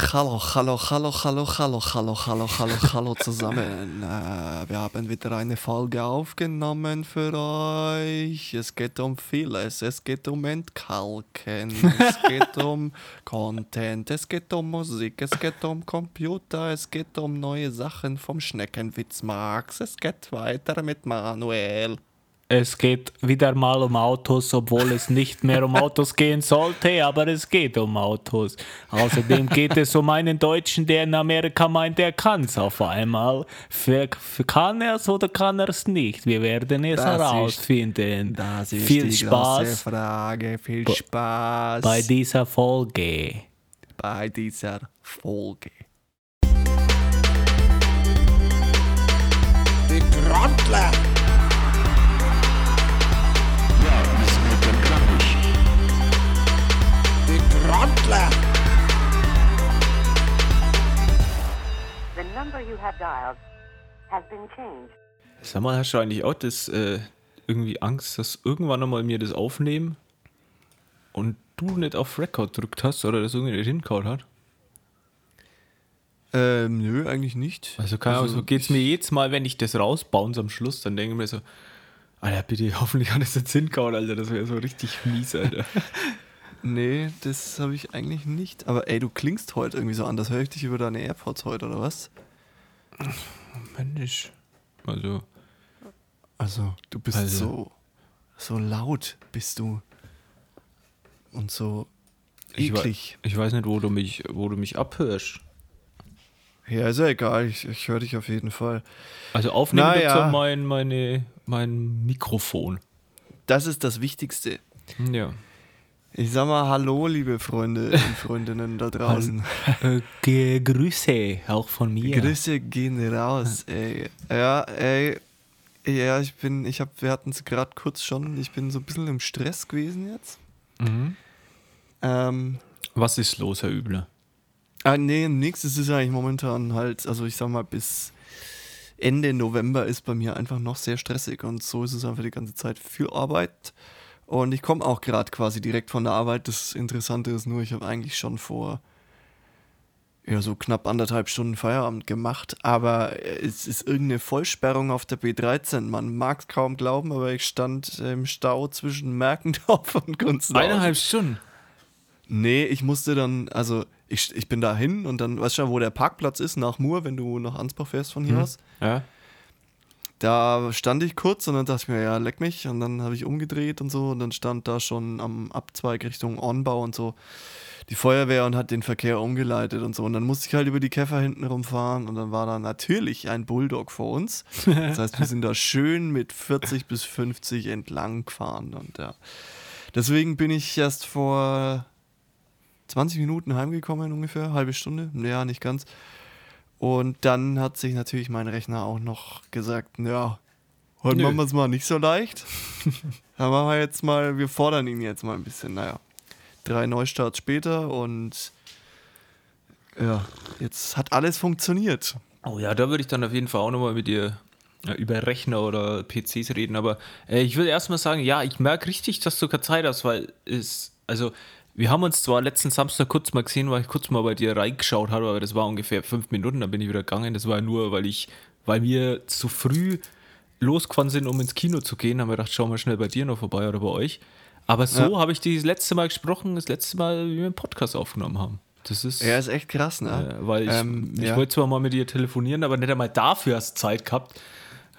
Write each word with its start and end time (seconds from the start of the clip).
Hallo, 0.00 0.38
hallo, 0.38 0.78
hallo, 0.78 1.10
hallo, 1.10 1.44
hallo, 1.44 1.80
hallo, 1.80 2.14
hallo, 2.14 2.46
hallo, 2.46 2.76
hallo 2.92 3.14
zusammen. 3.16 4.02
Äh, 4.08 4.68
wir 4.68 4.78
haben 4.78 5.08
wieder 5.08 5.32
eine 5.36 5.56
Folge 5.56 6.02
aufgenommen 6.02 7.04
für 7.04 7.34
euch. 7.34 8.54
Es 8.54 8.74
geht 8.74 9.00
um 9.00 9.16
vieles. 9.16 9.82
Es 9.82 10.02
geht 10.04 10.28
um 10.28 10.44
Entkalken. 10.44 11.74
Es 11.98 12.22
geht 12.28 12.56
um 12.58 12.92
Content. 13.24 14.10
Es 14.10 14.28
geht 14.28 14.52
um 14.52 14.70
Musik. 14.70 15.20
Es 15.20 15.30
geht 15.30 15.64
um 15.64 15.84
Computer. 15.84 16.70
Es 16.70 16.88
geht 16.88 17.18
um 17.18 17.40
neue 17.40 17.70
Sachen 17.72 18.18
vom 18.18 18.40
Schneckenwitz 18.40 19.22
Max. 19.22 19.80
Es 19.80 19.96
geht 19.96 20.30
weiter 20.30 20.82
mit 20.82 21.06
Manuel. 21.06 21.98
Es 22.50 22.78
geht 22.78 23.12
wieder 23.20 23.54
mal 23.54 23.82
um 23.82 23.94
Autos, 23.94 24.54
obwohl 24.54 24.92
es 24.92 25.10
nicht 25.10 25.44
mehr 25.44 25.62
um 25.62 25.76
Autos 25.76 26.16
gehen 26.16 26.40
sollte, 26.40 27.04
aber 27.04 27.26
es 27.26 27.46
geht 27.46 27.76
um 27.76 27.94
Autos. 27.98 28.56
Außerdem 28.90 29.50
geht 29.50 29.76
es 29.76 29.94
um 29.94 30.08
einen 30.08 30.38
Deutschen, 30.38 30.86
der 30.86 31.02
in 31.02 31.14
Amerika 31.14 31.68
meint, 31.68 31.98
er 31.98 32.12
kann 32.12 32.44
es 32.44 32.56
auf 32.56 32.80
einmal. 32.80 33.44
Für, 33.68 34.08
für 34.18 34.44
kann 34.44 34.80
er 34.80 34.94
es 34.94 35.06
oder 35.10 35.28
kann 35.28 35.58
er 35.58 35.68
es 35.68 35.86
nicht? 35.86 36.24
Wir 36.24 36.40
werden 36.40 36.84
es 36.84 36.96
Das 36.96 37.20
herausfinden. 37.20 38.32
Das 38.32 38.72
ist 38.72 38.86
Viel 38.86 39.02
die 39.10 39.12
Spaß 39.12 39.58
große 39.58 39.76
Frage. 39.76 40.56
Viel 40.56 40.88
Spaß 40.88 41.82
bei 41.82 42.00
dieser 42.00 42.46
Folge. 42.46 43.42
bei 43.98 44.30
dieser 44.30 44.80
Folge. 45.02 45.70
Die 49.90 50.00
Trottler! 50.26 51.17
Trottler! 57.88 58.30
The 62.16 62.24
number 62.34 62.60
you 62.60 62.76
have 62.76 62.98
dialed 62.98 63.36
has 64.10 64.24
been 64.28 64.46
changed. 64.54 64.92
Sag 65.40 65.62
mal, 65.62 65.78
hast 65.78 65.92
du 65.92 65.98
eigentlich 65.98 66.24
auch 66.24 66.34
das, 66.34 66.68
äh, 66.68 66.98
irgendwie 67.46 67.80
Angst, 67.80 68.18
dass 68.18 68.40
irgendwann 68.44 68.82
einmal 68.82 69.04
mir 69.04 69.18
das 69.18 69.32
aufnehmen 69.32 69.96
und 71.12 71.36
du 71.56 71.78
nicht 71.78 71.96
auf 71.96 72.18
Record 72.18 72.56
drückt 72.58 72.84
hast 72.84 73.04
oder 73.04 73.22
das 73.22 73.34
irgendwie 73.34 73.56
nicht 73.56 73.66
hingehauen 73.66 74.04
hat? 74.04 74.26
Ähm, 76.34 76.82
nö, 76.82 77.08
eigentlich 77.08 77.36
nicht. 77.36 77.74
Also, 77.78 77.96
keine 77.96 78.18
Ahnung, 78.18 78.28
so 78.28 78.42
geht 78.42 78.62
es 78.62 78.70
mir 78.70 78.80
jedes 78.80 79.10
Mal, 79.12 79.32
wenn 79.32 79.46
ich 79.46 79.56
das 79.56 79.74
rausbounce 79.74 80.40
am 80.40 80.50
Schluss, 80.50 80.82
dann 80.82 80.94
denke 80.96 81.12
ich 81.12 81.18
mir 81.18 81.26
so, 81.26 81.40
Alter, 82.20 82.42
bitte, 82.42 82.70
hoffentlich 82.80 83.12
hat 83.12 83.22
es 83.22 83.34
jetzt 83.34 83.52
hingehauen, 83.52 83.94
Alter, 83.94 84.14
das 84.14 84.30
wäre 84.30 84.44
so 84.44 84.56
richtig 84.56 84.98
mies, 85.06 85.34
Alter. 85.34 85.64
Nee, 86.62 87.10
das 87.22 87.58
habe 87.60 87.74
ich 87.74 87.94
eigentlich 87.94 88.26
nicht. 88.26 88.66
Aber 88.66 88.88
ey, 88.88 88.98
du 88.98 89.08
klingst 89.08 89.54
heute 89.56 89.76
irgendwie 89.76 89.94
so 89.94 90.04
anders. 90.04 90.30
Höre 90.30 90.40
ich 90.42 90.48
dich 90.48 90.64
über 90.64 90.76
deine 90.78 91.00
AirPods 91.00 91.44
heute 91.44 91.66
oder 91.66 91.80
was? 91.80 92.10
Mensch. 93.76 94.32
Also, 94.86 95.22
Also, 96.38 96.74
du 96.90 96.98
bist 96.98 97.16
Also. 97.18 97.38
so 97.46 97.72
so 98.40 98.56
laut 98.58 99.16
bist 99.32 99.58
du 99.58 99.82
und 101.32 101.50
so 101.50 101.88
ich, 102.54 102.70
eklig. 102.70 103.18
ich 103.22 103.36
weiß 103.36 103.52
nicht, 103.52 103.66
wo 103.66 103.80
du 103.80 103.90
mich, 103.90 104.22
wo 104.30 104.48
du 104.48 104.56
mich 104.56 104.78
abhörst. 104.78 105.40
Ja, 106.68 106.88
ist 106.88 106.98
ja 106.98 107.06
egal. 107.06 107.46
Ich, 107.46 107.66
ich 107.66 107.88
höre 107.88 107.98
dich 108.00 108.16
auf 108.16 108.28
jeden 108.28 108.50
Fall. 108.52 108.82
Also 109.32 109.50
aufnehmen 109.50 109.88
Naja. 109.88 110.28
mein, 110.30 110.64
meine, 110.64 111.26
mein 111.46 112.04
Mikrofon. 112.06 112.78
Das 113.46 113.66
ist 113.66 113.82
das 113.84 114.00
Wichtigste. 114.00 114.60
Ja. 115.10 115.32
Ich 116.18 116.32
sag 116.32 116.48
mal 116.48 116.66
Hallo, 116.68 117.06
liebe 117.06 117.38
Freunde 117.38 117.92
und 117.92 117.98
Freundinnen 118.16 118.76
da 118.76 118.90
draußen. 118.90 119.40
Äh, 120.26 120.58
Grüße 120.58 121.42
auch 121.46 121.68
von 121.68 121.94
mir. 121.94 122.20
Grüße 122.20 122.58
gehen 122.58 123.14
raus, 123.14 123.62
ey. 123.68 124.10
Ja, 124.28 124.62
ey. 124.62 125.20
Ja, 125.86 126.18
ich 126.18 126.34
bin, 126.34 126.66
ich 126.66 126.80
hab, 126.80 127.00
wir 127.00 127.12
hatten 127.12 127.30
es 127.30 127.44
gerade 127.44 127.70
kurz 127.76 128.02
schon, 128.02 128.36
ich 128.36 128.50
bin 128.50 128.72
so 128.72 128.80
ein 128.80 128.82
bisschen 128.82 129.06
im 129.06 129.20
Stress 129.20 129.68
gewesen 129.68 130.10
jetzt. 130.10 130.40
Mhm. 130.80 131.14
Ähm, 132.02 132.58
Was 132.96 133.16
ist 133.16 133.38
los, 133.38 133.62
Herr 133.62 133.70
Übler? 133.70 134.08
ah, 134.82 134.96
nee, 134.96 135.28
nix, 135.28 135.62
es 135.62 135.78
ist 135.78 135.88
eigentlich 135.88 136.10
momentan 136.10 136.72
halt, 136.72 137.06
also 137.06 137.26
ich 137.26 137.36
sag 137.36 137.48
mal, 137.48 137.62
bis 137.62 138.12
Ende 138.96 139.32
November 139.32 139.86
ist 139.86 140.04
bei 140.04 140.16
mir 140.16 140.36
einfach 140.36 140.58
noch 140.58 140.78
sehr 140.78 140.96
stressig 140.96 141.44
und 141.44 141.62
so 141.62 141.84
ist 141.84 141.92
es 141.92 142.04
einfach 142.04 142.24
die 142.24 142.32
ganze 142.32 142.54
Zeit 142.54 142.80
viel 142.80 143.08
Arbeit. 143.08 143.72
Und 144.28 144.52
ich 144.52 144.60
komme 144.60 144.84
auch 144.84 145.00
gerade 145.00 145.30
quasi 145.30 145.62
direkt 145.62 145.90
von 145.90 146.04
der 146.04 146.12
Arbeit. 146.12 146.48
Das 146.48 146.74
Interessante 146.74 147.30
ist 147.30 147.46
nur, 147.46 147.62
ich 147.62 147.72
habe 147.72 147.86
eigentlich 147.86 148.18
schon 148.18 148.36
vor 148.36 148.80
ja, 150.26 150.42
so 150.42 150.54
knapp 150.54 150.86
anderthalb 150.86 151.30
Stunden 151.30 151.56
Feierabend 151.56 152.06
gemacht, 152.06 152.54
aber 152.62 153.16
es 153.42 153.66
ist 153.66 153.86
irgendeine 153.88 154.18
Vollsperrung 154.18 154.90
auf 154.90 155.06
der 155.06 155.18
B13. 155.18 155.80
Man 155.80 156.14
mag 156.14 156.40
es 156.40 156.48
kaum 156.48 156.76
glauben, 156.76 157.10
aber 157.12 157.32
ich 157.32 157.46
stand 157.46 157.98
im 158.00 158.26
Stau 158.26 158.68
zwischen 158.68 159.16
Merkendorf 159.16 159.94
und 160.06 160.18
Gunzenhausen. 160.18 160.56
Eineinhalb 160.56 160.96
Stunden. 160.98 161.38
Nee, 162.26 162.64
ich 162.66 162.82
musste 162.82 163.14
dann, 163.14 163.48
also 163.48 163.86
ich, 164.08 164.36
ich 164.36 164.46
bin 164.50 164.60
da 164.60 164.76
hin 164.76 165.06
und 165.06 165.22
dann, 165.22 165.40
weißt 165.40 165.56
du 165.56 165.62
schon, 165.62 165.70
wo 165.70 165.78
der 165.78 165.88
Parkplatz 165.88 166.40
ist, 166.40 166.58
nach 166.58 166.78
Mur, 166.78 167.04
wenn 167.04 167.16
du 167.16 167.38
nach 167.38 167.54
Ansbach 167.54 167.86
fährst 167.86 168.12
von 168.12 168.24
hier 168.24 168.34
Mhm. 168.34 168.42
aus. 168.42 168.58
Ja. 168.82 169.00
Da 170.18 170.72
stand 170.72 171.02
ich 171.02 171.14
kurz 171.14 171.46
und 171.46 171.54
dann 171.54 171.66
dachte 171.66 171.82
ich 171.84 171.88
mir, 171.88 172.02
ja, 172.02 172.16
leck 172.16 172.40
mich. 172.40 172.66
Und 172.66 172.80
dann 172.80 173.02
habe 173.02 173.14
ich 173.14 173.24
umgedreht 173.24 173.80
und 173.80 173.90
so 173.90 174.10
und 174.10 174.18
dann 174.18 174.32
stand 174.32 174.66
da 174.66 174.80
schon 174.80 175.20
am 175.20 175.52
Abzweig 175.52 176.04
Richtung 176.04 176.38
Ornbau 176.38 176.82
und 176.82 176.94
so 176.94 177.14
die 177.88 177.94
Feuerwehr 177.94 178.44
und 178.44 178.54
hat 178.54 178.70
den 178.70 178.82
Verkehr 178.82 179.20
umgeleitet 179.20 179.82
und 179.82 179.94
so. 179.94 180.04
Und 180.04 180.12
dann 180.12 180.22
musste 180.22 180.48
ich 180.48 180.54
halt 180.54 180.68
über 180.68 180.80
die 180.80 180.90
Käfer 180.90 181.20
hinten 181.20 181.44
rumfahren 181.44 182.08
und 182.08 182.16
dann 182.16 182.30
war 182.30 182.46
da 182.46 182.58
natürlich 182.58 183.30
ein 183.30 183.46
Bulldog 183.46 183.90
vor 183.90 184.12
uns. 184.12 184.44
Das 184.66 184.98
heißt, 184.98 185.18
wir 185.18 185.26
sind 185.26 185.42
da 185.42 185.54
schön 185.54 186.10
mit 186.10 186.32
40 186.32 186.86
bis 186.86 187.04
50 187.04 187.66
entlang 187.68 188.24
gefahren 188.26 188.74
und 188.74 188.98
ja. 188.98 189.14
Deswegen 189.94 190.36
bin 190.36 190.50
ich 190.50 190.76
erst 190.76 191.06
vor 191.06 191.86
20 192.88 193.20
Minuten 193.20 193.54
heimgekommen 193.54 194.12
ungefähr, 194.12 194.52
halbe 194.52 194.74
Stunde, 194.74 195.10
ja, 195.14 195.44
nicht 195.44 195.60
ganz. 195.60 195.86
Und 196.78 197.16
dann 197.22 197.58
hat 197.58 197.76
sich 197.76 197.94
natürlich 197.94 198.28
mein 198.28 198.48
Rechner 198.48 198.84
auch 198.84 198.98
noch 198.98 199.42
gesagt, 199.50 199.98
ja, 199.98 200.38
heute 201.02 201.18
Nö. 201.18 201.24
machen 201.24 201.36
wir 201.36 201.44
es 201.44 201.52
mal 201.52 201.68
nicht 201.68 201.84
so 201.84 201.98
leicht. 201.98 202.44
Dann 203.36 203.50
machen 203.50 203.68
wir 203.68 203.78
jetzt 203.78 204.02
mal, 204.02 204.36
wir 204.36 204.48
fordern 204.48 204.86
ihn 204.86 205.00
jetzt 205.00 205.22
mal 205.22 205.34
ein 205.34 205.44
bisschen, 205.44 205.74
naja. 205.74 206.00
Drei 206.64 206.86
Neustarts 206.86 207.38
später 207.38 207.88
und 207.88 208.52
ja, 210.00 210.24
jetzt 210.60 210.96
hat 210.96 211.12
alles 211.12 211.38
funktioniert. 211.38 212.16
Oh 212.44 212.58
ja, 212.58 212.74
da 212.74 212.88
würde 212.88 213.00
ich 213.00 213.06
dann 213.06 213.24
auf 213.24 213.32
jeden 213.32 213.48
Fall 213.48 213.60
auch 213.60 213.70
nochmal 213.70 213.94
mit 213.94 214.06
dir 214.06 214.38
über 214.96 215.26
Rechner 215.26 215.62
oder 215.62 216.02
PCs 216.02 216.54
reden. 216.54 216.76
Aber 216.76 216.98
äh, 217.28 217.42
ich 217.42 217.56
würde 217.56 217.70
erstmal 217.70 217.98
sagen, 217.98 218.22
ja, 218.22 218.42
ich 218.42 218.60
merke 218.60 218.86
richtig, 218.86 219.20
dass 219.20 219.38
du 219.38 219.48
keine 219.48 219.62
Zeit 219.62 219.84
hast, 219.84 220.04
weil 220.04 220.32
es, 220.44 220.92
also 221.06 221.32
wir 221.78 221.90
haben 221.90 222.02
uns 222.02 222.22
zwar 222.22 222.42
letzten 222.42 222.70
Samstag 222.72 223.08
kurz 223.08 223.32
mal 223.32 223.44
gesehen, 223.44 223.70
weil 223.70 223.82
ich 223.82 223.86
kurz 223.86 224.10
mal 224.10 224.22
bei 224.24 224.34
dir 224.34 224.56
reingeschaut 224.56 225.10
habe, 225.10 225.28
aber 225.28 225.38
das 225.38 225.54
war 225.54 225.64
ungefähr 225.64 226.02
fünf 226.02 226.32
Minuten, 226.32 226.58
dann 226.58 226.72
bin 226.72 226.80
ich 226.80 226.88
wieder 226.88 227.04
gegangen. 227.04 227.34
Das 227.34 227.46
war 227.46 227.60
nur, 227.60 227.92
weil 227.92 228.04
ich, 228.04 228.26
weil 228.66 228.82
wir 228.82 229.28
zu 229.28 229.46
früh 229.48 229.98
losgefahren 230.58 231.08
sind, 231.08 231.28
um 231.28 231.40
ins 231.40 231.54
Kino 231.54 231.78
zu 231.78 231.94
gehen, 231.94 232.20
haben 232.20 232.26
wir 232.28 232.36
gedacht, 232.36 232.52
schauen 232.52 232.70
wir 232.72 232.78
schnell 232.78 232.96
bei 232.96 233.06
dir 233.06 233.24
noch 233.24 233.38
vorbei 233.38 233.68
oder 233.68 233.78
bei 233.78 233.86
euch. 233.86 234.18
Aber 234.66 234.88
so 234.88 235.20
habe 235.20 235.30
ich 235.30 235.40
die 235.40 235.54
das 235.54 235.64
letzte 235.64 235.94
Mal 235.94 236.08
gesprochen, 236.08 236.56
das 236.56 236.66
letzte 236.66 236.96
Mal, 236.96 237.28
wie 237.28 237.36
wir 237.36 237.44
einen 237.44 237.54
Podcast 237.54 237.94
aufgenommen 237.94 238.38
haben. 238.38 238.58
Das 238.82 239.04
ist, 239.04 239.22
Ja, 239.22 239.38
ist 239.38 239.46
echt 239.46 239.68
krass, 239.68 240.00
ne? 240.00 240.36
äh, 240.40 240.46
weil 240.46 240.64
ich, 240.64 240.74
Ähm, 240.74 241.14
ich 241.16 241.28
ja. 241.28 241.36
wollte 241.36 241.54
zwar 241.54 241.68
mal 241.68 241.78
mit 241.78 241.92
dir 241.92 242.08
telefonieren, 242.08 242.64
aber 242.64 242.76
nicht 242.76 242.90
einmal 242.90 243.08
dafür 243.08 243.54
hast 243.54 243.76
du 243.76 243.80
Zeit 243.82 244.04
gehabt. 244.04 244.40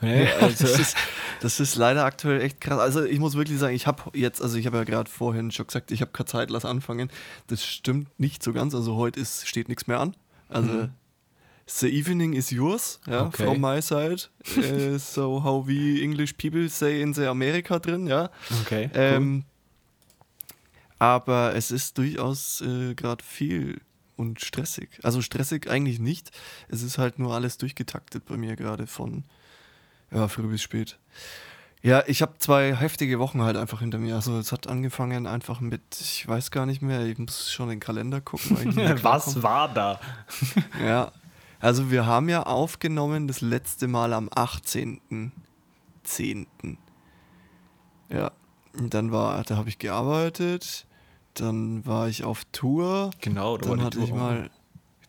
Nee, 0.01 0.27
also, 0.39 0.63
das, 0.63 0.79
ist, 0.79 0.97
das 1.41 1.59
ist 1.59 1.75
leider 1.75 2.05
aktuell 2.05 2.41
echt 2.41 2.61
krass. 2.61 2.79
Also 2.79 3.03
ich 3.03 3.19
muss 3.19 3.35
wirklich 3.35 3.59
sagen, 3.59 3.75
ich 3.75 3.87
habe 3.87 4.03
jetzt, 4.13 4.41
also 4.41 4.57
ich 4.57 4.65
habe 4.65 4.77
ja 4.77 4.83
gerade 4.83 5.09
vorhin 5.09 5.51
schon 5.51 5.67
gesagt, 5.67 5.91
ich 5.91 6.01
habe 6.01 6.11
keine 6.11 6.27
Zeit, 6.27 6.49
lass 6.49 6.65
anfangen. 6.65 7.09
Das 7.47 7.65
stimmt 7.65 8.07
nicht 8.19 8.43
so 8.43 8.53
ganz. 8.53 8.73
Also 8.73 8.95
heute 8.95 9.19
ist, 9.19 9.47
steht 9.47 9.67
nichts 9.67 9.87
mehr 9.87 9.99
an. 9.99 10.15
Also 10.47 10.89
the 11.67 11.87
evening 11.87 12.33
is 12.33 12.49
yours, 12.49 12.99
ja, 13.07 13.25
Okay. 13.25 13.43
from 13.45 13.61
my 13.61 13.81
side. 13.81 14.23
Äh, 14.57 14.97
so 14.99 15.43
how 15.43 15.65
we 15.67 16.01
English 16.01 16.33
people 16.33 16.67
say 16.69 17.01
in 17.01 17.13
the 17.13 17.25
America 17.25 17.79
drin, 17.79 18.07
ja. 18.07 18.29
okay. 18.61 18.89
Ähm, 18.93 19.43
aber 20.97 21.55
es 21.55 21.71
ist 21.71 21.97
durchaus 21.97 22.61
äh, 22.61 22.93
gerade 22.95 23.23
viel 23.23 23.79
und 24.17 24.41
stressig. 24.41 24.89
Also 25.03 25.21
stressig 25.21 25.69
eigentlich 25.69 25.99
nicht. 25.99 26.31
Es 26.67 26.83
ist 26.83 26.97
halt 26.97 27.19
nur 27.19 27.33
alles 27.33 27.57
durchgetaktet 27.57 28.25
bei 28.25 28.35
mir 28.35 28.55
gerade 28.55 28.85
von 28.85 29.23
ja, 30.11 30.27
früh 30.27 30.47
bis 30.47 30.61
spät. 30.61 30.97
Ja, 31.81 32.03
ich 32.07 32.21
habe 32.21 32.33
zwei 32.39 32.75
heftige 32.75 33.19
Wochen 33.19 33.41
halt 33.41 33.55
einfach 33.55 33.79
hinter 33.79 33.99
mir. 33.99 34.15
Also 34.15 34.37
es 34.37 34.51
hat 34.51 34.67
angefangen 34.67 35.27
einfach 35.27 35.61
mit, 35.61 35.81
ich 36.01 36.27
weiß 36.27 36.51
gar 36.51 36.65
nicht 36.65 36.81
mehr, 36.81 37.05
ich 37.05 37.17
muss 37.17 37.51
schon 37.51 37.67
in 37.67 37.75
den 37.75 37.79
Kalender 37.79 38.19
gucken. 38.19 38.75
Was 39.03 39.41
war 39.41 39.73
da? 39.73 39.99
Ja, 40.83 41.11
also 41.61 41.91
wir 41.91 42.05
haben 42.05 42.29
ja 42.29 42.43
aufgenommen 42.43 43.27
das 43.27 43.41
letzte 43.41 43.87
Mal 43.87 44.13
am 44.13 44.29
18.10. 44.29 46.47
Ja, 48.09 48.31
und 48.77 48.93
dann 48.93 49.11
war, 49.11 49.43
da 49.43 49.55
habe 49.55 49.69
ich 49.69 49.77
gearbeitet, 49.77 50.85
dann 51.33 51.85
war 51.85 52.09
ich 52.09 52.23
auf 52.23 52.43
Tour, 52.51 53.11
Genau, 53.21 53.57
da 53.57 53.69
dann 53.69 53.71
war 53.71 53.77
die 53.77 53.85
hatte 53.85 53.97
Tour 53.99 54.07
ich 54.07 54.13
mal, 54.13 54.49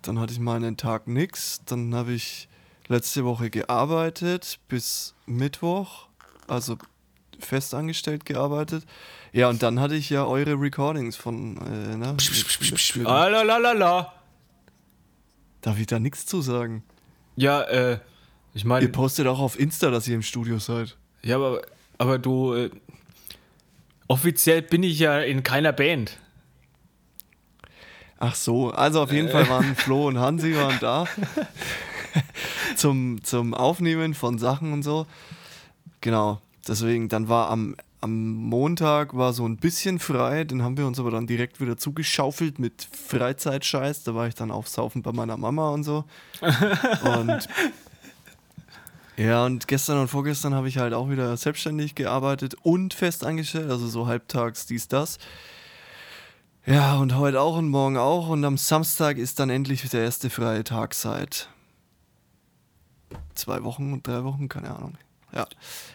dann 0.02 0.18
hatte 0.20 0.32
ich 0.32 0.38
mal 0.38 0.56
einen 0.56 0.76
Tag 0.76 1.08
nix, 1.08 1.62
dann 1.64 1.94
habe 1.94 2.12
ich 2.12 2.48
letzte 2.90 3.24
Woche 3.24 3.48
gearbeitet 3.50 4.58
bis 4.68 5.14
Mittwoch, 5.26 6.08
also 6.48 6.76
festangestellt 7.38 8.24
gearbeitet. 8.26 8.84
Ja, 9.32 9.48
und 9.48 9.62
dann 9.62 9.80
hatte 9.80 9.94
ich 9.94 10.10
ja 10.10 10.24
eure 10.26 10.60
Recordings 10.60 11.16
von, 11.16 11.56
äh, 11.58 11.96
ne? 11.96 12.12
mit- 12.12 13.06
Ah, 13.06 13.28
la, 13.28 13.42
la, 13.42 13.56
la, 13.58 13.72
la. 13.72 14.12
Darf 15.62 15.78
ich 15.78 15.86
da 15.86 15.98
nichts 15.98 16.26
zu 16.26 16.42
sagen? 16.42 16.82
Ja, 17.36 17.62
äh, 17.62 17.98
ich 18.54 18.64
meine, 18.64 18.84
Ihr 18.86 18.92
postet 18.92 19.26
auch 19.28 19.38
auf 19.38 19.58
Insta, 19.58 19.90
dass 19.90 20.08
ihr 20.08 20.16
im 20.16 20.22
Studio 20.22 20.58
seid. 20.58 20.96
ja, 21.22 21.36
aber, 21.36 21.62
aber 21.98 22.18
du, 22.18 22.54
äh, 22.54 22.70
offiziell 24.08 24.62
bin 24.62 24.82
ich 24.82 24.98
ja 24.98 25.20
in 25.20 25.42
keiner 25.44 25.72
Band. 25.72 26.18
Ach 28.18 28.34
so, 28.34 28.70
also 28.70 29.00
auf 29.02 29.12
jeden 29.12 29.28
Fall 29.30 29.48
waren 29.48 29.74
Flo 29.76 30.08
und 30.08 30.18
Hansi 30.18 30.54
waren 30.56 30.78
da 30.80 31.06
zum, 32.80 33.22
zum 33.22 33.54
Aufnehmen 33.54 34.14
von 34.14 34.38
Sachen 34.38 34.72
und 34.72 34.82
so. 34.82 35.06
Genau, 36.00 36.40
deswegen, 36.66 37.08
dann 37.08 37.28
war 37.28 37.50
am, 37.50 37.76
am 38.00 38.32
Montag 38.32 39.14
war 39.14 39.34
so 39.34 39.46
ein 39.46 39.58
bisschen 39.58 39.98
frei, 39.98 40.44
den 40.44 40.62
haben 40.62 40.78
wir 40.78 40.86
uns 40.86 40.98
aber 40.98 41.10
dann 41.10 41.26
direkt 41.26 41.60
wieder 41.60 41.76
zugeschaufelt 41.76 42.58
mit 42.58 42.88
Freizeitscheiß. 42.90 44.04
Da 44.04 44.14
war 44.14 44.26
ich 44.26 44.34
dann 44.34 44.50
aufsaufen 44.50 45.02
bei 45.02 45.12
meiner 45.12 45.36
Mama 45.36 45.68
und 45.70 45.84
so. 45.84 46.04
Und 46.40 47.48
ja, 49.18 49.44
und 49.44 49.68
gestern 49.68 49.98
und 49.98 50.08
vorgestern 50.08 50.54
habe 50.54 50.68
ich 50.68 50.78
halt 50.78 50.94
auch 50.94 51.10
wieder 51.10 51.36
selbstständig 51.36 51.94
gearbeitet 51.94 52.54
und 52.62 52.94
fest 52.94 53.24
angestellt, 53.26 53.70
also 53.70 53.86
so 53.88 54.06
halbtags 54.06 54.64
dies, 54.64 54.88
das. 54.88 55.18
Ja, 56.64 56.96
und 56.96 57.16
heute 57.16 57.40
auch 57.40 57.58
und 57.58 57.68
morgen 57.68 57.98
auch. 57.98 58.28
Und 58.28 58.42
am 58.44 58.56
Samstag 58.56 59.18
ist 59.18 59.38
dann 59.38 59.50
endlich 59.50 59.86
der 59.90 60.02
erste 60.02 60.30
freie 60.30 60.64
Tag 60.64 60.94
seit 60.94 61.48
zwei 63.34 63.62
Wochen 63.64 63.92
und 63.92 64.06
drei 64.06 64.24
Wochen, 64.24 64.48
keine 64.48 64.74
Ahnung. 64.74 64.94
Ja, 65.32 65.46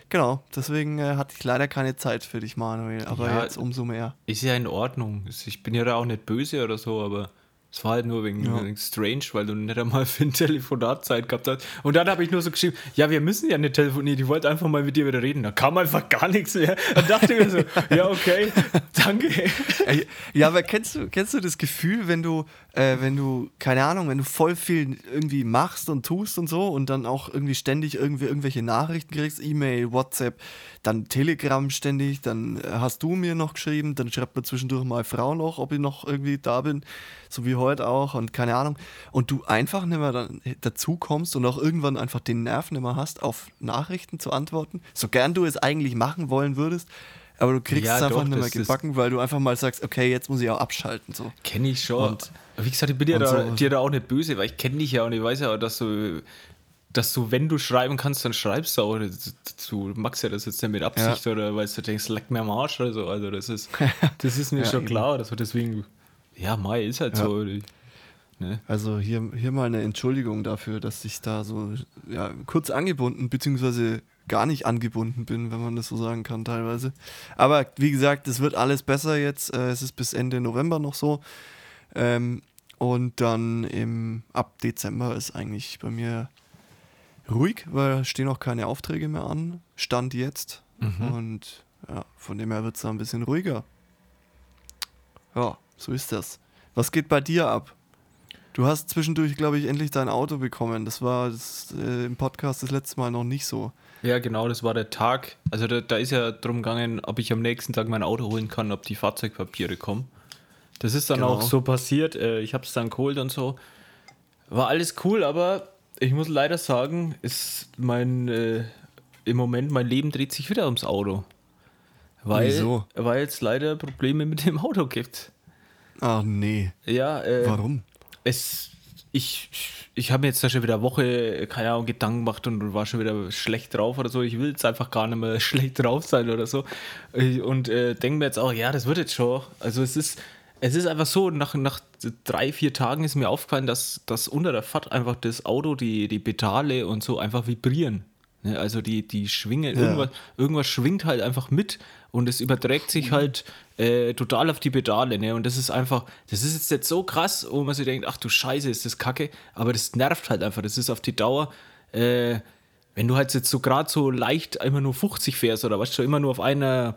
genau. 0.09 0.43
Deswegen 0.55 0.97
äh, 0.97 1.15
hatte 1.17 1.35
ich 1.37 1.43
leider 1.43 1.67
keine 1.67 1.97
Zeit 1.97 2.23
für 2.23 2.39
dich, 2.39 2.55
Manuel. 2.55 3.05
Aber 3.05 3.27
Ja, 3.29 3.43
jetzt 3.43 3.57
umso 3.57 3.83
mehr. 3.83 4.15
Ist 4.27 4.41
ja 4.43 4.55
in 4.55 4.65
Ordnung. 4.65 5.25
Ich 5.27 5.61
bin 5.61 5.73
ja 5.73 5.83
da 5.83 5.95
auch 5.95 6.05
nicht 6.05 6.25
böse 6.25 6.63
oder 6.63 6.77
so, 6.77 7.01
aber 7.01 7.29
es 7.69 7.83
war 7.83 7.91
halt 7.91 8.05
nur 8.05 8.23
wegen, 8.23 8.45
Ja. 8.45 8.63
wegen 8.63 8.77
strange, 8.77 9.25
weil 9.33 9.45
du 9.45 9.53
nicht 9.53 9.77
einmal 9.77 10.05
für 10.05 10.23
ein 10.23 10.31
Telefonat 10.31 11.03
Zeit 11.03 11.27
gehabt 11.27 11.49
hast. 11.49 11.65
Und 11.83 11.97
dann 11.97 12.07
habe 12.09 12.23
ich 12.23 12.31
nur 12.31 12.41
so 12.41 12.49
geschrieben, 12.49 12.77
ja, 12.95 13.09
wir 13.09 13.19
müssen 13.19 13.49
ja 13.49 13.57
nicht 13.57 13.73
telefonieren, 13.73 14.17
ich 14.17 14.27
wollte 14.29 14.47
einfach 14.49 14.69
mal 14.69 14.83
mit 14.83 14.95
dir 14.95 15.05
wieder 15.05 15.21
reden. 15.21 15.43
Da 15.43 15.51
kam 15.51 15.77
einfach 15.77 16.07
gar 16.07 16.29
nichts 16.29 16.55
mehr. 16.55 16.77
Dann 16.93 17.05
dachte 17.07 17.33
ich 17.33 17.39
mir 17.43 17.49
so, 17.49 17.57
ja, 17.93 18.07
okay, 18.09 18.53
danke. 18.93 19.27
Ja, 20.33 20.47
aber 20.47 20.63
kennst 20.63 20.95
du, 20.95 21.09
kennst 21.09 21.33
du 21.33 21.41
das 21.41 21.57
Gefühl, 21.57 22.07
wenn 22.07 22.23
du, 22.23 22.45
äh, 22.75 22.97
wenn 22.99 23.15
du, 23.15 23.49
keine 23.59 23.85
Ahnung, 23.85 24.09
wenn 24.09 24.17
du 24.17 24.23
voll 24.23 24.55
viel 24.55 24.97
irgendwie 25.11 25.43
machst 25.43 25.89
und 25.89 26.05
tust 26.05 26.37
und 26.37 26.47
so 26.47 26.67
und 26.67 26.89
dann 26.89 27.05
auch 27.05 27.29
irgendwie 27.33 27.55
ständig 27.55 27.95
irgendwie 27.95 28.25
irgendwelche 28.25 28.61
Nachrichten 28.61 29.13
kriegst, 29.13 29.41
E-Mail, 29.41 29.91
WhatsApp, 29.91 30.39
dann 30.83 31.07
Telegram 31.07 31.69
ständig, 31.69 32.21
dann 32.21 32.57
äh, 32.57 32.67
hast 32.73 33.01
du 33.03 33.15
mir 33.15 33.33
noch 33.35 33.53
geschrieben, 33.53 33.95
dann 33.95 34.11
schreibt 34.11 34.35
mir 34.35 34.43
zwischendurch 34.43 34.83
mal 34.83 35.03
Frau 35.03 35.35
noch, 35.35 35.57
ob 35.57 35.71
ich 35.71 35.79
noch 35.79 36.05
irgendwie 36.05 36.37
da 36.37 36.61
bin, 36.61 36.83
so 37.29 37.45
wie 37.45 37.55
heute 37.55 37.87
auch 37.87 38.13
und 38.13 38.33
keine 38.33 38.55
Ahnung. 38.55 38.77
Und 39.11 39.31
du 39.31 39.43
einfach 39.45 39.85
nicht 39.85 39.99
mehr 39.99 40.11
dann 40.11 40.41
dazu 40.61 40.97
kommst 40.97 41.35
und 41.35 41.45
auch 41.45 41.57
irgendwann 41.57 41.97
einfach 41.97 42.19
den 42.19 42.43
Nerv 42.43 42.71
nicht 42.71 42.81
mehr 42.81 42.95
hast, 42.95 43.23
auf 43.23 43.47
Nachrichten 43.59 44.19
zu 44.19 44.31
antworten, 44.31 44.81
so 44.93 45.07
gern 45.07 45.33
du 45.33 45.45
es 45.45 45.57
eigentlich 45.57 45.95
machen 45.95 46.29
wollen 46.29 46.55
würdest. 46.55 46.87
Aber 47.37 47.51
du 47.53 47.61
kriegst 47.61 47.85
Ja, 47.85 47.97
es 47.97 48.03
einfach 48.03 48.21
doch, 48.21 48.27
nicht 48.29 48.39
mehr 48.39 48.49
gebacken, 48.49 48.95
weil 48.95 49.09
du 49.09 49.19
einfach 49.19 49.39
mal 49.39 49.57
sagst, 49.57 49.83
okay, 49.83 50.09
jetzt 50.09 50.29
muss 50.29 50.39
ich 50.39 50.49
auch 50.49 50.59
abschalten. 50.59 51.13
So. 51.13 51.33
Kenne 51.43 51.69
ich 51.69 51.83
schon. 51.83 52.11
Und- 52.11 52.31
Wie 52.57 52.69
gesagt, 52.69 52.89
ich 52.91 52.97
bin 52.97 53.07
dir 53.07 53.15
und 53.15 53.21
da, 53.21 53.45
so. 53.47 53.51
dir 53.51 53.69
da 53.69 53.79
auch 53.79 53.89
nicht 53.89 54.07
böse, 54.07 54.37
weil 54.37 54.45
ich 54.45 54.57
kenne 54.57 54.77
dich 54.77 54.91
ja 54.93 55.03
und 55.03 55.11
ich 55.13 55.21
weiß 55.21 55.39
ja, 55.41 55.53
auch, 55.53 55.57
dass 55.57 55.77
du, 55.77 56.21
dass 56.93 57.13
du, 57.13 57.31
wenn 57.31 57.49
du 57.49 57.57
schreiben 57.57 57.97
kannst, 57.97 58.23
dann 58.23 58.33
schreibst 58.33 58.77
du 58.77 58.81
auch. 58.83 58.99
Du 59.69 59.91
magst 59.95 60.23
ja 60.23 60.29
das 60.29 60.45
jetzt 60.45 60.61
nicht 60.61 60.71
mit 60.71 60.81
Absicht 60.83 61.27
oder 61.27 61.55
weil 61.55 61.67
du 61.67 61.81
denkst, 61.81 62.07
leck 62.09 62.31
mir 62.31 62.39
am 62.39 62.49
Arsch 62.49 62.79
oder 62.79 62.93
so. 62.93 63.07
Also 63.07 63.31
das 63.31 63.49
ist, 63.49 63.69
das 64.19 64.37
ist 64.37 64.51
mir 64.53 64.59
Ja, 64.63 64.65
schon 64.65 64.85
klar. 64.85 65.17
Also 65.17 65.35
deswegen, 65.35 65.85
ja, 66.35 66.55
Mai 66.55 66.85
ist 66.85 67.01
halt 67.01 67.17
Ja. 67.17 67.25
so. 67.25 67.43
Ne? 68.37 68.59
Also 68.67 68.99
hier, 68.99 69.31
hier 69.35 69.51
mal 69.51 69.65
eine 69.65 69.81
Entschuldigung 69.81 70.43
dafür, 70.43 70.79
dass 70.81 71.05
ich 71.05 71.21
da 71.21 71.43
so 71.45 71.73
ja, 72.09 72.33
kurz 72.45 72.69
angebunden 72.69 73.29
beziehungsweise 73.29 74.01
gar 74.27 74.45
nicht 74.45 74.65
angebunden 74.65 75.25
bin, 75.25 75.51
wenn 75.51 75.61
man 75.61 75.75
das 75.75 75.87
so 75.87 75.95
sagen 75.97 76.23
kann 76.23 76.43
teilweise. 76.43 76.91
Aber 77.37 77.65
wie 77.77 77.91
gesagt, 77.91 78.27
es 78.27 78.39
wird 78.39 78.55
alles 78.55 78.83
besser 78.83 79.17
jetzt. 79.17 79.53
Äh, 79.53 79.69
Es 79.69 79.81
ist 79.81 79.93
bis 79.95 80.13
Ende 80.13 80.41
November 80.41 80.79
noch 80.79 80.95
so. 80.95 81.21
Ähm, 81.95 82.41
und 82.77 83.21
dann 83.21 83.63
im, 83.63 84.23
ab 84.33 84.59
Dezember 84.61 85.15
ist 85.15 85.31
eigentlich 85.31 85.79
bei 85.79 85.89
mir 85.89 86.29
ruhig, 87.31 87.65
weil 87.71 88.05
stehen 88.05 88.27
auch 88.27 88.39
keine 88.39 88.67
Aufträge 88.67 89.07
mehr 89.07 89.23
an. 89.23 89.61
Stand 89.75 90.13
jetzt. 90.13 90.61
Und 90.99 91.63
ja, 91.87 92.05
von 92.17 92.37
dem 92.37 92.51
her 92.51 92.63
wird 92.63 92.75
es 92.75 92.81
da 92.81 92.89
ein 92.89 92.97
bisschen 92.97 93.23
ruhiger. 93.23 93.63
Ja, 95.33 95.57
so 95.77 95.91
ist 95.91 96.11
das. 96.11 96.39
Was 96.73 96.91
geht 96.91 97.07
bei 97.07 97.21
dir 97.21 97.47
ab? 97.47 97.73
Du 98.53 98.65
hast 98.65 98.89
zwischendurch, 98.89 99.35
glaube 99.35 99.57
ich, 99.57 99.65
endlich 99.65 99.91
dein 99.91 100.07
Auto 100.07 100.37
bekommen. 100.37 100.85
Das 100.85 101.01
war 101.01 101.29
das, 101.29 101.73
äh, 101.77 102.05
im 102.05 102.15
Podcast 102.15 102.63
das 102.63 102.71
letzte 102.71 102.99
Mal 102.99 103.11
noch 103.11 103.25
nicht 103.25 103.45
so. 103.45 103.73
Ja, 104.01 104.19
genau, 104.19 104.47
das 104.47 104.63
war 104.63 104.73
der 104.73 104.89
Tag. 104.89 105.35
Also 105.51 105.67
da, 105.67 105.81
da 105.81 105.97
ist 105.97 106.11
ja 106.11 106.31
drum 106.31 106.57
gegangen, 106.57 107.01
ob 107.03 107.19
ich 107.19 107.33
am 107.33 107.41
nächsten 107.41 107.73
Tag 107.73 107.89
mein 107.89 108.03
Auto 108.03 108.25
holen 108.25 108.47
kann, 108.47 108.71
ob 108.71 108.83
die 108.83 108.95
Fahrzeugpapiere 108.95 109.75
kommen. 109.75 110.07
Das 110.79 110.93
ist 110.93 111.09
dann 111.09 111.17
Genau. 111.19 111.29
auch 111.33 111.41
so 111.41 111.61
passiert. 111.61 112.15
Äh, 112.15 112.39
Ich 112.41 112.53
habe 112.53 112.63
es 112.65 112.73
dann 112.73 112.89
geholt 112.89 113.17
und 113.17 113.31
so. 113.31 113.55
War 114.49 114.67
alles 114.67 114.95
cool, 115.03 115.23
aber 115.23 115.69
ich 115.99 116.13
muss 116.13 116.27
leider 116.27 116.57
sagen, 116.57 117.15
ist 117.21 117.69
mein 117.77 118.27
äh, 118.27 118.63
im 119.23 119.37
Moment 119.37 119.71
mein 119.71 119.87
Leben 119.87 120.11
dreht 120.11 120.31
sich 120.33 120.49
wieder 120.49 120.65
ums 120.65 120.83
Auto. 120.83 121.23
Weil, 122.23 122.47
Wieso? 122.47 122.85
weil 122.95 123.23
es 123.23 123.41
leider 123.41 123.75
Probleme 123.75 124.25
mit 124.25 124.45
dem 124.45 124.57
Auto 124.59 124.87
gibt. 124.87 125.31
Ach 126.01 126.23
nee. 126.23 126.71
Ja, 126.85 127.23
äh, 127.23 127.47
Warum? 127.47 127.83
es, 128.23 128.71
ich, 129.11 129.49
ich 129.93 130.11
habe 130.11 130.21
mir 130.21 130.27
jetzt 130.27 130.43
da 130.43 130.49
schon 130.49 130.61
wieder 130.63 130.73
eine 130.75 130.83
Woche, 130.83 131.47
keine 131.47 131.71
Ahnung, 131.71 131.85
Gedanken 131.85 132.25
gemacht 132.25 132.45
und 132.47 132.73
war 132.73 132.85
schon 132.85 132.99
wieder 132.99 133.31
schlecht 133.31 133.73
drauf 133.75 133.97
oder 133.97 134.09
so. 134.09 134.21
Ich 134.23 134.37
will 134.39 134.49
jetzt 134.49 134.65
einfach 134.65 134.91
gar 134.91 135.07
nicht 135.07 135.17
mehr 135.19 135.39
schlecht 135.39 135.79
drauf 135.81 136.05
sein 136.05 136.29
oder 136.29 136.45
so. 136.47 136.65
Äh, 137.13 137.39
Und 137.41 137.69
äh, 137.69 137.93
denke 137.95 138.17
mir 138.19 138.25
jetzt 138.25 138.39
auch, 138.39 138.51
ja, 138.51 138.71
das 138.71 138.85
wird 138.87 138.97
jetzt 138.97 139.13
schon. 139.13 139.41
Also 139.59 139.81
es 139.83 139.95
ist, 139.95 140.19
es 140.61 140.75
ist 140.75 140.87
einfach 140.87 141.05
so, 141.05 141.29
nach, 141.29 141.53
nach 141.55 141.79
drei, 142.23 142.51
vier 142.53 142.73
Tagen 142.73 143.03
ist 143.03 143.15
mir 143.15 143.29
aufgefallen, 143.29 143.67
dass, 143.67 144.01
dass 144.05 144.27
unter 144.27 144.51
der 144.51 144.63
Fahrt 144.63 144.91
einfach 144.91 145.15
das 145.15 145.45
Auto, 145.45 145.75
die, 145.75 146.07
die 146.07 146.19
Pedale 146.19 146.87
und 146.87 147.03
so 147.03 147.19
einfach 147.19 147.47
vibrieren. 147.47 148.05
Ne, 148.43 148.57
Also 148.59 148.81
die, 148.81 149.07
die 149.07 149.27
schwingen, 149.27 149.75
Ja. 149.75 149.81
irgendwas, 149.81 150.09
irgendwas 150.37 150.67
schwingt 150.67 151.05
halt 151.05 151.21
einfach 151.21 151.49
mit 151.51 151.79
und 152.11 152.29
es 152.29 152.41
überträgt 152.41 152.91
sich 152.91 153.11
halt 153.11 153.43
äh, 153.77 154.13
total 154.13 154.49
auf 154.49 154.59
die 154.59 154.69
Pedale. 154.69 155.17
Ne? 155.19 155.35
Und 155.35 155.45
das 155.45 155.57
ist 155.57 155.71
einfach, 155.71 156.05
das 156.29 156.43
ist 156.43 156.53
jetzt 156.53 156.71
nicht 156.71 156.85
so 156.85 157.03
krass, 157.03 157.45
wo 157.49 157.63
man 157.63 157.75
sich 157.75 157.85
denkt, 157.85 158.07
ach 158.07 158.17
du 158.17 158.29
Scheiße, 158.29 158.69
ist 158.69 158.85
das 158.85 158.97
kacke, 158.97 159.29
aber 159.53 159.73
das 159.73 159.95
nervt 159.95 160.29
halt 160.29 160.43
einfach. 160.43 160.61
Das 160.61 160.77
ist 160.77 160.89
auf 160.89 161.01
die 161.01 161.15
Dauer, 161.15 161.51
äh, 161.91 162.39
wenn 162.93 163.07
du 163.09 163.17
halt 163.17 163.33
jetzt 163.33 163.49
so 163.49 163.59
gerade 163.59 163.89
so 163.89 164.09
leicht 164.09 164.55
immer 164.57 164.79
nur 164.79 164.93
50 164.93 165.35
fährst 165.35 165.65
oder 165.65 165.77
weißt 165.79 165.97
du, 165.97 166.03
immer 166.03 166.19
nur 166.21 166.31
auf 166.31 166.39
einer 166.39 166.95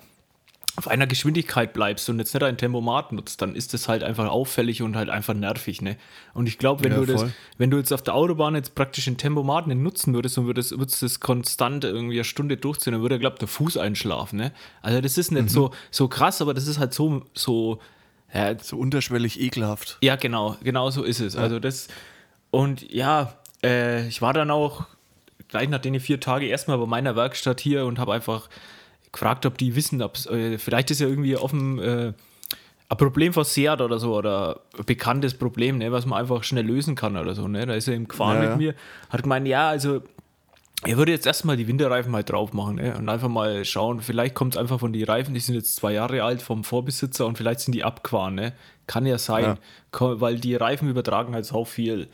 auf 0.77 0.87
einer 0.87 1.07
Geschwindigkeit 1.09 1.73
bleibst 1.73 2.09
und 2.09 2.19
jetzt 2.21 2.35
nicht 2.35 2.43
ein 2.45 2.57
Tempomat 2.57 3.11
nutzt, 3.13 3.43
dann 3.43 3.57
ist 3.57 3.75
das 3.75 3.89
halt 3.89 4.03
einfach 4.05 4.29
auffällig 4.29 4.83
und 4.83 4.95
halt 4.97 5.09
einfach 5.09 5.35
nervig, 5.35 5.83
ne? 5.83 5.97
Und 6.35 6.47
ich 6.49 6.59
glaube, 6.59 6.85
wenn 6.85 6.93
Ja, 6.93 6.99
du 6.99 7.07
das, 7.07 7.21
voll. 7.21 7.33
wenn 7.57 7.71
du 7.71 7.79
jetzt 7.79 7.93
auf 7.93 8.03
der 8.03 8.15
Autobahn 8.15 8.55
jetzt 8.55 8.75
praktisch 8.77 9.07
ein 9.09 9.17
Tempomat 9.17 9.67
nicht 9.67 9.79
nutzen 9.81 10.15
würdest 10.15 10.39
und 10.39 10.47
würdest, 10.47 10.79
würdest 10.79 11.03
das 11.03 11.19
konstant 11.19 11.85
irgendwie 11.85 12.17
eine 12.17 12.25
Stunde 12.25 12.57
durchziehen, 12.57 12.93
dann 12.93 13.03
würde, 13.03 13.19
glaube 13.19 13.39
der 13.39 13.49
Fuß 13.49 13.77
einschlafen, 13.77 14.39
ne? 14.39 14.53
Also 14.83 15.01
das 15.01 15.19
ist 15.19 15.33
nicht 15.33 15.45
Mhm. 15.45 15.49
so, 15.49 15.71
so 15.91 16.07
krass, 16.07 16.41
aber 16.41 16.55
das 16.55 16.69
ist 16.69 16.79
halt 16.79 16.95
so, 16.95 17.23
so, 17.35 17.81
ja, 18.33 18.57
So 18.59 18.77
unterschwellig 18.77 19.41
ekelhaft. 19.41 19.99
ja, 20.03 20.15
genau, 20.17 20.57
genau 20.63 20.91
so 20.91 21.03
ist 21.03 21.21
es. 21.21 21.35
Also 21.35 21.59
das 21.59 21.89
und 22.51 22.89
ja, 22.93 23.35
äh, 23.65 24.07
ich 24.07 24.23
war 24.23 24.33
dann 24.33 24.51
auch 24.51 24.87
gleich 25.49 25.69
nach 25.69 25.81
den 25.81 25.99
vier 25.99 26.21
Tagen 26.21 26.45
erstmal 26.47 26.79
bei 26.79 26.87
meiner 26.87 27.17
Werkstatt 27.17 27.61
hier 27.61 27.85
und 27.87 27.99
habe 27.99 28.13
einfach 28.13 28.49
gefragt, 29.13 29.47
ob 29.47 29.59
die 29.59 29.75
wissen, 29.75 30.03
ob 30.03 30.17
äh, 30.27 30.59
vielleicht 30.59 30.91
ist 30.91 31.01
ja 31.01 31.09
irgendwie 31.09 31.37
offen 31.37 31.79
äh, 31.79 32.13
ein 32.91 32.97
Problem 32.97 33.33
von 33.33 33.45
Seat 33.45 33.81
oder 33.81 33.99
so 33.99 34.17
oder 34.17 34.61
ein 34.79 34.85
bekanntes 34.87 35.35
Problem, 35.35 35.79
ne, 35.79 35.93
was 35.93 36.07
man 36.07 36.19
einfach 36.19 36.43
schnell 36.43 36.67
lösen 36.67 36.95
kann 36.95 37.17
oder 37.17 37.35
so. 37.35 37.47
Ne? 37.47 37.67
Da 37.67 37.75
ist 37.75 37.89
er 37.89 37.95
im 37.95 38.09
gefahren 38.09 38.37
Ja, 38.37 38.41
mit 38.43 38.51
ja. 38.51 38.57
mir, 38.57 38.75
hat 39.11 39.23
gemeint, 39.23 39.47
ja, 39.47 39.69
also 39.69 40.03
er 40.85 40.97
würde 40.97 41.13
jetzt 41.13 41.27
erstmal 41.27 41.57
die 41.57 41.67
Winterreifen 41.67 42.11
mal 42.11 42.23
drauf 42.23 42.53
machen 42.53 42.77
ne? 42.77 42.97
und 42.97 43.09
einfach 43.09 43.29
mal 43.29 43.65
schauen, 43.65 44.01
vielleicht 44.01 44.35
kommt 44.35 44.55
es 44.55 44.59
einfach 44.59 44.79
von 44.79 44.93
den 44.93 45.05
Reifen, 45.05 45.35
die 45.35 45.41
sind 45.41 45.57
jetzt 45.57 45.77
zwei 45.77 45.93
Jahre 45.93 46.23
alt 46.23 46.41
vom 46.41 46.65
Vorbesitzer 46.65 47.27
und 47.27 47.37
vielleicht 47.37 47.61
sind 47.61 47.75
die 47.75 47.85
abgefahren. 47.85 48.37
Ne? 48.37 48.53
Kann 48.87 49.05
ja 49.05 49.19
sein, 49.19 49.45
Ja. 49.45 50.21
Weil 50.21 50.39
die 50.39 50.55
Reifen 50.55 50.89
übertragen 50.89 51.35
halt 51.35 51.47
so 51.47 51.65
viel. 51.65 52.09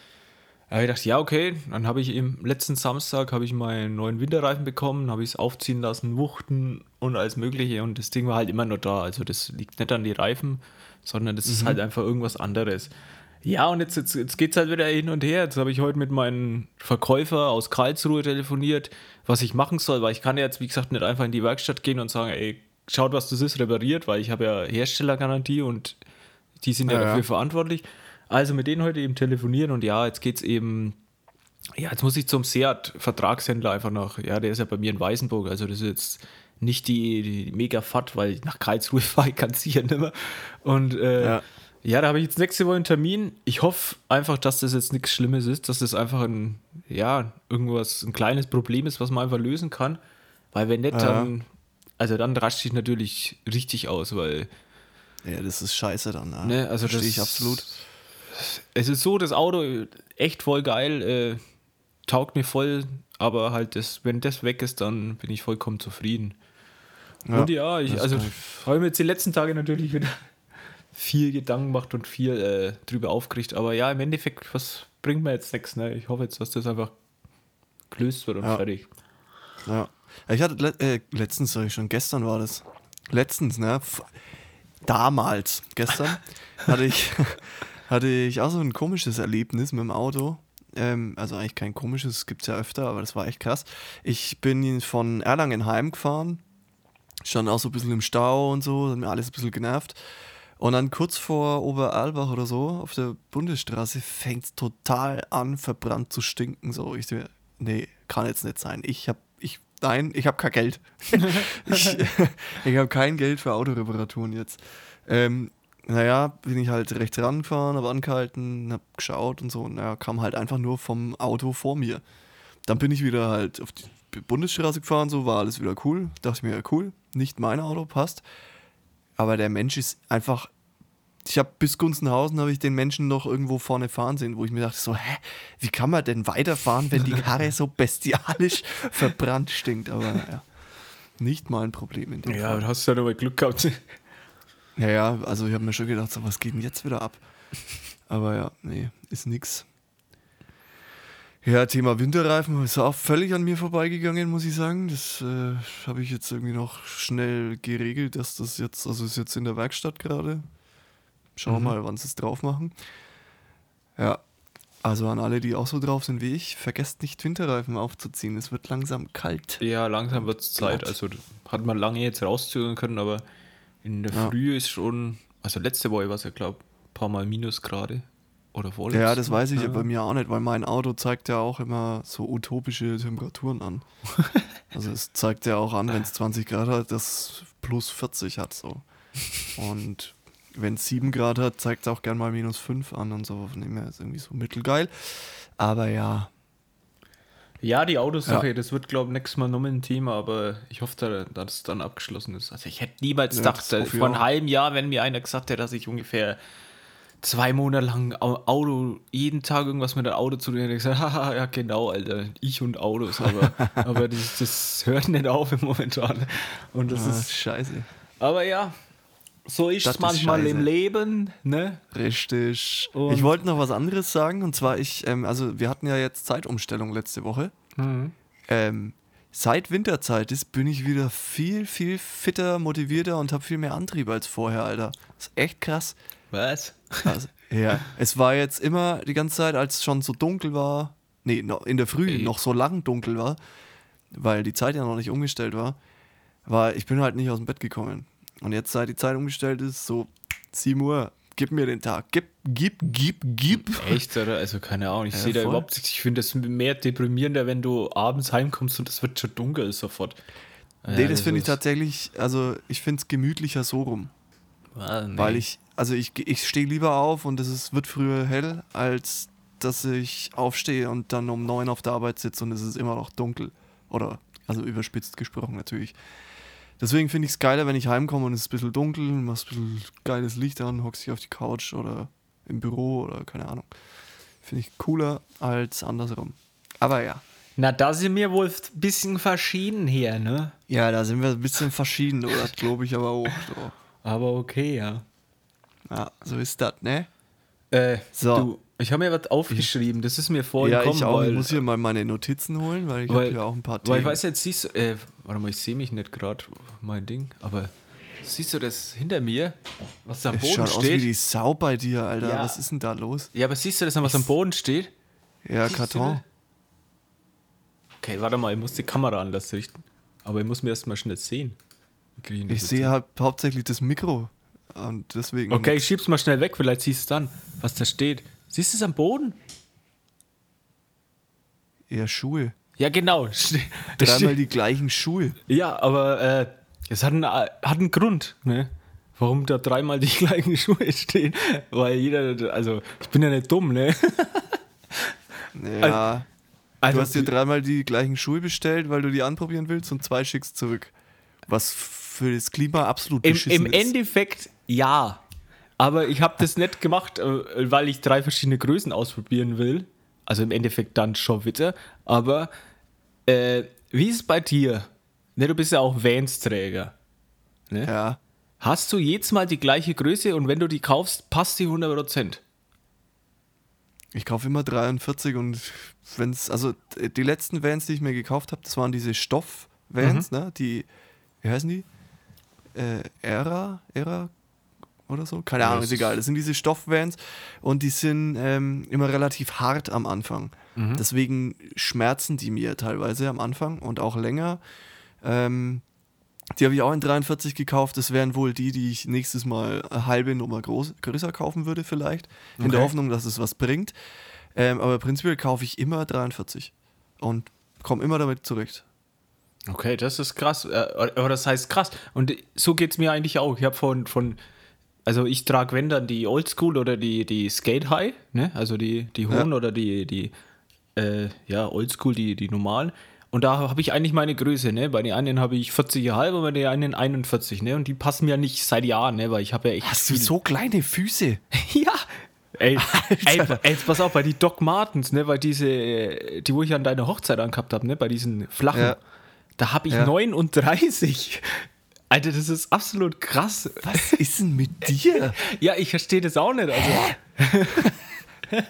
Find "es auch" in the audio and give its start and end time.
191.83-192.03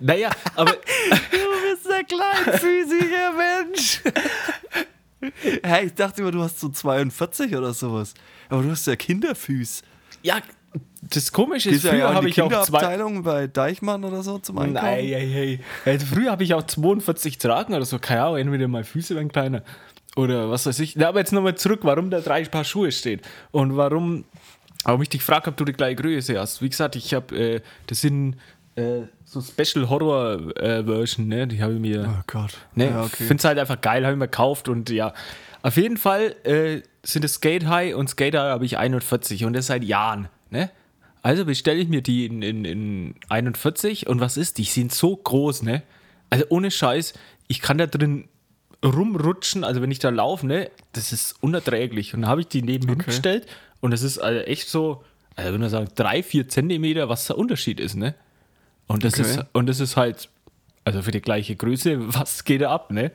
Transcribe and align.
naja, 0.00 0.30
aber 0.54 0.72
Du 1.30 1.38
bist 1.70 1.92
ein 1.92 2.06
kleinfüßiger 2.06 3.32
Mensch. 3.36 4.00
Hey, 5.62 5.84
ich 5.84 5.94
dachte 5.94 6.22
immer, 6.22 6.30
du 6.30 6.40
hast 6.42 6.60
so 6.60 6.70
42 6.70 7.54
oder 7.54 7.74
sowas. 7.74 8.14
Aber 8.48 8.62
du 8.62 8.70
hast 8.70 8.86
ja 8.86 8.96
Kinderfüß. 8.96 9.82
ja, 10.22 10.40
das 11.02 11.30
Komische 11.30 11.68
ist, 11.68 11.82
früher 11.86 11.98
ja 11.98 12.14
habe 12.14 12.30
ich 12.30 12.40
auch 12.40 12.64
zwei. 12.64 12.96
Bei 13.20 13.46
Deichmann 13.46 14.02
oder 14.02 14.22
so 14.22 14.38
zum 14.38 14.56
Einkaufen. 14.56 14.86
Nein, 14.86 15.04
hey, 15.04 15.30
hey. 15.30 15.60
Also 15.84 16.06
früher 16.06 16.30
habe 16.30 16.42
ich 16.42 16.54
auch 16.54 16.62
42 16.62 17.36
tragen 17.36 17.74
oder 17.74 17.84
so. 17.84 17.98
Keine 17.98 18.22
Ahnung, 18.22 18.38
entweder 18.38 18.66
meine 18.66 18.84
Füße 18.84 19.14
werden 19.14 19.30
kleiner 19.30 19.62
oder 20.16 20.50
was 20.50 20.66
weiß 20.66 20.78
ich. 20.80 20.96
Na, 20.96 21.08
aber 21.08 21.20
jetzt 21.20 21.32
nochmal 21.32 21.56
zurück, 21.56 21.80
warum 21.82 22.10
da 22.10 22.20
drei 22.20 22.44
Paar 22.44 22.64
Schuhe 22.64 22.92
stehen 22.92 23.20
und 23.50 23.76
warum, 23.76 24.24
warum 24.84 25.02
ich 25.02 25.08
dich 25.08 25.20
gefragt 25.20 25.48
ob 25.48 25.56
du 25.56 25.64
die 25.64 25.72
gleiche 25.72 25.96
Größe 25.96 26.38
hast. 26.38 26.62
Wie 26.62 26.68
gesagt, 26.68 26.96
ich 26.96 27.14
habe, 27.14 27.36
äh, 27.36 27.60
das 27.86 28.00
sind 28.00 28.36
äh, 28.76 29.02
so 29.24 29.40
Special 29.40 29.88
Horror 29.88 30.56
äh, 30.56 30.84
Version, 30.84 31.28
ne? 31.28 31.46
Die 31.46 31.62
habe 31.62 31.74
ich 31.74 31.80
mir. 31.80 32.08
Oh 32.08 32.22
Gott. 32.26 32.56
Ne, 32.74 32.90
Ja, 32.90 33.02
okay. 33.02 33.24
finde 33.24 33.36
es 33.36 33.44
halt 33.44 33.58
einfach 33.58 33.80
geil, 33.80 34.04
habe 34.04 34.14
ich 34.14 34.18
mir 34.18 34.28
gekauft 34.28 34.68
und 34.68 34.90
ja. 34.90 35.12
Auf 35.62 35.76
jeden 35.76 35.96
Fall 35.96 36.36
äh, 36.44 36.82
sind 37.02 37.24
es 37.24 37.34
Skate 37.34 37.66
High 37.66 37.94
und 37.94 38.08
Skate 38.10 38.34
High 38.34 38.50
habe 38.50 38.64
ich 38.66 38.76
41 38.76 39.44
und 39.44 39.54
das 39.54 39.68
seit 39.68 39.82
Jahren. 39.82 40.28
Ne? 40.50 40.70
Also 41.22 41.46
bestelle 41.46 41.80
ich 41.80 41.88
mir 41.88 42.02
die 42.02 42.26
in, 42.26 42.42
in, 42.42 42.64
in 42.66 43.14
41 43.30 44.06
und 44.08 44.20
was 44.20 44.36
ist? 44.36 44.58
Die 44.58 44.64
sind 44.64 44.92
so 44.92 45.16
groß, 45.16 45.62
ne? 45.62 45.82
Also 46.28 46.44
ohne 46.50 46.70
Scheiß, 46.70 47.14
ich 47.48 47.62
kann 47.62 47.78
da 47.78 47.86
drin 47.86 48.28
rumrutschen, 48.84 49.64
also 49.64 49.80
wenn 49.82 49.90
ich 49.90 49.98
da 49.98 50.10
laufe, 50.10 50.46
ne? 50.46 50.70
Das 50.92 51.12
ist 51.12 51.36
unerträglich. 51.40 52.14
Und 52.14 52.22
dann 52.22 52.30
habe 52.30 52.42
ich 52.42 52.48
die 52.48 52.62
nebenhin 52.62 52.96
Okay. 53.00 53.06
gestellt 53.10 53.46
und 53.80 53.90
das 53.90 54.02
ist 54.02 54.18
also 54.18 54.40
echt 54.40 54.68
so, 54.68 55.02
also 55.36 55.52
wenn 55.52 55.60
man 55.60 55.70
sagt, 55.70 55.98
drei, 55.98 56.22
vier 56.22 56.48
Zentimeter, 56.48 57.08
was 57.08 57.26
der 57.26 57.38
Unterschied 57.38 57.80
ist, 57.80 57.94
ne? 57.96 58.14
Und 58.86 59.04
das, 59.04 59.18
Okay. 59.18 59.22
ist, 59.40 59.46
und 59.54 59.66
das 59.66 59.80
ist 59.80 59.96
halt, 59.96 60.28
also 60.84 61.00
für 61.02 61.10
die 61.10 61.20
gleiche 61.22 61.56
Größe, 61.56 61.96
was 62.14 62.44
geht 62.44 62.60
da 62.60 62.70
ab, 62.72 62.90
ne? 62.90 63.10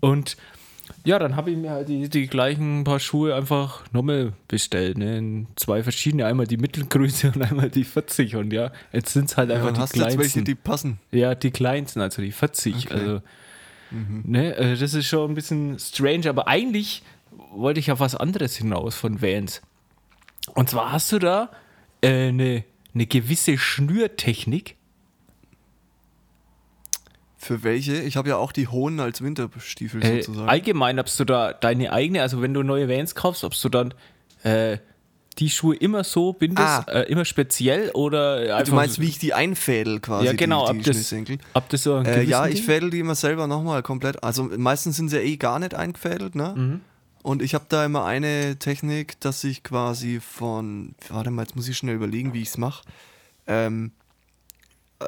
Und 0.00 0.36
ja, 1.04 1.18
dann 1.18 1.36
habe 1.36 1.50
ich 1.52 1.56
mir 1.56 1.70
halt 1.70 1.88
die, 1.88 2.08
die 2.08 2.26
gleichen 2.26 2.84
paar 2.84 2.98
Schuhe 3.00 3.34
einfach 3.34 3.84
nochmal 3.92 4.32
bestellt, 4.48 4.98
ne? 4.98 5.16
In 5.18 5.46
zwei 5.56 5.82
verschiedene, 5.82 6.26
einmal 6.26 6.46
die 6.46 6.56
Mittelgröße 6.56 7.30
und 7.34 7.42
einmal 7.42 7.70
die 7.70 7.84
40 7.84 8.36
und 8.36 8.52
ja, 8.52 8.72
jetzt 8.92 9.12
sind 9.12 9.30
es 9.30 9.36
halt 9.36 9.50
Ja, 9.50 9.56
einfach 9.56 9.68
und 9.68 9.76
die 9.76 9.80
hast 9.80 9.94
du 9.94 10.00
jetzt 10.00 10.08
kleinsten. 10.08 10.20
welche, 10.40 10.42
die 10.44 10.54
passen? 10.56 10.98
Ja, 11.12 11.34
die 11.36 11.50
kleinsten, 11.52 12.00
also 12.00 12.20
die 12.20 12.32
40. 12.32 12.74
Okay. 12.86 12.94
Also, 12.94 13.22
ne, 14.24 14.54
äh, 14.56 14.76
das 14.76 14.94
ist 14.94 15.06
schon 15.06 15.30
ein 15.30 15.34
bisschen 15.34 15.78
strange, 15.78 16.28
aber 16.28 16.48
eigentlich 16.48 17.02
wollte 17.52 17.80
ich 17.80 17.90
auf 17.92 18.00
was 18.00 18.14
anderes 18.14 18.56
hinaus 18.56 18.94
von 18.94 19.20
Vans. 19.22 19.60
Und 20.54 20.70
zwar 20.70 20.92
hast 20.92 21.12
du 21.12 21.18
da 21.18 21.50
äh, 22.00 22.28
eine, 22.28 22.64
eine 22.94 23.06
gewisse 23.06 23.56
Schnürtechnik. 23.58 24.76
Für 27.36 27.64
welche? 27.64 27.96
Ich 28.02 28.16
habe 28.16 28.28
ja 28.28 28.36
auch 28.36 28.52
die 28.52 28.68
hohen 28.68 29.00
als 29.00 29.20
Winterstiefel 29.20 30.02
Äh, 30.04 30.22
sozusagen. 30.22 30.48
allgemein, 30.48 30.98
ob 31.00 31.06
du 31.16 31.24
da 31.24 31.52
deine 31.52 31.92
eigene, 31.92 32.22
also 32.22 32.40
wenn 32.40 32.54
du 32.54 32.62
neue 32.62 32.88
Vans 32.88 33.14
kaufst, 33.14 33.42
ob 33.44 33.52
du 33.60 33.68
dann 33.68 33.94
äh, 34.44 34.78
die 35.38 35.50
Schuhe 35.50 35.74
immer 35.76 36.04
so 36.04 36.32
bindest, 36.32 36.66
Ah. 36.66 36.84
äh, 36.88 37.10
immer 37.10 37.24
speziell 37.24 37.90
oder 37.92 38.62
du 38.64 38.74
meinst, 38.74 39.00
wie 39.00 39.08
ich 39.08 39.18
die 39.18 39.32
einfädel 39.34 40.00
quasi, 40.00 40.26
ja, 40.26 40.32
genau, 40.32 40.66
die, 40.72 40.78
die 40.80 40.90
ob, 40.90 40.94
das, 40.96 41.14
ob 41.54 41.68
das 41.70 41.82
so 41.82 41.98
Äh, 41.98 42.24
ja, 42.24 42.46
ich 42.46 42.62
fädel 42.62 42.90
die 42.90 42.98
immer 43.00 43.14
selber 43.14 43.46
nochmal 43.46 43.82
komplett. 43.82 44.22
Also 44.22 44.44
meistens 44.44 44.96
sind 44.96 45.08
sie 45.08 45.16
ja 45.16 45.22
eh 45.22 45.36
gar 45.36 45.58
nicht 45.58 45.74
eingefädelt, 45.74 46.34
ne? 46.34 46.54
Mhm. 46.56 46.80
Und 47.22 47.40
ich 47.40 47.54
habe 47.54 47.66
da 47.68 47.84
immer 47.84 48.04
eine 48.04 48.58
Technik, 48.58 49.20
dass 49.20 49.44
ich 49.44 49.62
quasi 49.62 50.18
von, 50.20 50.94
warte 51.08 51.30
mal, 51.30 51.42
jetzt 51.42 51.54
muss 51.54 51.68
ich 51.68 51.76
schnell 51.78 51.94
überlegen, 51.94 52.34
wie 52.34 52.42
ich 52.42 52.48
es 52.48 52.58
mache. 52.58 52.82
Ähm, 53.46 53.92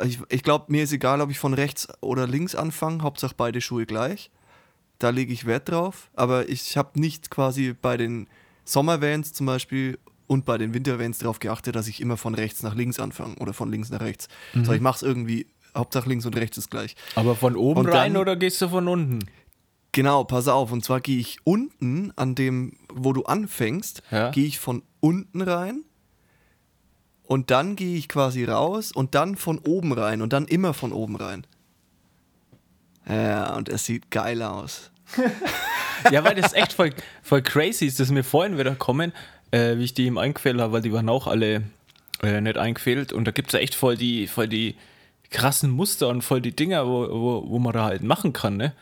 ich 0.05 0.21
ich 0.29 0.43
glaube, 0.43 0.67
mir 0.69 0.85
ist 0.85 0.93
egal, 0.93 1.21
ob 1.21 1.31
ich 1.31 1.39
von 1.39 1.55
rechts 1.55 1.89
oder 2.01 2.27
links 2.27 2.55
anfange, 2.55 3.03
Hauptsache 3.03 3.35
beide 3.37 3.61
Schuhe 3.61 3.85
gleich. 3.87 4.31
Da 5.01 5.11
lege 5.11 5.33
ich 5.33 5.45
Wert 5.45 5.69
drauf, 5.71 6.09
aber 6.15 6.49
ich 6.49 6.77
habe 6.77 6.99
nicht 7.01 7.31
quasi 7.31 7.75
bei 7.81 7.97
den 7.97 8.29
Sommervans 8.65 9.33
zum 9.33 9.47
Beispiel 9.47 9.99
und 10.27 10.45
bei 10.45 10.57
den 10.59 10.73
Wintervans 10.75 11.19
darauf 11.19 11.39
geachtet, 11.39 11.77
dass 11.77 11.87
ich 11.89 12.01
immer 12.01 12.17
von 12.17 12.35
rechts 12.35 12.63
nach 12.63 12.75
links 12.75 12.99
anfange 13.01 13.37
oder 13.37 13.53
von 13.53 13.71
links 13.71 13.91
nach 13.91 14.01
rechts. 14.01 14.29
So, 14.55 14.73
ich 14.73 14.81
mache 14.81 14.97
es 14.97 15.03
irgendwie, 15.03 15.47
Hauptsache 15.77 16.09
links 16.09 16.25
und 16.27 16.37
rechts 16.37 16.57
ist 16.59 16.71
gleich. 16.71 16.97
Aber 17.15 17.35
von 17.37 17.57
oben 17.57 17.81
Und 17.81 17.87
rein 17.89 18.15
dann- 18.15 18.23
oder 18.23 18.37
gehst 18.37 18.61
du 18.63 18.69
von 18.69 18.89
unten? 18.89 19.21
Genau, 19.93 20.25
pass 20.25 20.49
auf. 20.49 20.73
Und 20.73 20.85
zwar 20.85 21.01
gehe 21.01 21.19
ich 21.19 21.39
unten 21.45 22.13
an 22.17 22.35
dem, 22.35 22.73
wo 22.93 23.13
du 23.13 23.25
anfängst, 23.25 24.03
Ja. 24.11 24.31
gehe 24.31 24.47
ich 24.47 24.59
von 24.59 24.83
unten 25.01 25.41
rein 25.43 25.83
und 27.23 27.51
dann 27.51 27.77
gehe 27.77 27.97
ich 27.97 28.09
quasi 28.09 28.45
raus 28.45 28.91
und 28.93 29.15
dann 29.15 29.37
von 29.37 29.59
oben 29.59 29.93
rein 29.93 30.21
und 30.23 30.33
dann 30.33 30.47
immer 30.47 30.75
von 30.75 30.93
oben 30.93 31.17
rein. 31.17 31.47
Ja, 33.09 33.55
und 33.55 33.69
es 33.69 33.85
sieht 33.85 34.11
geil 34.11 34.43
aus. 34.43 34.91
Ja, 36.11 36.23
weil 36.23 36.35
das 36.35 36.53
echt 36.53 36.75
voll, 36.75 36.91
voll 37.23 37.41
crazy 37.41 37.87
ist, 37.87 37.99
dass 37.99 38.11
mir 38.11 38.25
vorhin 38.25 38.59
wieder 38.59 38.75
kommen, 38.75 39.13
äh, 39.55 39.79
wie 39.79 39.85
ich 39.85 39.95
die 39.95 40.07
ihm 40.07 40.19
eingefällt 40.19 40.61
habe, 40.61 40.73
weil 40.73 40.83
die 40.83 40.93
waren 40.93 41.09
auch 41.09 41.27
alle 41.27 41.63
äh, 42.23 42.41
nicht 42.41 42.59
eingefällt. 42.59 43.13
Und 43.13 43.25
da 43.27 43.31
gibt 43.31 43.49
es 43.49 43.53
ja 43.53 43.61
echt 43.61 43.75
voll 43.75 43.97
die, 43.97 44.27
voll 44.27 44.49
die 44.49 44.75
krassen 45.31 45.71
Muster 45.71 46.09
und 46.09 46.23
voll 46.23 46.41
die 46.41 46.55
Dinger, 46.55 46.87
wo, 46.87 47.09
wo, 47.11 47.45
wo 47.49 47.59
man 47.59 47.73
da 47.73 47.85
halt 47.85 48.03
machen 48.03 48.33
kann, 48.33 48.57
ne? 48.57 48.73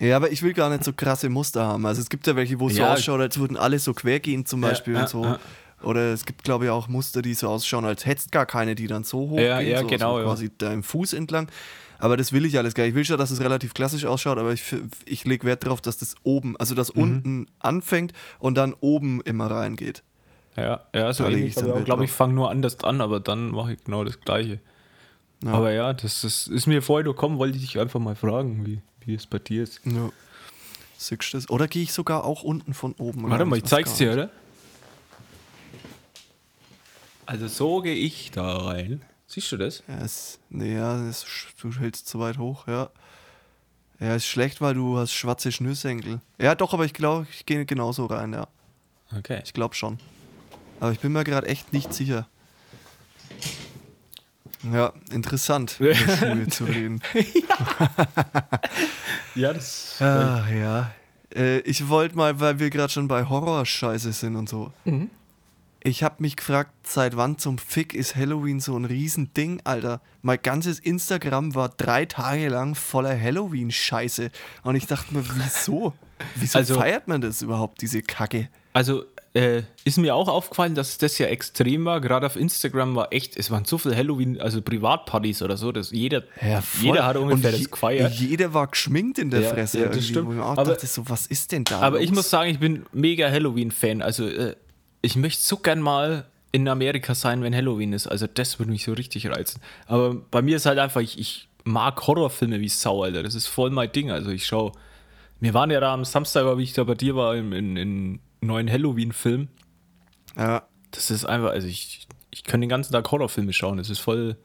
Ja, 0.00 0.16
aber 0.16 0.30
ich 0.32 0.42
will 0.42 0.52
gar 0.54 0.70
nicht 0.70 0.84
so 0.84 0.92
krasse 0.92 1.28
Muster 1.28 1.64
haben. 1.64 1.86
Also 1.86 2.00
es 2.00 2.08
gibt 2.10 2.26
ja 2.26 2.34
welche, 2.36 2.58
wo 2.60 2.66
es 2.68 2.74
so 2.74 2.82
Ja. 2.82 2.92
ausschaut, 2.92 3.20
als 3.20 3.38
würden 3.38 3.56
alle 3.56 3.78
so 3.78 3.94
quer 3.94 4.18
gehen 4.20 4.44
zum 4.44 4.60
Beispiel 4.60 4.94
ja, 4.94 5.00
und 5.02 5.08
so. 5.08 5.24
ja. 5.24 5.38
Oder 5.82 6.12
es 6.12 6.24
gibt, 6.26 6.42
glaube 6.44 6.64
ich, 6.64 6.70
auch 6.70 6.88
Muster, 6.88 7.20
die 7.22 7.34
so 7.34 7.48
ausschauen, 7.48 7.84
als 7.84 8.04
hättest 8.06 8.32
gar 8.32 8.46
keine, 8.46 8.74
die 8.74 8.86
dann 8.86 9.04
so 9.04 9.18
hoch 9.30 9.38
Ja, 9.38 9.60
gehen, 9.60 9.70
ja, 9.70 9.80
so, 9.80 9.86
genau, 9.86 10.14
so 10.14 10.18
ja. 10.20 10.24
quasi 10.24 10.50
deinem 10.56 10.82
Fuß 10.82 11.12
entlang. 11.12 11.48
Aber 11.98 12.16
das 12.16 12.32
will 12.32 12.44
ich 12.44 12.58
alles 12.58 12.74
gar 12.74 12.82
nicht. 12.84 12.90
Ich 12.90 12.96
will 12.96 13.04
schon, 13.04 13.18
dass 13.18 13.30
es 13.30 13.40
relativ 13.40 13.72
klassisch 13.72 14.04
ausschaut, 14.04 14.36
aber 14.38 14.52
ich, 14.52 14.62
ich 15.06 15.24
lege 15.24 15.46
Wert 15.46 15.64
darauf, 15.64 15.80
dass 15.80 15.96
das 15.96 16.16
oben, 16.22 16.56
also 16.58 16.74
Mhm. 16.74 16.76
das 16.76 16.90
unten 16.90 17.46
anfängt 17.60 18.12
und 18.40 18.56
dann 18.56 18.74
oben 18.80 19.20
immer 19.22 19.50
reingeht. 19.50 20.02
Ja, 20.56 20.86
ja, 20.94 21.12
so 21.12 21.26
ich 21.26 21.34
ähnlich. 21.34 21.56
ich 21.56 21.62
glaube, 21.62 21.84
drauf. 21.84 22.00
ich 22.02 22.12
fange 22.12 22.34
nur 22.34 22.50
anders 22.50 22.82
an, 22.84 23.00
aber 23.00 23.20
dann 23.20 23.50
mache 23.50 23.72
ich 23.72 23.84
genau 23.84 24.04
das 24.04 24.20
Gleiche. 24.20 24.60
Ja. 25.42 25.52
Aber 25.52 25.72
ja, 25.72 25.92
das 25.92 26.24
ist, 26.24 26.46
ist 26.46 26.66
mir 26.66 26.80
vorher 26.80 27.04
gekommen, 27.04 27.38
wollte 27.38 27.56
ich 27.56 27.64
dich 27.64 27.78
einfach 27.78 28.00
mal 28.00 28.14
fragen, 28.14 28.64
wie, 28.64 28.80
wie 29.04 29.14
es 29.14 29.26
bei 29.26 29.38
dir 29.38 29.64
ist. 29.64 29.80
Ja. 29.84 30.10
Siehst 30.96 31.32
du 31.32 31.36
das? 31.36 31.50
Oder 31.50 31.68
gehe 31.68 31.82
ich 31.82 31.92
sogar 31.92 32.24
auch 32.24 32.42
unten 32.42 32.72
von 32.72 32.94
oben 32.98 33.28
Warte 33.28 33.44
mal, 33.44 33.56
ich 33.58 33.64
zeig's 33.64 33.96
dir, 33.96 34.12
oder? 34.12 34.30
Also 37.26 37.48
so 37.48 37.80
gehe 37.80 37.94
ich 37.94 38.30
da 38.30 38.56
rein. 38.58 39.02
Siehst 39.26 39.50
du 39.52 39.56
das? 39.56 39.82
Ja, 39.88 39.98
es, 40.04 40.38
nee, 40.50 40.74
ja, 40.74 41.08
es, 41.08 41.26
du 41.60 41.72
hältst 41.72 42.06
zu 42.06 42.20
weit 42.20 42.38
hoch, 42.38 42.68
ja. 42.68 42.90
Ja, 44.00 44.14
ist 44.14 44.26
schlecht, 44.26 44.60
weil 44.60 44.74
du 44.74 44.98
hast 44.98 45.12
schwarze 45.12 45.50
Schnürsenkel. 45.50 46.20
Ja, 46.38 46.54
doch, 46.54 46.74
aber 46.74 46.84
ich 46.84 46.92
glaube, 46.92 47.26
ich 47.30 47.46
gehe 47.46 47.64
genauso 47.64 48.06
rein, 48.06 48.32
ja. 48.32 48.48
Okay. 49.16 49.40
Ich 49.44 49.52
glaube 49.52 49.74
schon. 49.74 49.98
Aber 50.84 50.92
ich 50.92 51.00
bin 51.00 51.12
mir 51.12 51.24
gerade 51.24 51.46
echt 51.46 51.72
nicht 51.72 51.94
sicher. 51.94 52.28
Ja, 54.70 54.92
interessant, 55.10 55.76
über 55.80 55.94
Schuhe 55.94 56.46
zu 56.48 56.64
reden. 56.64 57.00
Ja, 59.34 59.52
das. 59.54 59.96
Ach 60.00 60.48
ja. 60.50 60.92
Äh, 61.34 61.60
ich 61.60 61.88
wollte 61.88 62.16
mal, 62.16 62.38
weil 62.38 62.58
wir 62.60 62.68
gerade 62.68 62.92
schon 62.92 63.08
bei 63.08 63.24
Horrorscheiße 63.24 64.12
sind 64.12 64.36
und 64.36 64.48
so. 64.48 64.72
Ich 65.82 66.02
habe 66.04 66.16
mich 66.18 66.36
gefragt, 66.36 66.70
seit 66.86 67.16
wann 67.16 67.38
zum 67.38 67.56
Fick 67.58 67.94
ist 67.94 68.14
Halloween 68.14 68.60
so 68.60 68.76
ein 68.78 68.84
Riesending, 68.84 69.60
Alter? 69.64 70.02
Mein 70.22 70.38
ganzes 70.42 70.78
Instagram 70.78 71.54
war 71.54 71.70
drei 71.70 72.04
Tage 72.04 72.48
lang 72.50 72.74
voller 72.76 73.18
Halloween-Scheiße. 73.18 74.30
Und 74.62 74.76
ich 74.76 74.86
dachte 74.86 75.12
mir, 75.14 75.24
wieso? 75.34 75.94
Wieso 76.36 76.58
Also- 76.58 76.74
feiert 76.78 77.08
man 77.08 77.20
das 77.22 77.40
überhaupt, 77.42 77.80
diese 77.80 78.02
Kacke? 78.02 78.50
Also 78.72 79.04
äh, 79.34 79.62
ist 79.84 79.98
mir 79.98 80.14
auch 80.14 80.28
aufgefallen, 80.28 80.74
dass 80.76 80.96
das 80.98 81.18
ja 81.18 81.26
extrem 81.26 81.84
war. 81.84 82.00
Gerade 82.00 82.24
auf 82.26 82.36
Instagram 82.36 82.94
war 82.94 83.12
echt, 83.12 83.36
es 83.36 83.50
waren 83.50 83.64
so 83.64 83.78
viele 83.78 83.96
Halloween, 83.96 84.40
also 84.40 84.62
Privatpartys 84.62 85.42
oder 85.42 85.56
so, 85.56 85.72
dass 85.72 85.90
jeder, 85.90 86.22
voll. 86.22 86.62
jeder 86.82 87.04
hat 87.06 87.16
ungefähr 87.16 87.52
Und 87.52 87.60
das 87.60 87.70
gefeiert. 87.70 88.12
Jeder 88.14 88.54
war 88.54 88.68
geschminkt 88.68 89.18
in 89.18 89.30
der 89.30 89.40
Ja, 89.40 89.50
Fresse. 89.50 89.80
ja, 89.80 89.88
das 89.88 90.06
stimmt. 90.06 90.26
Wo 90.28 90.30
ich 90.30 90.36
mir 90.38 90.44
auch 90.44 90.56
Aber- 90.56 90.64
dachte, 90.72 90.86
so, 90.86 91.08
was 91.08 91.26
ist 91.26 91.50
denn 91.52 91.64
da? 91.64 91.80
Aber 91.80 92.00
ich 92.00 92.10
los? 92.10 92.16
muss 92.16 92.30
sagen, 92.30 92.50
ich 92.50 92.60
bin 92.60 92.86
mega 92.92 93.28
Halloween-Fan. 93.28 94.02
Also 94.02 94.26
äh, 94.28 94.54
ich 95.02 95.16
möchte 95.16 95.42
so 95.42 95.56
gern 95.56 95.80
mal 95.80 96.26
in 96.52 96.68
Amerika 96.68 97.16
sein, 97.16 97.42
wenn 97.42 97.54
Halloween 97.54 97.92
ist. 97.92 98.06
Also 98.06 98.28
das 98.32 98.60
würde 98.60 98.70
mich 98.70 98.84
so 98.84 98.92
richtig 98.92 99.26
reizen. 99.28 99.60
Aber 99.88 100.14
bei 100.14 100.40
mir 100.42 100.54
ist 100.56 100.66
halt 100.66 100.78
einfach, 100.78 101.00
ich, 101.00 101.18
ich 101.18 101.48
mag 101.64 102.06
Horrorfilme 102.06 102.60
wie 102.60 102.68
Sau, 102.68 103.02
Alter. 103.02 103.24
Das 103.24 103.34
ist 103.34 103.48
voll 103.48 103.70
mein 103.70 103.90
Ding. 103.90 104.12
Also 104.12 104.30
ich 104.30 104.46
schaue. 104.46 104.70
Wir 105.40 105.52
waren 105.54 105.70
ja 105.72 105.80
da 105.80 105.92
am 105.92 106.04
Samstag, 106.04 106.56
wie 106.56 106.62
ich 106.62 106.72
da 106.72 106.84
bei 106.84 106.94
dir 106.94 107.16
war, 107.16 107.34
in, 107.34 107.76
in 107.76 108.20
neuen 108.46 108.70
Halloween-Film. 108.70 109.48
Ja, 110.36 110.62
Das 110.90 111.10
ist 111.10 111.24
einfach, 111.24 111.50
also 111.50 111.66
ich, 111.66 112.06
ich 112.30 112.44
kann 112.44 112.60
den 112.60 112.70
ganzen 112.70 112.92
Tag 112.92 113.10
Horrorfilme 113.10 113.52
schauen. 113.52 113.78
Das 113.78 113.90
ist 113.90 113.98
voll 113.98 114.36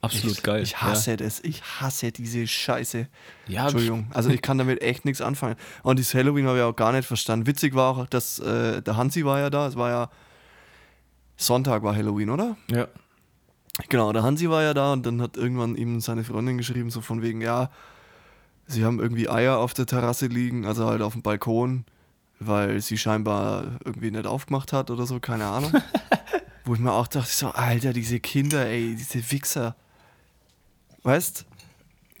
absolut 0.00 0.38
ich, 0.38 0.42
geil. 0.42 0.62
Ich 0.62 0.80
hasse 0.80 1.16
das. 1.16 1.40
Ich 1.40 1.62
hasse 1.62 2.12
diese 2.12 2.46
Scheiße. 2.46 3.06
Ja, 3.48 3.62
Entschuldigung. 3.64 4.06
Also 4.12 4.30
ich 4.30 4.42
kann 4.42 4.58
damit 4.58 4.82
echt 4.82 5.04
nichts 5.04 5.20
anfangen. 5.20 5.56
Und 5.82 5.98
dieses 5.98 6.14
Halloween 6.14 6.46
habe 6.46 6.58
ich 6.58 6.64
auch 6.64 6.76
gar 6.76 6.92
nicht 6.92 7.06
verstanden. 7.06 7.46
Witzig 7.46 7.74
war 7.74 7.96
auch, 7.96 8.06
dass 8.06 8.38
äh, 8.38 8.82
der 8.82 8.96
Hansi 8.96 9.24
war 9.24 9.38
ja 9.38 9.50
da. 9.50 9.66
Es 9.66 9.76
war 9.76 9.90
ja 9.90 10.10
Sonntag 11.36 11.82
war 11.82 11.94
Halloween, 11.94 12.30
oder? 12.30 12.56
Ja. 12.70 12.78
ja. 12.78 12.88
Genau, 13.88 14.12
der 14.12 14.22
Hansi 14.22 14.50
war 14.50 14.62
ja 14.62 14.74
da 14.74 14.92
und 14.92 15.06
dann 15.06 15.22
hat 15.22 15.36
irgendwann 15.36 15.74
ihm 15.74 16.00
seine 16.00 16.24
Freundin 16.24 16.58
geschrieben, 16.58 16.90
so 16.90 17.00
von 17.00 17.22
wegen, 17.22 17.40
ja, 17.40 17.70
sie 18.66 18.84
haben 18.84 19.00
irgendwie 19.00 19.28
Eier 19.28 19.58
auf 19.58 19.72
der 19.72 19.86
Terrasse 19.86 20.26
liegen, 20.26 20.66
also 20.66 20.86
halt 20.86 21.00
auf 21.00 21.14
dem 21.14 21.22
Balkon, 21.22 21.84
weil 22.40 22.80
sie 22.80 22.98
scheinbar 22.98 23.78
irgendwie 23.84 24.10
nicht 24.10 24.26
aufgemacht 24.26 24.72
hat 24.72 24.90
oder 24.90 25.06
so, 25.06 25.20
keine 25.20 25.46
Ahnung. 25.46 25.72
Wo 26.64 26.74
ich 26.74 26.80
mir 26.80 26.92
auch 26.92 27.06
dachte, 27.06 27.30
so, 27.30 27.48
Alter, 27.48 27.92
diese 27.92 28.20
Kinder, 28.20 28.66
ey, 28.66 28.94
diese 28.96 29.30
Wichser. 29.30 29.76
Weißt 31.02 31.46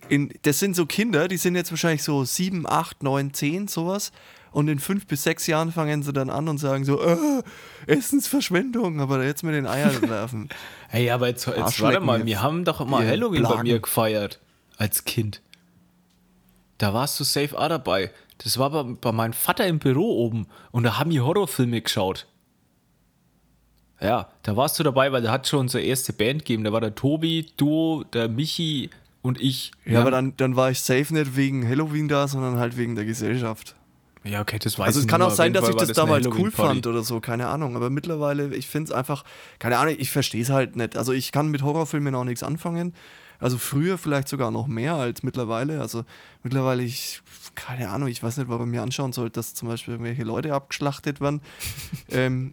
in, 0.08 0.32
das 0.42 0.58
sind 0.58 0.74
so 0.74 0.86
Kinder, 0.86 1.28
die 1.28 1.36
sind 1.36 1.54
jetzt 1.54 1.70
wahrscheinlich 1.70 2.02
so 2.02 2.24
7, 2.24 2.66
8, 2.68 3.02
9, 3.02 3.32
10, 3.32 3.68
sowas. 3.68 4.12
Und 4.52 4.66
in 4.66 4.80
fünf 4.80 5.06
bis 5.06 5.22
sechs 5.22 5.46
Jahren 5.46 5.70
fangen 5.70 6.02
sie 6.02 6.12
dann 6.12 6.28
an 6.28 6.48
und 6.48 6.58
sagen 6.58 6.84
so, 6.84 7.00
äh, 7.00 7.42
Essensverschwendung, 7.86 9.00
aber 9.00 9.24
jetzt 9.24 9.44
mit 9.44 9.54
den 9.54 9.66
Eiern 9.66 10.08
werfen. 10.08 10.48
Hey, 10.88 11.08
aber 11.10 11.28
jetzt, 11.28 11.46
jetzt 11.46 11.80
warte 11.80 12.00
mal, 12.00 12.26
wir 12.26 12.42
haben 12.42 12.64
doch 12.64 12.84
mal 12.84 13.06
Halloween 13.06 13.44
bei 13.44 13.48
Blagen. 13.50 13.62
mir 13.62 13.78
gefeiert. 13.78 14.40
Als 14.76 15.04
Kind. 15.04 15.40
Da 16.78 16.92
warst 16.92 17.20
du 17.20 17.22
safe 17.22 17.56
auch 17.56 17.68
dabei. 17.68 18.10
Das 18.42 18.58
war 18.58 18.70
bei, 18.70 18.82
bei 18.82 19.12
meinem 19.12 19.32
Vater 19.32 19.66
im 19.66 19.78
Büro 19.78 20.24
oben 20.24 20.46
und 20.70 20.84
da 20.84 20.98
haben 20.98 21.10
wir 21.10 21.24
Horrorfilme 21.24 21.80
geschaut. 21.80 22.26
Ja, 24.00 24.28
da 24.42 24.56
warst 24.56 24.78
du 24.78 24.82
dabei, 24.82 25.12
weil 25.12 25.22
da 25.22 25.30
hat 25.30 25.46
schon 25.46 25.60
unsere 25.60 25.84
erste 25.84 26.14
Band 26.14 26.40
gegeben. 26.40 26.64
Da 26.64 26.72
war 26.72 26.80
der 26.80 26.94
Tobi, 26.94 27.46
du, 27.58 28.04
der 28.14 28.28
Michi 28.28 28.88
und 29.20 29.38
ich. 29.40 29.72
Wir 29.84 29.94
Ja, 29.94 30.00
aber 30.00 30.10
dann, 30.10 30.34
dann 30.38 30.56
war 30.56 30.70
ich 30.70 30.80
safe 30.80 31.12
nicht 31.12 31.36
wegen 31.36 31.68
Halloween 31.68 32.08
da, 32.08 32.26
sondern 32.26 32.58
halt 32.58 32.78
wegen 32.78 32.94
der 32.94 33.04
Gesellschaft. 33.04 33.76
Ja, 34.24 34.40
okay, 34.40 34.58
das 34.58 34.78
weiß 34.78 34.86
Also 34.86 35.00
ich 35.00 35.06
es 35.06 35.10
kann 35.10 35.22
auch 35.22 35.30
sein, 35.30 35.52
dass 35.52 35.68
ich 35.68 35.74
das 35.74 35.88
eine 35.90 35.94
damals 35.94 36.26
cool 36.26 36.50
fand 36.50 36.86
oder 36.86 37.02
so, 37.02 37.20
keine 37.20 37.48
Ahnung. 37.48 37.76
Aber 37.76 37.90
mittlerweile, 37.90 38.54
ich 38.54 38.66
finde 38.66 38.90
es 38.90 38.92
einfach, 38.92 39.24
keine 39.58 39.78
Ahnung, 39.78 39.96
ich 39.98 40.10
verstehe 40.10 40.42
es 40.42 40.50
halt 40.50 40.76
nicht. 40.76 40.96
Also 40.96 41.12
ich 41.12 41.32
kann 41.32 41.48
mit 41.48 41.62
Horrorfilmen 41.62 42.14
auch 42.14 42.24
nichts 42.24 42.42
anfangen. 42.42 42.94
Also 43.40 43.56
früher 43.58 43.96
vielleicht 43.98 44.28
sogar 44.28 44.50
noch 44.50 44.66
mehr 44.66 44.94
als 44.94 45.22
mittlerweile. 45.22 45.80
Also 45.80 46.04
mittlerweile, 46.42 46.82
ich, 46.82 47.22
keine 47.54 47.88
Ahnung, 47.88 48.08
ich 48.08 48.22
weiß 48.22 48.36
nicht, 48.36 48.48
warum 48.50 48.70
mir 48.70 48.82
anschauen 48.82 49.12
sollte, 49.12 49.32
dass 49.40 49.54
zum 49.54 49.68
Beispiel 49.68 49.94
irgendwelche 49.94 50.24
Leute 50.24 50.52
abgeschlachtet 50.54 51.20
werden. 51.20 51.40
ähm, 52.10 52.52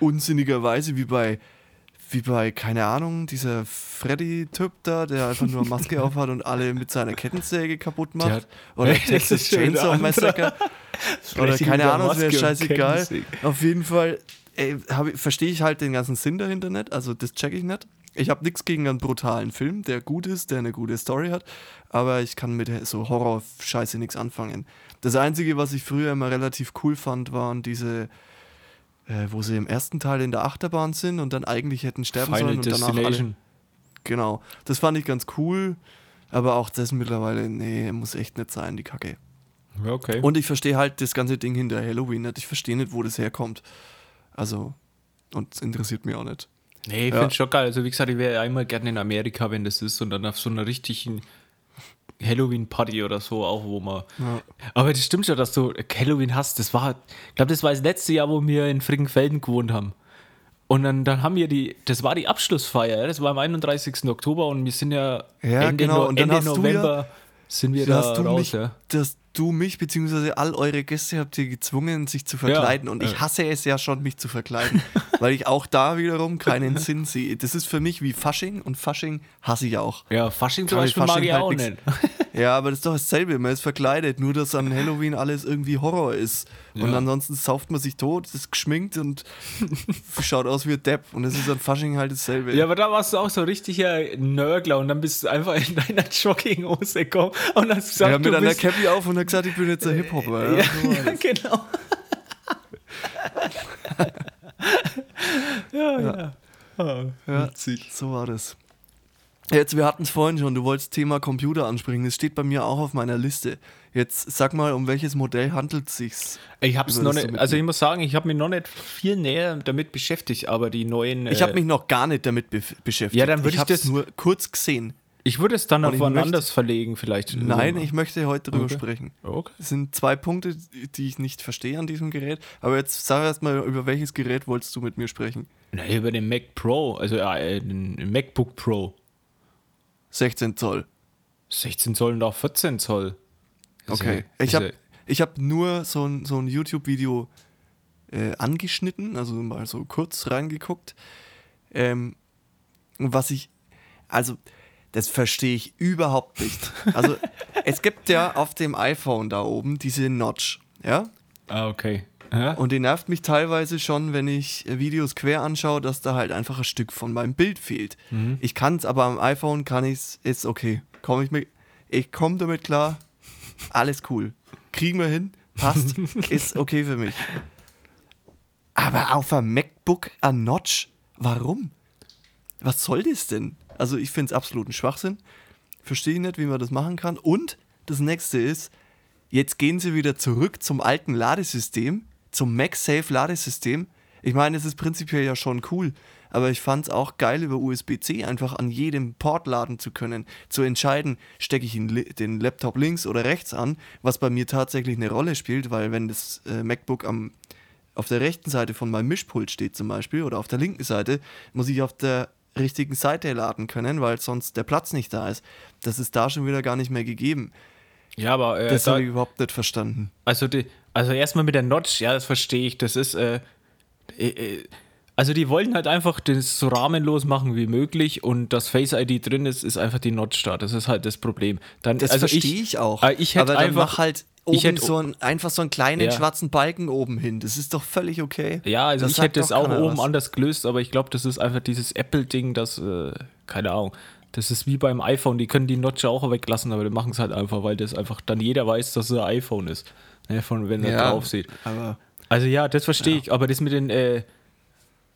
unsinnigerweise 0.00 0.96
wie 0.96 1.04
bei, 1.04 1.38
wie 2.10 2.22
bei, 2.22 2.50
keine 2.52 2.86
Ahnung, 2.86 3.26
dieser 3.26 3.64
Freddy-Typ 3.66 4.72
da, 4.84 5.06
der 5.06 5.28
einfach 5.28 5.46
nur 5.48 5.66
Maske 5.66 6.02
aufhat 6.02 6.28
und 6.30 6.46
alle 6.46 6.72
mit 6.74 6.90
seiner 6.90 7.14
Kettensäge 7.14 7.78
kaputt 7.78 8.14
macht. 8.14 8.30
hat- 8.30 8.48
Oder 8.76 8.94
Das 8.94 9.04
Texas 9.04 9.44
Chainsaw. 9.48 9.98
Massacre. 9.98 10.54
Oder 11.38 11.58
keine 11.58 11.92
Ahnung, 11.92 12.06
Maske 12.08 12.26
und 12.26 12.34
scheißegal. 12.34 13.06
Auf 13.42 13.60
jeden 13.62 13.84
Fall 13.84 14.18
verstehe 15.14 15.50
ich 15.50 15.60
halt 15.62 15.80
den 15.82 15.92
ganzen 15.92 16.16
Sinn 16.16 16.38
dahinter 16.38 16.70
nicht. 16.70 16.92
Also 16.92 17.12
das 17.12 17.32
check 17.32 17.52
ich 17.52 17.62
nicht. 17.64 17.86
Ich 18.16 18.30
habe 18.30 18.44
nichts 18.44 18.64
gegen 18.64 18.88
einen 18.88 18.98
brutalen 18.98 19.52
Film, 19.52 19.82
der 19.82 20.00
gut 20.00 20.26
ist, 20.26 20.50
der 20.50 20.58
eine 20.58 20.72
gute 20.72 20.96
Story 20.96 21.28
hat, 21.28 21.44
aber 21.90 22.22
ich 22.22 22.36
kann 22.36 22.54
mit 22.54 22.86
so 22.86 23.08
Horror-Scheiße 23.08 23.98
nichts 23.98 24.16
anfangen. 24.16 24.66
Das 25.00 25.16
Einzige, 25.16 25.56
was 25.56 25.72
ich 25.72 25.82
früher 25.82 26.12
immer 26.12 26.30
relativ 26.30 26.72
cool 26.82 26.96
fand, 26.96 27.32
waren 27.32 27.62
diese, 27.62 28.08
äh, 29.06 29.26
wo 29.28 29.42
sie 29.42 29.56
im 29.56 29.66
ersten 29.66 30.00
Teil 30.00 30.20
in 30.20 30.30
der 30.30 30.44
Achterbahn 30.44 30.92
sind 30.92 31.20
und 31.20 31.32
dann 31.32 31.44
eigentlich 31.44 31.82
hätten 31.82 32.04
sterben 32.04 32.34
Final 32.34 32.54
sollen 32.54 32.58
und 32.58 32.66
danach 32.66 33.04
alle. 33.04 33.34
Genau, 34.04 34.42
das 34.64 34.78
fand 34.78 34.96
ich 34.96 35.04
ganz 35.04 35.26
cool, 35.36 35.76
aber 36.30 36.54
auch 36.54 36.70
das 36.70 36.92
mittlerweile, 36.92 37.48
nee, 37.48 37.90
muss 37.92 38.14
echt 38.14 38.38
nicht 38.38 38.50
sein, 38.50 38.76
die 38.76 38.84
Kacke. 38.84 39.16
Okay. 39.84 40.20
Und 40.20 40.36
ich 40.36 40.46
verstehe 40.46 40.76
halt 40.76 41.00
das 41.00 41.12
ganze 41.12 41.38
Ding 41.38 41.54
hinter 41.54 41.80
Halloween 41.80 42.22
nicht. 42.22 42.38
Ich 42.38 42.46
verstehe 42.46 42.76
nicht, 42.76 42.92
wo 42.92 43.02
das 43.02 43.18
herkommt. 43.18 43.62
Also, 44.32 44.74
und 45.34 45.54
es 45.54 45.60
interessiert 45.60 46.06
mich 46.06 46.14
auch 46.14 46.24
nicht. 46.24 46.48
Nee, 46.86 47.08
ich 47.08 47.14
Ja. 47.14 47.20
finde 47.20 47.34
schon 47.34 47.50
geil. 47.50 47.64
Also 47.66 47.84
wie 47.84 47.90
gesagt, 47.90 48.10
ich 48.10 48.18
wäre 48.18 48.40
einmal 48.40 48.64
gerne 48.66 48.88
in 48.90 48.98
Amerika, 48.98 49.50
wenn 49.50 49.64
das 49.64 49.82
ist 49.82 50.00
und 50.00 50.10
dann 50.10 50.24
auf 50.26 50.38
so 50.38 50.48
einer 50.50 50.66
richtigen 50.66 51.20
Halloween-Party 52.22 53.02
oder 53.02 53.20
so, 53.20 53.44
auch 53.44 53.64
wo 53.64 53.80
man. 53.80 54.02
Aber 54.74 54.92
das 54.92 55.04
stimmt 55.04 55.26
schon, 55.26 55.36
dass 55.36 55.52
du 55.52 55.74
Halloween 55.94 56.34
hast. 56.34 56.58
Das 56.58 56.72
war, 56.72 56.92
ich 57.28 57.34
glaube, 57.34 57.50
das 57.50 57.62
war 57.62 57.70
das 57.72 57.82
letzte 57.82 58.12
Jahr, 58.14 58.28
wo 58.28 58.46
wir 58.46 58.66
in 58.68 58.80
Frickenfelden 58.80 59.40
gewohnt 59.40 59.72
haben. 59.72 59.92
Und 60.68 60.82
dann, 60.82 61.04
dann 61.04 61.22
haben 61.22 61.36
wir 61.36 61.46
die, 61.46 61.76
das 61.84 62.02
war 62.02 62.14
die 62.16 62.26
Abschlussfeier, 62.26 62.98
ja, 63.02 63.06
das 63.06 63.20
war 63.20 63.30
am 63.30 63.38
31. 63.38 64.04
Oktober 64.08 64.48
und 64.48 64.64
wir 64.64 64.72
sind 64.72 64.90
ja, 64.90 65.22
Ja, 65.40 65.62
Ende, 65.68 65.84
genau, 65.84 66.06
No- 66.06 66.12
dann 66.12 66.28
Ende 66.30 66.44
November 66.44 67.06
sind 67.46 67.74
wir 67.74 67.86
Da 67.86 68.00
raus, 68.00 68.38
mich, 68.38 68.50
ja. 68.52 68.72
dass 68.88 69.16
du 69.32 69.52
mich 69.52 69.78
beziehungsweise 69.78 70.36
all 70.36 70.56
eure 70.56 70.82
Gäste 70.82 71.20
habt 71.20 71.38
ihr 71.38 71.46
gezwungen, 71.48 72.08
sich 72.08 72.26
zu 72.26 72.36
verkleiden. 72.36 72.88
und 72.88 73.04
ich 73.04 73.12
ja. 73.12 73.20
hasse 73.20 73.44
es 73.46 73.64
ja 73.64 73.78
schon, 73.78 74.02
mich 74.02 74.16
zu 74.16 74.26
verkleiden, 74.26 74.82
weil 75.20 75.32
ich 75.32 75.46
auch 75.46 75.66
da 75.66 75.96
wiederum 75.98 76.38
keinen 76.38 76.76
Sinn 76.76 77.04
sehe. 77.04 77.36
Das 77.36 77.54
ist 77.54 77.66
für 77.66 77.80
mich 77.80 78.02
wie 78.02 78.12
Fasching 78.12 78.62
und 78.62 78.76
Fasching 78.76 79.20
hasse 79.42 79.66
ich 79.66 79.78
auch. 79.78 80.04
Ja, 80.10 80.30
Fasching 80.30 80.68
zum 80.68 80.78
Beispiel 80.78 81.00
mag 81.02 81.08
Fasching 81.10 81.24
ich 81.24 81.32
halt 81.32 81.42
auch 81.42 81.50
nix- 81.50 81.62
nicht. 81.64 81.78
Ja, 82.36 82.54
aber 82.58 82.68
das 82.68 82.80
ist 82.80 82.84
doch 82.86 82.92
dasselbe. 82.92 83.38
Man 83.38 83.50
ist 83.52 83.62
verkleidet, 83.62 84.20
nur 84.20 84.34
dass 84.34 84.54
an 84.54 84.70
Halloween 84.74 85.14
alles 85.14 85.46
irgendwie 85.46 85.78
Horror 85.78 86.12
ist. 86.14 86.46
Und 86.74 86.90
Ja. 86.90 86.98
ansonsten 86.98 87.34
sauft 87.34 87.70
man 87.70 87.80
sich 87.80 87.96
tot, 87.96 88.26
ist 88.34 88.52
geschminkt 88.52 88.98
und 88.98 89.24
schaut 90.20 90.44
aus 90.46 90.66
wie 90.66 90.74
ein 90.74 90.82
Depp. 90.82 91.04
Und 91.14 91.22
das 91.22 91.32
ist 91.32 91.48
an 91.48 91.58
Fasching 91.58 91.96
halt 91.96 92.12
dasselbe. 92.12 92.54
Ja, 92.54 92.64
aber 92.64 92.74
da 92.74 92.90
warst 92.90 93.14
du 93.14 93.16
auch 93.16 93.30
so 93.30 93.42
richtiger 93.42 94.00
Nörgler 94.18 94.76
und 94.76 94.88
dann 94.88 95.00
bist 95.00 95.22
du 95.22 95.28
einfach 95.28 95.54
in 95.54 95.76
deiner 95.76 96.06
Jogginghose 96.10 97.06
gekommen 97.06 97.30
und 97.54 97.74
hast 97.74 97.88
gesagt, 97.88 98.10
ja, 98.12 98.18
mit 98.18 98.26
du 98.26 98.36
einer 98.36 98.46
bist, 98.48 98.60
Cappy 98.60 98.86
auf 98.86 99.06
und 99.06 99.16
hat 99.16 99.26
gesagt, 99.28 99.46
ich 99.46 99.56
bin 99.56 99.70
jetzt 99.70 99.86
ein 99.86 99.94
Hip-Hopper. 99.96 100.52
Ja, 100.52 100.58
ja, 100.58 100.64
so 100.82 100.90
ja, 100.92 101.12
genau. 101.18 101.64
Ja, 105.72 106.00
ja. 106.00 106.32
Ah, 106.78 107.04
Ja, 107.26 107.50
so 107.90 108.12
war 108.12 108.26
das. 108.26 108.56
Jetzt, 109.50 109.76
wir 109.76 109.84
hatten 109.86 110.02
es 110.02 110.10
vorhin 110.10 110.38
schon, 110.38 110.54
du 110.54 110.64
wolltest 110.64 110.92
Thema 110.92 111.20
Computer 111.20 111.66
ansprechen. 111.66 112.04
Das 112.04 112.14
steht 112.16 112.34
bei 112.34 112.42
mir 112.42 112.64
auch 112.64 112.78
auf 112.80 112.94
meiner 112.94 113.16
Liste. 113.16 113.58
Jetzt 113.94 114.30
sag 114.32 114.52
mal, 114.54 114.72
um 114.72 114.88
welches 114.88 115.14
Modell 115.14 115.52
handelt 115.52 115.88
es 115.88 115.96
sich? 115.96 116.12
Ich 116.60 116.76
hab's 116.76 116.98
noch 117.00 117.14
nicht, 117.14 117.38
also 117.38 117.56
ich 117.56 117.62
muss 117.62 117.78
sagen, 117.78 118.02
ich 118.02 118.14
habe 118.14 118.26
mich 118.28 118.36
noch 118.36 118.48
nicht 118.48 118.66
viel 118.68 119.16
näher 119.16 119.56
damit 119.56 119.92
beschäftigt, 119.92 120.48
aber 120.48 120.68
die 120.68 120.84
neuen. 120.84 121.28
Ich 121.28 121.40
äh, 121.40 121.42
habe 121.44 121.54
mich 121.54 121.64
noch 121.64 121.86
gar 121.86 122.06
nicht 122.08 122.26
damit 122.26 122.50
be 122.50 122.60
beschäftigt. 122.84 123.18
Ja, 123.18 123.24
dann 123.24 123.44
würd 123.44 123.54
ich 123.54 123.60
hab's 123.60 123.68
das- 123.70 123.84
nur 123.84 124.04
kurz 124.16 124.50
gesehen. 124.50 124.92
Ich 125.26 125.40
würde 125.40 125.56
es 125.56 125.66
dann 125.66 125.84
auf 125.84 125.98
möchte- 125.98 126.22
anderes 126.22 126.50
verlegen, 126.50 126.94
vielleicht. 126.96 127.34
Nein, 127.36 127.76
ich 127.78 127.92
möchte 127.92 128.26
heute 128.26 128.52
drüber 128.52 128.66
Okay. 128.66 128.74
sprechen. 128.74 129.10
Okay. 129.24 129.52
Es 129.58 129.70
sind 129.70 129.92
zwei 129.94 130.14
Punkte, 130.14 130.54
die 130.94 131.08
ich 131.08 131.18
nicht 131.18 131.42
verstehe 131.42 131.78
an 131.80 131.88
diesem 131.88 132.12
Gerät. 132.12 132.38
Aber 132.60 132.76
jetzt 132.76 133.06
sag 133.06 133.24
erst 133.24 133.42
mal, 133.42 133.58
über 133.58 133.86
welches 133.86 134.14
Gerät 134.14 134.46
wolltest 134.46 134.76
du 134.76 134.80
mit 134.80 134.98
mir 134.98 135.08
sprechen? 135.08 135.48
Nein, 135.72 135.90
über 135.96 136.12
den 136.12 136.28
Mac 136.28 136.54
Pro, 136.54 136.94
also 136.94 137.16
äh, 137.16 137.58
den 137.60 137.96
MacBook 138.12 138.54
Pro. 138.54 138.94
16 140.10 140.56
Zoll. 140.56 140.86
16 141.50 141.94
Zoll 141.96 142.12
und 142.14 142.22
auch 142.22 142.34
14 142.34 142.78
Zoll. 142.78 143.16
Das 143.86 143.96
ist 143.96 144.00
Okay. 144.06 144.16
ja- 144.38 144.44
Ich 144.44 144.50
das 144.52 144.54
habe 144.62 144.72
ich 145.06 145.20
hab 145.20 145.38
nur 145.38 145.84
so 145.84 146.06
ein, 146.06 146.24
so 146.24 146.38
ein 146.38 146.46
YouTube-Video 146.48 147.28
äh, 148.12 148.36
angeschnitten, 148.38 149.16
also 149.16 149.34
mal 149.34 149.66
so 149.66 149.84
kurz 149.84 150.30
reingeguckt. 150.30 150.94
Ähm, 151.72 152.14
was 152.98 153.32
ich, 153.32 153.50
also, 154.06 154.36
das 154.96 155.08
verstehe 155.08 155.54
ich 155.54 155.74
überhaupt 155.76 156.40
nicht. 156.40 156.72
Also, 156.94 157.18
es 157.66 157.82
gibt 157.82 158.08
ja 158.08 158.34
auf 158.34 158.54
dem 158.54 158.74
iPhone 158.74 159.28
da 159.28 159.42
oben 159.42 159.78
diese 159.78 160.08
Notch, 160.08 160.58
ja? 160.82 161.10
Ah, 161.48 161.68
okay. 161.68 162.04
Ja? 162.32 162.52
Und 162.52 162.72
die 162.72 162.80
nervt 162.80 163.10
mich 163.10 163.20
teilweise 163.20 163.78
schon, 163.78 164.14
wenn 164.14 164.26
ich 164.26 164.64
Videos 164.66 165.14
quer 165.14 165.42
anschaue, 165.42 165.82
dass 165.82 166.00
da 166.00 166.14
halt 166.14 166.32
einfach 166.32 166.56
ein 166.56 166.64
Stück 166.64 166.92
von 166.92 167.12
meinem 167.12 167.34
Bild 167.34 167.58
fehlt. 167.58 167.98
Mhm. 168.10 168.38
Ich 168.40 168.54
kann 168.54 168.76
es, 168.76 168.86
aber 168.86 169.04
am 169.04 169.18
iPhone 169.18 169.66
kann 169.66 169.84
ich 169.84 169.92
es, 169.98 170.20
ist 170.22 170.46
okay. 170.46 170.80
Komme 171.02 171.24
ich 171.24 171.30
mit, 171.30 171.48
ich 171.90 172.10
komme 172.10 172.38
damit 172.38 172.64
klar. 172.64 172.98
Alles 173.68 174.02
cool. 174.08 174.32
Kriegen 174.72 174.98
wir 174.98 175.08
hin, 175.08 175.32
passt, 175.56 175.98
ist 176.30 176.56
okay 176.56 176.84
für 176.84 176.96
mich. 176.96 177.14
Aber 178.72 179.14
auf 179.14 179.30
einem 179.34 179.52
MacBook 179.52 180.10
ein 180.22 180.44
Notch, 180.44 180.88
warum? 181.18 181.70
Was 182.60 182.82
soll 182.82 183.02
das 183.02 183.26
denn? 183.26 183.56
Also 183.78 183.96
ich 183.96 184.10
finde 184.10 184.30
es 184.30 184.36
absoluten 184.36 184.72
Schwachsinn. 184.72 185.18
Verstehe 185.82 186.20
nicht, 186.20 186.38
wie 186.38 186.46
man 186.46 186.58
das 186.58 186.70
machen 186.70 186.96
kann. 186.96 187.18
Und 187.18 187.58
das 187.86 188.00
nächste 188.00 188.38
ist, 188.38 188.72
jetzt 189.28 189.58
gehen 189.58 189.80
sie 189.80 189.94
wieder 189.94 190.16
zurück 190.16 190.62
zum 190.62 190.80
alten 190.80 191.14
Ladesystem, 191.14 192.04
zum 192.30 192.56
MagSafe 192.56 193.12
Ladesystem. 193.12 193.86
Ich 194.22 194.34
meine, 194.34 194.56
es 194.56 194.64
ist 194.64 194.76
prinzipiell 194.76 195.24
ja 195.24 195.36
schon 195.36 195.62
cool, 195.70 195.92
aber 196.30 196.50
ich 196.50 196.60
fand 196.60 196.86
es 196.86 196.90
auch 196.90 197.16
geil, 197.16 197.42
über 197.42 197.56
USB-C 197.56 198.24
einfach 198.24 198.54
an 198.54 198.70
jedem 198.70 199.14
Port 199.14 199.46
laden 199.46 199.78
zu 199.78 199.92
können. 199.92 200.26
Zu 200.48 200.62
entscheiden, 200.62 201.18
stecke 201.38 201.64
ich 201.64 201.74
den 201.74 202.40
Laptop 202.40 202.76
links 202.76 203.06
oder 203.06 203.24
rechts 203.24 203.54
an, 203.54 203.76
was 204.02 204.18
bei 204.18 204.30
mir 204.30 204.46
tatsächlich 204.46 204.96
eine 204.96 205.10
Rolle 205.10 205.36
spielt, 205.36 205.70
weil 205.70 205.92
wenn 205.92 206.08
das 206.08 206.42
äh, 206.46 206.64
MacBook 206.64 207.04
am, 207.04 207.30
auf 207.94 208.08
der 208.08 208.20
rechten 208.20 208.50
Seite 208.50 208.74
von 208.74 208.90
meinem 208.90 209.08
Mischpult 209.08 209.50
steht 209.50 209.76
zum 209.76 209.88
Beispiel 209.88 210.24
oder 210.24 210.38
auf 210.38 210.48
der 210.48 210.58
linken 210.58 210.84
Seite, 210.84 211.20
muss 211.52 211.68
ich 211.68 211.80
auf 211.80 211.96
der 211.96 212.28
richtigen 212.58 212.94
Seite 212.94 213.32
laden 213.32 213.66
können, 213.66 214.00
weil 214.00 214.20
sonst 214.20 214.56
der 214.56 214.62
Platz 214.64 214.92
nicht 214.92 215.12
da 215.12 215.28
ist. 215.28 215.44
Das 215.82 215.98
ist 215.98 216.16
da 216.16 216.30
schon 216.30 216.46
wieder 216.46 216.62
gar 216.62 216.76
nicht 216.76 216.90
mehr 216.90 217.04
gegeben. 217.04 217.52
ja, 218.16 218.32
aber 218.34 218.60
äh, 218.60 218.68
Das 218.70 218.84
da, 218.84 218.92
habe 218.92 219.02
ich 219.02 219.08
überhaupt 219.08 219.38
nicht 219.38 219.52
verstanden. 219.52 220.10
also, 220.24 220.48
die, 220.48 220.66
also 220.94 221.12
erstmal 221.12 221.44
mit 221.44 221.54
der 221.54 221.62
Notch, 221.62 222.00
ja, 222.00 222.12
das 222.12 222.24
verstehe 222.24 222.66
ich. 222.66 222.78
Das 222.78 222.96
ist, 222.96 223.14
äh, 223.14 223.40
äh, 224.18 224.28
äh, 224.28 224.64
also 225.16 225.32
die 225.32 225.48
wollten 225.48 225.74
halt 225.74 225.86
einfach 225.86 226.20
das 226.20 226.58
so 226.58 226.68
rahmenlos 226.68 227.24
machen 227.24 227.56
wie 227.56 227.66
möglich 227.66 228.22
und 228.22 228.52
das 228.52 228.68
Face 228.68 228.92
ID 228.92 229.26
drin 229.30 229.46
ist, 229.46 229.64
ist 229.64 229.78
einfach 229.78 229.98
die 229.98 230.10
Notch 230.10 230.42
da. 230.42 230.58
Das 230.58 230.72
ist 230.72 230.88
halt 230.88 231.06
das 231.06 231.16
Problem. 231.16 231.58
Dann, 231.82 231.98
Das 231.98 232.10
also 232.10 232.28
verstehe 232.28 232.62
ich, 232.62 232.78
auch. 232.78 233.02
äh, 233.02 233.14
ich 233.14 233.34
hätte 233.34 233.42
aber 233.52 233.54
dann 233.54 233.62
einfach, 233.64 233.92
mach 233.92 233.98
halt 233.98 234.24
oben 234.46 234.56
ich 234.56 234.64
hätte- 234.64 234.80
so 234.80 234.96
ein, 234.96 235.14
einfach 235.20 235.50
so 235.50 235.60
einen 235.60 235.70
kleinen 235.70 236.00
Ja. 236.02 236.10
schwarzen 236.12 236.50
Balken 236.50 236.88
oben 236.88 237.18
hin. 237.18 237.40
Das 237.40 237.56
ist 237.56 237.74
doch 237.74 237.82
völlig 237.82 238.22
okay. 238.22 238.62
Ja, 238.64 238.88
also 238.88 239.04
Das 239.04 239.12
ich 239.12 239.18
hätte 239.22 239.40
es 239.40 239.52
auch 239.52 239.68
oben 239.68 239.98
was. 239.98 240.04
anders 240.04 240.32
gelöst, 240.32 240.64
aber 240.66 240.80
ich 240.80 240.90
glaube, 240.90 241.10
das 241.10 241.24
ist 241.24 241.38
einfach 241.38 241.60
dieses 241.60 241.92
Apple-Ding, 241.92 242.54
das, 242.54 242.78
äh, 242.78 243.12
keine 243.46 243.72
Ahnung, 243.72 243.92
das 244.32 244.50
ist 244.50 244.66
wie 244.66 244.76
beim 244.78 245.00
iPhone, 245.00 245.36
die 245.38 245.46
können 245.46 245.66
die 245.66 245.76
Notch 245.76 246.04
auch 246.04 246.30
weglassen, 246.30 246.72
aber 246.72 246.84
die 246.84 246.90
machen 246.90 247.10
es 247.12 247.18
halt 247.18 247.32
einfach, 247.32 247.62
weil 247.62 247.76
das 247.76 247.94
einfach 247.94 248.20
dann 248.20 248.40
jeder 248.40 248.66
weiß, 248.66 248.92
dass 248.92 249.10
es 249.10 249.18
ein 249.18 249.24
iPhone 249.24 249.66
ist, 249.68 249.92
ne, 250.28 250.42
von 250.42 250.68
wenn 250.68 250.84
er 250.84 250.92
Ja, 250.92 251.10
drauf 251.10 251.26
sieht. 251.26 251.48
Also 252.28 252.46
ja, 252.46 252.68
das 252.68 252.84
verstehe 252.84 253.16
ich, 253.18 253.32
aber 253.32 253.46
das 253.46 253.60
mit 253.60 253.72
den, 253.72 253.90
äh, 253.90 254.22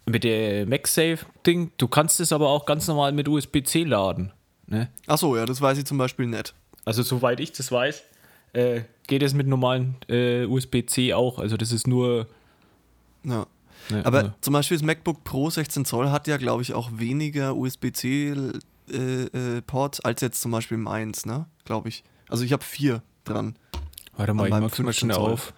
mit 0.06 0.24
der 0.24 0.66
MagSafe-Ding, 0.66 1.72
du 1.76 1.86
kannst 1.88 2.18
es 2.20 2.32
aber 2.32 2.48
auch 2.48 2.66
ganz 2.66 2.88
normal 2.88 3.12
mit 3.12 3.28
USB-C 3.28 3.84
laden, 3.84 4.32
ne? 4.66 4.88
Achso, 5.06 5.36
ja, 5.36 5.46
das 5.46 5.60
weiß 5.60 5.78
ich 5.78 5.84
zum 5.84 5.98
Beispiel 5.98 6.26
nicht. 6.26 6.54
Also 6.84 7.02
soweit 7.02 7.38
ich 7.40 7.52
das 7.52 7.70
weiß, 7.70 8.02
äh, 8.52 8.82
geht 9.06 9.22
es 9.22 9.32
mit 9.34 9.46
normalen 9.46 9.94
äh, 10.08 10.44
USB-C 10.44 11.14
auch, 11.14 11.38
also 11.38 11.56
das 11.56 11.70
ist 11.72 11.86
nur... 11.86 12.26
Ja. 13.24 13.46
Ne, 13.90 14.04
Aber 14.06 14.22
ne. 14.22 14.34
zum 14.40 14.52
Beispiel 14.52 14.76
das 14.76 14.84
MacBook 14.84 15.24
Pro 15.24 15.50
16 15.50 15.84
Zoll 15.84 16.10
hat 16.10 16.28
ja, 16.28 16.36
glaube 16.36 16.62
ich, 16.62 16.74
auch 16.74 16.90
weniger 16.94 17.56
USB-C-Ports 17.56 19.98
äh, 19.98 20.02
als 20.04 20.20
jetzt 20.20 20.40
zum 20.40 20.52
Beispiel 20.52 20.78
meins, 20.78 21.26
ne? 21.26 21.46
Glaube 21.64 21.88
ich. 21.88 22.04
Also 22.28 22.44
ich 22.44 22.52
habe 22.52 22.62
vier 22.62 23.02
dran. 23.24 23.56
Warte 24.16 24.32
mal, 24.34 24.44
ich 24.44 24.50
mach's 24.50 24.78
mal 24.78 24.92
15 24.92 24.94
schnell 24.94 25.16
auf. 25.16 25.52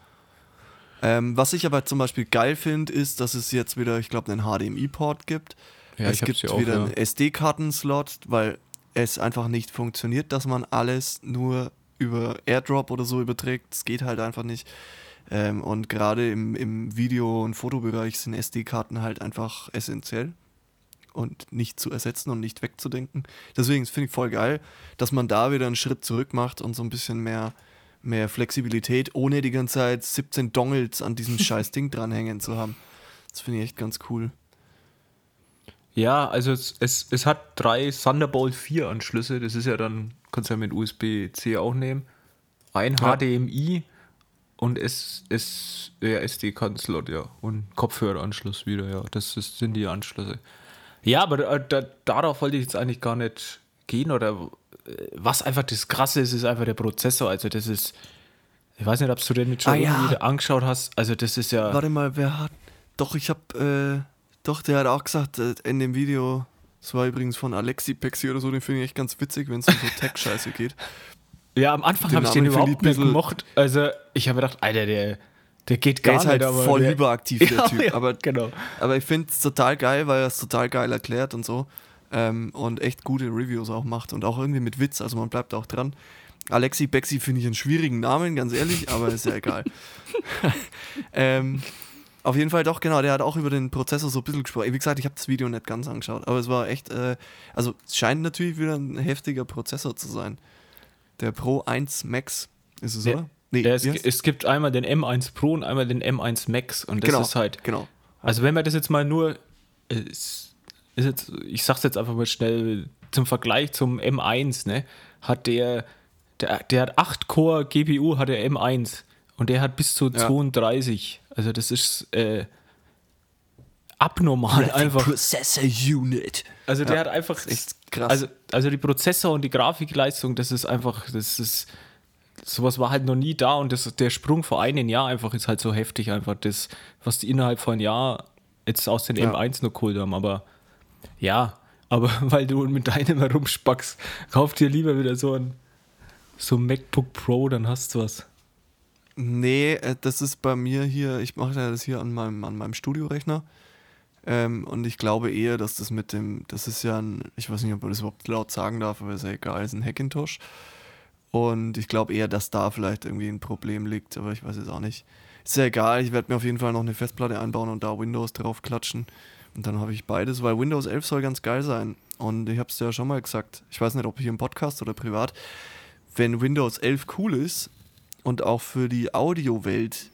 Ähm, 1.02 1.36
was 1.36 1.52
ich 1.52 1.66
aber 1.66 1.84
zum 1.84 1.98
Beispiel 1.98 2.24
geil 2.24 2.54
finde, 2.54 2.92
ist, 2.92 3.20
dass 3.20 3.34
es 3.34 3.50
jetzt 3.50 3.76
wieder, 3.76 3.98
ich 3.98 4.08
glaube, 4.08 4.30
einen 4.30 4.42
HDMI-Port 4.42 5.26
gibt. 5.26 5.56
Ja, 5.98 6.10
es 6.10 6.20
gibt 6.20 6.48
auch, 6.48 6.60
wieder 6.60 6.74
ja. 6.74 6.84
einen 6.84 6.94
SD-Karten-Slot, 6.94 8.20
weil 8.26 8.58
es 8.94 9.18
einfach 9.18 9.48
nicht 9.48 9.70
funktioniert, 9.70 10.32
dass 10.32 10.46
man 10.46 10.64
alles 10.70 11.20
nur 11.22 11.72
über 12.02 12.36
AirDrop 12.46 12.90
oder 12.90 13.04
so 13.04 13.20
überträgt. 13.20 13.74
Es 13.74 13.84
geht 13.84 14.02
halt 14.02 14.20
einfach 14.20 14.42
nicht. 14.42 14.68
Ähm, 15.30 15.62
und 15.62 15.88
gerade 15.88 16.30
im, 16.30 16.54
im 16.54 16.96
Video- 16.96 17.42
und 17.42 17.54
Fotobereich 17.54 18.18
sind 18.18 18.34
SD-Karten 18.34 19.02
halt 19.02 19.22
einfach 19.22 19.68
essentiell 19.72 20.32
und 21.12 21.46
nicht 21.50 21.78
zu 21.78 21.90
ersetzen 21.90 22.30
und 22.30 22.40
nicht 22.40 22.62
wegzudenken. 22.62 23.24
Deswegen 23.56 23.86
finde 23.86 24.06
ich 24.06 24.12
voll 24.12 24.30
geil, 24.30 24.60
dass 24.96 25.12
man 25.12 25.28
da 25.28 25.52
wieder 25.52 25.66
einen 25.66 25.76
Schritt 25.76 26.04
zurück 26.04 26.34
macht 26.34 26.60
und 26.60 26.74
so 26.74 26.82
ein 26.82 26.90
bisschen 26.90 27.18
mehr, 27.18 27.54
mehr 28.02 28.28
Flexibilität, 28.28 29.10
ohne 29.14 29.40
die 29.42 29.50
ganze 29.50 29.74
Zeit 29.74 30.04
17 30.04 30.52
Dongles 30.52 31.02
an 31.02 31.14
diesem 31.14 31.38
scheiß 31.38 31.70
Ding 31.70 31.90
dranhängen 31.90 32.40
zu 32.40 32.56
haben. 32.56 32.76
Das 33.30 33.40
finde 33.40 33.60
ich 33.60 33.64
echt 33.64 33.76
ganz 33.76 33.98
cool. 34.10 34.30
Ja, 35.94 36.28
also 36.28 36.52
es, 36.52 36.74
es, 36.80 37.06
es 37.10 37.26
hat 37.26 37.38
drei 37.56 37.90
Thunderbolt 37.90 38.54
4 38.54 38.88
Anschlüsse. 38.88 39.40
Das 39.40 39.54
ist 39.54 39.66
ja 39.66 39.76
dann, 39.76 40.14
kannst 40.32 40.50
du 40.50 40.54
ja 40.54 40.58
mit 40.58 40.72
USB-C 40.72 41.56
auch 41.58 41.74
nehmen. 41.74 42.06
Ein 42.72 42.96
Ja. 42.96 43.16
HDMI 43.16 43.82
und 44.56 44.78
es 44.78 45.24
ist 45.28 45.92
ja, 46.00 46.18
SD-Karten-Slot, 46.18 47.08
ja. 47.10 47.28
Und 47.42 47.66
Kopfhöreranschluss 47.76 48.64
wieder, 48.64 48.88
ja. 48.88 49.02
Das 49.10 49.36
ist, 49.36 49.58
sind 49.58 49.74
die 49.74 49.86
Anschlüsse. 49.86 50.38
Ja, 51.02 51.22
aber 51.22 51.36
da, 51.38 51.58
da, 51.58 51.86
darauf 52.04 52.40
wollte 52.42 52.56
ich 52.56 52.62
jetzt 52.62 52.76
eigentlich 52.76 53.00
gar 53.00 53.16
nicht 53.16 53.60
gehen. 53.88 54.10
Oder 54.12 54.48
äh, 54.86 54.92
was 55.16 55.42
einfach 55.42 55.64
das 55.64 55.88
Krasse 55.88 56.20
ist, 56.20 56.32
ist 56.32 56.44
einfach 56.44 56.64
der 56.64 56.74
Prozessor. 56.74 57.28
Also 57.28 57.48
das 57.50 57.66
ist, 57.66 57.92
ich 58.78 58.86
weiß 58.86 59.00
nicht, 59.00 59.10
ob 59.10 59.18
du 59.22 59.34
den 59.34 59.50
jetzt 59.50 59.64
schon 59.64 59.72
Ah, 59.74 59.76
ja. 59.76 60.06
angeschaut 60.20 60.62
hast. 60.62 60.96
Also 60.96 61.14
das 61.16 61.36
ist 61.36 61.50
ja. 61.52 61.74
Warte 61.74 61.90
mal, 61.90 62.16
wer 62.16 62.38
hat. 62.38 62.52
Doch, 62.96 63.14
ich 63.14 63.28
hab. 63.28 63.54
Äh, 63.54 64.00
doch, 64.42 64.62
der 64.62 64.78
hat 64.78 64.86
auch 64.86 65.04
gesagt, 65.04 65.38
äh, 65.38 65.54
in 65.64 65.78
dem 65.78 65.94
Video. 65.94 66.46
Das 66.80 66.94
war 66.94 67.06
übrigens 67.06 67.36
von 67.36 67.54
Alexi 67.54 67.94
Pexi 67.94 68.28
oder 68.28 68.40
so, 68.40 68.50
den 68.50 68.60
finde 68.60 68.80
ich 68.80 68.86
echt 68.86 68.94
ganz 68.96 69.20
witzig, 69.20 69.48
wenn 69.48 69.60
es 69.60 69.68
um 69.68 69.74
so 69.74 69.86
Tech-Scheiße 70.00 70.50
geht. 70.50 70.74
Ja, 71.56 71.74
am 71.74 71.84
Anfang 71.84 72.12
habe 72.12 72.24
ich 72.26 72.32
den 72.32 72.44
ich 72.44 72.52
überhaupt 72.52 72.82
nicht 72.82 72.98
gemocht. 72.98 73.44
Also, 73.54 73.88
ich 74.14 74.28
habe 74.28 74.40
gedacht, 74.40 74.58
Alter, 74.62 74.86
der, 74.86 75.18
der 75.68 75.76
geht 75.76 76.04
Der 76.04 76.12
gar 76.14 76.20
ist 76.22 76.26
halt 76.26 76.42
nicht. 76.42 76.64
voll 76.64 76.80
der, 76.80 76.90
hyperaktiv, 76.90 77.38
der 77.38 77.48
Ja, 77.56 77.68
Typ. 77.68 77.82
ja, 77.82 77.94
aber, 77.94 78.14
genau. 78.14 78.50
aber 78.80 78.96
ich 78.96 79.04
finde 79.04 79.28
es 79.30 79.38
total 79.38 79.76
geil, 79.76 80.06
weil 80.08 80.22
er 80.22 80.26
es 80.26 80.38
total 80.38 80.68
geil 80.68 80.90
erklärt 80.90 81.34
und 81.34 81.44
so. 81.44 81.66
Ähm, 82.10 82.50
und 82.52 82.80
echt 82.82 83.04
gute 83.04 83.26
Reviews 83.26 83.70
auch 83.70 83.84
macht 83.84 84.12
und 84.12 84.24
auch 84.24 84.38
irgendwie 84.38 84.60
mit 84.60 84.80
Witz, 84.80 85.00
also 85.00 85.16
man 85.16 85.28
bleibt 85.28 85.54
auch 85.54 85.66
dran. 85.66 85.94
Alexi 86.50 86.86
Bexi 86.88 87.20
finde 87.20 87.40
ich 87.40 87.46
einen 87.46 87.54
schwierigen 87.54 88.00
Namen, 88.00 88.34
ganz 88.34 88.52
ehrlich, 88.52 88.90
aber 88.90 89.08
ist 89.08 89.24
ja 89.24 89.34
egal. 89.36 89.64
ähm, 91.12 91.62
auf 92.22 92.36
jeden 92.36 92.50
Fall 92.50 92.62
doch, 92.62 92.80
genau, 92.80 93.02
der 93.02 93.12
hat 93.12 93.20
auch 93.20 93.36
über 93.36 93.50
den 93.50 93.70
Prozessor 93.70 94.10
so 94.10 94.20
ein 94.20 94.24
bisschen 94.24 94.42
gesprochen. 94.44 94.72
Wie 94.72 94.78
gesagt, 94.78 94.98
ich 94.98 95.04
habe 95.04 95.14
das 95.14 95.28
Video 95.28 95.48
nicht 95.48 95.66
ganz 95.66 95.88
angeschaut, 95.88 96.26
aber 96.28 96.38
es 96.38 96.48
war 96.48 96.68
echt, 96.68 96.90
äh, 96.90 97.16
also 97.54 97.74
es 97.84 97.96
scheint 97.96 98.22
natürlich 98.22 98.58
wieder 98.58 98.74
ein 98.76 98.96
heftiger 98.98 99.44
Prozessor 99.44 99.96
zu 99.96 100.08
sein. 100.08 100.38
Der 101.20 101.32
Pro 101.32 101.62
1 101.62 102.04
Max 102.04 102.48
ist 102.80 102.94
es, 102.94 103.04
Der- 103.04 103.18
oder? 103.18 103.30
Nee, 103.54 103.62
es, 103.66 103.84
es 103.84 104.22
gibt 104.22 104.46
einmal 104.46 104.72
den 104.72 104.86
M1 104.86 105.34
Pro 105.34 105.52
und 105.52 105.62
einmal 105.62 105.86
den 105.86 106.02
M1 106.02 106.50
Max 106.50 106.84
und 106.84 107.04
das 107.04 107.10
genau, 107.10 107.20
ist 107.20 107.34
halt. 107.34 107.62
genau. 107.62 107.86
Also 108.22 108.42
wenn 108.42 108.54
man 108.54 108.64
das 108.64 108.72
jetzt 108.72 108.88
mal 108.88 109.04
nur, 109.04 109.36
äh, 109.90 109.96
ist, 109.96 110.54
ist 110.96 111.04
jetzt, 111.04 111.32
ich 111.46 111.62
sag's 111.62 111.82
jetzt 111.82 111.98
einfach 111.98 112.14
mal 112.14 112.24
schnell 112.24 112.88
zum 113.10 113.26
Vergleich 113.26 113.72
zum 113.72 114.00
M1, 114.00 114.66
ne, 114.66 114.86
hat 115.20 115.46
der, 115.46 115.84
der, 116.40 116.62
der 116.64 116.80
hat 116.82 116.98
8 116.98 117.28
Core 117.28 117.66
GPU, 117.66 118.16
hat 118.16 118.30
der 118.30 118.48
M1 118.50 119.02
und 119.42 119.50
der 119.50 119.60
hat 119.60 119.76
bis 119.76 119.94
zu 119.94 120.08
Ja. 120.10 120.26
32. 120.26 121.20
Also 121.36 121.52
das 121.52 121.70
ist 121.70 122.06
äh, 122.14 122.46
abnormal 123.98 124.70
einfach. 124.72 125.04
Processor 125.04 125.64
Unit. 125.64 126.44
Also 126.66 126.84
der 126.84 126.94
Ja, 126.94 127.00
hat 127.00 127.08
einfach 127.08 127.44
echt 127.46 127.90
krass. 127.90 128.10
Also, 128.10 128.26
also 128.52 128.70
die 128.70 128.76
Prozessor 128.78 129.32
und 129.32 129.42
die 129.42 129.50
Grafikleistung, 129.50 130.34
das 130.34 130.52
ist 130.52 130.64
einfach, 130.64 131.10
das 131.10 131.38
ist 131.38 131.66
sowas 132.44 132.78
war 132.78 132.90
halt 132.90 133.04
noch 133.04 133.14
nie 133.14 133.34
da 133.36 133.54
und 133.54 133.70
das, 133.72 133.84
der 133.94 134.10
Sprung 134.10 134.42
vor 134.42 134.60
einem 134.62 134.88
Jahr 134.88 135.06
einfach 135.06 135.32
ist 135.34 135.46
halt 135.48 135.60
so 135.60 135.72
heftig 135.72 136.10
einfach 136.10 136.34
das, 136.40 136.68
was 137.04 137.18
die 137.18 137.30
innerhalb 137.30 137.60
von 137.60 137.74
einem 137.74 137.82
Jahr 137.82 138.24
jetzt 138.66 138.88
aus 138.88 139.04
den 139.04 139.16
Ja. 139.16 139.32
M1 139.32 139.62
noch 139.62 139.72
geholt 139.72 139.96
haben, 139.96 140.12
aber 140.14 140.42
ja, 141.18 141.58
aber 141.88 142.10
weil 142.20 142.46
du 142.46 142.64
mit 142.66 142.88
deinem 142.88 143.18
herumspackst, 143.20 143.98
kauf 144.32 144.54
dir 144.54 144.68
lieber 144.68 144.98
wieder 144.98 145.14
so 145.16 145.34
ein 145.34 145.54
so 146.38 146.56
ein 146.56 146.66
MacBook 146.66 147.12
Pro, 147.12 147.48
dann 147.48 147.68
hast 147.68 147.94
du 147.94 148.00
was. 148.00 148.26
Nee, 149.16 149.74
äh, 149.74 149.96
das 150.00 150.22
ist 150.22 150.42
bei 150.42 150.56
mir 150.56 150.84
hier, 150.84 151.18
ich 151.20 151.36
mache 151.36 151.54
das 151.54 151.82
hier 151.82 152.00
an 152.00 152.12
meinem, 152.12 152.44
an 152.44 152.56
meinem 152.56 152.74
Studiorechner. 152.74 153.44
Ähm, 154.24 154.64
und 154.66 154.86
ich 154.86 154.98
glaube 154.98 155.32
eher, 155.32 155.58
dass 155.58 155.74
das 155.74 155.90
mit 155.90 156.12
dem, 156.12 156.44
das 156.48 156.68
ist 156.68 156.82
ja 156.82 156.98
ein, 156.98 157.24
ich 157.36 157.50
weiß 157.50 157.62
nicht, 157.64 157.74
ob 157.74 157.82
man 157.82 157.90
das 157.90 158.00
überhaupt 158.00 158.26
laut 158.28 158.50
sagen 158.50 158.80
darf, 158.80 159.02
aber 159.02 159.14
ist 159.14 159.24
ja 159.24 159.32
egal, 159.32 159.64
ist 159.64 159.72
ein 159.72 159.84
Hackintosh. 159.84 160.38
Und 161.30 161.78
ich 161.78 161.88
glaube 161.88 162.14
eher, 162.14 162.28
dass 162.28 162.50
da 162.50 162.70
vielleicht 162.70 163.04
irgendwie 163.04 163.28
ein 163.28 163.40
Problem 163.40 163.86
liegt, 163.86 164.16
aber 164.16 164.32
ich 164.32 164.44
weiß 164.44 164.56
es 164.56 164.68
auch 164.68 164.80
nicht. 164.80 165.04
Ist 165.44 165.56
ja 165.56 165.64
egal, 165.64 166.02
ich 166.02 166.12
werde 166.12 166.30
mir 166.30 166.36
auf 166.36 166.44
jeden 166.44 166.58
Fall 166.58 166.72
noch 166.72 166.80
eine 166.80 166.94
Festplatte 166.94 167.40
einbauen 167.40 167.68
und 167.68 167.82
da 167.82 167.98
Windows 167.98 168.32
drauf 168.32 168.62
klatschen. 168.62 169.06
Und 169.54 169.66
dann 169.66 169.80
habe 169.80 169.92
ich 169.92 170.04
beides, 170.04 170.42
weil 170.42 170.58
Windows 170.58 170.86
11 170.86 171.04
soll 171.04 171.22
ganz 171.22 171.42
geil 171.42 171.62
sein. 171.62 171.96
Und 172.18 172.48
ich 172.48 172.58
habe 172.58 172.68
es 172.68 172.78
ja 172.78 172.92
schon 172.92 173.08
mal 173.08 173.20
gesagt, 173.20 173.64
ich 173.70 173.80
weiß 173.80 173.94
nicht, 173.94 174.06
ob 174.06 174.20
hier 174.20 174.28
im 174.28 174.38
Podcast 174.38 174.82
oder 174.82 174.94
privat, 174.94 175.32
wenn 176.14 176.40
Windows 176.40 176.78
11 176.78 177.06
cool 177.18 177.34
ist 177.34 177.70
und 178.22 178.42
auch 178.42 178.60
für 178.60 178.88
die 178.88 179.14
Audiowelt 179.14 180.10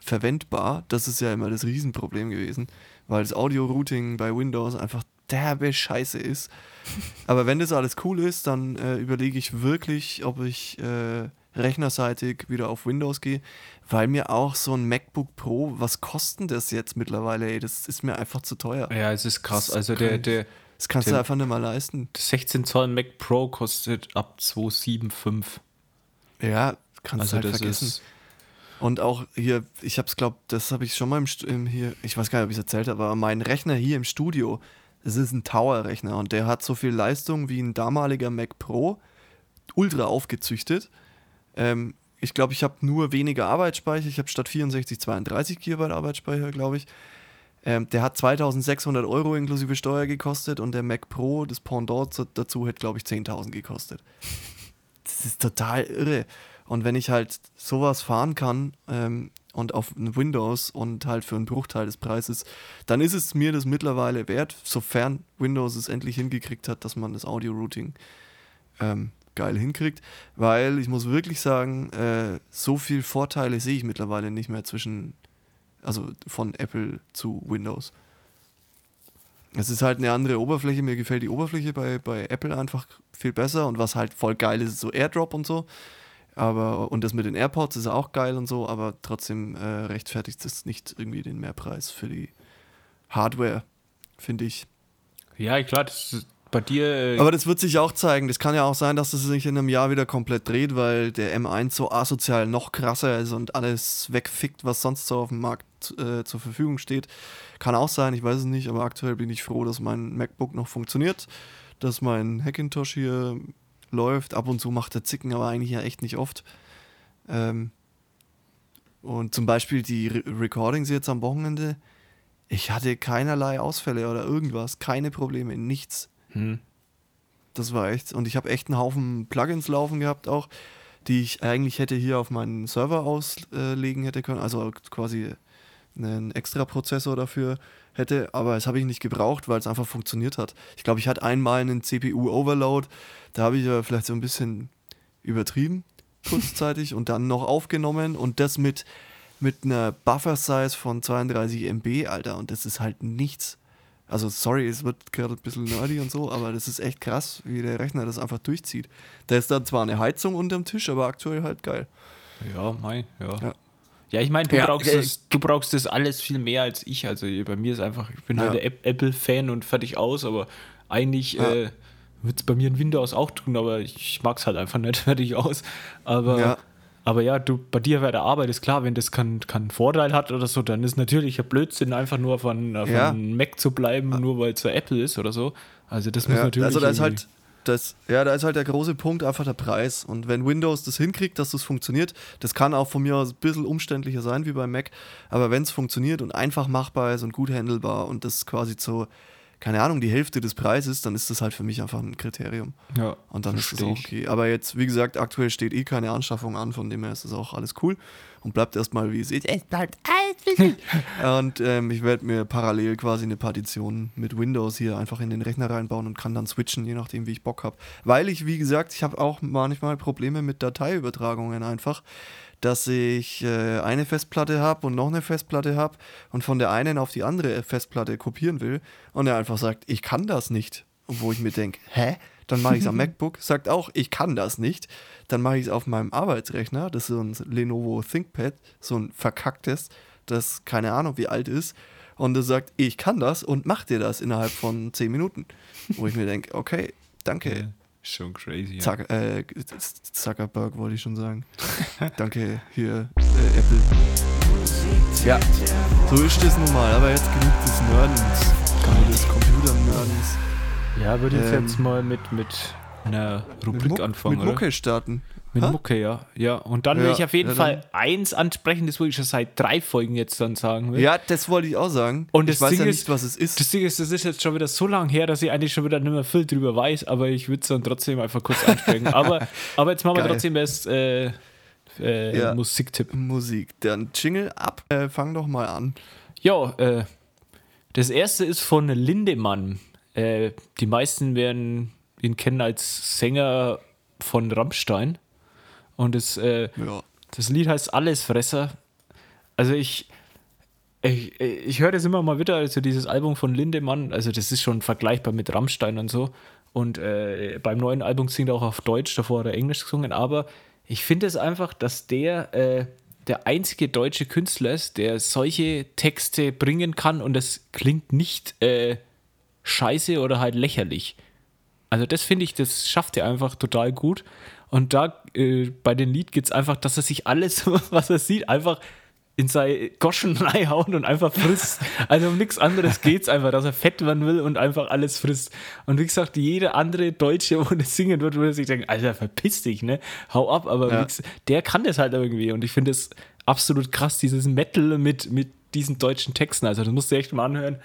verwendbar, 0.00 0.84
das 0.88 1.08
ist 1.08 1.20
ja 1.20 1.32
immer 1.32 1.50
das 1.50 1.64
Riesenproblem 1.64 2.30
gewesen, 2.30 2.66
weil 3.08 3.22
das 3.22 3.32
Audio-Routing 3.32 4.16
bei 4.16 4.34
Windows 4.36 4.74
einfach 4.76 5.02
derbe 5.30 5.72
Scheiße 5.72 6.18
ist. 6.18 6.50
Aber 7.26 7.46
wenn 7.46 7.58
das 7.58 7.72
alles 7.72 7.96
cool 8.04 8.20
ist, 8.20 8.46
dann 8.46 8.76
äh, 8.76 8.96
überlege 8.96 9.38
ich 9.38 9.62
wirklich, 9.62 10.24
ob 10.24 10.40
ich 10.42 10.78
äh, 10.78 11.30
rechnerseitig 11.56 12.44
wieder 12.48 12.68
auf 12.68 12.84
Windows 12.84 13.20
gehe, 13.22 13.40
weil 13.88 14.08
mir 14.08 14.28
auch 14.28 14.54
so 14.54 14.74
ein 14.76 14.86
MacBook 14.88 15.34
Pro, 15.36 15.72
was 15.78 16.00
kostet 16.02 16.50
das 16.50 16.70
jetzt 16.70 16.96
mittlerweile? 16.96 17.46
Ey, 17.50 17.58
das 17.60 17.86
ist 17.88 18.02
mir 18.02 18.18
einfach 18.18 18.42
zu 18.42 18.56
teuer. 18.56 18.90
Ja, 18.92 19.12
es 19.12 19.24
ist 19.24 19.42
krass. 19.42 19.66
Das 19.68 19.76
Also 19.76 19.94
der, 19.94 20.18
der 20.18 20.46
Das 20.76 20.88
kannst 20.88 21.06
du 21.08 21.12
der- 21.12 21.20
einfach 21.20 21.36
nicht 21.36 21.48
mal 21.48 21.58
leisten. 21.58 22.08
16 22.16 22.64
Zoll 22.64 22.88
Mac 22.88 23.16
Pro 23.18 23.48
kostet 23.48 24.08
ab 24.14 24.40
275. 24.40 25.62
Ja, 26.42 26.76
kannst 27.04 27.32
Also 27.32 27.36
halt 27.36 27.44
vergessen. 27.56 28.02
Und 28.80 28.98
auch 29.00 29.24
hier, 29.34 29.64
ich 29.82 29.98
habe 29.98 30.08
es, 30.08 30.16
glaube 30.16 30.36
das 30.48 30.72
habe 30.72 30.84
ich 30.84 30.94
schon 30.96 31.08
mal 31.08 31.18
im, 31.18 31.26
im 31.48 31.66
hier, 31.66 31.94
ich 32.02 32.16
weiß 32.16 32.28
gar 32.30 32.40
nicht, 32.40 32.44
ob 32.46 32.50
ich 32.50 32.56
es 32.58 32.62
erzählt 32.64 32.88
habe, 32.88 33.04
aber 33.04 33.14
mein 33.14 33.40
Rechner 33.40 33.74
hier 33.74 33.96
im 33.96 34.04
Studio, 34.04 34.60
das 35.04 35.16
ist 35.16 35.32
ein 35.32 35.44
Tower-Rechner 35.44 36.16
und 36.18 36.32
der 36.32 36.46
hat 36.46 36.62
so 36.62 36.74
viel 36.74 36.90
Leistung 36.90 37.48
wie 37.48 37.60
ein 37.60 37.72
damaliger 37.72 38.30
Mac 38.30 38.58
Pro, 38.58 39.00
ultra 39.76 40.04
aufgezüchtet. 40.04 40.90
Ähm, 41.56 41.94
ich 42.20 42.34
glaube, 42.34 42.52
ich 42.52 42.64
habe 42.64 42.74
nur 42.80 43.12
weniger 43.12 43.46
Arbeitsspeicher. 43.46 44.08
Ich 44.08 44.18
habe 44.18 44.28
statt 44.28 44.48
64 44.48 44.98
32 44.98 45.60
GB 45.60 45.84
Arbeitsspeicher, 45.84 46.50
glaube 46.50 46.78
ich. 46.78 46.86
Ähm, 47.66 47.88
der 47.90 48.02
hat 48.02 48.16
2600 48.16 49.04
Euro 49.06 49.36
inklusive 49.36 49.76
Steuer 49.76 50.06
gekostet 50.06 50.58
und 50.60 50.72
der 50.72 50.82
Mac 50.82 51.08
Pro, 51.08 51.44
das 51.46 51.60
Pendant 51.60 52.12
zu- 52.12 52.26
dazu, 52.26 52.66
hätte, 52.66 52.80
glaube 52.80 52.98
ich, 52.98 53.04
10.000 53.04 53.50
gekostet. 53.50 54.02
Das 55.04 55.24
ist 55.24 55.40
total 55.40 55.84
irre. 55.84 56.26
Und 56.66 56.84
wenn 56.84 56.94
ich 56.94 57.10
halt 57.10 57.40
sowas 57.56 58.02
fahren 58.02 58.34
kann 58.34 58.72
ähm, 58.88 59.30
und 59.52 59.74
auf 59.74 59.92
Windows 59.96 60.70
und 60.70 61.04
halt 61.04 61.24
für 61.24 61.36
einen 61.36 61.44
Bruchteil 61.44 61.86
des 61.86 61.98
Preises, 61.98 62.44
dann 62.86 63.00
ist 63.00 63.12
es 63.12 63.34
mir 63.34 63.52
das 63.52 63.66
mittlerweile 63.66 64.26
wert, 64.28 64.56
sofern 64.64 65.24
Windows 65.38 65.76
es 65.76 65.88
endlich 65.88 66.16
hingekriegt 66.16 66.68
hat, 66.68 66.84
dass 66.84 66.96
man 66.96 67.12
das 67.12 67.26
Audio-Routing 67.26 67.92
ähm, 68.80 69.12
geil 69.34 69.58
hinkriegt. 69.58 70.00
Weil 70.36 70.78
ich 70.78 70.88
muss 70.88 71.08
wirklich 71.08 71.40
sagen, 71.40 71.90
äh, 71.92 72.40
so 72.50 72.78
viel 72.78 73.02
Vorteile 73.02 73.60
sehe 73.60 73.76
ich 73.76 73.84
mittlerweile 73.84 74.30
nicht 74.30 74.48
mehr 74.48 74.64
zwischen, 74.64 75.12
also 75.82 76.12
von 76.26 76.54
Apple 76.54 77.00
zu 77.12 77.42
Windows. 77.46 77.92
Es 79.56 79.68
ist 79.68 79.82
halt 79.82 79.98
eine 79.98 80.12
andere 80.12 80.40
Oberfläche. 80.40 80.82
Mir 80.82 80.96
gefällt 80.96 81.22
die 81.22 81.28
Oberfläche 81.28 81.74
bei, 81.74 81.98
bei 81.98 82.26
Apple 82.26 82.56
einfach 82.56 82.86
viel 83.12 83.32
besser 83.32 83.68
und 83.68 83.78
was 83.78 83.94
halt 83.94 84.14
voll 84.14 84.34
geil 84.34 84.62
ist, 84.62 84.70
ist 84.70 84.80
so 84.80 84.90
AirDrop 84.90 85.34
und 85.34 85.46
so. 85.46 85.66
Aber, 86.36 86.90
und 86.90 87.04
das 87.04 87.12
mit 87.14 87.26
den 87.26 87.34
AirPods 87.34 87.76
ist 87.76 87.86
auch 87.86 88.12
geil 88.12 88.36
und 88.36 88.48
so, 88.48 88.68
aber 88.68 88.94
trotzdem 89.02 89.54
äh, 89.54 89.64
rechtfertigt 89.64 90.44
es 90.44 90.66
nicht 90.66 90.94
irgendwie 90.98 91.22
den 91.22 91.38
Mehrpreis 91.38 91.90
für 91.90 92.08
die 92.08 92.30
Hardware, 93.08 93.62
finde 94.18 94.44
ich. 94.44 94.66
Ja, 95.36 95.62
klar, 95.62 95.84
das 95.84 96.12
ist 96.12 96.26
bei 96.50 96.60
dir. 96.60 96.86
äh, 96.86 97.18
Aber 97.18 97.30
das 97.32 97.46
wird 97.46 97.58
sich 97.60 97.78
auch 97.78 97.92
zeigen. 97.92 98.28
Das 98.28 98.38
kann 98.38 98.54
ja 98.54 98.64
auch 98.64 98.74
sein, 98.74 98.96
dass 98.96 99.12
es 99.12 99.22
sich 99.22 99.46
in 99.46 99.58
einem 99.58 99.68
Jahr 99.68 99.90
wieder 99.90 100.06
komplett 100.06 100.48
dreht, 100.48 100.74
weil 100.74 101.12
der 101.12 101.38
M1 101.38 101.72
so 101.72 101.90
asozial 101.90 102.46
noch 102.46 102.72
krasser 102.72 103.18
ist 103.18 103.32
und 103.32 103.54
alles 103.54 104.12
wegfickt, 104.12 104.64
was 104.64 104.80
sonst 104.80 105.06
so 105.06 105.18
auf 105.18 105.28
dem 105.28 105.40
Markt 105.40 105.94
äh, 105.98 106.24
zur 106.24 106.40
Verfügung 106.40 106.78
steht. 106.78 107.06
Kann 107.58 107.74
auch 107.74 107.88
sein, 107.88 108.14
ich 108.14 108.22
weiß 108.22 108.38
es 108.38 108.44
nicht, 108.44 108.68
aber 108.68 108.82
aktuell 108.84 109.16
bin 109.16 109.30
ich 109.30 109.42
froh, 109.42 109.64
dass 109.64 109.80
mein 109.80 110.16
MacBook 110.16 110.54
noch 110.54 110.68
funktioniert, 110.68 111.26
dass 111.80 112.00
mein 112.02 112.44
Hackintosh 112.44 112.94
hier 112.94 113.36
läuft. 113.94 114.34
Ab 114.34 114.48
und 114.48 114.60
zu 114.60 114.70
macht 114.70 114.94
er 114.94 115.04
Zicken, 115.04 115.32
aber 115.32 115.48
eigentlich 115.48 115.70
ja 115.70 115.80
echt 115.80 116.02
nicht 116.02 116.16
oft. 116.16 116.44
Ähm, 117.28 117.70
und 119.02 119.34
zum 119.34 119.46
Beispiel 119.46 119.82
die 119.82 120.08
Re 120.08 120.22
Recordings 120.26 120.88
jetzt 120.90 121.08
am 121.08 121.22
Wochenende, 121.22 121.76
ich 122.48 122.70
hatte 122.70 122.96
keinerlei 122.96 123.60
Ausfälle 123.60 124.10
oder 124.10 124.24
irgendwas, 124.24 124.78
keine 124.78 125.10
Probleme, 125.10 125.56
nichts. 125.56 126.08
hm. 126.30 126.58
Das 127.54 127.72
war 127.72 127.90
echt. 127.90 128.12
Und 128.12 128.26
ich 128.26 128.34
habe 128.34 128.50
echt 128.50 128.68
einen 128.68 128.78
Haufen 128.78 129.26
Plugins 129.28 129.68
laufen 129.68 130.00
gehabt 130.00 130.26
auch, 130.26 130.48
die 131.06 131.22
ich 131.22 131.42
eigentlich 131.42 131.78
hätte 131.78 131.94
hier 131.94 132.18
auf 132.18 132.30
meinen 132.30 132.66
Server 132.66 133.04
auslegen 133.04 134.04
hätte 134.04 134.22
können. 134.22 134.40
Also 134.40 134.72
quasi 134.90 135.32
einen 135.96 136.32
extra 136.32 136.64
Prozessor 136.64 137.14
dafür 137.14 137.58
hätte, 137.94 138.28
aber 138.32 138.54
das 138.54 138.66
habe 138.66 138.78
ich 138.78 138.84
nicht 138.84 139.00
gebraucht, 139.00 139.48
weil 139.48 139.58
es 139.58 139.66
einfach 139.66 139.86
funktioniert 139.86 140.38
hat. 140.38 140.54
Ich 140.76 140.84
glaube, 140.84 141.00
ich 141.00 141.08
hatte 141.08 141.22
einmal 141.22 141.60
einen 141.60 141.82
CPU-Overload, 141.82 142.88
da 143.32 143.42
habe 143.42 143.58
ich 143.58 143.64
ja 143.64 143.82
vielleicht 143.82 144.06
so 144.06 144.12
ein 144.12 144.20
bisschen 144.20 144.68
übertrieben, 145.22 145.84
kurzzeitig, 146.28 146.94
und 146.94 147.08
dann 147.08 147.26
noch 147.26 147.42
aufgenommen 147.42 148.16
und 148.16 148.40
das 148.40 148.58
mit, 148.58 148.84
mit 149.40 149.64
einer 149.64 149.92
Buffer-Size 149.92 150.76
von 150.76 151.02
32 151.02 151.64
MB, 151.64 152.06
Alter, 152.08 152.36
und 152.38 152.50
das 152.50 152.66
ist 152.66 152.80
halt 152.80 153.02
nichts. 153.02 153.58
Also 154.06 154.28
sorry, 154.28 154.68
es 154.68 154.84
wird 154.84 155.12
gerade 155.12 155.34
ein 155.34 155.40
bisschen 155.40 155.64
nerdy 155.64 155.98
und 155.98 156.10
so, 156.10 156.30
aber 156.30 156.52
das 156.52 156.68
ist 156.68 156.78
echt 156.78 157.00
krass, 157.00 157.40
wie 157.44 157.62
der 157.62 157.80
Rechner 157.80 158.04
das 158.04 158.18
einfach 158.18 158.38
durchzieht. 158.38 158.88
Da 159.28 159.36
ist 159.36 159.50
dann 159.50 159.64
zwar 159.64 159.82
eine 159.82 159.98
Heizung 159.98 160.34
unterm 160.34 160.64
Tisch, 160.64 160.90
aber 160.90 161.06
aktuell 161.06 161.42
halt 161.42 161.62
geil. 161.62 161.86
Ja, 162.54 162.72
mein, 162.72 163.04
ja. 163.18 163.36
Ja. 163.40 163.54
Ja, 164.14 164.20
ich 164.20 164.30
meine, 164.30 164.48
du, 164.48 164.56
Ja, 164.56 164.66
brauchst 164.66 164.88
äh, 164.92 164.96
das, 164.96 165.28
du 165.28 165.38
brauchst 165.38 165.72
das 165.74 165.86
alles 165.86 166.20
viel 166.20 166.38
mehr 166.38 166.62
als 166.62 166.86
ich. 166.86 167.06
Also 167.06 167.26
bei 167.44 167.56
mir 167.56 167.72
ist 167.72 167.80
einfach, 167.80 168.10
ich 168.16 168.22
bin 168.24 168.36
Ja. 168.38 168.44
halt 168.44 168.54
der 168.54 168.64
Apple-Fan 168.86 169.50
und 169.50 169.64
fertig 169.64 169.96
aus, 169.96 170.24
aber 170.24 170.46
eigentlich 170.88 171.34
Ja. 171.34 171.52
äh, 171.52 171.70
wird 172.22 172.40
es 172.40 172.42
bei 172.46 172.54
mir 172.54 172.68
in 172.68 172.78
Windows 172.78 173.12
auch 173.12 173.30
tun, 173.32 173.56
aber 173.56 173.80
ich 173.80 174.22
mag 174.22 174.38
es 174.38 174.46
halt 174.46 174.56
einfach 174.56 174.78
nicht 174.78 174.96
fertig 175.08 175.34
aus. 175.34 175.62
Aber 176.04 176.38
Ja. 176.40 176.58
aber 177.04 177.22
ja 177.22 177.38
du, 177.38 177.58
bei 177.70 177.80
dir 177.80 178.00
bei 178.00 178.10
der 178.12 178.22
Arbeit 178.22 178.48
ist 178.48 178.62
klar, 178.62 178.82
wenn 178.84 178.94
das 178.94 179.10
keinen 179.10 179.40
keinen 179.40 179.70
Vorteil 179.70 180.12
hat 180.12 180.30
oder 180.32 180.46
so, 180.46 180.62
dann 180.62 180.84
ist 180.84 180.96
natürlich 180.96 181.38
ein 181.40 181.46
Blödsinn, 181.48 181.92
einfach 181.92 182.16
nur 182.18 182.38
von, 182.38 182.72
von 182.74 182.88
Ja. 182.94 183.12
Mac 183.12 183.58
zu 183.60 183.72
bleiben, 183.72 184.10
nur 184.20 184.38
weil 184.38 184.52
es 184.54 184.60
so 184.60 184.68
Apple 184.68 185.02
ist 185.02 185.18
oder 185.18 185.32
so. 185.32 185.52
Also 185.88 186.10
das 186.10 186.28
muss 186.28 186.38
Ja, 186.38 186.44
natürlich. 186.44 186.64
also 186.66 186.80
da 186.80 186.88
ist 186.88 187.00
halt 187.00 187.28
das, 187.68 187.96
ja, 188.08 188.24
da 188.24 188.34
ist 188.34 188.44
halt 188.44 188.56
der 188.56 188.64
große 188.64 188.94
Punkt 188.94 189.22
einfach 189.22 189.44
der 189.44 189.54
Preis. 189.54 190.04
Und 190.04 190.28
wenn 190.28 190.46
Windows 190.46 190.84
das 190.84 190.96
hinkriegt, 190.96 191.38
dass 191.38 191.50
das 191.50 191.62
funktioniert, 191.62 192.14
das 192.40 192.54
kann 192.54 192.74
auch 192.74 192.88
von 192.88 193.02
mir 193.02 193.16
aus 193.16 193.32
ein 193.32 193.36
bisschen 193.40 193.66
umständlicher 193.66 194.22
sein 194.22 194.46
wie 194.46 194.52
beim 194.52 194.70
Mac, 194.70 194.90
aber 195.30 195.50
wenn 195.50 195.62
es 195.62 195.70
funktioniert 195.70 196.22
und 196.22 196.34
einfach 196.34 196.68
machbar 196.68 197.14
ist 197.14 197.22
und 197.22 197.32
gut 197.32 197.50
handelbar 197.50 198.06
und 198.06 198.24
das 198.24 198.46
quasi 198.46 198.76
zu 198.76 199.06
keine 199.60 199.80
Ahnung, 199.80 200.02
die 200.02 200.10
Hälfte 200.10 200.42
des 200.42 200.52
Preises, 200.52 201.00
dann 201.00 201.14
ist 201.14 201.30
das 201.30 201.40
halt 201.40 201.54
für 201.54 201.62
mich 201.62 201.80
einfach 201.80 201.98
ein 202.00 202.18
Kriterium. 202.18 202.74
Ja, 202.98 203.16
Und 203.30 203.46
dann 203.46 203.56
ist 203.56 203.72
es 203.72 203.82
auch 203.82 203.92
okay. 203.92 204.26
Aber 204.26 204.46
jetzt, 204.46 204.76
wie 204.76 204.84
gesagt, 204.84 205.16
aktuell 205.16 205.48
steht 205.48 205.72
eh 205.72 205.84
keine 205.84 206.10
Anschaffung 206.10 206.54
an, 206.54 206.74
von 206.74 206.90
dem 206.90 207.02
her 207.02 207.12
ist 207.12 207.24
das 207.24 207.32
auch 207.32 207.54
alles 207.54 207.72
cool 207.82 207.96
und 208.44 208.52
bleibt 208.52 208.76
erstmal 208.76 209.10
wie 209.12 209.20
es 209.20 209.30
ist. 209.30 209.48
Es 209.48 209.64
bleibt 209.64 209.98
alles 210.04 210.36
wie 210.44 210.62
es 210.62 210.70
ist. 210.70 211.24
Und 211.24 211.60
ähm, 211.60 211.90
ich 211.90 212.02
werde 212.02 212.24
mir 212.24 212.44
parallel 212.44 212.96
quasi 212.96 213.24
eine 213.24 213.36
Partition 213.36 214.10
mit 214.14 214.38
Windows 214.38 214.76
hier 214.76 214.98
einfach 214.98 215.20
in 215.20 215.30
den 215.30 215.42
Rechner 215.42 215.68
reinbauen 215.70 216.06
und 216.06 216.16
kann 216.16 216.34
dann 216.34 216.46
switchen, 216.46 216.84
je 216.84 216.94
nachdem, 216.94 217.26
wie 217.26 217.32
ich 217.32 217.42
Bock 217.42 217.64
habe. 217.64 217.76
Weil 218.04 218.28
ich, 218.28 218.46
wie 218.46 218.58
gesagt, 218.58 218.94
ich 218.94 219.02
habe 219.02 219.18
auch 219.18 219.40
manchmal 219.40 219.96
Probleme 219.96 220.42
mit 220.42 220.62
Dateiübertragungen 220.62 221.62
einfach, 221.62 222.02
dass 222.60 222.86
ich 222.86 223.42
äh, 223.42 223.80
eine 223.80 224.04
Festplatte 224.04 224.60
habe 224.60 224.86
und 224.86 224.94
noch 224.94 225.08
eine 225.08 225.22
Festplatte 225.22 225.76
habe 225.76 225.96
und 226.30 226.44
von 226.44 226.58
der 226.58 226.70
einen 226.70 226.98
auf 226.98 227.10
die 227.10 227.22
andere 227.22 227.62
Festplatte 227.62 228.16
kopieren 228.18 228.60
will 228.60 228.80
und 229.12 229.26
er 229.26 229.36
einfach 229.36 229.58
sagt, 229.58 229.84
ich 229.86 230.02
kann 230.02 230.26
das 230.26 230.50
nicht. 230.50 230.84
Wo 231.06 231.32
ich 231.32 231.40
mir 231.40 231.50
denke, 231.50 231.80
hä? 231.90 232.16
Dann 232.46 232.62
mache 232.62 232.76
ich 232.76 232.82
es 232.82 232.86
am 232.86 232.96
MacBook, 232.98 233.38
sagt 233.40 233.68
auch, 233.68 233.90
ich 233.94 234.10
kann 234.10 234.36
das 234.36 234.58
nicht. 234.58 234.88
Dann 235.28 235.42
mache 235.42 235.58
ich 235.58 235.66
es 235.66 235.72
auf 235.72 235.86
meinem 235.86 236.12
Arbeitsrechner, 236.12 236.90
das 236.90 237.04
ist 237.04 237.08
so 237.08 237.20
ein 237.20 237.34
Lenovo 237.50 238.02
ThinkPad, 238.02 238.54
so 238.80 238.98
ein 238.98 239.12
verkacktes, 239.12 239.88
das 240.26 240.64
keine 240.64 240.92
Ahnung 240.92 241.16
wie 241.16 241.28
alt 241.28 241.48
ist. 241.48 241.74
Und 242.16 242.36
es 242.36 242.46
sagt, 242.46 242.72
ich 242.76 242.96
kann 242.96 243.18
das 243.18 243.42
und 243.42 243.66
macht 243.66 243.90
dir 243.90 243.98
das 243.98 244.20
innerhalb 244.20 244.52
von 244.52 244.92
10 244.92 245.10
Minuten. 245.10 245.46
Wo 245.88 246.06
ich 246.06 246.14
mir 246.14 246.26
denke, 246.26 246.54
okay, 246.54 246.92
danke. 247.24 247.72
Schon 248.02 248.34
crazy. 248.34 248.74
Ja. 248.74 248.80
Zuck, 248.80 249.10
äh, 249.10 249.44
Zuckerberg 250.12 250.76
wollte 250.76 250.94
ich 250.94 251.00
schon 251.00 251.16
sagen. 251.16 251.46
Danke 252.18 252.60
hier, 252.74 253.08
äh, 253.16 253.58
Apple. 253.58 253.80
Ja, 255.24 255.40
so 256.10 256.22
ist 256.22 256.44
das 256.44 256.58
nun 256.58 256.70
mal, 256.74 256.92
aber 256.92 257.08
jetzt 257.08 257.24
genug 257.24 257.52
des 257.64 257.80
Nerdens, 257.80 258.20
Geil. 258.84 259.04
des 259.10 259.26
Computernerdens. 259.26 260.36
Ja, 261.00 261.20
würde 261.20 261.36
ich 261.36 261.52
Ähm, 261.52 261.62
jetzt 261.64 261.78
mal 261.78 262.02
mit, 262.02 262.32
mit 262.32 262.46
einer 263.04 263.44
Rubrik 263.66 263.90
Muck- 263.90 264.00
anfangen, 264.00 264.36
mit 264.36 264.42
oder? 264.44 264.52
Mucke 264.52 264.72
starten. 264.72 265.22
Mit 265.52 265.62
Ha? 265.62 265.70
Mucke, 265.70 266.00
ja. 266.00 266.26
Ja, 266.36 266.56
und 266.56 266.86
dann 266.86 266.98
will 266.98 267.06
Ja, 267.06 267.12
ich 267.12 267.22
auf 267.24 267.32
jeden 267.32 267.50
ja, 267.50 267.54
Fall 267.54 267.80
eins 267.92 268.34
ansprechen, 268.34 268.86
das 268.86 268.98
wo 268.98 269.04
ich 269.04 269.14
schon 269.14 269.24
seit 269.24 269.58
drei 269.58 269.80
Folgen 269.80 270.16
jetzt 270.16 270.40
dann 270.40 270.56
sagen 270.56 270.92
will. 270.92 271.00
Ja, 271.00 271.16
das 271.24 271.48
wollte 271.48 271.68
ich 271.68 271.76
auch 271.76 271.88
sagen. 271.90 272.26
Und 272.32 272.48
ich 272.48 272.56
das 272.56 272.62
weiß 272.62 272.70
Ding 272.70 272.78
ja 272.80 272.86
ist- 272.86 272.96
nicht, 272.96 273.08
was 273.08 273.22
es 273.22 273.36
ist. 273.36 273.60
Das 273.60 273.70
Ding 273.70 273.84
ist, 273.84 274.00
das 274.00 274.10
ist 274.10 274.24
jetzt 274.24 274.42
schon 274.42 274.54
wieder 274.54 274.66
so 274.66 274.86
lang 274.88 275.08
her, 275.08 275.26
dass 275.28 275.42
ich 275.42 275.50
eigentlich 275.52 275.72
schon 275.72 275.84
wieder 275.84 276.00
nicht 276.00 276.10
mehr 276.12 276.24
viel 276.24 276.44
drüber 276.44 276.74
weiß, 276.74 277.04
aber 277.04 277.28
ich 277.28 277.48
würde 277.48 277.60
es 277.62 277.68
dann 277.68 277.82
trotzdem 277.84 278.18
einfach 278.20 278.42
kurz 278.42 278.64
ansprechen. 278.68 279.06
aber, 279.08 279.46
aber 279.76 279.90
jetzt 279.92 280.04
machen 280.04 280.16
wir 280.16 280.22
Geil. 280.24 280.32
trotzdem 280.32 280.56
erst 280.56 280.86
äh, 280.88 281.26
äh, 282.00 282.36
Ja. 282.36 282.54
Musiktipp. 282.54 283.14
Musik. 283.14 283.74
Dann 283.80 284.10
Jingle 284.14 284.50
ab. 284.56 284.82
Äh, 284.88 285.08
fang 285.08 285.34
doch 285.34 285.46
mal 285.46 285.66
an. 285.66 285.94
Ja, 286.40 286.70
äh, 286.78 287.04
das 287.92 288.10
erste 288.10 288.44
ist 288.44 288.60
von 288.60 288.88
Lindemann. 288.88 289.78
Äh, 290.14 290.52
die 290.80 290.86
meisten 290.86 291.34
werden 291.34 291.92
ihn 292.22 292.36
kennen 292.36 292.60
als 292.60 293.18
Sänger 293.18 293.78
von 294.20 294.50
Rammstein. 294.50 295.18
Und 295.96 296.14
das, 296.14 296.36
äh, 296.36 296.68
Ja. 296.76 297.02
das 297.36 297.50
Lied 297.50 297.68
heißt 297.68 297.92
Allesfresser. 297.92 298.72
Also 299.56 299.74
ich, 299.74 300.08
ich, 301.02 301.38
ich 301.40 301.80
höre 301.80 301.92
das 301.92 302.04
immer 302.04 302.22
mal 302.22 302.38
wieder, 302.38 302.56
also 302.56 302.80
dieses 302.80 303.06
Album 303.06 303.36
von 303.36 303.54
Lindemann, 303.54 304.12
also 304.12 304.32
das 304.32 304.50
ist 304.50 304.62
schon 304.62 304.82
vergleichbar 304.82 305.32
mit 305.32 305.54
Rammstein 305.54 305.98
und 305.98 306.10
so. 306.10 306.30
Und 306.72 306.98
äh, 306.98 307.60
beim 307.62 307.78
neuen 307.78 308.02
Album 308.02 308.28
singt 308.28 308.48
er 308.48 308.56
auch 308.56 308.62
auf 308.62 308.80
Deutsch, 308.80 309.14
davor 309.14 309.40
hat 309.40 309.46
er 309.46 309.54
Englisch 309.54 309.84
gesungen, 309.84 310.10
aber 310.12 310.46
ich 310.86 311.04
finde 311.04 311.26
es 311.26 311.36
einfach, 311.36 311.72
dass 311.72 312.06
der 312.08 312.52
äh, 312.54 312.86
der 313.26 313.46
einzige 313.46 313.88
deutsche 313.88 314.26
Künstler 314.26 314.72
ist, 314.74 314.98
der 314.98 315.18
solche 315.18 315.86
Texte 315.96 316.52
bringen 316.52 316.94
kann 316.94 317.22
und 317.22 317.32
das 317.32 317.68
klingt 317.72 318.12
nicht 318.12 318.60
äh, 318.62 318.96
scheiße 319.64 320.20
oder 320.20 320.38
halt 320.38 320.54
lächerlich. 320.54 321.16
Also 321.90 322.06
das 322.06 322.22
finde 322.22 322.44
ich, 322.44 322.54
das 322.54 322.88
schafft 322.88 323.16
er 323.16 323.26
einfach 323.26 323.56
total 323.56 323.92
gut. 323.92 324.24
Und 324.70 324.94
da 324.94 325.22
äh, 325.34 325.70
bei 325.82 325.94
dem 325.94 326.12
Lied 326.12 326.32
geht 326.32 326.46
es 326.46 326.52
einfach, 326.52 326.76
dass 326.76 326.96
er 326.96 327.02
sich 327.02 327.26
alles, 327.26 327.66
was 327.90 328.10
er 328.10 328.18
sieht, 328.18 328.48
einfach 328.48 328.80
in 329.36 329.48
sein 329.48 329.90
Goschen 329.98 330.36
reinhaut 330.36 330.88
und 330.94 331.04
einfach 331.04 331.32
frisst. 331.32 331.80
Also 332.08 332.28
um 332.28 332.38
nichts 332.38 332.58
anderes 332.58 333.00
geht 333.00 333.22
es 333.22 333.28
einfach, 333.28 333.50
dass 333.50 333.64
er 333.64 333.72
fett 333.72 334.00
werden 334.04 334.26
will 334.26 334.40
und 334.40 334.58
einfach 334.58 334.90
alles 334.90 335.18
frisst. 335.18 335.50
Und 335.86 335.98
wie 335.98 336.04
gesagt, 336.04 336.36
jeder 336.36 336.74
andere 336.74 337.12
Deutsche, 337.12 337.58
wo 337.70 337.74
das 337.74 337.96
singen 337.96 338.20
wird, 338.20 338.34
würde 338.34 338.52
sich 338.54 338.66
denken, 338.66 338.88
Alter, 338.88 339.14
verpiss 339.14 339.62
dich, 339.62 339.82
ne? 339.82 339.98
Hau 340.32 340.50
ab. 340.52 340.66
Aber 340.66 340.90
Ja. 340.92 341.06
der 341.48 341.62
kann 341.62 341.84
das 341.84 341.98
halt 341.98 342.12
irgendwie. 342.12 342.52
Und 342.52 342.64
ich 342.64 342.72
finde 342.72 342.90
es 342.90 343.10
absolut 343.46 343.92
krass, 343.92 344.18
dieses 344.18 344.46
Metal 344.46 344.98
mit, 344.98 345.30
mit 345.30 345.48
diesen 345.74 345.98
deutschen 345.98 346.34
Texten. 346.34 346.66
Also 346.66 346.84
das 346.84 346.92
musst 346.92 347.10
du 347.10 347.16
echt 347.16 347.32
mal 347.32 347.44
anhören. 347.44 347.78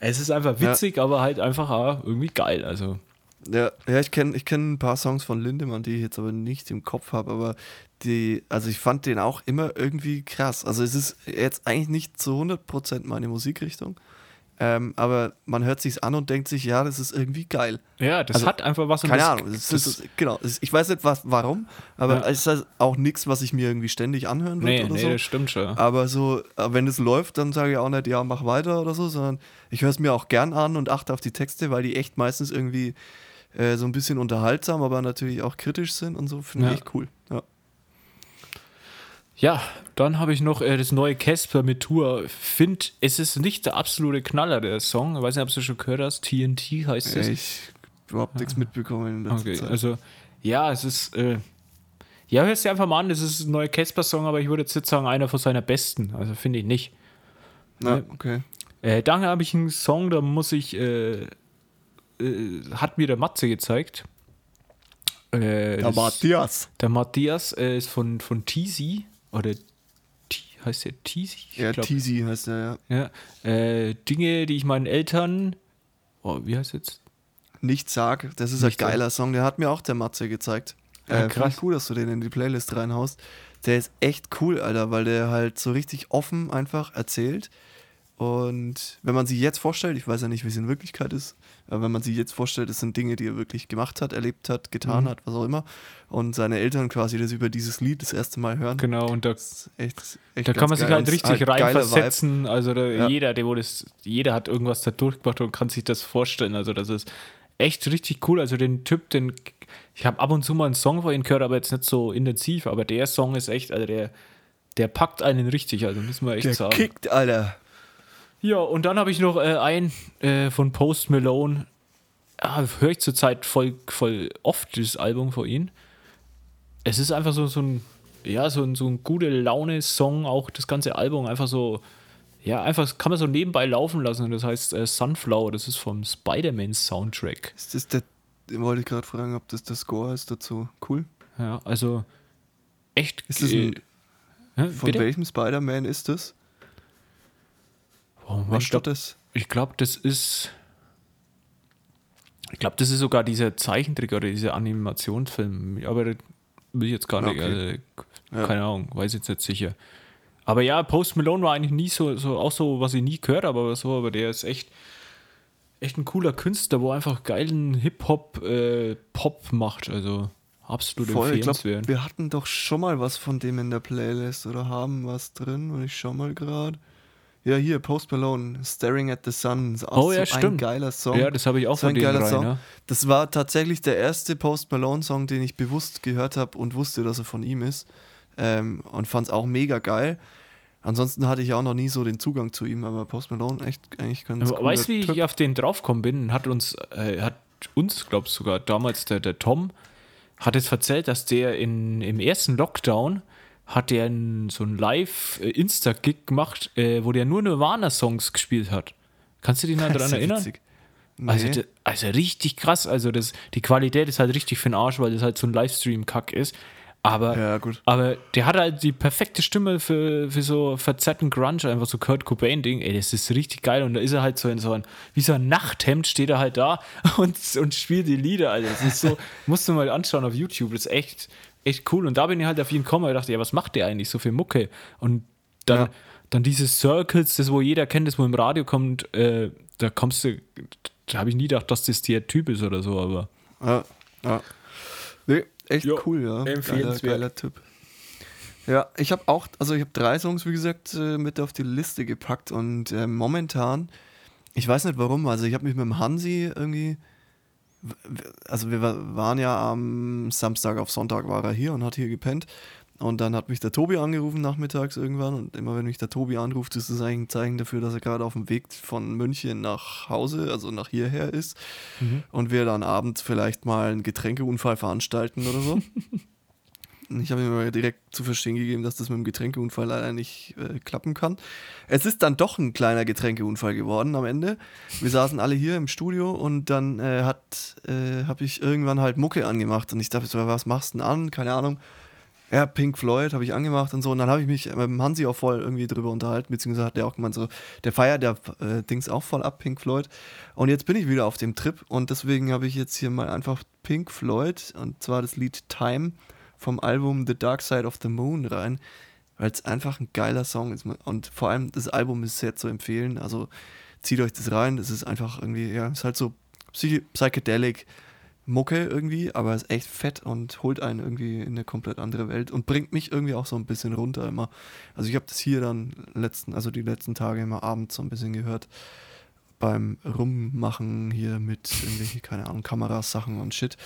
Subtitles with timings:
[0.00, 0.72] Es ist einfach Ja.
[0.72, 2.64] witzig, aber halt einfach ah, irgendwie geil.
[2.64, 2.98] Also
[3.50, 6.32] Ja, ja ich kenne ich kenn ein paar Songs von Lindemann, die ich jetzt aber
[6.32, 7.54] nicht im Kopf habe, aber
[8.02, 10.64] die, also ich fand den auch immer irgendwie krass.
[10.64, 14.00] Also es ist jetzt eigentlich nicht zu 100% meine Musikrichtung,
[14.62, 17.80] ähm, aber man hört sich's an und denkt sich, ja, das ist irgendwie geil.
[17.98, 19.02] Ja, das Also, hat einfach was.
[19.02, 20.38] Keine das, Ahnung, das, es ist, genau.
[20.42, 22.28] ich weiß nicht, was, warum, aber Ja.
[22.28, 25.00] es ist halt auch nichts, was ich mir irgendwie ständig anhören will nee, oder nee,
[25.00, 25.08] so.
[25.08, 25.66] das stimmt schon.
[25.78, 29.08] Aber so, wenn es läuft, dann sage ich auch nicht, ja, mach weiter oder so,
[29.08, 29.38] sondern
[29.70, 32.18] ich höre es mir auch gern an und achte auf die Texte, weil die echt
[32.18, 32.94] meistens irgendwie
[33.56, 36.72] äh, so ein bisschen unterhaltsam, aber natürlich auch kritisch sind und so, finde Ja.
[36.74, 37.08] ich cool.
[37.30, 37.42] Ja.
[39.40, 39.62] Ja,
[39.96, 42.24] dann habe ich noch äh, das neue Casper mit Tour.
[42.28, 45.16] Finde, es ist nicht der absolute Knaller, der Song.
[45.16, 46.24] Ich weiß nicht, ob du schon gehört hast.
[46.24, 47.28] TNT heißt es.
[47.28, 47.60] Ich
[48.04, 49.70] habe überhaupt nichts mitbekommen in letzter Okay, Zeit.
[49.70, 49.98] also
[50.42, 51.16] ja, es ist.
[51.16, 51.38] Äh,
[52.28, 54.74] ja, hörst dir einfach mal an, es ist ein neuer Casper-Song, aber ich würde jetzt
[54.76, 56.14] nicht sagen, einer von seiner besten.
[56.16, 56.92] Also finde ich nicht.
[57.82, 58.42] ja, okay.
[58.82, 60.74] Äh, dann habe ich einen Song, da muss ich.
[60.76, 61.22] Äh,
[62.20, 64.04] äh, hat mir der Matze gezeigt.
[65.32, 66.68] Äh, das- Matthias.
[66.80, 69.06] Der Matthias äh, ist von, von Teasy.
[69.32, 69.54] Oder
[70.28, 71.38] T heißt der Teasy?
[71.56, 73.10] Ja, Teasy heißt der, ja.
[73.44, 75.56] Ja, äh, Dinge, die ich meinen Eltern.
[76.22, 77.00] Oh, wie heißt jetzt?
[77.60, 78.90] Nicht sag, das ist ein Nicht sag.
[78.90, 80.76] geiler Song, der hat mir auch der Matze gezeigt.
[81.08, 81.56] Ja, äh, Finde krass.
[81.56, 83.20] gut, dass du den in die Playlist reinhaust.
[83.66, 87.50] Der ist echt cool, Alter, weil der halt so richtig offen einfach erzählt.
[88.16, 91.36] Und wenn man sich jetzt vorstellt, ich weiß ja nicht, wie es in Wirklichkeit ist,
[91.70, 94.70] wenn man sich jetzt vorstellt, das sind Dinge, die er wirklich gemacht hat, erlebt hat,
[94.72, 95.08] getan Mhm.
[95.08, 95.64] hat, was auch immer,
[96.08, 98.76] und seine Eltern quasi das über dieses Lied das erste Mal hören.
[98.78, 101.50] Genau, und da, echt, echt da kann man sich halt richtig Vibe.
[101.50, 102.46] reinversetzen.
[102.46, 103.08] Also da, Ja.
[103.08, 106.54] jeder, der wo das, jeder hat irgendwas da durchgemacht und kann sich das vorstellen.
[106.54, 107.10] Also das ist
[107.58, 108.40] echt richtig cool.
[108.40, 109.32] Also den Typ, den
[109.94, 112.10] ich habe ab und zu mal einen Song von ihm gehört, aber jetzt nicht so
[112.10, 112.66] intensiv.
[112.66, 114.10] Aber der Song ist echt, also der,
[114.78, 115.84] der packt einen richtig.
[115.86, 116.70] Also muss man echt Der sagen.
[116.74, 117.54] kickt, Alter.
[118.42, 121.66] Ja, und dann habe ich noch äh, einen äh, von Post Malone.
[122.42, 125.68] Ja, höre ich zurzeit voll, voll oft das Album von ihm.
[126.84, 127.84] Es ist einfach so, so ein,
[128.24, 131.82] ja, so ein, so ein gute Laune-Song, auch das ganze Album einfach so,
[132.42, 134.24] ja, einfach kann man so nebenbei laufen lassen.
[134.24, 137.52] Und das heißt äh, Sunflower, das ist vom Spider-Man-Soundtrack.
[137.54, 138.02] Ist das der,
[138.52, 140.66] wollte ich gerade fragen, ob das der Score ist dazu.
[140.88, 141.04] Cool.
[141.38, 142.04] Ja, also
[142.94, 143.22] echt.
[143.28, 143.74] Ist das ein,
[144.56, 144.98] äh, von bitte?
[145.00, 146.34] welchem Spider-Man ist das?
[148.30, 149.16] Oh, Weißt ich du glaube, das?
[149.32, 150.50] ich glaub, das ist.
[152.52, 155.84] Ich glaube, das ist sogar dieser Zeichentrick oder dieser Animationsfilm.
[155.86, 156.16] Aber das
[156.72, 157.40] will ich jetzt gar nicht.
[157.40, 157.80] Okay.
[158.32, 159.74] Also, keine Ahnung, weiß jetzt nicht sicher.
[160.44, 163.44] Aber ja, Post Malone war eigentlich nie so, so auch so, was ich nie gehört
[163.44, 164.68] habe, aber so, aber der ist echt,
[165.78, 169.88] echt ein cooler Künstler, wo einfach geilen Hip-Hop, äh, Pop macht.
[169.88, 170.30] Also
[170.62, 171.88] absolut Voll, ich glaube, empfehlenswert.
[171.88, 175.70] wir hatten doch schon mal was von dem in der Playlist oder haben was drin
[175.70, 176.78] und ich schau mal gerade.
[177.42, 179.74] Ja, hier, Post Malone, Staring at the Sun.
[179.74, 180.60] Ist auch Oh, ja, so ein stimmt.
[180.60, 181.18] geiler Song.
[181.18, 182.42] Ja, das habe ich auch so von ein geiler rein, Song.
[182.44, 182.58] ja.
[182.86, 187.18] Das war tatsächlich der erste Post Malone-Song, den ich bewusst gehört habe und wusste, dass
[187.18, 187.88] er von ihm ist.
[188.36, 190.18] Ähm, und fand es auch mega geil.
[190.82, 193.82] Ansonsten hatte ich auch noch nie so den Zugang zu ihm, aber Post Malone echt
[193.98, 196.32] eigentlich ganz Aber weißt du, wie ich auf den draufgekommen bin?
[196.32, 197.34] Hat uns, äh, hat
[197.74, 199.70] uns, glaubst sogar damals der, der Tom,
[200.38, 203.20] hat jetzt erzählt, dass der in, im ersten Lockdown
[203.70, 208.94] hat der ein, so ein Live-Insta-Gig gemacht, äh, wo der nur Nirvana-Songs gespielt hat.
[209.42, 210.38] Kannst du dich noch daran erinnern?
[210.38, 210.60] witzig.
[211.26, 211.52] Also, Nee.
[211.52, 212.86] d- also richtig krass.
[212.86, 215.52] Also das, die Qualität ist halt richtig für den Arsch, weil das halt so ein
[215.52, 216.54] Livestream-Kack ist.
[217.02, 217.80] Aber, Ja, gut.
[217.86, 222.26] aber der hat halt die perfekte Stimme für, für so verzerrten Grunge, einfach so Kurt
[222.26, 222.82] Cobain-Ding.
[222.82, 223.82] Ey, das ist richtig geil.
[223.82, 224.82] Und da ist er halt so in so ein,
[225.14, 226.78] wie so ein Nachthemd steht er halt da
[227.16, 228.50] und, und spielt die Lieder.
[228.50, 229.16] Also das ist so,
[229.46, 230.72] musst du mal anschauen auf YouTube.
[230.72, 231.28] Das ist echt,
[231.64, 232.06] echt cool.
[232.06, 234.08] Und da bin ich halt auf ihn gekommen und dachte, ja, was macht der eigentlich
[234.08, 234.68] so für Mucke?
[234.98, 235.24] Und
[235.66, 235.88] dann, Ja.
[236.30, 240.24] dann diese Circles, das wo jeder kennt, das wo im Radio kommt, äh, da kommst
[240.24, 240.40] du,
[241.06, 243.28] da habe ich nie gedacht, dass das der Typ ist oder so, aber
[243.62, 243.84] Ja,
[244.24, 244.42] ja.
[245.26, 246.44] Nee, echt Jo, cool, ja.
[246.44, 247.12] Geiler, empfehlenswert.
[247.12, 247.60] geiler Typ.
[248.66, 251.62] Ja, ich habe auch, also ich habe drei Songs, wie gesagt, äh, mit auf die
[251.62, 253.88] Liste gepackt und äh, momentan,
[254.54, 256.96] ich weiß nicht warum, also ich habe mich mit dem Hansi irgendwie,
[258.48, 262.08] also wir wa- waren ja am Samstag auf Sonntag war er hier und hat hier
[262.08, 262.46] gepennt.
[262.98, 265.32] Und dann hat mich der Tobi angerufen nachmittags irgendwann.
[265.32, 268.00] Und immer wenn mich der Tobi anruft, ist das eigentlich ein Zeichen dafür, dass er
[268.00, 271.56] gerade auf dem Weg von München nach Hause, also nach hierher ist.
[272.30, 275.80] Und wir dann abends vielleicht mal einen Getränkeunfall veranstalten oder so.
[277.18, 280.54] Ich habe ihm mal direkt zu verstehen gegeben, dass das mit dem Getränkeunfall leider nicht
[280.56, 281.38] äh, klappen kann.
[281.88, 284.58] Es ist dann doch ein kleiner Getränkeunfall geworden am Ende.
[285.00, 289.44] Wir saßen alle hier im Studio und dann äh, äh, habe ich irgendwann halt Mucke
[289.44, 291.30] angemacht und ich dachte, so, was machst du denn an?
[291.32, 291.80] Keine Ahnung.
[292.52, 294.10] Ja, Pink Floyd habe ich angemacht und so.
[294.10, 296.96] Und dann habe ich mich mit dem Hansi auch voll irgendwie drüber unterhalten, beziehungsweise hat
[296.96, 297.48] der auch gemeint, so,
[297.84, 300.08] der feiert der äh, Dings auch voll ab, Pink Floyd.
[300.54, 303.28] Und jetzt bin ich wieder auf dem Trip und deswegen habe ich jetzt hier mal
[303.28, 306.12] einfach Pink Floyd und zwar das Lied Time
[306.60, 308.78] vom Album The Dark Side of the Moon rein,
[309.38, 310.84] weil es einfach ein geiler Song ist.
[311.04, 313.18] Und vor allem das Album ist sehr zu empfehlen.
[313.18, 313.48] Also
[314.02, 314.78] zieht euch das rein.
[314.78, 316.34] Es ist einfach irgendwie, ja, ist halt so
[316.72, 317.86] Psych Psychedelic.
[318.46, 322.50] Mucke irgendwie, aber ist echt fett und holt einen irgendwie in eine komplett andere Welt
[322.50, 324.50] und bringt mich irgendwie auch so ein bisschen runter immer.
[324.96, 328.08] Also ich habe das hier dann letzten, also die letzten Tage immer abends so ein
[328.08, 328.66] bisschen gehört
[329.60, 333.76] beim Rummachen hier mit irgendwelchen, keine Ahnung, Kameras, Sachen und Shit.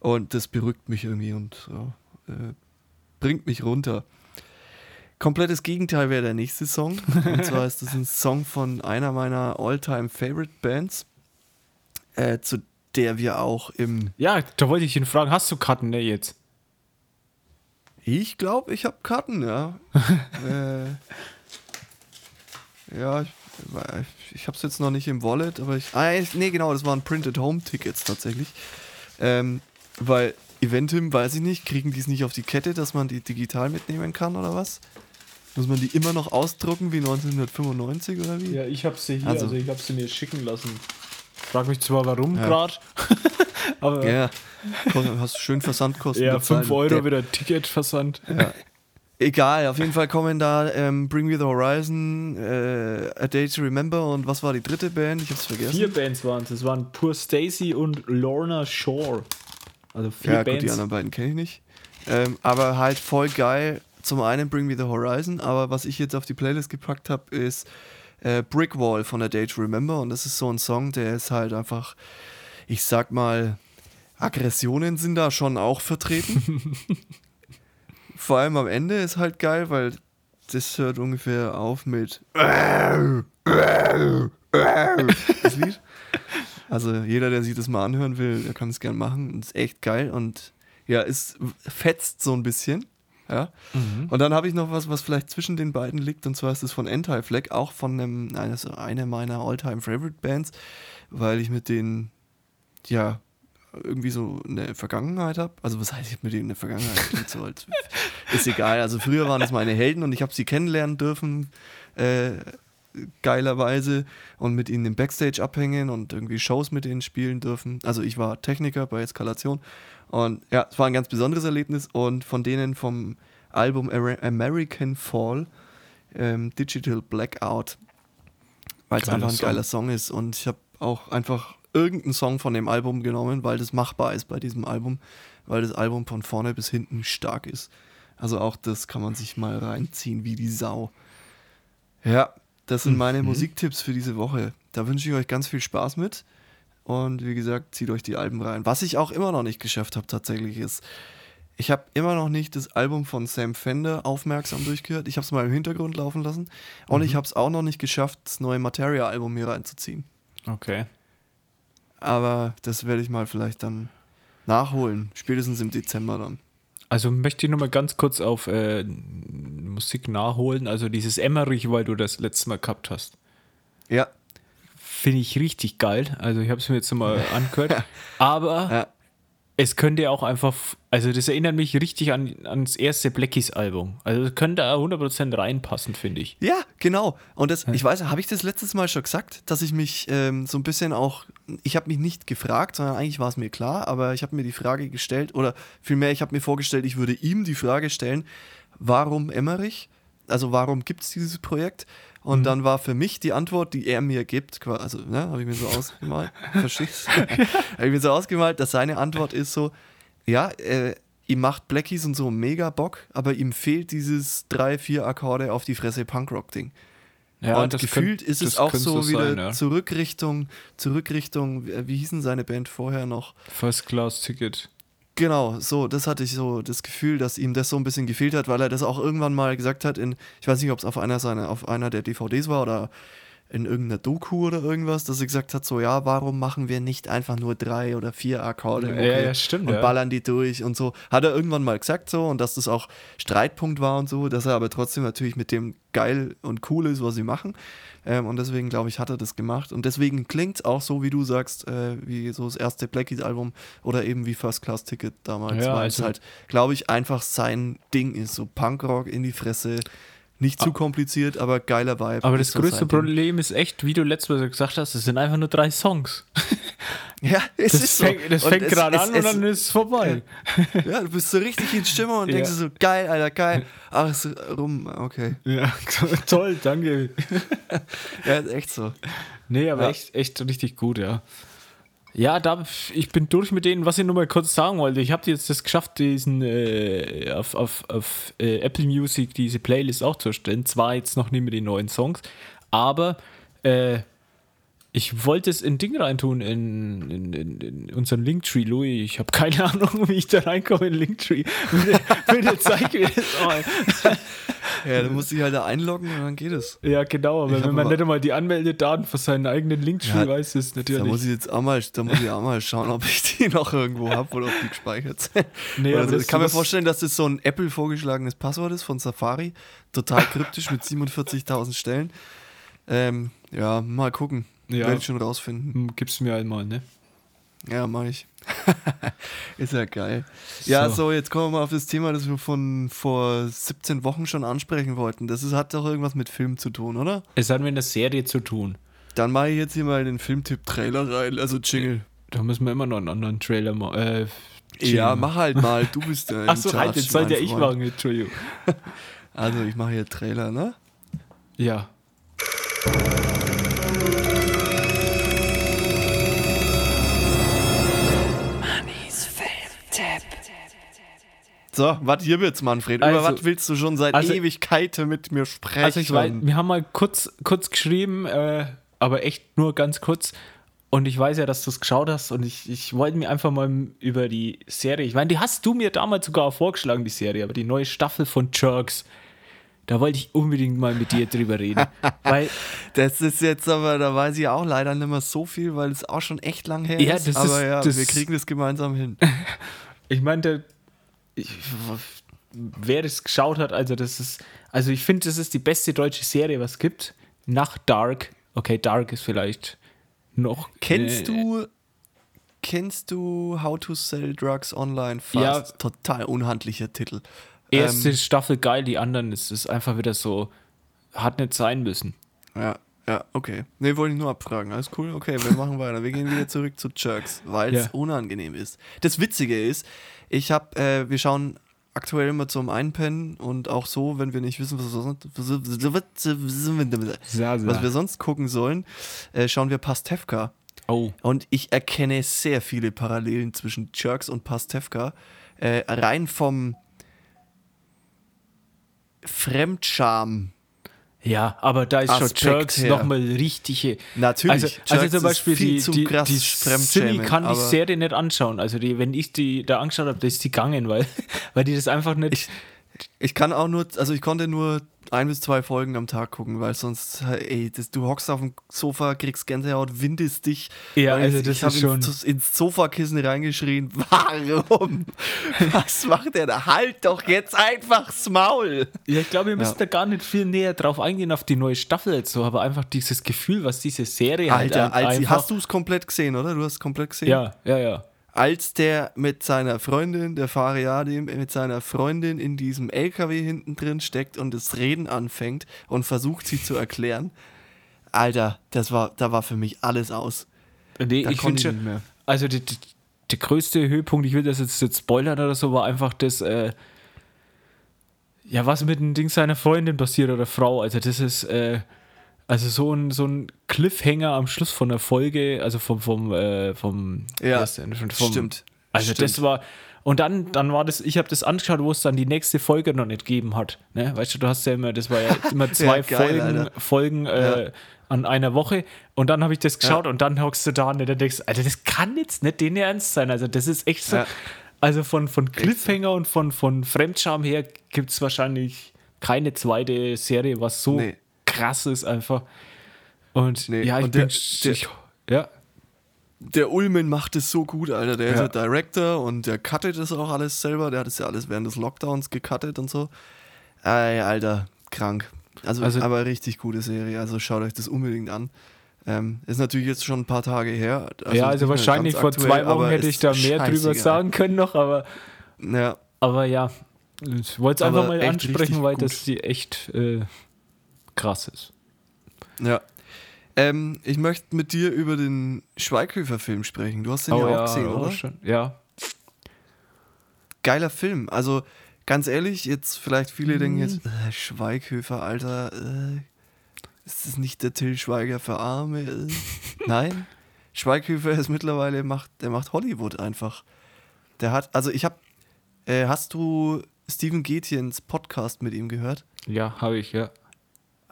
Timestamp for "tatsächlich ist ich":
150.06-151.70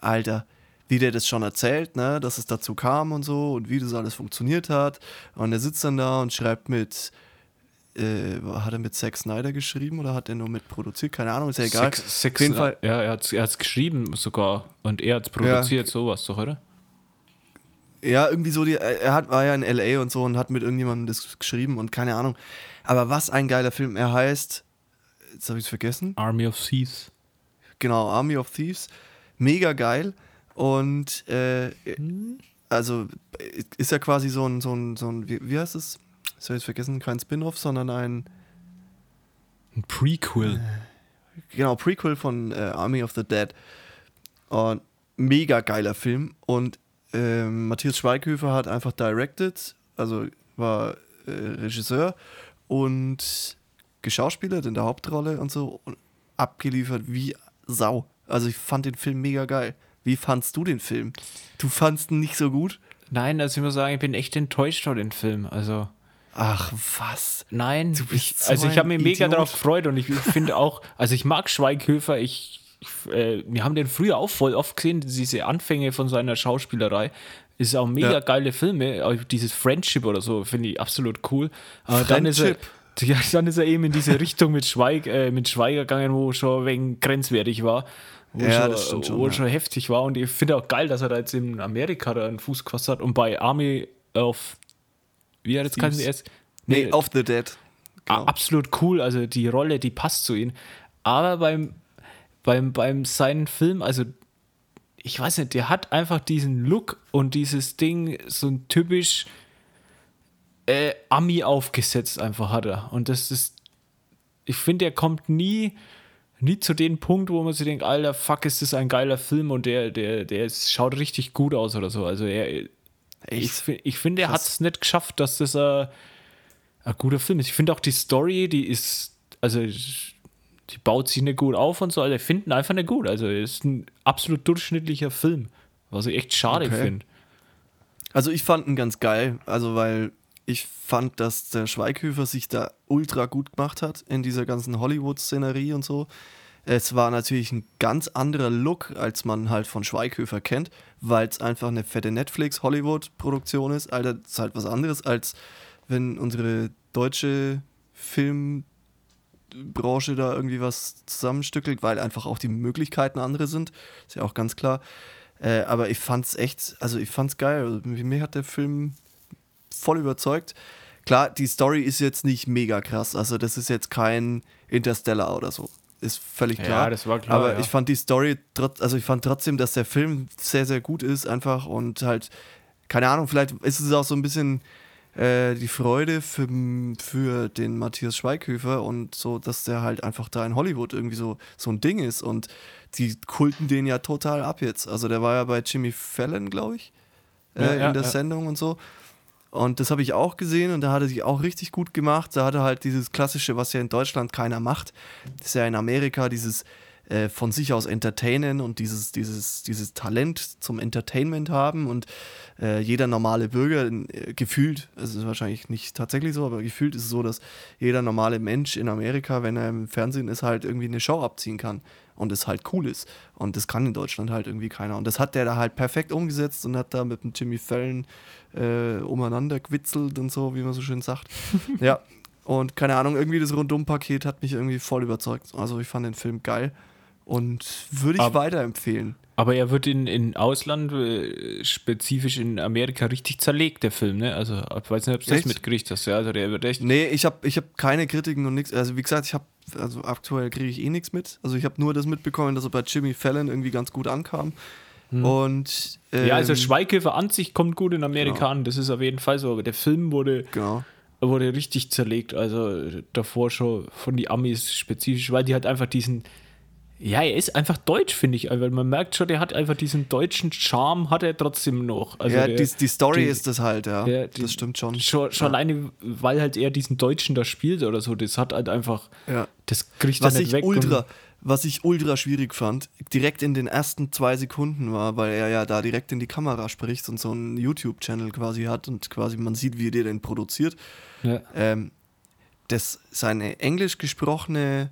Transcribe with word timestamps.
Alter, 0.06 0.46
wie 0.88 0.98
der 0.98 1.10
das 1.10 1.26
schon 1.26 1.42
erzählt, 1.42 1.96
ne, 1.96 2.20
dass 2.20 2.38
es 2.38 2.46
dazu 2.46 2.74
kam 2.74 3.12
und 3.12 3.24
so 3.24 3.54
und 3.54 3.68
wie 3.68 3.78
das 3.78 3.92
alles 3.92 4.14
funktioniert 4.14 4.70
hat. 4.70 5.00
Und 5.34 5.52
er 5.52 5.58
sitzt 5.58 5.82
dann 5.84 5.96
da 5.96 6.20
und 6.22 6.32
schreibt 6.32 6.68
mit, 6.68 7.10
äh, 7.96 8.40
hat 8.54 8.72
er 8.72 8.78
mit 8.78 8.94
Zack 8.94 9.16
Snyder 9.16 9.52
geschrieben 9.52 9.98
oder 9.98 10.14
hat 10.14 10.28
er 10.28 10.34
nur 10.36 10.48
mit 10.48 10.68
produziert? 10.68 11.12
Keine 11.12 11.32
Ahnung, 11.32 11.50
ist 11.50 11.58
ja 11.58 11.64
egal. 11.64 11.84
Sex, 11.92 12.20
Sex, 12.20 12.36
Auf 12.36 12.40
jeden 12.40 12.54
Fall, 12.54 12.76
Ja, 12.82 13.02
er 13.02 13.10
hat 13.10 13.32
es 13.32 13.58
geschrieben 13.58 14.14
sogar. 14.14 14.66
Und 14.82 15.00
er 15.00 15.16
hat 15.16 15.26
es 15.26 15.30
produziert, 15.30 15.88
sowas 15.88 16.24
doch, 16.24 16.38
oder? 16.38 16.60
ja, 18.02 18.28
irgendwie 18.28 18.50
so, 18.50 18.64
die, 18.64 18.74
er 18.74 19.12
hat, 19.12 19.30
war 19.30 19.44
ja 19.44 19.54
in 19.54 19.62
L.A. 19.62 20.00
und 20.00 20.12
so 20.12 20.22
und 20.22 20.36
hat 20.36 20.50
mit 20.50 20.62
irgendjemandem 20.62 21.06
das 21.06 21.38
geschrieben 21.38 21.78
und 21.78 21.90
keine 21.92 22.14
Ahnung. 22.14 22.36
Aber 22.84 23.08
was 23.08 23.30
ein 23.30 23.48
geiler 23.48 23.72
Film. 23.72 23.96
Er 23.96 24.12
heißt, 24.12 24.64
jetzt 25.32 25.48
habe 25.48 25.58
ich 25.58 25.64
es 25.64 25.68
vergessen, 25.68 26.12
Army 26.16 26.46
of 26.46 26.58
Thieves. 26.58 27.10
genau, 27.78 28.08
Army 28.08 28.36
of 28.36 28.50
Thieves. 28.50 28.88
Mega 29.38 29.72
geil. 29.72 30.14
Und 30.54 31.26
äh, 31.28 31.70
also 32.68 33.08
ist 33.76 33.90
ja 33.90 33.98
quasi 33.98 34.28
so 34.28 34.46
ein, 34.46 34.60
so 34.60 34.74
ein, 34.74 34.96
so 34.96 35.08
ein 35.10 35.28
wie, 35.28 35.38
wie 35.42 35.58
heißt 35.58 35.74
es? 35.74 35.98
Habe 36.44 36.58
ich 36.58 36.64
vergessen, 36.64 36.98
kein 37.00 37.18
Spin-off, 37.18 37.58
sondern 37.58 37.90
ein 37.90 38.24
Ein 39.74 39.82
Prequel. 39.82 40.60
genau, 41.50 41.76
Prequel 41.76 42.16
von 42.16 42.52
äh, 42.52 42.54
Army 42.54 43.02
of 43.02 43.12
the 43.12 43.24
Dead. 43.24 43.54
Und 44.48 44.82
mega 45.16 45.60
geiler 45.60 45.94
Film. 45.94 46.34
Und 46.46 46.78
ähm, 47.12 47.68
Matthias 47.68 47.98
Schweighöfer 47.98 48.52
hat 48.52 48.68
einfach 48.68 48.92
directed, 48.92 49.74
also 49.96 50.26
war 50.56 50.96
äh, 51.26 51.30
Regisseur 51.30 52.14
und 52.68 53.56
geschauspielert 54.02 54.66
in 54.66 54.74
der 54.74 54.84
Hauptrolle 54.84 55.40
und 55.40 55.50
so 55.50 55.80
und 55.84 55.96
abgeliefert 56.36 57.02
wie 57.06 57.34
Sau. 57.66 58.06
Also 58.26 58.48
ich 58.48 58.56
fand 58.56 58.86
den 58.86 58.94
Film 58.94 59.20
mega 59.20 59.44
geil. 59.44 59.74
Wie 60.04 60.16
fandst 60.16 60.56
du 60.56 60.64
den 60.64 60.80
Film? 60.80 61.12
Du 61.58 61.68
fandst 61.68 62.10
ihn 62.10 62.20
nicht 62.20 62.36
so 62.36 62.50
gut? 62.50 62.78
Nein, 63.10 63.40
also 63.40 63.60
ich 63.60 63.64
muss 63.64 63.74
sagen, 63.74 63.94
ich 63.94 64.00
bin 64.00 64.14
echt 64.14 64.36
enttäuscht 64.36 64.84
von 64.84 64.96
dem 64.96 65.10
Film. 65.10 65.46
Also, 65.50 65.88
Ach, 66.34 66.72
was? 66.98 67.46
nein. 67.50 67.94
Du 67.94 68.04
bist 68.06 68.32
ich, 68.32 68.36
so 68.36 68.50
also 68.50 68.68
ich 68.68 68.78
habe 68.78 68.88
mich 68.88 69.02
mega 69.02 69.28
darauf 69.28 69.52
gefreut 69.52 69.86
und 69.86 69.96
ich 69.96 70.06
finde 70.06 70.56
auch, 70.56 70.82
also 70.96 71.14
ich 71.14 71.24
mag 71.24 71.48
Schweighöfer, 71.48 72.18
ich, 72.18 72.60
ich 72.80 73.12
äh, 73.12 73.42
wir 73.46 73.64
haben 73.64 73.74
den 73.74 73.86
früher 73.86 74.16
auch 74.16 74.28
voll 74.30 74.54
oft 74.54 74.76
gesehen, 74.76 75.00
diese 75.00 75.44
Anfänge 75.46 75.92
von 75.92 76.08
seiner 76.08 76.36
Schauspielerei. 76.36 77.10
Ist 77.58 77.74
auch 77.74 77.86
mega 77.86 78.12
Ja. 78.12 78.20
geile 78.20 78.52
Filme, 78.52 79.04
auch 79.06 79.14
dieses 79.24 79.52
Friendship 79.52 80.04
oder 80.04 80.20
so, 80.20 80.44
finde 80.44 80.68
ich 80.68 80.80
absolut 80.80 81.20
cool. 81.30 81.50
Aber 81.84 82.04
dann 82.04 82.26
ist, 82.26 82.38
er, 82.40 82.56
Friendship? 82.56 82.68
ja, 83.00 83.16
dann 83.32 83.46
ist 83.46 83.56
er 83.56 83.64
eben 83.64 83.84
in 83.84 83.92
diese 83.92 84.20
Richtung 84.20 84.52
mit, 84.52 84.66
Schweig, 84.66 85.06
äh, 85.06 85.30
mit 85.30 85.48
Schweiger 85.48 85.80
gegangen, 85.82 86.12
wo 86.12 86.32
schon 86.32 86.66
wegen 86.66 87.00
grenzwertig 87.00 87.62
war. 87.64 87.86
Wo, 88.38 88.44
Ja, 88.44 88.62
schon, 88.62 88.70
das 88.70 88.86
stimmt 88.86 89.06
schon, 89.06 89.18
wo 89.18 89.26
ja. 89.26 89.32
schon 89.32 89.46
heftig 89.46 89.90
war. 89.90 90.02
Und 90.02 90.16
ich 90.16 90.30
finde 90.30 90.56
auch 90.56 90.68
geil, 90.68 90.88
dass 90.88 91.02
er 91.02 91.08
da 91.08 91.16
jetzt 91.16 91.34
in 91.34 91.60
Amerika 91.60 92.14
da 92.14 92.26
einen 92.26 92.38
Fuß 92.38 92.64
gefasst 92.64 92.88
hat 92.88 93.00
und 93.00 93.14
bei 93.14 93.40
Army 93.40 93.88
of. 94.14 94.56
Wie 95.42 95.58
hat 95.58 95.66
das 95.66 95.76
kann 95.76 95.98
erst? 95.98 96.30
Nee, 96.66 96.90
Off 96.92 97.08
the 97.12 97.22
Dead. 97.24 97.48
A- 98.08 98.14
Genau. 98.16 98.24
absolut 98.26 98.82
cool. 98.82 99.00
Also 99.00 99.26
die 99.26 99.48
Rolle, 99.48 99.78
die 99.80 99.90
passt 99.90 100.24
zu 100.26 100.34
ihm. 100.34 100.52
Aber 101.02 101.38
beim, 101.38 101.74
beim, 102.44 102.72
beim 102.72 103.04
seinen 103.04 103.46
Film, 103.48 103.82
also 103.82 104.04
ich 104.96 105.18
weiß 105.18 105.38
nicht, 105.38 105.54
der 105.54 105.68
hat 105.68 105.90
einfach 105.92 106.20
diesen 106.20 106.64
Look 106.64 107.00
und 107.10 107.34
dieses 107.34 107.76
Ding 107.76 108.18
so 108.28 108.48
ein 108.48 108.68
typisch 108.68 109.26
äh, 110.66 110.94
Ami 111.08 111.42
aufgesetzt 111.44 112.20
einfach 112.20 112.50
hat 112.50 112.66
er. 112.66 112.92
Und 112.92 113.08
das 113.08 113.30
ist, 113.30 113.56
ich 114.44 114.56
finde, 114.56 114.84
er 114.84 114.92
kommt 114.92 115.28
nie 115.28 115.76
nie 116.40 116.60
zu 116.60 116.74
dem 116.74 116.98
Punkt, 116.98 117.30
wo 117.30 117.42
man 117.42 117.52
sich 117.52 117.64
denkt, 117.64 117.82
alter, 117.82 118.14
fuck, 118.14 118.44
ist 118.44 118.62
das 118.62 118.74
ein 118.74 118.88
geiler 118.88 119.18
Film 119.18 119.50
und 119.50 119.66
der, 119.66 119.90
der, 119.90 120.24
der 120.24 120.44
ist, 120.46 120.72
schaut 120.72 120.96
richtig 120.98 121.32
gut 121.32 121.54
aus 121.54 121.74
oder 121.76 121.90
so. 121.90 122.04
Also 122.04 122.26
er, 122.26 122.66
ich, 123.30 123.62
ich 123.84 123.98
finde, 123.98 124.22
er 124.22 124.28
hat 124.28 124.42
es 124.42 124.60
nicht 124.60 124.80
geschafft, 124.80 125.18
dass 125.20 125.38
das 125.38 125.54
äh, 125.54 125.86
ein 126.84 126.94
guter 126.98 127.18
Film 127.18 127.40
ist. 127.40 127.46
Ich 127.46 127.52
finde 127.54 127.72
auch 127.72 127.80
die 127.80 127.90
Story, 127.90 128.48
die 128.48 128.66
ist, 128.66 129.16
also 129.40 129.60
die 129.62 130.78
baut 130.84 131.08
sich 131.08 131.22
nicht 131.22 131.36
gut 131.36 131.54
auf 131.54 131.80
und 131.80 131.92
so, 131.92 132.02
also 132.02 132.14
ich 132.14 132.22
finde 132.22 132.50
ihn 132.50 132.52
einfach 132.52 132.74
nicht 132.74 132.86
gut. 132.86 133.08
Also 133.08 133.26
es 133.28 133.52
ist 133.54 133.64
ein 133.64 133.86
absolut 134.04 134.46
durchschnittlicher 134.46 135.10
Film, 135.10 135.48
was 135.90 136.06
ich 136.06 136.16
echt 136.16 136.34
schade 136.34 136.66
Okay. 136.66 136.82
finde. 136.82 137.06
Also 138.12 138.30
ich 138.30 138.42
fand 138.42 138.66
ihn 138.66 138.76
ganz 138.76 139.00
geil, 139.00 139.38
also 139.46 139.74
weil 139.74 140.12
ich 140.46 140.66
fand, 140.66 141.18
dass 141.18 141.50
der 141.50 141.66
Schweighöfer 141.66 142.24
sich 142.24 142.46
da 142.48 142.70
ultra 142.86 143.26
gut 143.26 143.52
gemacht 143.56 143.82
hat 143.82 144.02
in 144.08 144.22
dieser 144.22 144.46
ganzen 144.46 144.78
Hollywood-Szenerie 144.78 145.72
und 145.72 145.84
so. 145.84 146.06
Es 146.64 146.94
war 146.94 147.10
natürlich 147.10 147.52
ein 147.52 147.64
ganz 147.78 148.08
anderer 148.08 148.50
Look, 148.50 148.92
als 148.96 149.24
man 149.24 149.50
halt 149.50 149.66
von 149.66 149.84
Schweighöfer 149.84 150.40
kennt, 150.40 150.70
weil 151.00 151.28
es 151.28 151.40
einfach 151.40 151.68
eine 151.68 151.84
fette 151.84 152.12
Netflix-Hollywood-Produktion 152.12 153.72
ist. 153.72 153.92
Alter, 153.92 154.14
das 154.14 154.32
ist 154.32 154.38
halt 154.38 154.54
was 154.54 154.66
anderes, 154.66 155.04
als 155.04 155.34
wenn 155.88 156.16
unsere 156.18 156.70
deutsche 156.92 157.62
Filmbranche 157.92 158.64
da 160.14 160.32
irgendwie 160.34 160.60
was 160.60 161.04
zusammenstückelt, 161.06 161.82
weil 161.82 161.98
einfach 161.98 162.24
auch 162.26 162.38
die 162.38 162.48
Möglichkeiten 162.48 163.18
andere 163.18 163.48
sind. 163.48 163.72
Ist 164.06 164.14
ja 164.16 164.22
auch 164.22 164.34
ganz 164.34 164.54
klar. 164.54 164.80
Äh, 165.40 165.62
aber 165.62 165.90
ich 165.90 165.98
fand's 165.98 166.34
echt, 166.36 166.76
also 166.80 166.98
ich 166.98 167.10
fand's 167.10 167.36
geil. 167.36 167.64
Also, 167.64 167.80
mich 167.84 168.22
hat 168.22 168.34
der 168.34 168.44
Film 168.44 168.94
voll 169.82 169.98
überzeugt. 169.98 170.54
Klar, 171.04 171.30
die 171.30 171.46
Story 171.46 171.82
ist 171.82 172.00
jetzt 172.00 172.24
nicht 172.24 172.46
mega 172.48 172.80
krass. 172.80 173.14
Also, 173.14 173.38
das 173.38 173.56
ist 173.56 173.68
jetzt 173.68 173.90
kein 173.90 174.42
Interstellar 174.68 175.36
oder 175.36 175.52
so. 175.52 175.68
Ist 176.00 176.18
völlig 176.20 176.58
Ja, 176.58 176.64
klar. 176.64 176.90
das 176.90 177.06
war 177.06 177.18
klar, 177.20 177.38
Aber 177.38 177.52
ja. 177.54 177.58
ich 177.58 177.68
fand 177.68 177.88
die 177.88 177.94
Story, 177.94 178.36
also 178.80 178.96
ich 178.96 179.04
fand 179.04 179.24
trotzdem, 179.24 179.56
dass 179.56 179.72
der 179.72 179.84
Film 179.84 180.28
sehr, 180.38 180.66
sehr 180.66 180.80
gut 180.80 181.02
ist, 181.02 181.26
einfach 181.26 181.66
und 181.66 182.02
halt, 182.02 182.28
keine 182.88 183.08
Ahnung, 183.08 183.28
vielleicht 183.28 183.52
ist 183.62 183.80
es 183.80 183.92
auch 183.92 184.04
so 184.04 184.14
ein 184.14 184.20
bisschen 184.20 184.60
äh, 185.14 185.54
die 185.54 185.68
Freude 185.68 186.20
für, 186.20 186.46
für 187.00 187.48
den 187.48 187.78
Matthias 187.78 188.14
Schweighöfer 188.16 188.82
und 188.82 189.14
so, 189.14 189.38
dass 189.38 189.64
der 189.64 189.80
halt 189.80 190.04
einfach 190.04 190.28
da 190.28 190.44
in 190.44 190.54
Hollywood 190.54 190.92
irgendwie 190.92 191.16
so, 191.16 191.38
so 191.56 191.70
ein 191.70 191.80
Ding 191.80 191.98
ist 192.00 192.20
und 192.22 192.48
die 192.96 193.16
kulten 193.26 193.66
den 193.68 193.86
ja 193.86 193.98
total 193.98 194.42
ab 194.42 194.60
jetzt. 194.60 194.86
Also 194.88 195.08
der 195.08 195.22
war 195.22 195.34
ja 195.36 195.44
bei 195.44 195.60
Jimmy 195.60 195.92
Fallon, 195.92 196.50
glaube 196.50 196.76
ich, 196.76 196.92
äh, 197.54 197.62
Ja, 197.64 197.74
ja, 197.74 197.86
in 197.88 197.94
der 197.94 198.02
ja. 198.02 198.08
Sendung 198.08 198.46
und 198.46 198.58
so. 198.58 198.76
Und 199.50 199.80
das 199.80 199.90
habe 199.90 200.02
ich 200.02 200.12
auch 200.12 200.36
gesehen 200.36 200.72
und 200.72 200.80
da 200.80 200.92
hat 200.92 201.02
er 201.02 201.08
sich 201.08 201.22
auch 201.22 201.42
richtig 201.42 201.72
gut 201.72 201.94
gemacht. 201.94 202.36
Da 202.36 202.44
hat 202.44 202.54
er 202.54 202.62
halt 202.62 202.84
dieses 202.84 203.12
klassische, 203.12 203.56
was 203.56 203.72
ja 203.72 203.80
in 203.80 203.88
Deutschland 203.88 204.32
keiner 204.32 204.60
macht. 204.60 204.92
Das 205.38 205.48
ist 205.48 205.54
ja 205.54 205.66
in 205.66 205.74
Amerika 205.74 206.28
dieses 206.28 206.64
äh, 207.08 207.28
von 207.28 207.52
sich 207.52 207.72
aus 207.72 207.86
entertainen 207.86 208.60
und 208.60 208.80
dieses, 208.80 209.12
dieses, 209.12 209.62
dieses 209.62 209.94
Talent 209.94 210.62
zum 210.62 210.80
Entertainment 210.80 211.50
haben 211.50 211.86
und 211.86 212.06
äh, 212.60 212.80
jeder 212.80 213.06
normale 213.06 213.48
Bürger 213.48 213.86
äh, 213.86 214.34
gefühlt, 214.34 214.88
es 214.96 215.14
ist 215.14 215.24
wahrscheinlich 215.24 215.68
nicht 215.68 215.96
tatsächlich 215.96 216.34
so, 216.34 216.44
aber 216.44 216.62
gefühlt 216.62 216.96
ist 216.96 217.04
es 217.04 217.10
so, 217.10 217.22
dass 217.22 217.40
jeder 217.78 218.02
normale 218.02 218.40
Mensch 218.40 218.76
in 218.76 218.88
Amerika, 218.88 219.44
wenn 219.44 219.56
er 219.56 219.68
im 219.68 219.86
Fernsehen 219.86 220.26
ist, 220.26 220.42
halt 220.42 220.64
irgendwie 220.64 220.86
eine 220.86 220.98
Show 220.98 221.22
abziehen 221.22 221.58
kann 221.58 221.80
und 222.16 222.32
es 222.32 222.46
halt 222.46 222.62
cool 222.72 222.86
ist. 222.86 223.08
Und 223.34 223.56
das 223.56 223.66
kann 223.68 223.86
in 223.86 223.94
Deutschland 223.94 224.30
halt 224.30 224.46
irgendwie 224.46 224.68
keiner. 224.68 224.96
Und 224.96 225.06
das 225.06 225.18
hat 225.18 225.34
der 225.34 225.44
da 225.44 225.56
halt 225.56 225.76
perfekt 225.76 226.12
umgesetzt 226.12 226.66
und 226.66 226.76
hat 226.76 226.92
da 226.94 227.04
mit 227.04 227.22
dem 227.22 227.32
Jimmy 227.34 227.58
Fallon 227.58 228.06
äh, 228.54 228.96
umeinander 229.02 229.60
gewitzelt 229.60 230.18
und 230.18 230.32
so, 230.32 230.54
wie 230.54 230.62
man 230.62 230.72
so 230.72 230.80
schön 230.82 231.02
sagt. 231.02 231.28
ja. 231.80 232.00
Und 232.44 232.76
keine 232.76 232.96
Ahnung, 232.96 233.16
irgendwie 233.16 233.40
das 233.40 233.52
Rundumpaket 233.54 234.24
hat 234.24 234.42
mich 234.42 234.52
irgendwie 234.52 234.78
voll 234.78 235.02
überzeugt. 235.02 235.52
Also 235.56 235.78
ich 235.80 235.88
fand 235.88 236.06
den 236.06 236.14
Film 236.14 236.42
geil 236.42 236.72
und 237.24 237.66
würde 237.90 238.16
ich 238.18 238.22
Aber- 238.24 238.40
weiterempfehlen. 238.40 239.16
Aber 239.38 239.54
er 239.54 239.68
wird 239.68 239.86
in, 239.86 240.06
in 240.06 240.34
Ausland, 240.34 240.92
äh, 240.92 241.62
spezifisch 241.62 242.38
in 242.38 242.58
Amerika, 242.58 243.04
richtig 243.04 243.38
zerlegt, 243.38 243.82
der 243.82 243.90
Film, 243.90 244.16
ne? 244.16 244.34
Also, 244.34 244.62
ich 244.82 244.90
weiß 244.90 245.06
nicht, 245.06 245.14
ob 245.14 245.22
du 245.22 245.30
das 245.30 245.44
mitgekriegt 245.44 245.90
hast. 245.90 246.06
Ja, 246.06 246.16
also 246.16 246.32
der 246.32 246.50
wird 246.50 246.64
echt. 246.64 246.82
Nee, 246.82 247.08
ich 247.08 247.26
habe 247.26 247.46
ich 247.46 247.58
hab 247.58 247.76
keine 247.76 248.06
Kritiken 248.06 248.46
und 248.46 248.54
nichts. 248.54 248.72
Also 248.72 248.96
wie 248.96 249.02
gesagt, 249.02 249.26
ich 249.26 249.34
habe, 249.34 249.44
also 249.78 250.02
aktuell 250.04 250.50
kriege 250.50 250.68
ich 250.68 250.80
eh 250.80 250.90
nichts 250.90 251.12
mit. 251.12 251.38
Also 251.42 251.56
ich 251.56 251.64
habe 251.64 251.74
nur 251.78 251.92
das 251.94 252.06
mitbekommen, 252.06 252.54
dass 252.54 252.64
er 252.64 252.70
bei 252.70 252.80
Jimmy 252.86 253.14
Fallon 253.14 253.48
irgendwie 253.48 253.70
ganz 253.70 253.90
gut 253.92 254.06
ankam. 254.06 254.52
Und 255.10 255.98
ähm, 256.12 256.20
Hm. 256.20 256.26
Ja, 256.28 256.34
also 256.36 256.54
Schweighöfer 256.54 257.14
an 257.14 257.30
sich 257.30 257.54
kommt 257.54 257.76
gut 257.76 257.94
in 257.94 258.02
Amerika 258.04 258.38
Genau. 258.38 258.48
an, 258.50 258.64
das 258.64 258.76
ist 258.76 258.90
auf 258.90 259.00
jeden 259.00 259.18
Fall 259.18 259.38
so. 259.38 259.52
Aber 259.52 259.62
der 259.62 259.74
Film 259.74 260.10
wurde, 260.12 260.44
Genau. 260.52 260.84
wurde 261.20 261.54
richtig 261.54 261.90
zerlegt. 261.92 262.34
Also 262.34 262.82
davor 263.12 263.50
schon 263.50 263.86
von 263.92 264.16
die 264.16 264.28
Amis 264.30 264.72
spezifisch, 264.74 265.30
weil 265.30 265.44
die 265.44 265.52
halt 265.54 265.66
einfach 265.66 265.86
diesen. 265.86 266.24
Ja, 266.98 267.20
er 267.22 267.36
ist 267.36 267.54
einfach 267.54 267.76
deutsch, 267.76 268.14
finde 268.14 268.36
ich. 268.36 268.48
Weil 268.48 268.70
man 268.70 268.88
merkt 268.88 269.14
schon, 269.16 269.28
der 269.28 269.38
hat 269.38 269.52
einfach 269.52 269.76
diesen 269.76 270.08
deutschen 270.08 270.50
Charme, 270.52 271.10
hat 271.10 271.22
er 271.22 271.36
trotzdem 271.36 271.84
noch. 271.84 272.18
Also 272.20 272.36
ja, 272.36 272.46
der, 272.46 272.56
die, 272.56 272.66
die 272.80 272.88
Story 272.88 273.24
die- 273.24 273.30
ist 273.30 273.46
das 273.46 273.58
halt, 273.60 273.86
ja. 273.86 274.04
der- 274.04 274.28
die- 274.28 274.42
das 274.42 274.52
stimmt 274.52 274.78
schon. 274.78 274.98
Schon, 275.00 275.30
schon 275.32 275.48
alleine, 275.48 275.90
weil 276.00 276.40
halt 276.40 276.56
er 276.56 276.70
diesen 276.70 276.96
Deutschen 276.96 277.34
da 277.34 277.44
spielt 277.44 277.82
oder 277.82 278.00
so, 278.00 278.14
das 278.14 278.38
hat 278.38 278.52
halt 278.52 278.68
einfach. 278.68 279.08
Ja. 279.26 279.46
Das 279.66 279.90
kriegt 279.98 280.20
er 280.20 280.26
Was 280.26 280.34
nicht 280.34 280.46
ich 280.48 280.52
weg. 280.52 280.64
ultra, 280.64 281.04
was 281.42 281.64
ich 281.66 281.84
ultra 281.84 282.16
schwierig 282.16 282.54
fand, 282.54 282.88
direkt 283.12 283.42
in 283.42 283.52
den 283.52 283.66
ersten 283.66 284.10
zwei 284.10 284.36
Sekunden 284.36 284.92
war, 284.92 285.16
weil 285.18 285.32
er 285.34 285.48
ja 285.48 285.66
da 285.66 285.82
direkt 285.82 286.12
in 286.12 286.18
die 286.18 286.26
Kamera 286.26 286.68
spricht 286.68 287.08
und 287.10 287.20
so 287.20 287.30
einen 287.30 287.56
YouTube-Channel 287.58 288.30
quasi 288.30 288.64
hat 288.64 288.88
und 288.88 289.10
quasi 289.10 289.36
man 289.36 289.54
sieht, 289.54 289.78
wie 289.78 289.90
der 289.90 290.04
den 290.04 290.20
produziert. 290.20 290.76
Ja, 291.22 291.42
Ähm, 291.54 291.90
das 292.68 293.00
seine 293.10 293.60
englisch 293.60 293.98
gesprochene 293.98 294.90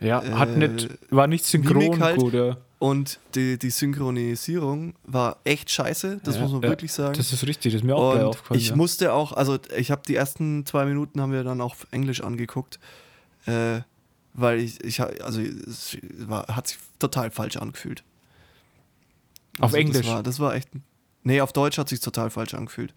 ja 0.00 0.22
hat 0.38 0.50
äh, 0.50 0.68
nicht, 0.68 0.88
war 1.10 1.26
nicht 1.26 1.44
synchron 1.44 2.00
halt. 2.00 2.18
gut. 2.18 2.34
Ja. 2.34 2.56
und 2.78 3.18
die, 3.34 3.58
die 3.58 3.70
Synchronisierung 3.70 4.94
war 5.04 5.38
echt 5.44 5.70
scheiße, 5.70 6.20
das 6.24 6.36
Ja, 6.36 6.42
muss 6.42 6.52
man 6.52 6.62
ja, 6.62 6.68
wirklich 6.68 6.92
sagen. 6.92 7.14
Das 7.16 7.32
ist 7.32 7.46
richtig, 7.46 7.72
das 7.72 7.82
ist 7.82 7.86
mir 7.86 7.94
auch 7.96 8.14
Und 8.14 8.20
aufgefallen. 8.22 8.60
ich 8.60 8.68
ja. 8.70 8.76
musste 8.76 9.12
auch, 9.12 9.32
also 9.32 9.58
ich 9.76 9.90
habe 9.90 10.02
die 10.06 10.14
ersten 10.16 10.66
zwei 10.66 10.84
Minuten 10.84 11.20
haben 11.20 11.32
wir 11.32 11.44
dann 11.44 11.60
auch 11.60 11.72
auf 11.72 11.86
Englisch 11.92 12.20
angeguckt, 12.22 12.78
äh, 13.46 13.80
weil 14.34 14.58
ich, 14.60 14.82
ich 14.82 15.00
also 15.00 15.40
es 15.40 15.96
war, 16.18 16.46
hat 16.48 16.66
sich 16.68 16.78
total 16.98 17.30
falsch 17.30 17.56
angefühlt. 17.56 18.02
Auf 19.58 19.66
Also 19.66 19.76
Englisch? 19.76 19.98
Das 19.98 20.06
war, 20.08 20.22
das 20.22 20.40
war 20.40 20.54
echt, 20.56 20.68
nee, 21.22 21.40
auf 21.40 21.52
Deutsch 21.52 21.78
hat 21.78 21.88
sich 21.88 22.00
total 22.00 22.30
falsch 22.30 22.54
angefühlt. 22.54 22.92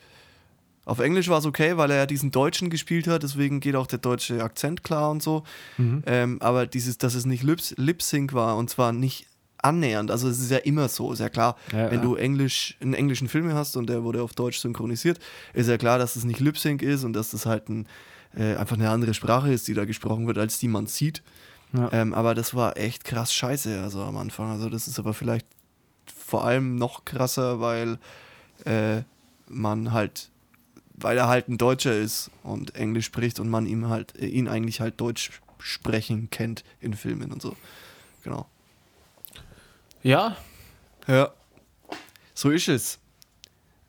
Auf 0.88 1.00
Englisch 1.00 1.28
war 1.28 1.40
es 1.40 1.46
okay, 1.46 1.76
weil 1.78 1.92
er 1.92 1.98
ja 1.98 2.06
diesen 2.06 2.32
Deutschen 2.32 2.70
gespielt 2.70 3.08
hat, 3.08 3.22
deswegen 3.24 3.60
geht 3.60 3.76
auch 3.76 3.88
der 3.88 4.00
deutsche 4.00 4.42
Akzent 4.44 4.84
klar 4.84 5.12
und 5.12 5.22
so. 5.22 5.44
Mhm. 5.78 6.02
Ähm, 6.06 6.38
aber 6.42 6.66
dieses, 6.66 6.98
dass 6.98 7.14
es 7.14 7.26
nicht 7.26 7.44
Lips- 7.44 7.76
Lip-Sync 7.78 8.34
war 8.34 8.56
und 8.58 8.70
zwar 8.70 8.94
nicht 8.94 9.28
annähernd, 9.60 10.12
also 10.12 10.30
es 10.30 10.40
ist 10.40 10.52
ja 10.52 10.58
immer 10.60 10.88
so, 10.88 11.12
ist 11.12 11.20
ja 11.20 11.30
klar, 11.30 11.58
Ja, 11.72 11.90
wenn 11.92 12.00
ja. 12.00 12.02
du 12.06 12.16
Englisch, 12.16 12.78
einen 12.80 12.94
englischen 12.94 13.28
Film 13.28 13.52
hast 13.54 13.76
und 13.76 13.90
der 13.90 14.04
wurde 14.04 14.22
auf 14.22 14.34
Deutsch 14.34 14.60
synchronisiert, 14.60 15.20
ist 15.54 15.68
ja 15.68 15.78
klar, 15.78 15.98
dass 16.00 16.16
es 16.16 16.24
nicht 16.24 16.40
Lip-Sync 16.40 16.82
ist 16.82 17.04
und 17.04 17.14
dass 17.14 17.32
das 17.32 17.46
halt 17.46 17.68
ein, 17.68 17.88
äh, 18.38 18.56
einfach 18.56 18.78
eine 18.78 18.90
andere 18.90 19.14
Sprache 19.14 19.52
ist, 19.52 19.68
die 19.68 19.74
da 19.74 19.86
gesprochen 19.86 20.26
wird, 20.28 20.38
als 20.38 20.60
die 20.60 20.68
man 20.68 20.88
sieht. 20.88 21.22
Ja. 21.74 21.90
Ähm, 21.92 22.14
aber 22.14 22.34
das 22.34 22.54
war 22.54 22.78
echt 22.78 23.04
krass 23.04 23.34
scheiße, 23.34 23.82
also 23.82 24.04
am 24.04 24.16
Anfang. 24.16 24.52
Also 24.52 24.70
das 24.70 24.88
ist 24.88 25.00
aber 25.00 25.14
vielleicht 25.14 25.48
vor 26.06 26.46
allem 26.46 26.76
noch 26.76 27.04
krasser, 27.04 27.60
weil 27.60 27.98
äh, 28.64 29.02
man 29.50 29.92
halt, 29.92 30.30
weil 30.98 31.18
er 31.18 31.28
halt 31.28 31.48
ein 31.48 31.58
Deutscher 31.58 31.95
ist 31.95 32.32
und 32.43 32.76
Englisch 32.76 33.06
spricht 33.06 33.39
und 33.39 33.50
man 33.50 33.66
ihm 33.66 33.88
halt, 33.88 34.16
äh, 34.20 34.26
ihn 34.26 34.48
eigentlich 34.48 34.82
halt 34.82 35.00
Deutsch 35.00 35.41
sprechen 35.60 36.30
kennt 36.30 36.64
in 36.82 36.93
Filmen 36.93 37.32
und 37.32 37.41
so. 37.41 37.56
Genau. 38.24 38.48
ja, 40.04 40.36
Ja. 41.08 41.32
So 42.34 42.52
ist 42.52 42.68
es. 42.68 43.00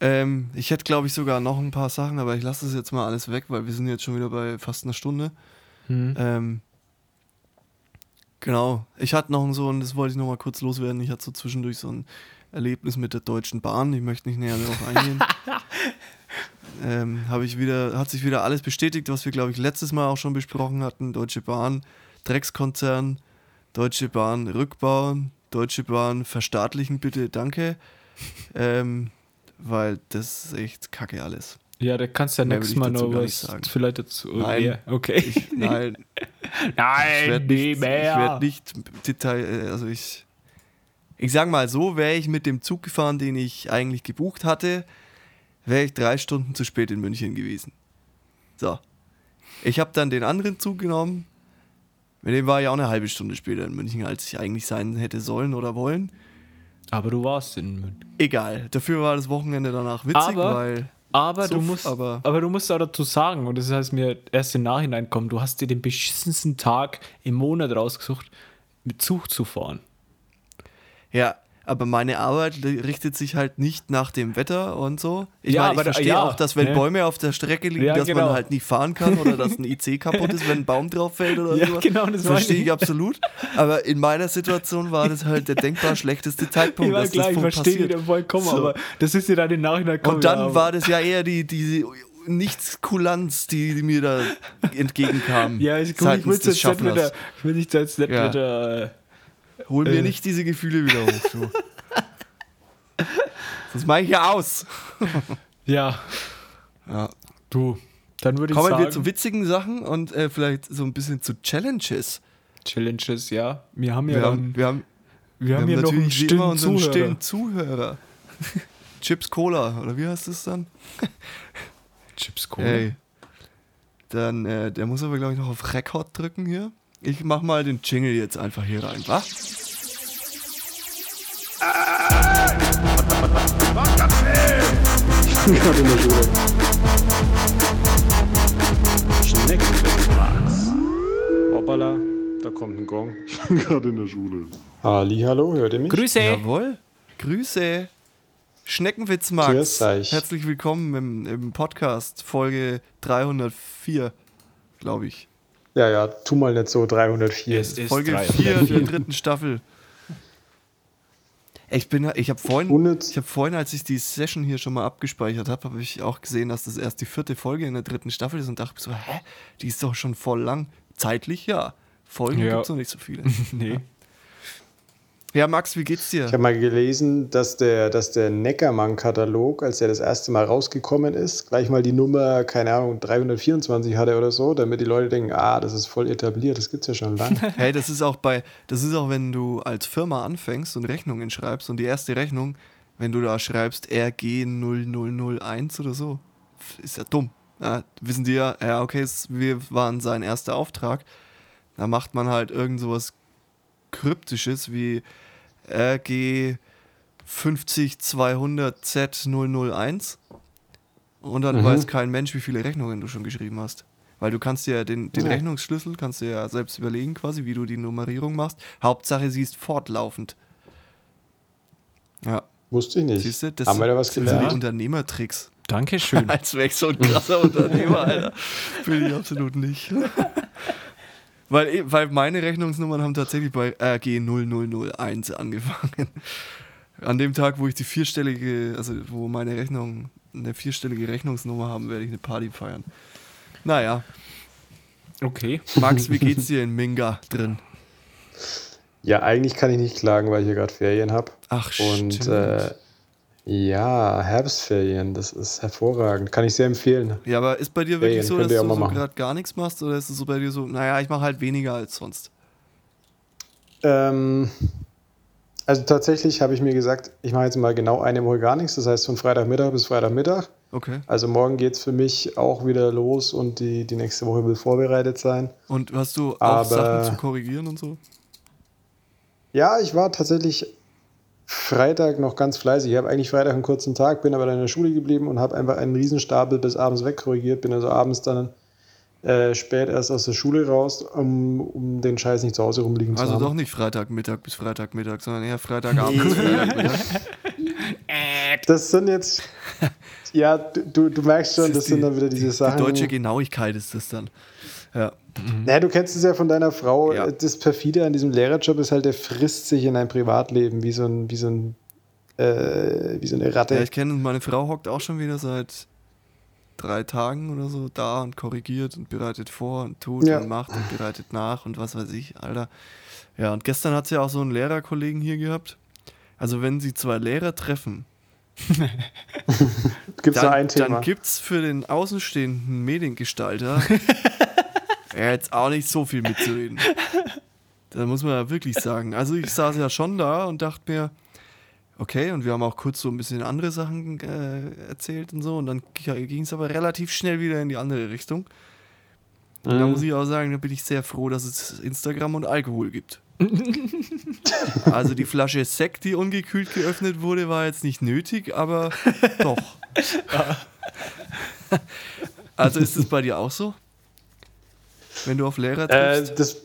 Ähm, 0.00 0.50
ich 0.54 0.70
hätte, 0.70 0.84
glaube 0.84 1.06
ich, 1.06 1.12
sogar 1.12 1.40
noch 1.40 1.59
ein 1.59 1.70
paar 1.70 1.88
Sachen, 1.88 2.18
aber 2.18 2.36
ich 2.36 2.42
lasse 2.42 2.66
das 2.66 2.74
jetzt 2.74 2.92
mal 2.92 3.06
alles 3.06 3.30
weg, 3.30 3.46
weil 3.48 3.66
wir 3.66 3.72
sind 3.72 3.88
jetzt 3.88 4.04
schon 4.04 4.14
wieder 4.14 4.30
bei 4.30 4.59
fast 4.59 4.84
einer 4.84 4.92
Stunde. 4.92 5.32
hm. 5.88 6.14
Ähm, 6.16 6.61
genau. 8.40 8.86
Ich 8.96 9.12
hatte 9.12 9.32
noch 9.32 9.52
so, 9.52 9.68
und 9.68 9.80
das 9.80 9.96
wollte 9.96 10.12
ich 10.12 10.16
noch 10.18 10.28
mal 10.28 10.36
kurz 10.36 10.61
loswerden, 10.61 11.00
ich 11.00 11.11
hatte 11.11 11.24
so 11.24 11.32
zwischendurch 11.32 11.78
so 11.78 11.90
ein 11.90 12.06
Erlebnis 12.52 12.96
mit 12.96 13.12
der 13.12 13.20
Deutschen 13.20 13.61
Bahn. 13.61 13.92
Ich 13.92 14.00
möchte 14.00 14.28
nicht 14.28 14.38
näher 14.38 14.56
darauf 14.56 14.88
eingehen. 14.88 15.18
ähm, 16.84 17.28
habe 17.28 17.44
ich 17.44 17.58
wieder, 17.58 17.96
hat 17.98 18.10
sich 18.10 18.24
wieder 18.24 18.44
alles 18.44 18.62
bestätigt, 18.62 19.08
was 19.08 19.24
wir, 19.24 19.32
glaube 19.32 19.50
ich, 19.50 19.56
letztes 19.58 19.92
Mal 19.92 20.06
auch 20.08 20.16
schon 20.16 20.32
besprochen 20.32 20.82
hatten. 20.82 21.12
Deutsche 21.12 21.42
Bahn, 21.42 21.82
Dreckskonzern, 22.24 23.18
Deutsche 23.72 24.08
Bahn 24.08 24.48
rückbauen, 24.48 25.30
Deutsche 25.50 25.84
Bahn 25.84 26.24
verstaatlichen 26.24 26.98
bitte, 26.98 27.28
danke. 27.28 27.76
Ähm, 28.54 29.10
weil 29.58 29.98
das 30.10 30.46
ist 30.46 30.54
echt 30.54 30.92
kacke 30.92 31.22
alles. 31.22 31.58
ja, 31.80 31.96
da 31.96 32.06
kannst 32.06 32.38
du 32.38 32.42
ja 32.42 32.46
Mehr 32.46 32.58
nächstes 32.58 32.76
Mal 32.76 32.94
ich 32.94 33.00
noch 33.00 33.12
was 33.12 33.40
sagen. 33.42 33.64
vielleicht 33.64 33.98
dazu. 33.98 34.28
Nein. 34.36 34.62
Ja, 34.64 34.78
okay. 34.86 35.16
Ich, 35.26 35.52
nein, 35.52 35.96
ich 36.16 36.76
Nein, 36.76 37.30
werde 37.30 37.46
nie 37.46 37.54
nicht, 37.54 37.66
ich 37.74 37.78
mehr. 37.78 38.16
werd 38.16 38.42
nicht 38.42 38.72
Detail, 39.06 39.44
äh, 39.66 39.68
also 39.70 39.86
ich, 39.86 40.26
ich 41.16 41.32
sag 41.32 41.48
mal 41.48 41.68
so, 41.68 41.96
wäre 41.96 42.14
ich 42.14 42.28
mit 42.28 42.46
dem 42.46 42.62
Zug 42.62 42.82
gefahren, 42.82 43.18
den 43.18 43.36
ich 43.36 43.70
eigentlich 43.72 44.02
gebucht 44.02 44.44
hatte, 44.44 44.84
wäre 45.68 45.84
ich 45.84 45.94
drei 45.94 46.16
Stunden 46.18 46.54
zu 46.54 46.64
spät 46.64 46.90
in 46.90 47.00
München 47.00 47.34
gewesen. 47.34 47.72
So. 48.56 48.78
Ich 49.62 49.78
habe 49.80 49.90
dann 49.92 50.10
den 50.10 50.22
anderen 50.24 50.58
Zug 50.60 50.78
genommen 50.78 51.26
Mit 52.22 52.34
dem 52.34 52.46
war 52.46 52.60
ich 52.60 52.68
auch 52.68 52.72
eine 52.74 52.88
halbe 52.88 53.08
Stunde 53.08 53.36
später 53.36 53.64
in 53.64 53.74
München, 53.74 54.04
als 54.04 54.26
ich 54.26 54.38
eigentlich 54.40 54.66
sein 54.66 54.96
hätte 54.96 55.20
sollen 55.20 55.54
oder 55.54 55.74
wollen. 55.76 56.10
Aber 56.90 57.10
du 57.10 57.22
warst 57.22 57.56
in 57.56 57.80
München. 57.80 58.14
Egal. 58.18 58.68
Dafür 58.70 59.00
war 59.02 59.14
das 59.16 59.28
Wochenende 59.28 59.70
danach 59.72 60.04
witzig, 60.04 60.16
Aber- 60.16 60.54
weil. 60.54 60.88
Aber, 61.10 61.48
du 61.48 61.54
Suff, 61.54 61.64
musst, 61.64 61.86
aber- 61.86 62.20
aber, 62.22 62.40
du 62.42 62.50
musst 62.50 62.70
auch 62.70 62.76
dazu 62.78 63.02
sagen, 63.02 63.46
und 63.46 63.56
das 63.56 63.70
heißt 63.70 63.94
mir 63.94 64.18
erst 64.30 64.54
im 64.54 64.62
Nachhinein 64.64 65.08
kommen, 65.08 65.30
du 65.30 65.40
hast 65.40 65.58
dir 65.60 65.66
den 65.66 65.80
beschissensten 65.80 66.56
Tag 66.58 67.00
im 67.22 67.34
Monat 67.34 67.74
rausgesucht, 67.74 68.30
mit 68.84 69.00
Zug 69.00 69.30
zu 69.30 69.44
fahren. 69.46 69.80
Ja, 71.10 71.36
aber 71.68 71.86
meine 71.86 72.18
Arbeit 72.18 72.54
richtet 72.64 73.16
sich 73.16 73.34
halt 73.34 73.58
nicht 73.58 73.90
nach 73.90 74.10
dem 74.10 74.36
Wetter 74.36 74.76
und 74.76 74.98
so. 75.00 75.26
Ich 75.42 75.54
Ja, 75.54 75.62
meine, 75.68 75.76
ich 75.76 75.82
verstehe 75.84 76.06
ja, 76.08 76.22
auch, 76.22 76.34
dass 76.34 76.56
wenn 76.56 76.66
ne? 76.68 76.74
Bäume 76.74 77.04
auf 77.04 77.18
der 77.18 77.32
Strecke 77.32 77.68
liegen, 77.68 77.84
Ja, 77.84 77.94
dass 77.94 78.06
genau. 78.06 78.26
man 78.26 78.32
halt 78.34 78.50
nicht 78.50 78.62
fahren 78.64 78.94
kann 78.94 79.18
oder 79.18 79.36
dass 79.36 79.58
ein 79.58 79.64
IC 79.64 79.98
kaputt 80.00 80.32
ist, 80.32 80.48
wenn 80.48 80.58
ein 80.58 80.64
Baum 80.64 80.90
drauf 80.90 81.16
fällt 81.16 81.38
oder 81.38 81.54
Ja, 81.56 81.66
sowas. 81.66 81.82
genau, 81.82 82.06
das 82.06 82.26
verstehe 82.26 82.62
ich. 82.62 82.72
absolut. 82.72 83.20
Aber 83.56 83.84
in 83.84 83.98
meiner 83.98 84.28
Situation 84.28 84.90
war 84.90 85.08
das 85.08 85.24
halt 85.24 85.48
der 85.48 85.54
denkbar 85.54 85.96
schlechteste 85.96 86.48
Zeitpunkt, 86.50 86.88
Ich 86.88 86.94
war 86.94 87.02
dass 87.02 87.10
klar, 87.12 87.26
das 87.28 87.34
ich 87.36 87.40
verstehe 87.40 87.86
passiert. 87.88 88.00
vollkommen, 88.06 88.44
So. 88.46 88.56
aber 88.56 88.74
das 88.98 89.14
ist 89.14 89.28
dir 89.28 89.36
dann 89.36 89.50
im 89.50 89.60
Nachhinein. 89.60 90.00
Und 90.06 90.24
dann 90.24 90.38
ja, 90.38 90.44
aber- 90.46 90.54
war 90.54 90.72
das 90.72 90.86
ja 90.86 91.00
eher 91.00 91.22
die, 91.22 91.46
diese 91.46 91.84
Nichtskulanz, 92.26 93.46
die, 93.46 93.74
die 93.74 93.82
mir 93.82 94.00
da 94.02 94.20
entgegenkam. 94.76 95.60
Ja, 95.60 95.78
ist 95.78 95.96
gut, 95.98 96.08
ich 96.18 96.26
will 96.26 96.38
des 96.38 96.62
jetzt 96.62 96.80
nicht 96.82 97.12
ich 97.38 97.44
will 97.44 97.58
jetzt 97.58 97.98
nicht 97.98 98.10
Ja. 98.10 98.28
wieder. 98.28 98.90
Hol 99.68 99.84
mir 99.84 99.98
äh. 99.98 100.02
nicht 100.02 100.24
diese 100.24 100.44
Gefühle 100.44 100.84
wieder 100.86 101.06
hoch, 101.06 101.30
du. 101.32 101.50
Das 103.72 103.84
mache 103.86 104.00
ich 104.00 104.08
ja 104.08 104.30
aus. 104.32 104.66
ja, 105.66 106.00
Ja. 106.86 107.10
du. 107.50 107.78
Dann 108.22 108.38
würde 108.38 108.52
ich 108.52 108.56
Kommen 108.58 108.70
sagen, 108.70 108.82
wir 108.82 108.90
zu 108.90 109.04
witzigen 109.04 109.44
Sachen 109.46 109.80
und 109.82 110.10
äh, 110.12 110.28
vielleicht 110.30 110.64
so 110.64 110.82
ein 110.84 110.92
bisschen 110.92 111.20
zu 111.22 111.40
Challenges. 111.42 112.20
Challenges, 112.64 113.30
ja. 113.30 113.62
Wir 113.74 113.94
haben 113.94 114.08
ja 114.08 114.14
Wir 114.16 114.22
dann, 114.22 114.30
haben, 114.32 114.56
wir 114.56 114.66
haben, 114.66 114.84
wir 115.38 115.46
wir 115.48 115.54
haben 115.56 115.62
haben 115.62 115.68
hier 115.68 115.76
noch 115.76 115.92
natürlich 115.92 116.20
wie 116.20 116.34
immer 116.34 116.54
stillen 116.56 116.72
unseren 116.72 116.78
Zuhörer. 116.78 116.90
stillen 116.90 117.20
Zuhörer. 117.20 117.98
Chips 119.00 119.30
Cola, 119.30 119.80
oder 119.80 119.96
wie 119.96 120.06
heißt 120.08 120.26
das 120.26 120.42
dann? 120.44 120.66
Chips 122.16 122.48
Cola. 122.48 122.66
Ey. 122.66 122.96
Dann, 124.08 124.44
äh, 124.46 124.72
der 124.72 124.86
muss 124.86 125.02
aber, 125.04 125.18
glaube 125.18 125.34
ich, 125.34 125.38
noch 125.38 125.48
auf 125.48 125.72
Rekord 125.74 126.16
drücken 126.18 126.46
hier. 126.46 126.72
Ich 127.01 127.22
mach 127.22 127.42
mal 127.42 127.62
den 127.62 127.78
Jingle 127.84 128.12
jetzt 128.12 128.36
einfach 128.36 128.64
hier 128.64 128.82
rein, 128.82 129.07
wa? 129.07 129.22
Gerade 135.46 135.78
in 135.78 135.84
der 135.84 135.99
Schule. 135.99 136.22
Schneckenwitz. 139.22 140.72
Hoppala, 141.55 141.96
da 142.42 142.51
kommt 142.51 142.78
ein 142.78 142.86
Gong. 142.86 143.14
Gerade 143.49 143.90
in 143.90 143.96
der 143.96 144.09
Schule. 144.09 144.46
Ali, 144.82 145.20
hallo, 145.20 145.55
hört 145.55 145.74
ihr 145.74 145.78
mich? 145.78 145.90
Grüße. 145.90 146.18
Jawohl. 146.18 146.78
Grüße. 147.18 147.88
Schneckenwitz, 148.64 149.30
Max. 149.30 149.53
Grüß 149.53 149.82
euch. 149.82 150.12
Herzlich 150.12 150.44
willkommen 150.49 150.94
im, 150.94 151.26
im 151.26 151.53
Podcast, 151.53 152.24
Folge 152.24 152.80
304, 153.03 154.12
glaube 154.80 155.07
ich. 155.07 155.27
Ja, 155.78 155.88
ja, 155.88 156.06
tu 156.08 156.34
mal 156.34 156.52
nicht 156.54 156.68
so 156.68 156.86
304. 156.86 157.60
Es 157.60 157.78
ist 157.78 157.88
Folge 157.88 158.10
304. 158.10 158.58
4 158.66 158.78
der 158.78 158.80
dritten 158.88 159.12
Staffel. 159.12 159.60
Ich 161.70 161.88
bin, 161.88 162.10
ich 162.16 162.30
habe 162.30 162.40
vorhin, 162.40 162.68
Unnütz. 162.70 163.10
ich 163.10 163.16
habe 163.16 163.26
vorhin, 163.26 163.54
als 163.54 163.72
ich 163.74 163.84
die 163.84 163.98
Session 163.98 164.42
hier 164.42 164.58
schon 164.58 164.72
mal 164.72 164.84
abgespeichert 164.86 165.48
habe, 165.48 165.64
habe 165.68 165.80
ich 165.80 166.02
auch 166.02 166.20
gesehen, 166.20 166.48
dass 166.48 166.64
das 166.64 166.78
erst 166.78 167.00
die 167.00 167.04
vierte 167.04 167.36
Folge 167.36 167.66
in 167.66 167.74
der 167.74 167.82
dritten 167.84 168.10
Staffel 168.10 168.40
ist 168.40 168.48
und 168.48 168.58
dachte 168.58 168.80
so, 168.82 168.90
hä, 168.92 169.20
die 169.60 169.68
ist 169.68 169.80
doch 169.82 169.94
schon 169.94 170.14
voll 170.16 170.42
lang. 170.42 170.66
Zeitlich 170.96 171.46
ja. 171.46 171.74
Folgen 172.06 172.40
Ja. 172.40 172.52
gibt 172.52 172.62
es 172.64 172.68
noch 172.70 172.76
nicht 172.76 172.90
so 172.90 172.98
viele. 172.98 173.22
Nee. 173.52 173.72
Ja, 173.74 173.78
Max, 175.46 175.76
wie 175.76 175.84
geht's 175.84 176.08
dir? 176.08 176.24
Ich 176.24 176.32
habe 176.32 176.42
mal 176.42 176.58
gelesen, 176.58 177.28
dass 177.28 177.58
der, 177.58 177.90
dass 177.90 178.12
der 178.12 178.30
Neckermann-Katalog, 178.30 179.62
als 179.62 179.80
er 179.82 179.88
das 179.88 180.00
erste 180.00 180.32
Mal 180.32 180.44
rausgekommen 180.44 181.12
ist, 181.12 181.48
gleich 181.50 181.68
mal 181.68 181.82
die 181.82 181.92
Nummer, 181.92 182.44
keine 182.44 182.72
Ahnung, 182.72 182.98
324 182.98 183.96
hatte 183.96 184.16
oder 184.16 184.32
so, 184.32 184.54
damit 184.54 184.80
die 184.80 184.86
Leute 184.86 185.10
denken, 185.10 185.32
ah, 185.32 185.60
das 185.60 185.74
ist 185.74 185.86
voll 185.86 186.10
etabliert, 186.10 186.56
das 186.56 186.70
gibt's 186.70 186.86
ja 186.86 186.94
schon 186.94 187.16
lange. 187.16 187.36
Hey, 187.56 187.72
das 187.72 187.90
ist 187.90 188.00
auch 188.00 188.16
bei, 188.16 188.42
das 188.68 188.82
ist 188.82 188.94
auch, 188.94 189.10
wenn 189.10 189.30
du 189.30 189.60
als 189.60 189.84
Firma 189.84 190.24
anfängst 190.24 190.76
und 190.78 190.86
Rechnungen 190.86 191.28
schreibst 191.28 191.68
und 191.68 191.76
die 191.76 191.84
erste 191.84 192.16
Rechnung, 192.16 192.56
wenn 192.96 193.12
du 193.12 193.20
da 193.20 193.38
schreibst 193.38 193.88
RG0001 193.90 195.80
oder 195.80 195.92
so, 195.92 196.18
ist 196.82 196.96
ja 196.96 197.04
dumm. 197.04 197.30
Ja, 197.60 197.82
wissen 198.00 198.24
die 198.24 198.34
ja, 198.34 198.56
ja, 198.62 198.82
okay, 198.82 199.04
wir 199.28 199.60
waren 199.70 200.00
sein 200.00 200.22
erster 200.22 200.54
Auftrag. 200.54 201.04
Da 201.76 201.86
macht 201.86 202.14
man 202.14 202.28
halt 202.28 202.50
irgend 202.50 202.80
sowas 202.80 203.12
Kryptisches 203.91 204.72
wie 204.72 205.03
RG 205.70 206.57
50200Z001 207.26 210.16
und 211.20 211.43
dann 211.43 211.57
Mhm. 211.57 211.64
weiß 211.64 211.86
kein 211.86 212.11
Mensch, 212.11 212.34
wie 212.34 212.41
viele 212.41 212.64
Rechnungen 212.64 213.01
du 213.01 213.09
schon 213.09 213.24
geschrieben 213.24 213.59
hast. 213.61 213.84
Weil 214.20 214.30
du 214.32 214.39
kannst 214.39 214.66
ja 214.66 214.82
den, 214.84 215.12
den 215.12 215.26
Ja. 215.26 215.32
Rechnungsschlüssel, 215.32 215.95
kannst 215.97 216.20
du 216.20 216.24
ja 216.30 216.49
selbst 216.49 216.78
überlegen 216.78 217.14
quasi, 217.14 217.45
wie 217.45 217.55
du 217.55 217.66
die 217.66 217.76
Nummerierung 217.76 218.34
machst. 218.34 218.59
Hauptsache, 218.82 219.30
sie 219.30 219.43
ist 219.43 219.57
fortlaufend. 219.57 220.34
Ja, 222.24 222.43
Wusste 222.70 222.99
ich 223.01 223.07
nicht. 223.07 223.22
siehst 223.22 223.43
du, 223.45 223.53
das 223.53 223.68
Haben 223.68 223.78
wir 223.78 223.86
da 223.86 223.97
was 223.97 224.12
sind 224.12 224.26
so 224.26 224.32
die 224.32 224.36
gelernt? 224.39 224.55
Unternehmertricks. 224.55 225.51
Dankeschön. 225.68 226.28
Als 226.30 226.55
wäre 226.55 226.66
ich 226.66 226.74
so 226.74 226.89
ein 226.89 226.99
krasser 226.99 227.41
Unternehmer, 227.43 228.01
Alter. 228.07 228.32
Bin 228.84 229.07
ich 229.07 229.14
absolut 229.14 229.55
nicht. 229.55 229.93
weil, 231.49 231.68
eh- 231.68 231.82
weil 231.86 232.09
meine 232.09 232.42
Rechnungsnummern 232.42 233.03
haben 233.03 233.14
tatsächlich 233.14 233.53
bei 233.53 233.74
RG0001 233.78 235.32
angefangen. 235.32 236.09
An 237.01 237.18
dem 237.18 237.32
Tag, 237.32 237.59
wo 237.59 237.68
ich 237.68 237.74
die 237.74 237.84
vierstellige, 237.84 238.74
also 238.76 238.94
wo 239.09 239.28
meine 239.28 239.57
Rechnung 239.57 240.11
eine 240.34 240.53
vierstellige 240.55 241.09
Rechnungsnummer 241.09 241.68
haben, 241.68 241.88
werde 241.88 242.05
ich 242.05 242.11
eine 242.11 242.18
Party 242.18 242.51
feiern. 242.51 242.84
Naja, 243.64 244.05
Okay. 245.20 245.61
Max, 245.80 246.11
wie 246.11 246.18
geht's 246.20 246.46
dir 246.46 246.62
in 246.62 246.70
Minga 246.76 247.20
drin? 247.28 247.59
Ja, 249.03 249.22
eigentlich 249.24 249.55
kann 249.57 249.70
ich 249.72 249.78
nicht 249.78 249.96
klagen, 249.96 250.30
weil 250.30 250.42
ich 250.42 250.46
hier 250.46 250.55
gerade 250.55 250.72
Ferien 250.72 251.11
habe. 251.11 251.32
Ach, 251.49 251.72
Und 251.80 252.14
stimmt. 252.14 252.28
äh, 252.28 252.70
ja, 253.51 254.20
Herbstferien, 254.22 255.14
das 255.14 255.32
ist 255.32 255.62
hervorragend. 255.62 256.30
Kann 256.30 256.44
ich 256.44 256.55
sehr 256.55 256.66
empfehlen. 256.66 257.16
Ja, 257.24 257.38
aber 257.38 257.59
ist 257.59 257.72
bei 257.72 257.82
dir 257.82 257.99
wirklich 257.99 258.26
Ferien 258.26 258.26
so, 258.26 258.36
dass 258.36 258.62
du 258.62 258.74
so 258.74 258.88
gerade 258.88 259.14
gar 259.14 259.32
nichts 259.32 259.57
machst? 259.57 259.82
Oder 259.82 259.96
ist 259.96 260.11
es 260.11 260.18
so 260.18 260.26
bei 260.26 260.38
dir 260.38 260.53
so, 260.53 260.66
naja, 260.66 261.01
ich 261.01 261.09
mache 261.09 261.22
halt 261.22 261.40
weniger 261.40 261.72
als 261.72 261.96
sonst? 261.96 262.30
Ähm, 263.82 264.51
also 265.64 265.80
tatsächlich 265.82 266.42
habe 266.42 266.53
ich 266.53 266.61
mir 266.61 266.74
gesagt, 266.74 267.11
ich 267.22 267.32
mache 267.32 267.44
jetzt 267.44 267.57
mal 267.57 267.74
genau 267.74 268.03
eine 268.03 268.22
Woche 268.22 268.38
gar 268.38 268.55
nichts. 268.55 268.74
Das 268.74 268.86
heißt 268.86 269.07
von 269.07 269.16
Freitagmittag 269.16 269.72
bis 269.72 269.86
Freitagmittag. 269.86 270.51
Okay. 270.70 271.01
Also 271.07 271.26
morgen 271.26 271.57
geht 271.57 271.72
es 271.72 271.82
für 271.84 271.92
mich 271.92 272.36
auch 272.36 272.66
wieder 272.66 272.92
los 272.92 273.32
und 273.32 273.61
die, 273.61 273.86
die 273.86 273.96
nächste 273.96 274.26
Woche 274.26 274.44
will 274.44 274.57
vorbereitet 274.57 275.16
sein. 275.16 275.49
Und 275.68 275.94
hast 275.94 276.18
du 276.18 276.34
auch 276.34 276.40
Aber- 276.40 276.64
Sachen 276.66 277.14
zu 277.14 277.18
korrigieren 277.18 277.66
und 277.66 277.78
so? 277.78 277.96
Ja, 279.55 279.80
ich 279.80 279.94
war 279.94 280.12
tatsächlich 280.12 280.74
Freitag 281.51 282.18
noch 282.18 282.36
ganz 282.36 282.59
fleißig. 282.59 282.90
Ich 282.92 282.96
habe 282.99 283.09
eigentlich 283.09 283.30
Freitag 283.30 283.55
einen 283.55 283.62
kurzen 283.62 283.94
Tag, 283.94 284.20
bin 284.20 284.34
aber 284.34 284.44
dann 284.44 284.57
in 284.57 284.61
der 284.61 284.68
Schule 284.68 284.92
geblieben 284.92 285.28
und 285.28 285.40
habe 285.40 285.55
einfach 285.57 285.78
einen 285.78 285.96
Riesenstapel 285.96 286.59
bis 286.59 286.76
abends 286.76 287.07
wegkorrigiert. 287.07 287.62
Bin 287.62 287.72
also 287.72 287.88
abends 287.88 288.20
dann 288.20 288.51
äh, 289.22 289.55
spät 289.55 289.88
erst 289.88 290.11
aus 290.11 290.26
der 290.26 290.34
Schule 290.34 290.66
raus, 290.68 291.01
um, 291.03 291.62
um 291.62 292.01
den 292.03 292.18
Scheiß 292.18 292.42
nicht 292.42 292.55
zu 292.55 292.62
Hause 292.62 292.82
rumliegen 292.82 293.16
zu 293.16 293.22
Also 293.22 293.34
haben. 293.36 293.42
doch 293.42 293.55
nicht 293.55 293.70
Freitagmittag 293.70 294.40
bis 294.42 294.53
Freitagmittag, 294.55 295.22
sondern 295.22 295.42
eher 295.42 295.59
Freitagabend 295.59 296.22
bis 296.22 296.34
Freitagmittag. 296.36 296.99
Das 298.66 298.90
sind 298.90 299.09
jetzt, 299.09 299.42
ja, 300.34 300.59
du, 300.59 301.09
du, 301.09 301.22
merkst 301.22 301.55
schon, 301.57 301.72
das, 301.72 301.86
sind 301.86 301.96
die- 301.96 302.03
dann 302.03 302.14
wieder 302.16 302.28
diese 302.28 302.44
Die 302.46 302.51
Sachen. 302.53 302.78
deutsche 302.78 303.09
Genauigkeit 303.09 303.74
ist 303.74 303.94
das 303.94 304.09
dann. 304.11 304.28
Ja. 304.94 305.12
Naja, 305.66 305.80
du 305.80 305.89
kennst 305.89 306.16
es 306.16 306.22
ja 306.22 306.34
von 306.34 306.49
deiner 306.49 306.72
Frau. 306.72 307.12
Ja. 307.12 307.30
Das 307.30 307.59
perfide 307.59 308.05
an 308.07 308.12
diesem 308.12 308.30
Lehrerjob 308.30 308.78
ist 308.78 308.93
halt, 308.93 309.05
der 309.05 309.14
frisst 309.14 309.68
sich 309.68 309.84
in 309.84 309.95
dein 309.95 310.09
Privatleben 310.09 310.82
wie 310.82 310.93
so 310.93 311.05
ein, 311.07 311.30
wie 311.30 311.36
so 311.36 311.49
ein, 311.49 311.74
äh, 312.36 313.20
wie 313.20 313.26
so 313.26 313.36
eine 313.36 313.55
Ratte. 313.55 313.74
ja, 313.74 313.80
ich 313.82 313.91
kenne, 313.91 314.12
meine 314.14 314.41
Frau 314.41 314.68
hockt 314.68 314.89
auch 314.89 315.01
schon 315.01 315.18
wieder 315.18 315.39
seit 315.39 315.86
drei 316.76 317.03
Tagen 317.03 317.51
oder 317.57 317.68
so 317.68 317.89
da 317.93 318.22
und 318.22 318.36
korrigiert 318.36 318.97
und 318.97 319.09
bereitet 319.09 319.51
vor 319.51 319.84
und 319.84 320.01
tut 320.01 320.26
Ja. 320.28 320.39
und 320.39 320.49
macht 320.49 320.70
und 320.70 320.97
bereitet 320.97 321.32
nach 321.32 321.66
und 321.66 321.76
was 321.76 321.97
weiß 321.97 322.12
ich, 322.12 322.36
Alter. 322.39 322.68
Ja, 323.36 323.53
und 323.53 323.64
gestern 323.64 323.95
hat 323.95 324.07
sie 324.07 324.14
ja 324.16 324.20
auch 324.20 324.30
so 324.30 324.41
einen 324.41 324.51
Lehrerkollegen 324.53 325.20
hier 325.20 325.36
gehabt. 325.39 325.76
Also 326.39 326.62
wenn 326.62 326.78
sie 326.80 326.95
zwei 326.95 327.18
Lehrer 327.18 327.55
treffen, 327.55 328.05
Gibt 330.22 330.36
es 330.36 330.43
nur 330.43 330.51
dann, 330.51 330.53
ein 330.53 330.68
Thema. 330.68 330.89
dann 330.89 331.01
gibt 331.03 331.24
es 331.24 331.39
für 331.39 331.62
den 331.62 331.84
außenstehenden 331.84 332.84
Mediengestalter 332.84 333.80
ja, 335.18 335.30
jetzt 335.32 335.52
auch 335.52 335.68
nicht 335.68 335.88
so 335.88 336.04
viel 336.04 336.22
mitzureden. 336.22 336.78
Da 337.90 338.04
muss 338.04 338.22
man 338.22 338.32
ja 338.32 338.50
wirklich 338.50 338.76
sagen. 338.76 339.14
Also 339.14 339.34
ich 339.34 339.50
saß 339.50 339.78
ja 339.78 339.88
schon 339.88 340.18
da 340.18 340.44
und 340.44 340.60
dachte 340.60 340.92
mir, 340.92 341.10
okay, 341.96 342.32
und 342.32 342.44
wir 342.44 342.52
haben 342.52 342.62
auch 342.62 342.76
kurz 342.76 343.00
so 343.00 343.08
ein 343.08 343.16
bisschen 343.16 343.42
andere 343.42 343.70
Sachen 343.70 344.20
äh, 344.20 344.88
erzählt 344.88 345.32
und 345.32 345.40
so, 345.40 345.56
und 345.56 345.64
dann 345.64 345.82
ging 345.94 346.42
es 346.42 346.52
aber 346.52 346.68
relativ 346.68 347.10
schnell 347.10 347.40
wieder 347.40 347.62
in 347.62 347.70
die 347.70 347.78
andere 347.78 348.10
Richtung. 348.10 348.44
Da 349.62 349.86
muss 349.86 350.02
ich 350.02 350.12
auch 350.12 350.26
sagen, 350.26 350.52
da 350.52 350.58
bin 350.58 350.70
ich 350.70 350.82
sehr 350.82 351.02
froh, 351.02 351.30
dass 351.30 351.44
es 351.44 351.80
Instagram 351.80 352.34
und 352.34 352.46
Alkohol 352.46 352.90
gibt. 352.90 353.20
also 354.84 355.14
die 355.14 355.24
Flasche 355.24 355.64
Sekt, 355.64 356.04
die 356.04 356.14
ungekühlt 356.14 356.74
geöffnet 356.74 357.22
wurde, 357.22 357.48
war 357.48 357.64
jetzt 357.64 357.84
nicht 357.84 358.02
nötig, 358.02 358.54
aber 358.54 358.90
doch. 359.38 359.56
also 362.56 362.80
ist 362.80 362.96
es 362.96 363.06
bei 363.06 363.22
dir 363.22 363.38
auch 363.38 363.50
so? 363.50 363.74
Wenn 365.26 365.38
du 365.38 365.46
auf 365.46 365.58
Lehrer 365.58 365.84
Äh, 365.90 366.16
triffst? 366.22 366.38
das, 366.40 366.56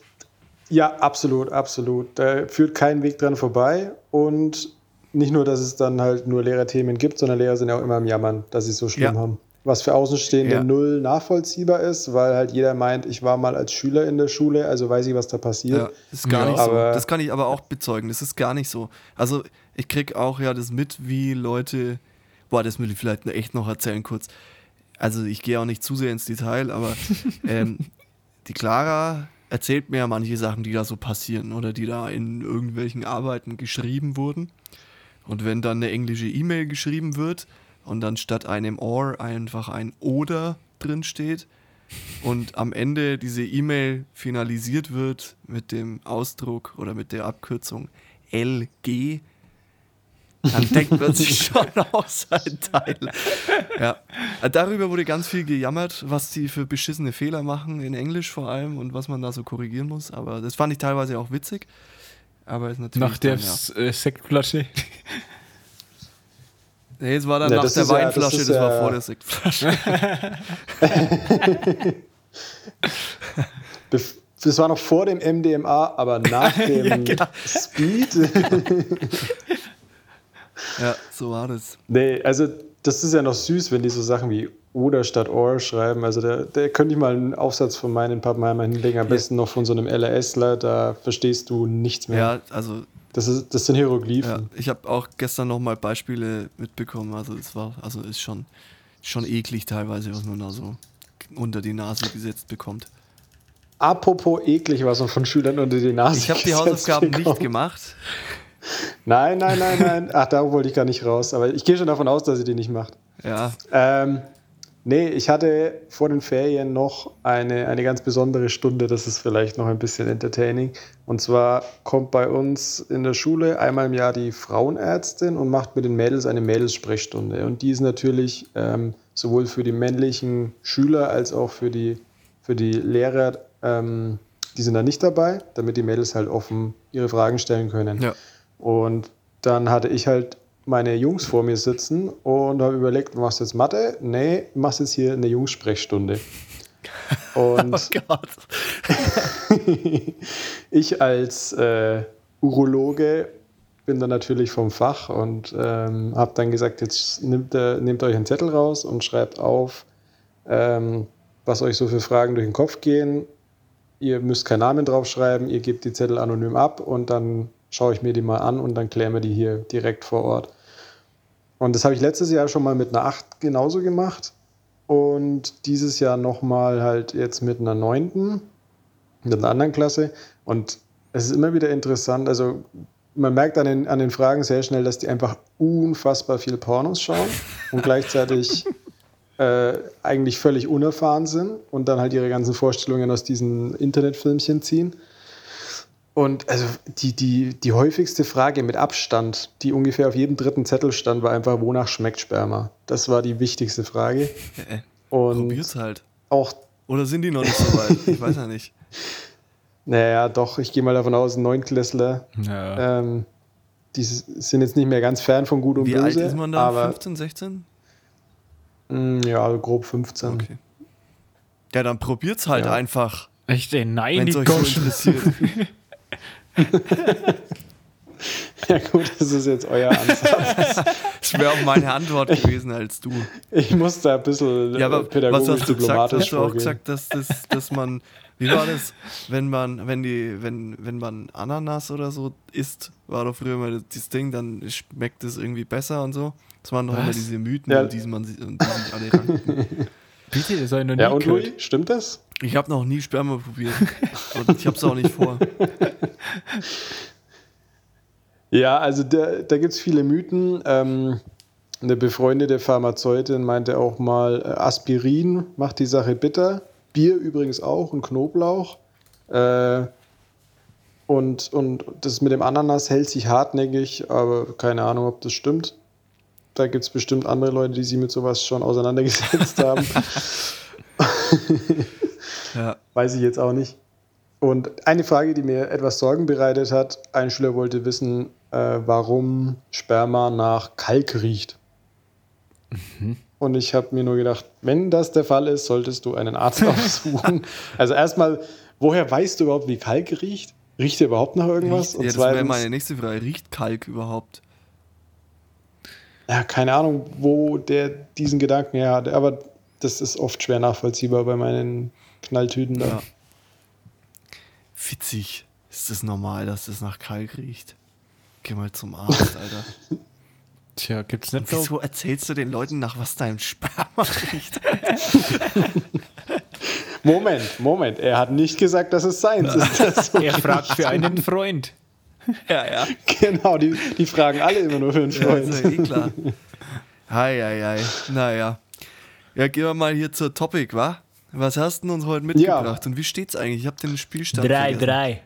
ja, 0.70 0.96
absolut, 0.98 1.52
absolut. 1.52 2.08
Da 2.16 2.48
führt 2.48 2.76
kein 2.76 3.04
Weg 3.04 3.18
dran 3.18 3.36
vorbei. 3.36 3.92
Und 4.12 4.70
nicht 5.14 5.32
nur, 5.32 5.46
dass 5.46 5.60
es 5.60 5.76
dann 5.76 6.02
halt 6.02 6.28
nur 6.28 6.44
Lehrerthemen 6.44 6.98
gibt, 6.98 7.20
sondern 7.20 7.38
Lehrer 7.38 7.58
sind 7.58 7.70
ja 7.70 7.78
auch 7.78 7.82
immer 7.84 7.96
am 7.96 8.06
Jammern, 8.08 8.44
dass 8.52 8.66
sie 8.66 8.72
es 8.72 8.78
so 8.78 8.90
schlimm 8.90 9.14
Ja. 9.16 9.20
haben. 9.20 9.38
Was 9.66 9.82
für 9.82 9.94
Außenstehende 9.96 10.56
Ja. 10.56 10.64
null 10.64 11.00
nachvollziehbar 11.00 11.80
ist, 11.80 12.12
weil 12.14 12.34
halt 12.36 12.52
jeder 12.52 12.74
meint, 12.74 13.06
ich 13.06 13.24
war 13.24 13.38
mal 13.38 13.56
als 13.56 13.72
Schüler 13.72 14.06
in 14.08 14.18
der 14.18 14.28
Schule, 14.28 14.66
also 14.68 14.90
weiß 14.90 15.08
ich, 15.08 15.16
was 15.16 15.28
da 15.30 15.38
passiert. 15.38 15.78
Ja, 15.78 15.90
das 16.12 16.20
ist 16.20 16.30
gar 16.30 16.42
Ja, 16.46 16.50
nicht 16.52 16.58
so. 16.60 16.64
aber- 16.72 16.92
Das 16.92 17.08
kann 17.08 17.22
ich 17.22 17.32
aber 17.32 17.48
auch 17.48 17.62
bezeugen. 17.62 18.10
Das 18.10 18.22
ist 18.22 18.36
gar 18.36 18.54
nicht 18.54 18.70
so. 18.70 18.90
Also 19.16 19.44
ich 19.76 19.88
krieg 19.88 20.16
auch 20.16 20.42
ja 20.42 20.54
das 20.54 20.70
mit, 20.72 20.98
wie 21.00 21.34
Leute. 21.34 21.98
Boah, 22.50 22.62
das 22.62 22.78
will 22.78 22.92
ich 22.92 22.98
vielleicht 22.98 23.26
echt 23.28 23.54
noch 23.54 23.70
erzählen 23.70 24.04
kurz. 24.04 24.28
Also 25.00 25.24
ich 25.24 25.42
gehe 25.42 25.58
auch 25.60 25.66
nicht 25.66 25.82
zu 25.82 25.96
sehr 25.96 26.12
ins 26.12 26.26
Detail, 26.26 26.70
aber 26.70 26.94
ähm, 27.48 27.78
die 28.48 28.54
Clara 28.54 29.28
erzählt 29.50 29.90
mir 29.90 29.98
ja 29.98 30.08
manche 30.08 30.38
Sachen, 30.38 30.64
die 30.64 30.72
da 30.72 30.84
so 30.84 30.98
passieren 30.98 31.52
oder 31.52 31.74
die 31.74 31.86
da 31.86 32.10
in 32.10 32.42
irgendwelchen 32.42 33.06
Arbeiten 33.06 33.58
geschrieben 33.58 34.18
wurden. 34.18 34.52
Und 35.26 35.46
wenn 35.46 35.62
dann 35.62 35.78
eine 35.78 35.92
englische 35.92 36.28
E-Mail 36.28 36.66
geschrieben 36.66 37.16
wird 37.16 37.48
und 37.86 38.02
dann 38.02 38.18
statt 38.18 38.46
einem 38.46 38.80
or 38.80 39.22
einfach 39.22 39.70
ein 39.70 39.94
oder 40.00 40.58
drin 40.80 41.04
steht 41.04 41.48
und 42.24 42.58
am 42.58 42.74
Ende 42.74 43.18
diese 43.18 43.44
E-Mail 43.44 44.06
finalisiert 44.14 44.92
wird 44.92 45.38
mit 45.48 45.72
dem 45.72 46.02
Ausdruck 46.04 46.74
oder 46.78 46.94
mit 46.94 47.12
der 47.12 47.26
Abkürzung 47.26 47.90
LG, 48.32 49.22
dann 50.44 50.68
denkt 50.70 51.00
man 51.00 51.14
sich 51.14 51.46
schon 51.46 51.68
aus 51.94 52.28
ein 52.30 52.60
Teil. 52.60 52.98
Ja. 53.80 53.98
Darüber 54.52 54.90
wurde 54.90 55.06
ganz 55.06 55.28
viel 55.28 55.44
gejammert, 55.46 56.04
was 56.08 56.32
die 56.32 56.50
für 56.50 56.66
beschissene 56.66 57.12
Fehler 57.14 57.44
machen, 57.44 57.82
in 57.82 57.94
Englisch 57.94 58.30
vor 58.32 58.50
allem 58.50 58.78
und 58.78 58.94
was 58.94 59.08
man 59.08 59.22
da 59.22 59.32
so 59.32 59.44
korrigieren 59.44 59.88
muss. 59.88 60.12
Aber 60.12 60.42
das 60.42 60.56
fand 60.56 60.74
ich 60.74 60.80
teilweise 60.80 61.18
auch 61.18 61.32
witzig. 61.32 61.68
Aber 62.46 62.70
ist 62.70 62.80
natürlich. 62.80 63.10
Nach 63.10 63.18
der 63.18 63.36
ja. 63.38 63.54
Äh, 63.82 63.94
Sektflasche. 63.94 64.66
Nee, 67.00 67.16
es 67.16 67.26
war 67.28 67.40
dann 67.40 67.50
Ja, 67.50 67.56
nach 67.58 67.64
das 67.64 67.74
der 67.76 67.84
ist 67.84 67.90
ja- 67.90 67.96
das 67.98 68.06
Weinflasche, 68.06 68.38
das, 68.38 68.50
war 68.50 68.70
ja- 68.74 68.80
vor 68.82 68.92
der 68.92 69.02
Sektflasche. 69.02 69.78
Das 74.44 74.58
war 74.58 74.68
noch 74.68 74.78
vor 74.78 75.06
dem 75.06 75.20
MDMA, 75.20 75.94
aber 75.96 76.20
nach 76.20 76.52
dem 76.68 77.06
genau. 77.06 77.28
Speed. 77.46 78.10
Ja, 80.80 80.96
so 81.12 81.32
war 81.32 81.48
das. 81.48 81.78
nee, 81.88 82.22
also 82.24 82.48
das 82.84 83.04
ist 83.04 83.14
ja 83.14 83.22
noch 83.22 83.34
süß, 83.34 83.72
wenn 83.72 83.82
die 83.82 83.90
so 83.90 84.02
Sachen 84.02 84.30
wie 84.30 84.50
oder 84.74 85.04
statt 85.04 85.30
or 85.30 85.60
schreiben. 85.60 86.04
Also 86.04 86.20
da, 86.20 86.44
da 86.52 86.68
könnte 86.68 86.94
ich 86.96 87.00
mal 87.00 87.14
einen 87.14 87.34
Aufsatz 87.36 87.76
von 87.76 87.94
meinen 87.94 88.22
Pappenheimer 88.22 88.64
hinlegen, 88.64 89.00
am 89.00 89.08
besten 89.08 89.36
noch 89.36 89.48
von 89.48 89.66
so 89.66 89.72
einem 89.74 89.88
LRSler, 89.88 90.58
da 90.58 90.96
verstehst 91.04 91.50
du 91.50 91.66
nichts 91.68 92.08
mehr. 92.08 92.18
Ja, 92.20 92.42
also 92.50 92.84
Das, 93.14 93.28
ist, 93.28 93.54
das 93.54 93.68
sind 93.68 93.76
ja, 93.76 93.82
Hieroglyphen. 93.82 94.50
ich 94.56 94.68
habe 94.70 94.90
auch 94.90 95.08
gestern 95.18 95.48
noch 95.50 95.60
mal 95.60 95.76
Beispiele 95.78 96.50
mitbekommen. 96.58 97.14
Also 97.14 97.36
es 97.36 97.56
war, 97.56 97.74
also 97.82 98.02
ist 98.02 98.20
schon, 98.20 98.46
schon 99.04 99.26
eklig 99.26 99.66
teilweise, 99.66 100.12
was 100.12 100.26
man 100.26 100.40
da 100.40 100.50
so 100.50 100.76
unter 101.36 101.62
die 101.62 101.74
Nase 101.74 102.10
gesetzt 102.10 102.48
bekommt. 102.48 102.88
Apropos 103.80 104.42
eklig, 104.46 104.84
was 104.86 105.00
man 105.00 105.10
von 105.10 105.26
Schülern 105.26 105.60
unter 105.60 105.78
die 105.78 105.94
Nase 105.94 106.18
Ich 106.18 106.30
habe 106.30 106.40
die 106.44 106.54
Hausaufgaben 106.56 107.08
nicht 107.10 107.18
bekommt. 107.20 107.40
gemacht. 107.40 107.96
Nein, 109.06 109.38
nein, 109.38 109.60
nein, 109.60 109.80
nein. 109.80 110.10
Ach, 110.14 110.26
da 110.28 110.52
wollte 110.52 110.70
ich 110.70 110.76
gar 110.76 110.86
nicht 110.86 111.06
raus. 111.06 111.34
Aber 111.34 111.54
ich 111.54 111.66
gehe 111.66 111.78
schon 111.78 111.88
davon 111.88 112.08
aus, 112.08 112.24
dass 112.24 112.38
sie 112.38 112.44
die 112.44 112.56
nicht 112.56 112.70
macht. 112.70 112.98
Ja, 113.24 113.54
Ähm, 113.72 114.22
nee, 114.84 115.08
ich 115.10 115.30
hatte 115.30 115.82
vor 115.90 116.10
den 116.10 116.22
Ferien 116.22 116.74
noch 116.74 117.12
eine, 117.24 117.68
eine 117.68 117.84
ganz 117.84 118.02
besondere 118.02 118.50
Stunde. 118.50 118.88
Das 118.88 119.08
ist 119.08 119.20
vielleicht 119.20 119.58
noch 119.58 119.68
ein 119.68 119.80
bisschen 119.80 120.08
entertaining. 120.08 120.72
Und 121.06 121.22
zwar 121.22 121.64
kommt 121.84 122.12
bei 122.12 122.28
uns 122.28 122.80
in 122.80 123.04
der 123.04 123.14
Schule 123.14 123.60
einmal 123.60 123.86
im 123.86 123.94
Jahr 123.94 124.14
die 124.14 124.32
Frauenärztin 124.32 125.38
und 125.38 125.50
macht 125.50 125.76
mit 125.76 125.86
den 125.86 125.96
Mädels 125.96 126.26
eine 126.26 126.42
Mädelssprechstunde. 126.42 127.46
Und 127.46 127.62
die 127.62 127.72
ist 127.72 127.82
natürlich 127.82 128.48
ähm, 128.56 128.94
sowohl 129.14 129.46
für 129.46 129.64
die 129.64 129.72
männlichen 129.72 130.54
Schüler 130.62 131.10
als 131.10 131.34
auch 131.34 131.52
für 131.52 131.70
die, 131.70 131.98
für 132.42 132.56
die 132.56 132.72
Lehrer, 132.72 133.38
ähm, 133.62 134.20
die 134.58 134.62
sind 134.62 134.74
da 134.74 134.84
nicht 134.84 135.02
dabei, 135.02 135.40
damit 135.56 135.78
die 135.78 135.84
Mädels 135.84 136.16
halt 136.16 136.28
offen 136.28 136.74
ihre 136.92 137.10
Fragen 137.10 137.40
stellen 137.40 137.70
können. 137.70 138.02
ja. 138.02 138.14
Und 138.64 139.12
dann 139.42 139.70
hatte 139.70 139.90
ich 139.90 140.08
halt 140.08 140.38
meine 140.66 140.96
Jungs 140.96 141.26
vor 141.26 141.44
mir 141.44 141.58
sitzen 141.58 142.08
und 142.08 142.62
habe 142.62 142.76
überlegt, 142.78 143.14
machst 143.14 143.42
du 143.42 143.44
jetzt 143.44 143.56
Mathe? 143.56 143.98
Nee, 144.00 144.46
machst 144.56 144.80
jetzt 144.80 144.94
hier 144.94 145.12
eine 145.12 145.28
Jungssprechstunde. 145.28 146.18
Und 147.36 147.74
Oh 147.74 148.00
Gott. 148.08 148.30
ich 150.72 151.02
als 151.02 151.52
äh, 151.54 152.04
Urologe 152.40 153.30
bin 153.86 154.00
dann 154.00 154.10
natürlich 154.10 154.52
vom 154.52 154.72
Fach 154.72 155.10
und 155.10 155.54
ähm, 155.58 156.14
habe 156.16 156.32
dann 156.36 156.52
gesagt, 156.52 156.80
jetzt 156.82 157.24
nehmt, 157.24 157.54
äh, 157.56 157.82
nehmt 157.82 158.04
euch 158.04 158.16
einen 158.16 158.26
Zettel 158.26 158.50
raus 158.50 158.86
und 158.86 159.04
schreibt 159.04 159.40
auf, 159.40 159.86
ähm, 160.48 161.08
was 161.46 161.62
euch 161.62 161.76
so 161.76 161.88
für 161.88 162.00
Fragen 162.00 162.36
durch 162.36 162.48
den 162.48 162.54
Kopf 162.54 162.82
gehen. 162.82 163.26
Ihr 164.00 164.20
müsst 164.20 164.46
keinen 164.46 164.60
Namen 164.60 164.86
draufschreiben, 164.86 165.50
ihr 165.50 165.60
gebt 165.60 165.84
die 165.86 165.94
Zettel 165.94 166.18
anonym 166.18 166.56
ab 166.56 166.80
und 166.80 167.10
dann 167.10 167.50
schaue 167.74 167.94
ich 167.94 168.04
mir 168.04 168.14
die 168.14 168.22
mal 168.22 168.38
an 168.38 168.60
und 168.60 168.76
dann 168.76 168.90
klären 168.90 169.14
wir 169.14 169.20
die 169.20 169.34
hier 169.34 169.58
direkt 169.58 170.06
vor 170.06 170.24
Ort. 170.24 170.50
Und 171.58 171.74
das 171.74 171.84
habe 171.86 171.96
ich 171.96 172.02
letztes 172.02 172.30
Jahr 172.30 172.48
schon 172.48 172.62
mal 172.62 172.76
mit 172.76 172.90
einer 172.90 173.06
8 173.06 173.40
genauso 173.40 173.82
gemacht 173.82 174.34
und 174.86 175.66
dieses 175.66 176.00
Jahr 176.00 176.18
nochmal 176.18 176.84
halt 176.84 177.16
jetzt 177.16 177.42
mit 177.42 177.60
einer 177.60 177.74
9. 177.74 178.42
mit 179.24 179.40
einer 179.40 179.50
anderen 179.50 179.72
Klasse. 179.72 180.12
Und 180.46 180.78
es 181.14 181.26
ist 181.26 181.32
immer 181.32 181.54
wieder 181.54 181.70
interessant, 181.72 182.28
also 182.30 182.64
man 183.16 183.34
merkt 183.34 183.58
an 183.58 183.66
den, 183.66 183.88
an 183.88 183.98
den 183.98 184.12
Fragen 184.12 184.44
sehr 184.44 184.62
schnell, 184.62 184.84
dass 184.84 185.00
die 185.00 185.08
einfach 185.08 185.38
unfassbar 185.58 186.38
viel 186.38 186.58
Pornos 186.58 187.02
schauen 187.02 187.30
und 187.72 187.82
gleichzeitig 187.82 188.66
äh, 189.40 189.74
eigentlich 190.04 190.38
völlig 190.38 190.68
unerfahren 190.68 191.26
sind 191.26 191.60
und 191.72 191.88
dann 191.88 192.00
halt 192.00 192.14
ihre 192.14 192.30
ganzen 192.30 192.54
Vorstellungen 192.54 193.10
aus 193.10 193.24
diesen 193.24 193.74
Internetfilmchen 193.76 194.62
ziehen. 194.62 194.96
Und 196.16 196.48
also 196.48 196.66
die, 197.00 197.16
die, 197.16 197.56
die 197.60 197.72
häufigste 197.72 198.24
Frage 198.24 198.62
mit 198.62 198.76
Abstand, 198.76 199.50
die 199.64 199.74
ungefähr 199.74 200.08
auf 200.08 200.16
jedem 200.16 200.36
dritten 200.38 200.64
Zettel 200.66 200.92
stand, 200.92 201.24
war 201.24 201.32
einfach, 201.32 201.60
wonach 201.60 201.88
schmeckt 201.88 202.20
Sperma? 202.20 202.70
Das 202.86 203.10
war 203.10 203.22
die 203.24 203.40
wichtigste 203.40 203.84
Frage. 203.84 204.30
Und 205.10 205.48
Probier's 205.48 205.76
halt. 205.76 206.04
auch, 206.30 206.54
Oder 206.88 207.06
sind 207.08 207.24
die 207.24 207.32
noch 207.32 207.42
nicht 207.42 207.56
so 207.56 207.78
weit? 207.78 207.98
Ich 208.08 208.22
weiß 208.22 208.36
ja 208.36 208.46
nicht. 208.48 208.74
naja, 209.86 210.30
doch, 210.30 210.60
ich 210.60 210.72
gehe 210.72 210.84
mal 210.84 210.94
davon 210.94 211.16
aus, 211.16 211.36
Neunklässler, 211.38 212.28
Ja. 212.42 213.00
ähm, 213.00 213.26
die 213.96 214.04
sind 214.04 214.62
jetzt 214.62 214.76
nicht 214.76 214.88
mehr 214.88 215.02
ganz 215.02 215.22
fern 215.22 215.46
von 215.46 215.62
Gut 215.62 215.78
und 215.78 215.86
Wie 215.86 215.94
Böse. 215.94 216.04
alt 216.04 216.16
ist 216.16 216.36
man 216.36 216.52
da? 216.52 216.68
Aber 216.68 216.84
15, 216.86 217.16
16? 217.16 217.66
mh, 218.90 219.28
ja, 219.28 219.52
grob 219.58 219.86
15. 219.86 220.30
Okay. 220.34 220.58
Ja, 221.74 221.82
dann 221.84 221.98
probiert's 222.00 222.48
halt 222.48 222.66
Ja. 222.66 222.74
einfach, 222.74 223.30
Echt, 223.48 223.74
ey, 223.74 223.84
nein, 223.86 224.18
wenn 224.20 224.26
die 224.28 224.36
euch 224.38 224.48
so 224.48 224.58
interessiert. 224.58 225.22
Ja 228.70 228.78
gut, 228.78 229.12
das 229.20 229.32
ist 229.34 229.46
jetzt 229.48 229.66
euer 229.66 229.90
Ansatz. 229.92 230.22
Das 231.20 231.34
wäre 231.34 231.52
auch 231.52 231.62
meine 231.66 231.92
Antwort 231.92 232.30
gewesen 232.44 232.72
als 232.72 233.02
du. 233.02 233.12
ich 233.52 233.76
muss 233.76 234.00
da 234.00 234.16
ein 234.16 234.24
bisschen 234.24 234.74
Ja, 234.76 234.80
äh, 234.80 234.84
aber 234.84 235.02
was 235.02 235.10
pädagogisch 235.10 235.50
hast 235.50 235.70
du 235.70 235.76
gesagt? 235.76 235.80
diplomatisch 236.14 236.20
Hast 236.22 236.32
du 236.32 236.40
auch 236.40 236.54
gesagt, 236.54 236.88
dass, 236.88 237.10
das, 237.10 237.28
dass 237.50 237.72
man, 237.72 238.02
wie 238.40 238.50
war 238.50 238.66
das, 238.66 238.94
wenn 239.28 239.50
man, 239.50 239.86
wenn 239.88 240.04
die, 240.04 240.42
wenn, 240.42 240.78
wenn 240.80 240.98
man 241.00 241.30
Ananas 241.34 241.92
oder 241.92 242.12
so 242.12 242.34
isst, 242.54 242.92
war 243.08 243.26
doch 243.26 243.36
früher 243.36 243.58
mal 243.58 243.84
das 243.94 244.08
Ding, 244.08 244.32
dann 244.32 244.64
schmeckt 244.70 245.26
es 245.26 245.38
irgendwie 245.38 245.66
besser 245.66 246.02
und 246.04 246.14
so. 246.14 246.32
Das 246.62 246.72
waren 246.72 246.88
doch 246.88 246.94
immer 246.98 247.08
Was? 247.10 247.18
diese 247.18 247.38
Mythen, 247.38 247.74
Ja. 247.74 247.84
die 247.84 248.08
man 248.08 248.24
die 248.24 248.32
sich 248.32 248.94
alle 248.94 249.12
ranken. 249.14 249.88
Bitte, 250.32 250.58
das 250.62 250.72
habe 250.72 250.82
ich 250.82 250.88
noch 250.88 250.96
nie 250.96 251.02
ja, 251.02 251.10
und 251.10 251.24
gehört. 251.24 251.44
Louis, 251.44 251.54
stimmt 251.62 251.90
das? 251.90 252.24
Ich 252.44 252.56
habe 252.56 252.70
noch 252.70 252.84
nie 252.84 253.02
Sperma 253.02 253.38
probiert. 253.38 253.74
Und 254.36 254.58
ich 254.58 254.68
habe 254.68 254.76
es 254.76 254.84
auch 254.84 254.96
nicht 254.96 255.10
vor. 255.10 255.40
Ja, 258.54 258.78
also 258.78 259.02
da, 259.02 259.42
da 259.42 259.58
gibt 259.58 259.74
es 259.74 259.80
viele 259.80 260.04
Mythen. 260.04 260.62
Ähm, 260.66 261.20
eine 261.82 261.96
befreundete 261.96 262.60
Pharmazeutin 262.60 263.44
meinte 263.44 263.80
auch 263.80 263.98
mal, 263.98 264.44
äh, 264.46 264.50
Aspirin 264.50 265.48
macht 265.58 265.80
die 265.80 265.88
Sache 265.88 266.14
bitter. 266.14 266.62
Bier 266.94 267.16
übrigens 267.16 267.64
auch 267.64 267.94
und 267.94 268.04
Knoblauch. 268.04 268.78
Äh, 269.30 269.88
und, 271.08 271.52
und 271.52 271.84
das 272.02 272.22
mit 272.22 272.32
dem 272.32 272.44
Ananas 272.44 272.92
hält 272.92 273.10
sich 273.10 273.26
hartnäckig, 273.26 274.12
aber 274.12 274.56
keine 274.56 274.84
Ahnung, 274.84 275.08
ob 275.08 275.22
das 275.22 275.34
stimmt. 275.34 275.76
Da 276.54 276.68
gibt 276.68 276.84
es 276.84 276.92
bestimmt 276.92 277.26
andere 277.26 277.50
Leute, 277.50 277.74
die 277.74 277.84
sich 277.84 277.98
mit 277.98 278.12
sowas 278.12 278.46
schon 278.46 278.62
auseinandergesetzt 278.62 279.64
haben. 279.64 279.84
Ja. 282.54 282.78
weiß 282.94 283.16
ich 283.16 283.22
jetzt 283.22 283.40
auch 283.40 283.54
nicht. 283.54 283.78
Und 284.40 284.88
eine 284.88 285.04
Frage, 285.04 285.34
die 285.34 285.44
mir 285.44 285.72
etwas 285.72 286.00
Sorgen 286.00 286.26
bereitet 286.26 286.72
hat, 286.72 287.00
ein 287.14 287.32
Schüler 287.32 287.56
wollte 287.56 287.86
wissen, 287.86 288.30
äh, 288.52 288.80
warum 288.86 289.56
Sperma 289.72 290.30
nach 290.30 290.76
Kalk 290.76 291.22
riecht. 291.22 291.58
Und 293.40 293.56
ich 293.56 293.74
habe 293.74 293.88
mir 293.92 294.04
nur 294.04 294.16
gedacht, 294.16 294.46
wenn 294.62 294.90
das 294.90 295.12
der 295.12 295.24
Fall 295.24 295.48
ist, 295.48 295.66
solltest 295.66 296.06
du 296.06 296.16
einen 296.16 296.36
Arzt 296.36 296.64
aufsuchen. 296.68 297.44
also 297.78 297.94
erstmal, 297.94 298.42
woher 298.80 299.10
weißt 299.10 299.40
du 299.40 299.46
überhaupt, 299.46 299.68
wie 299.68 299.78
Kalk 299.78 300.22
riecht? 300.22 300.54
Riecht 300.80 301.00
er 301.02 301.08
überhaupt 301.08 301.36
nach 301.36 301.48
irgendwas? 301.48 301.94
ja, 301.94 302.04
das 302.04 302.18
wäre 302.18 302.44
meine 302.44 302.70
nächste 302.70 302.98
Frage. 302.98 303.22
Riecht 303.22 303.52
Kalk 303.52 303.88
überhaupt? 303.88 304.42
ja, 306.30 306.44
keine 306.44 306.74
Ahnung, 306.74 307.06
wo 307.20 307.58
der 307.58 307.90
diesen 307.90 308.40
Gedanken 308.40 308.78
her 308.78 308.92
hat, 308.94 309.08
aber 309.08 309.40
das 309.80 310.02
ist 310.02 310.18
oft 310.18 310.42
schwer 310.42 310.60
nachvollziehbar 310.60 311.26
bei 311.26 311.36
meinen 311.36 311.92
Knalltüten 312.24 312.80
da. 312.80 312.86
Ja. 312.88 313.04
Witzig. 314.90 315.46
Ist 315.70 315.90
das 315.90 316.04
normal, 316.04 316.46
dass 316.46 316.66
das 316.66 316.82
nach 316.82 317.00
Kalk 317.00 317.38
riecht? 317.38 317.76
Geh 318.44 318.54
mal 318.56 318.72
zum 318.72 318.94
Arzt, 318.96 319.36
Alter. 319.42 319.64
Tja, 320.76 321.02
gibt's 321.04 321.32
nicht 321.34 321.48
so. 321.48 321.58
wieso 321.62 321.80
erzählst 321.80 322.28
du 322.30 322.34
den 322.34 322.52
Leuten 322.52 322.80
nach, 322.80 322.98
was 322.98 323.16
dein 323.16 323.38
Sperma 323.40 324.04
riecht? 324.32 324.60
Moment, 327.04 327.60
Moment, 327.60 328.00
er 328.00 328.18
hat 328.18 328.32
nicht 328.32 328.58
gesagt, 328.58 328.94
dass 328.94 329.04
es 329.04 329.20
seins 329.22 329.54
ist. 329.56 329.80
Das 329.80 330.08
so 330.08 330.20
Er 330.20 330.34
fragt 330.34 330.68
für 330.76 330.88
einen 330.88 331.18
Freund. 331.18 331.74
ja, 332.48 332.66
ja. 332.66 332.88
genau, 333.20 333.58
die, 333.58 333.76
die 333.98 334.06
fragen 334.06 334.42
alle 334.42 334.60
immer 334.60 334.80
nur 334.80 334.94
für 334.94 335.04
einen 335.04 335.12
Ja, 335.12 335.22
Freund. 335.24 335.50
ist 335.50 335.64
ja 335.64 335.70
eh 335.70 335.78
klar. 335.78 336.12
Hei, 337.10 337.40
hei, 337.42 337.62
hei. 337.62 337.84
Naja. 338.14 338.60
Ja, 339.36 339.48
gehen 339.48 339.64
wir 339.64 339.74
mal 339.74 339.94
hier 339.94 340.12
zur 340.12 340.34
Topic, 340.34 340.74
wa? 340.76 341.02
Was 341.36 341.58
hast 341.58 341.84
du 341.84 341.92
uns 341.92 342.06
heute 342.06 342.26
mitgebracht 342.26 342.86
und 342.86 342.96
wie 342.96 343.04
steht's 343.04 343.36
eigentlich? 343.36 343.62
Ich 343.62 343.68
habe 343.68 343.78
den 343.78 343.98
Spielstand 343.98 344.48
vergessen. 344.48 344.80
drei. 344.80 345.22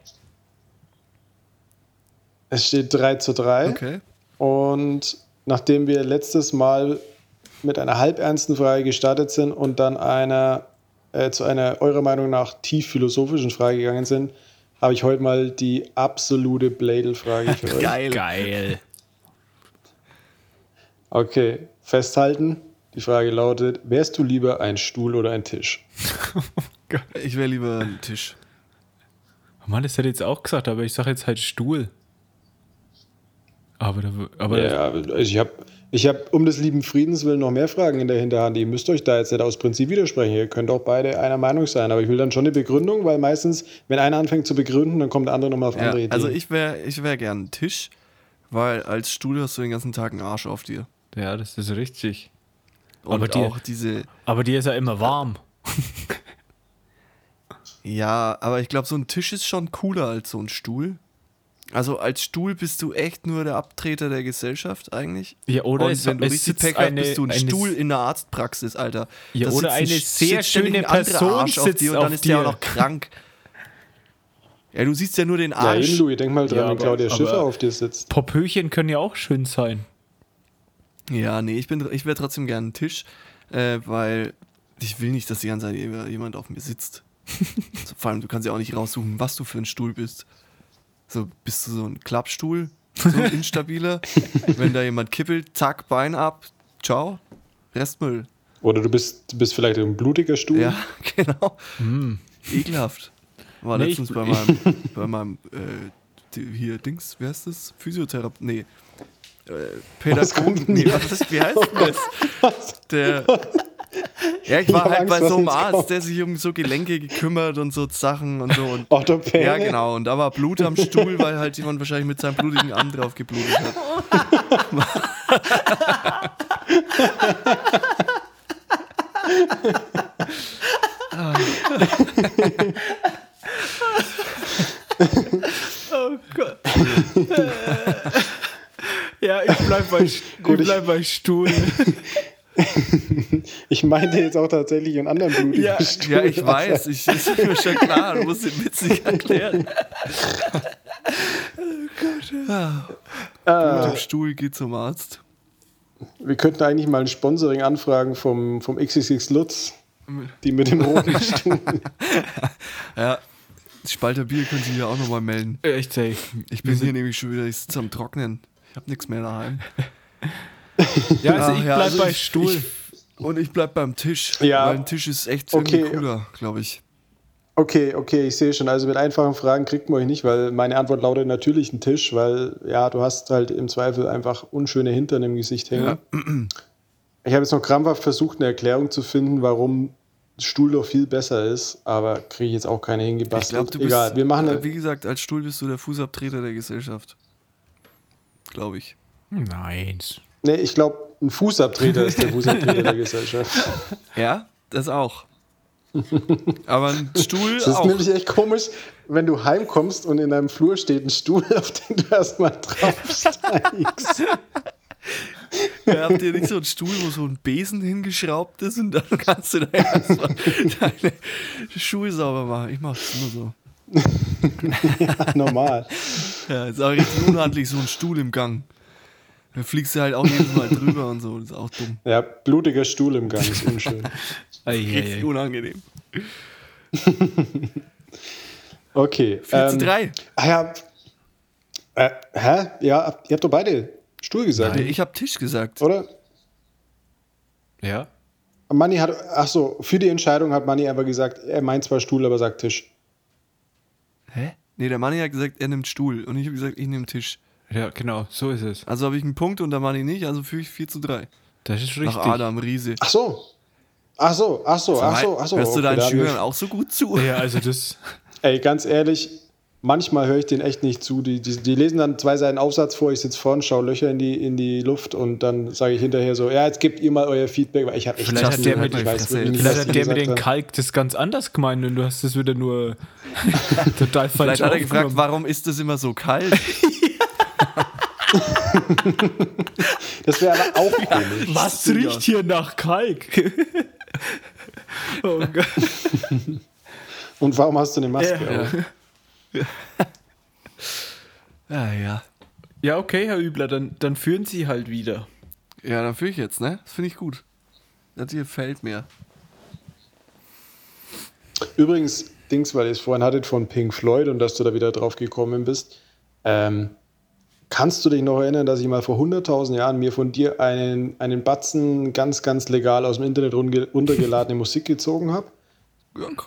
Es 2.50 2.66
steht 2.68 2.94
3 2.94 3.16
zu 3.16 3.34
3. 3.34 3.70
Okay. 3.70 4.00
Und 4.38 5.18
nachdem 5.46 5.86
wir 5.86 6.02
letztes 6.06 6.54
Mal 6.54 6.98
mit 7.62 7.78
einer 7.78 7.98
halbernsten 7.98 8.56
Frage 8.56 8.86
gestartet 8.86 9.32
sind 9.32 9.52
und 9.52 9.82
dann 9.82 9.98
einer, 9.98 10.66
äh, 11.12 11.30
zu 11.32 11.44
einer 11.44 11.82
eurer 11.82 12.02
Meinung 12.02 12.30
nach 12.30 12.54
tief 12.62 12.88
philosophischen 12.88 13.50
Frage 13.52 13.80
gegangen 13.80 14.06
sind, 14.06 14.32
habe 14.82 14.94
ich 14.94 15.04
heute 15.04 15.22
mal 15.22 15.52
die 15.52 15.90
absolute 15.96 16.70
Bladel-Frage 16.70 17.54
für 17.56 17.68
euch. 17.76 17.82
Geil. 17.84 18.10
Geil. 18.12 18.80
Okay, 21.10 21.68
festhalten. 21.82 22.62
Die 22.98 23.02
Frage 23.02 23.30
lautet: 23.30 23.80
Wärst 23.84 24.18
du 24.18 24.24
lieber 24.24 24.60
ein 24.60 24.76
Stuhl 24.76 25.16
oder 25.16 25.32
ein 25.32 25.44
Tisch? 25.46 25.86
Ich 27.22 27.36
wäre 27.36 27.48
lieber 27.48 27.80
ein 27.80 28.00
Tisch. 28.02 28.38
Mann, 29.66 29.84
das 29.84 29.98
hätte 29.98 30.08
ich 30.08 30.14
jetzt 30.14 30.24
auch 30.24 30.42
gesagt, 30.42 30.70
aber 30.70 30.84
ich 30.84 30.94
sage 30.94 31.10
jetzt 31.10 31.28
halt 31.28 31.38
Stuhl. 31.38 31.90
Aber, 33.78 34.02
da, 34.02 34.10
aber 34.38 34.64
Ja, 34.64 34.96
ich 35.18 35.38
habe 35.38 35.52
ich 35.92 36.08
hab 36.08 36.34
um 36.34 36.46
des 36.46 36.58
lieben 36.60 36.84
Friedens 36.84 37.26
willen 37.26 37.42
noch 37.42 37.52
mehr 37.52 37.68
Fragen 37.68 38.00
in 38.00 38.08
der 38.08 38.18
Hinterhand. 38.18 38.56
Ihr 38.56 38.66
müsst 38.66 38.90
euch 38.90 39.04
da 39.04 39.18
jetzt 39.18 39.34
nicht 39.34 39.42
aus 39.42 39.60
Prinzip 39.60 39.90
widersprechen. 39.90 40.34
Ihr 40.34 40.48
könnt 40.48 40.70
auch 40.72 40.80
beide 40.80 41.20
einer 41.20 41.38
Meinung 41.38 41.68
sein. 41.68 41.92
Aber 41.92 42.02
ich 42.02 42.08
will 42.08 42.16
dann 42.18 42.32
schon 42.32 42.46
eine 42.46 42.52
Begründung, 42.54 43.04
weil 43.04 43.18
meistens, 43.18 43.66
wenn 43.90 44.00
einer 44.00 44.16
anfängt 44.18 44.48
zu 44.48 44.56
begründen, 44.56 45.00
dann 45.00 45.10
kommt 45.10 45.28
der 45.28 45.34
andere 45.34 45.52
nochmal 45.52 45.70
auf 45.70 45.76
Ja, 45.76 45.82
andere 45.82 46.00
Ideen. 46.00 46.12
also 46.14 46.30
ich 46.30 46.50
wäre 46.50 46.82
ich 46.84 47.04
wär 47.04 47.18
gern 47.18 47.42
ein 47.44 47.52
Tisch, 47.52 47.90
weil 48.50 48.82
als 48.84 49.12
Stuhl 49.12 49.42
hast 49.42 49.58
du 49.58 49.62
den 49.62 49.72
ganzen 49.72 49.92
Tag 49.92 50.14
einen 50.14 50.22
Arsch 50.22 50.48
auf 50.48 50.64
dir. 50.64 50.88
ja, 51.18 51.36
das 51.36 51.58
ist 51.58 51.70
richtig. 51.76 52.32
Und 53.08 53.16
Aber 53.16 53.28
die- 53.28 53.40
auch 53.40 53.60
diese, 53.60 54.04
Aber 54.26 54.44
die 54.44 54.56
ist 54.56 54.66
ja 54.66 54.74
immer 54.74 55.00
warm. 55.00 55.36
ja, 57.84 58.38
aber 58.42 58.60
ich 58.60 58.70
glaube, 58.70 58.88
so 58.88 58.96
ein 58.96 59.08
Tisch 59.08 59.34
ist 59.34 59.46
schon 59.46 59.72
cooler 59.72 60.08
als 60.08 60.32
so 60.32 60.40
ein 60.42 60.50
Stuhl. 60.50 60.98
Also 61.74 62.00
als 62.00 62.22
Stuhl 62.24 62.56
bist 62.56 62.82
du 62.82 62.94
echt 62.94 63.28
nur 63.28 63.44
der 63.44 63.56
Abtreter 63.58 64.08
der 64.10 64.24
Gesellschaft 64.24 64.94
eigentlich. 64.94 65.36
Ja, 65.48 65.64
oder 65.64 65.86
Und 65.88 65.92
es- 65.92 66.06
wenn 66.06 66.18
du 66.18 66.26
es 66.26 66.34
richtig 66.34 66.58
Pech 66.60 66.76
hast, 66.76 66.86
eine- 66.86 67.02
bist 67.02 67.18
du 67.18 67.26
ein 67.26 67.32
eine- 67.32 67.40
Stuhl 67.40 67.74
in 67.74 67.90
der 67.90 67.98
Arztpraxis, 68.00 68.76
Alter. 68.78 69.08
Ja, 69.34 69.50
Da 69.50 69.56
oder 69.56 69.72
eine 69.74 69.86
sehr 69.88 70.44
schöne 70.44 70.82
Person 70.84 71.30
Arsch 71.34 71.58
auf 71.58 71.66
sitzt 71.66 71.82
dir 71.82 71.92
und 71.94 72.02
dann 72.02 72.14
ist 72.14 72.24
der 72.26 72.40
auch 72.40 72.44
dir. 72.44 72.52
noch 72.52 72.60
krank. 72.62 73.10
Ja, 74.74 74.86
du 74.86 74.94
siehst 74.94 75.18
ja 75.18 75.26
nur 75.26 75.38
den 75.38 75.52
ja, 75.52 75.58
Arsch. 75.58 75.90
eben, 75.90 75.98
Louis, 75.98 76.18
denk 76.18 76.32
mal 76.34 76.46
dran, 76.48 76.58
Ja, 76.58 76.64
wenn 76.66 76.72
aber- 76.72 76.80
Claudia 76.82 77.10
Schiffer 77.10 77.42
auf 77.42 77.58
dir 77.58 77.72
sitzt. 77.72 78.10
Popöchen 78.10 78.70
können 78.70 78.90
ja 78.90 79.00
auch 79.00 79.16
schön 79.16 79.46
sein. 79.46 79.86
Ja, 81.10 81.42
nee, 81.42 81.58
ich, 81.58 81.68
bin, 81.68 81.88
ich 81.92 82.06
wäre 82.06 82.16
trotzdem 82.16 82.48
gern 82.48 82.68
ein 82.68 82.74
Tisch, 82.74 83.06
äh, 83.52 83.80
weil 83.86 84.34
ich 84.82 85.00
will 85.00 85.12
nicht, 85.12 85.30
dass 85.30 85.40
die 85.40 85.48
ganze 85.48 85.68
Zeit 85.68 85.76
jemand 85.76 86.36
auf 86.36 86.50
mir 86.50 86.60
sitzt. 86.60 87.04
so, 87.86 87.94
vor 87.98 88.12
allem, 88.12 88.22
du 88.22 88.28
kannst 88.28 88.46
ja 88.46 88.52
auch 88.54 88.58
nicht 88.58 88.76
raussuchen, 88.76 89.20
was 89.20 89.36
du 89.36 89.44
für 89.44 89.58
ein 89.58 89.66
Stuhl 89.66 89.94
bist. 89.94 90.26
So, 91.08 91.30
bist 91.44 91.66
du 91.68 91.72
so 91.72 91.86
ein 91.86 92.00
Klappstuhl, 92.02 92.70
so 92.96 93.10
ein 93.10 93.32
instabiler? 93.34 94.02
Wenn 94.58 94.74
da 94.74 94.84
jemand 94.84 95.12
kippelt, 95.12 95.56
zack, 95.58 95.88
Bein 95.88 96.16
ab, 96.16 96.46
ciao, 96.84 97.20
Restmüll. 97.74 98.28
Oder 98.62 98.82
du 98.82 98.90
bist, 98.90 99.32
du 99.32 99.38
bist 99.38 99.54
vielleicht 99.54 99.78
ein 99.80 99.96
blutiger 99.96 100.36
Stuhl. 100.36 100.60
Ja, 100.60 100.76
genau. 101.16 101.58
Ekelhaft. 102.52 103.12
War 103.62 103.78
Nee, 103.78 103.86
letztens 103.86 104.10
ich- 104.10 104.16
bei 104.16 104.26
meinem, 104.26 104.58
bei 104.94 105.08
meinem 105.08 105.38
äh, 105.52 106.40
hier 106.54 106.78
Dings, 106.78 107.16
wie 107.20 107.26
heißt 107.28 107.48
das? 107.48 107.74
Physiotherapeut, 107.78 108.42
nee. 108.42 108.66
Äh, 109.50 109.80
Pädagogen, 110.00 110.66
nee, 110.68 110.86
was 110.92 111.12
ist, 111.12 111.32
wie 111.32 111.42
heißt 111.42 111.56
denn 111.56 111.94
das? 112.42 112.82
Der, 112.92 113.24
ja, 114.46 114.60
ich 114.60 114.72
war 114.72 114.86
hab 114.86 114.92
halt 114.92 115.00
Angst, 115.02 115.20
bei 115.20 115.28
so 115.28 115.38
einem 115.38 115.50
Arzt, 115.50 115.72
kommt. 115.72 115.90
der 115.90 116.02
sich 116.02 116.22
um 116.22 116.38
so 116.38 116.54
Gelenke 116.54 117.00
gekümmert 117.00 117.58
und 117.58 117.74
so 117.74 117.88
Sachen 117.90 118.42
und 118.42 118.54
so. 118.54 118.66
Und, 118.66 118.86
Orthopäde? 118.90 119.44
ja, 119.44 119.58
genau. 119.58 119.96
Und 119.96 120.06
da 120.06 120.18
war 120.18 120.32
Blut 120.32 120.62
am 120.62 120.76
Stuhl, 120.76 121.18
weil 121.20 121.38
halt 121.38 121.58
jemand 121.58 121.80
wahrscheinlich 121.80 122.08
mit 122.08 122.20
seinem 122.20 122.36
blutigen 122.36 122.74
Arm 122.74 122.92
drauf 122.92 123.16
geblutet 123.16 123.58
hat. 123.58 123.76
Oh 135.92 136.18
Gott. 136.36 136.60
Ja, 139.28 139.42
ich 139.44 139.58
bleib 139.68 139.90
bei, 139.92 140.00
ich 140.04 140.24
Gut, 140.42 140.60
ich- 140.62 140.66
bleib 140.68 140.86
bei 140.88 141.04
Stuhl. 141.04 141.50
Ich 143.70 143.84
meinte 143.84 144.18
jetzt 144.18 144.36
auch 144.36 144.48
tatsächlich 144.48 144.98
einen 144.98 145.08
anderen 145.08 145.32
blutigen 145.32 145.64
Ja, 145.64 145.80
Stuhl. 145.80 146.12
Ja, 146.12 146.24
ich 146.24 146.44
weiß, 146.44 146.88
ich, 146.88 147.08
ist 147.08 147.38
mir 147.38 147.56
schon 147.56 147.76
klar, 147.76 148.16
du 148.16 148.24
musst 148.24 148.46
den 148.46 148.66
Witz 148.66 148.82
nicht 148.82 149.06
erklären. 149.06 149.68
Blut 153.46 153.86
im 153.92 153.96
Stuhl 153.98 154.34
geht 154.34 154.56
zum 154.56 154.74
Arzt. 154.74 155.22
Wir 156.20 156.36
könnten 156.36 156.64
eigentlich 156.64 156.88
mal 156.88 157.02
ein 157.02 157.08
Sponsoring 157.08 157.62
anfragen 157.62 158.16
vom, 158.16 158.62
vom 158.62 158.78
XXX 158.78 159.30
Lutz. 159.30 159.74
Die 160.44 160.52
mit 160.52 160.72
dem 160.72 160.82
roten 160.82 161.20
Stuhl. 161.20 161.60
Ja, 162.96 163.20
Spalter 163.88 164.26
Bier 164.26 164.46
können 164.46 164.64
Sie 164.64 164.72
hier 164.72 164.88
auch 164.88 164.98
nochmal 164.98 165.22
melden. 165.22 165.60
Echt, 165.62 165.98
ey. 165.98 166.16
Ich 166.50 166.64
bin 166.64 166.76
hier 166.76 166.94
nämlich 166.94 167.18
schon 167.18 167.32
wieder, 167.34 167.46
ich 167.46 167.58
sitze 167.58 167.80
am 167.80 167.92
Trocknen. 167.92 168.40
Ich 168.78 168.82
habe 168.82 168.92
nichts 168.92 169.08
mehr 169.10 169.22
daheim. 169.24 169.60
Ja, 171.24 171.34
also 171.34 171.54
ich 171.54 171.66
ja, 171.66 171.74
bleib 171.76 171.80
also 171.86 171.98
bei 171.98 172.10
ich- 172.12 172.24
Stuhl. 172.24 172.54
Ich, 172.54 172.64
und 173.18 173.40
ich 173.40 173.52
bleib 173.52 173.74
beim 173.74 173.96
Tisch. 173.96 174.40
Ja. 174.42 174.68
Weil 174.68 174.76
ein 174.76 174.86
Tisch 174.86 175.08
ist 175.08 175.26
echt 175.26 175.52
Okay. 175.52 175.82
cooler, 175.92 176.28
glaube 176.38 176.60
ich. 176.60 176.84
Okay, 177.56 177.96
okay, 177.96 178.28
ich 178.28 178.38
sehe 178.38 178.54
schon. 178.54 178.70
Also 178.70 178.86
mit 178.86 178.96
einfachen 178.96 179.34
Fragen 179.34 179.66
kriegt 179.66 179.90
man 179.90 180.02
euch 180.02 180.06
nicht, 180.06 180.24
weil 180.24 180.52
meine 180.52 180.78
Antwort 180.78 181.02
lautet 181.02 181.26
natürlich 181.26 181.74
ein 181.74 181.82
Tisch, 181.82 182.14
weil 182.14 182.56
ja, 182.68 182.92
du 182.92 183.02
hast 183.02 183.32
halt 183.32 183.50
im 183.50 183.68
Zweifel 183.68 184.08
einfach 184.08 184.44
unschöne 184.52 184.92
Hintern 184.92 185.24
im 185.24 185.36
Gesicht 185.36 185.72
hängen. 185.72 185.98
Ich 187.24 187.34
habe 187.34 187.42
jetzt 187.44 187.52
noch 187.52 187.62
krampfhaft 187.64 188.04
versucht, 188.04 188.38
eine 188.38 188.46
Erklärung 188.46 188.92
zu 188.92 189.02
finden, 189.02 189.42
warum 189.42 189.90
Stuhl 190.40 190.72
doch 190.72 190.86
viel 190.86 191.08
besser 191.08 191.44
ist, 191.46 191.82
aber 191.84 192.20
kriege 192.20 192.46
ich 192.50 192.54
jetzt 192.54 192.68
auch 192.68 192.80
keine 192.80 193.02
Ich 193.04 193.10
hingebastelt. 193.10 193.50
glaube, 193.58 193.72
du 193.72 193.80
bist, 193.80 193.88
Egal, 193.90 194.16
wir 194.16 194.24
machen 194.26 194.48
äh, 194.48 194.64
wie 194.64 194.72
gesagt, 194.72 195.06
als 195.08 195.20
Stuhl 195.20 195.42
bist 195.42 195.60
du 195.62 195.68
der 195.68 195.80
Fußabtreter 195.80 196.42
der 196.44 196.54
Gesellschaft. 196.54 197.18
Glaube 198.58 198.80
ich. 198.80 198.96
Nein. 199.30 200.00
Nee, 200.42 200.56
ich 200.56 200.74
glaube, 200.74 200.98
ein 201.22 201.30
Fußabtreter 201.30 202.06
ist 202.06 202.18
der 202.20 202.30
Fußabtreter 202.30 202.82
der 202.82 202.96
Gesellschaft. 203.04 203.70
Ja, 204.16 204.48
das 204.72 204.88
auch. 204.90 205.26
Aber 206.66 206.90
ein 206.90 207.12
Stuhl 207.16 207.56
Das 207.60 207.68
ist 207.68 207.76
auch. 207.76 207.86
nämlich 207.86 208.10
echt 208.10 208.26
komisch, 208.26 208.64
wenn 209.08 209.28
du 209.28 209.44
heimkommst 209.44 210.08
und 210.08 210.18
in 210.18 210.32
deinem 210.32 210.50
Flur 210.50 210.76
steht 210.76 211.06
ein 211.06 211.10
Stuhl, 211.12 211.44
auf 211.56 211.70
den 211.72 211.98
du 211.98 212.04
erstmal 212.10 212.52
draufsteigst. 212.60 214.24
Ja, 215.86 216.10
habt 216.10 216.22
ihr 216.24 216.34
nicht 216.34 216.48
so 216.48 216.56
einen 216.56 216.66
Stuhl, 216.66 216.90
wo 217.04 217.10
so 217.12 217.26
ein 217.26 217.38
Besen 217.42 217.82
hingeschraubt 217.82 218.62
ist 218.64 218.80
und 218.80 218.90
dann 218.92 219.08
kannst 219.20 219.54
du 219.54 219.60
da 219.62 219.68
erstmal 219.72 220.36
deine 220.80 221.14
Schuhe 221.78 222.12
sauber 222.12 222.46
machen? 222.46 222.74
Ich 222.74 222.80
mach 222.82 222.98
das 222.98 223.16
nur 223.22 223.30
so. 223.30 223.54
Normal. 225.36 225.88
Ja, 226.50 226.66
ist 226.68 226.82
auch 226.82 226.90
richtig 226.90 227.28
unhandlich, 227.28 227.70
so 227.70 227.78
ein 227.78 227.88
Stuhl 227.88 228.20
im 228.20 228.32
Gang. 228.32 228.64
Da 229.56 229.64
fliegst 229.64 229.96
du 229.96 230.02
halt 230.02 230.14
auch 230.14 230.26
jedes 230.28 230.54
Mal 230.56 230.68
drüber 230.70 231.10
und 231.10 231.22
so. 231.22 231.40
Das 231.40 231.50
ist 231.50 231.56
auch 231.56 231.70
dumm. 231.70 231.98
Ja, 232.06 232.22
blutiger 232.22 232.86
Stuhl 232.86 233.16
im 233.16 233.30
Gang 233.30 233.50
ist 233.50 233.66
unschön. 233.66 234.04
Richtig 234.68 235.24
unangenehm. 235.24 235.82
Okay. 238.94 239.40
4 239.44 239.68
zu 239.68 239.76
ähm, 239.76 239.80
3. 239.80 240.12
Ah 240.36 240.48
ja. 240.48 240.74
Äh, 241.94 242.10
hä? 242.34 242.72
Ja, 242.82 243.20
ihr 243.28 243.34
habt 243.34 243.44
doch 243.44 243.50
beide 243.50 243.90
Stuhl 244.24 244.46
gesagt, 244.46 244.76
Nee, 244.76 244.84
ich 244.84 245.00
habe 245.00 245.12
Tisch 245.12 245.38
gesagt. 245.38 245.84
oder? 245.84 246.06
Ja. 247.82 248.08
Manni 248.74 248.98
hat, 248.98 249.16
ach 249.36 249.48
so, 249.48 249.78
für 249.82 250.00
die 250.00 250.10
Entscheidung 250.10 250.52
hat 250.52 250.66
Manni 250.66 250.90
einfach 250.90 251.06
gesagt, 251.06 251.40
er 251.44 251.62
meint 251.62 251.84
zwar 251.84 252.00
Stuhl, 252.00 252.26
aber 252.26 252.40
sagt 252.40 252.62
Tisch. 252.62 252.92
Hä? 254.38 254.56
Nee, 254.78 254.90
der 254.90 255.00
Manni 255.00 255.20
hat 255.20 255.32
gesagt, 255.32 255.56
er 255.60 255.68
nimmt 255.68 255.88
Stuhl. 255.88 256.24
Und 256.24 256.38
ich 256.38 256.46
habe 256.46 256.54
gesagt, 256.54 256.78
ich 256.78 256.88
nehme 256.88 257.08
Tisch. 257.08 257.40
Ja, 257.70 257.90
genau, 257.90 258.28
so 258.30 258.52
ist 258.52 258.62
es. 258.62 258.88
Also 258.88 259.08
habe 259.08 259.18
ich 259.18 259.24
einen 259.24 259.36
Punkt 259.36 259.60
und 259.62 259.72
der 259.72 259.80
Manni 259.80 260.04
nicht, 260.04 260.26
also 260.26 260.44
führe 260.44 260.62
ich 260.62 260.70
4 260.70 260.88
zu 260.88 261.00
3. 261.00 261.28
Das 261.64 261.82
ist 261.82 261.98
richtig. 261.98 262.16
Nach 262.16 262.26
Adam 262.28 262.60
Riese. 262.60 262.96
Ach 263.00 263.10
so. 263.10 263.44
Ach 264.20 264.34
so, 264.34 264.64
ach 264.66 264.80
so, 264.80 265.02
ach 265.02 265.20
so, 265.20 265.40
ach 265.40 265.48
so. 265.48 265.58
Hörst 265.58 265.76
du 265.76 265.82
deinen 265.82 266.02
Schülern 266.02 266.38
auch 266.38 266.54
so 266.54 266.68
gut 266.68 266.92
zu? 266.92 267.18
Ja, 267.18 267.36
also 267.36 267.60
das. 267.60 267.98
Ey, 268.42 268.60
ganz 268.60 268.86
ehrlich, 268.86 269.30
manchmal 269.82 270.28
höre 270.28 270.38
ich 270.38 270.46
denen 270.46 270.62
echt 270.62 270.84
nicht 270.84 271.04
zu. 271.04 271.22
Die, 271.22 271.42
die, 271.42 271.58
die 271.58 271.76
lesen 271.76 271.98
dann 271.98 272.18
zwei 272.20 272.36
Seiten 272.38 272.58
Aufsatz 272.58 272.96
vor, 272.96 273.12
ich 273.12 273.20
sitze 273.22 273.38
vorne, 273.40 273.62
schaue 273.62 273.86
Löcher 273.86 274.10
in 274.10 274.20
die, 274.20 274.34
in 274.36 274.58
die 274.58 274.82
Luft 274.82 275.16
und 275.16 275.40
dann 275.44 275.74
sage 275.74 275.94
ich 275.94 276.02
hinterher 276.02 276.36
so, 276.36 276.50
ja, 276.50 276.66
jetzt 276.66 276.80
gebt 276.80 277.00
ihr 277.00 277.12
mal 277.12 277.28
euer 277.28 277.48
Feedback, 277.48 277.86
weil 277.86 277.98
ich 277.98 278.08
habe 278.08 278.18
echt 278.18 278.28
Vielleicht 278.30 278.46
hat 278.46 278.66
der 278.66 278.78
mit- 278.78 278.94
weiß 279.06 279.32
wirklich 279.32 279.52
nicht, 279.52 279.62
Vielleicht 279.62 279.88
hat 279.88 279.96
der 279.96 280.06
mit 280.08 280.28
haben. 280.28 280.36
Kalk 280.36 280.74
das 280.74 280.92
ganz 280.94 281.16
anders 281.16 281.54
gemeint 281.54 281.86
und 281.86 281.96
du 281.96 282.04
hast 282.04 282.24
das 282.24 282.38
wieder 282.38 282.54
nur 282.54 282.96
total 284.00 284.30
falsch 284.30 284.32
Vielleicht 284.60 284.64
hat 284.64 284.72
er 284.74 284.80
gefragt, 284.80 285.12
warum 285.14 285.46
ist 285.46 285.68
das 285.68 285.80
immer 285.80 285.98
so 285.98 286.14
kalt? 286.14 286.54
Das 290.26 290.42
wäre 290.42 290.54
aber 290.54 290.80
auch 290.82 290.92
komisch. 290.92 291.48
Was 291.54 291.88
riecht 291.88 292.22
hier 292.24 292.44
nach 292.44 292.76
Kalk? 292.76 293.26
oh 295.24 295.40
Gott. 295.40 295.66
Und 297.40 297.58
warum 297.58 297.78
hast 297.78 297.96
du 297.96 298.02
eine 298.02 298.10
Maske 298.10 298.40
Ja. 298.76 298.86
Ja, 301.70 301.94
ja. 301.94 302.24
Ja, 302.82 302.98
okay, 302.98 303.26
Herr 303.28 303.40
Übler, 303.40 303.68
dann, 303.68 303.96
dann 304.00 304.16
führen 304.16 304.46
Sie 304.46 304.68
halt 304.68 304.90
wieder. 304.90 305.28
Ja, 305.84 306.04
dann 306.04 306.16
führe 306.16 306.32
ich 306.32 306.38
jetzt, 306.38 306.62
ne? 306.62 306.80
Das 306.84 306.94
finde 306.94 307.08
ich 307.08 307.16
gut. 307.16 307.44
Das 308.16 308.32
hier 308.32 308.46
fällt 308.46 308.84
mir. 308.84 309.06
Übrigens, 311.76 312.32
Dings, 312.52 312.74
weil 312.76 312.86
ihr 312.86 312.92
es 312.92 313.00
vorhin 313.00 313.24
hattet 313.24 313.46
von 313.46 313.68
Pink 313.68 313.94
Floyd 313.94 314.28
und 314.28 314.40
dass 314.40 314.56
du 314.56 314.64
da 314.64 314.74
wieder 314.74 314.92
drauf 314.92 315.16
gekommen 315.16 315.66
bist. 315.66 316.00
Ähm, 316.44 316.92
kannst 317.70 318.06
du 318.06 318.10
dich 318.10 318.22
noch 318.22 318.42
erinnern, 318.42 318.66
dass 318.66 318.80
ich 318.80 318.88
mal 318.88 319.02
vor 319.02 319.20
100.000 319.20 319.76
Jahren 319.76 319.98
mir 319.98 320.12
von 320.12 320.32
dir 320.32 320.60
einen, 320.60 321.16
einen 321.20 321.44
Batzen 321.44 322.14
ganz, 322.14 322.42
ganz 322.42 322.70
legal 322.70 323.06
aus 323.06 323.18
dem 323.18 323.26
Internet 323.26 323.54
runtergeladene 323.54 324.56
Musik 324.58 324.86
gezogen 324.86 325.32
habe? 325.32 325.48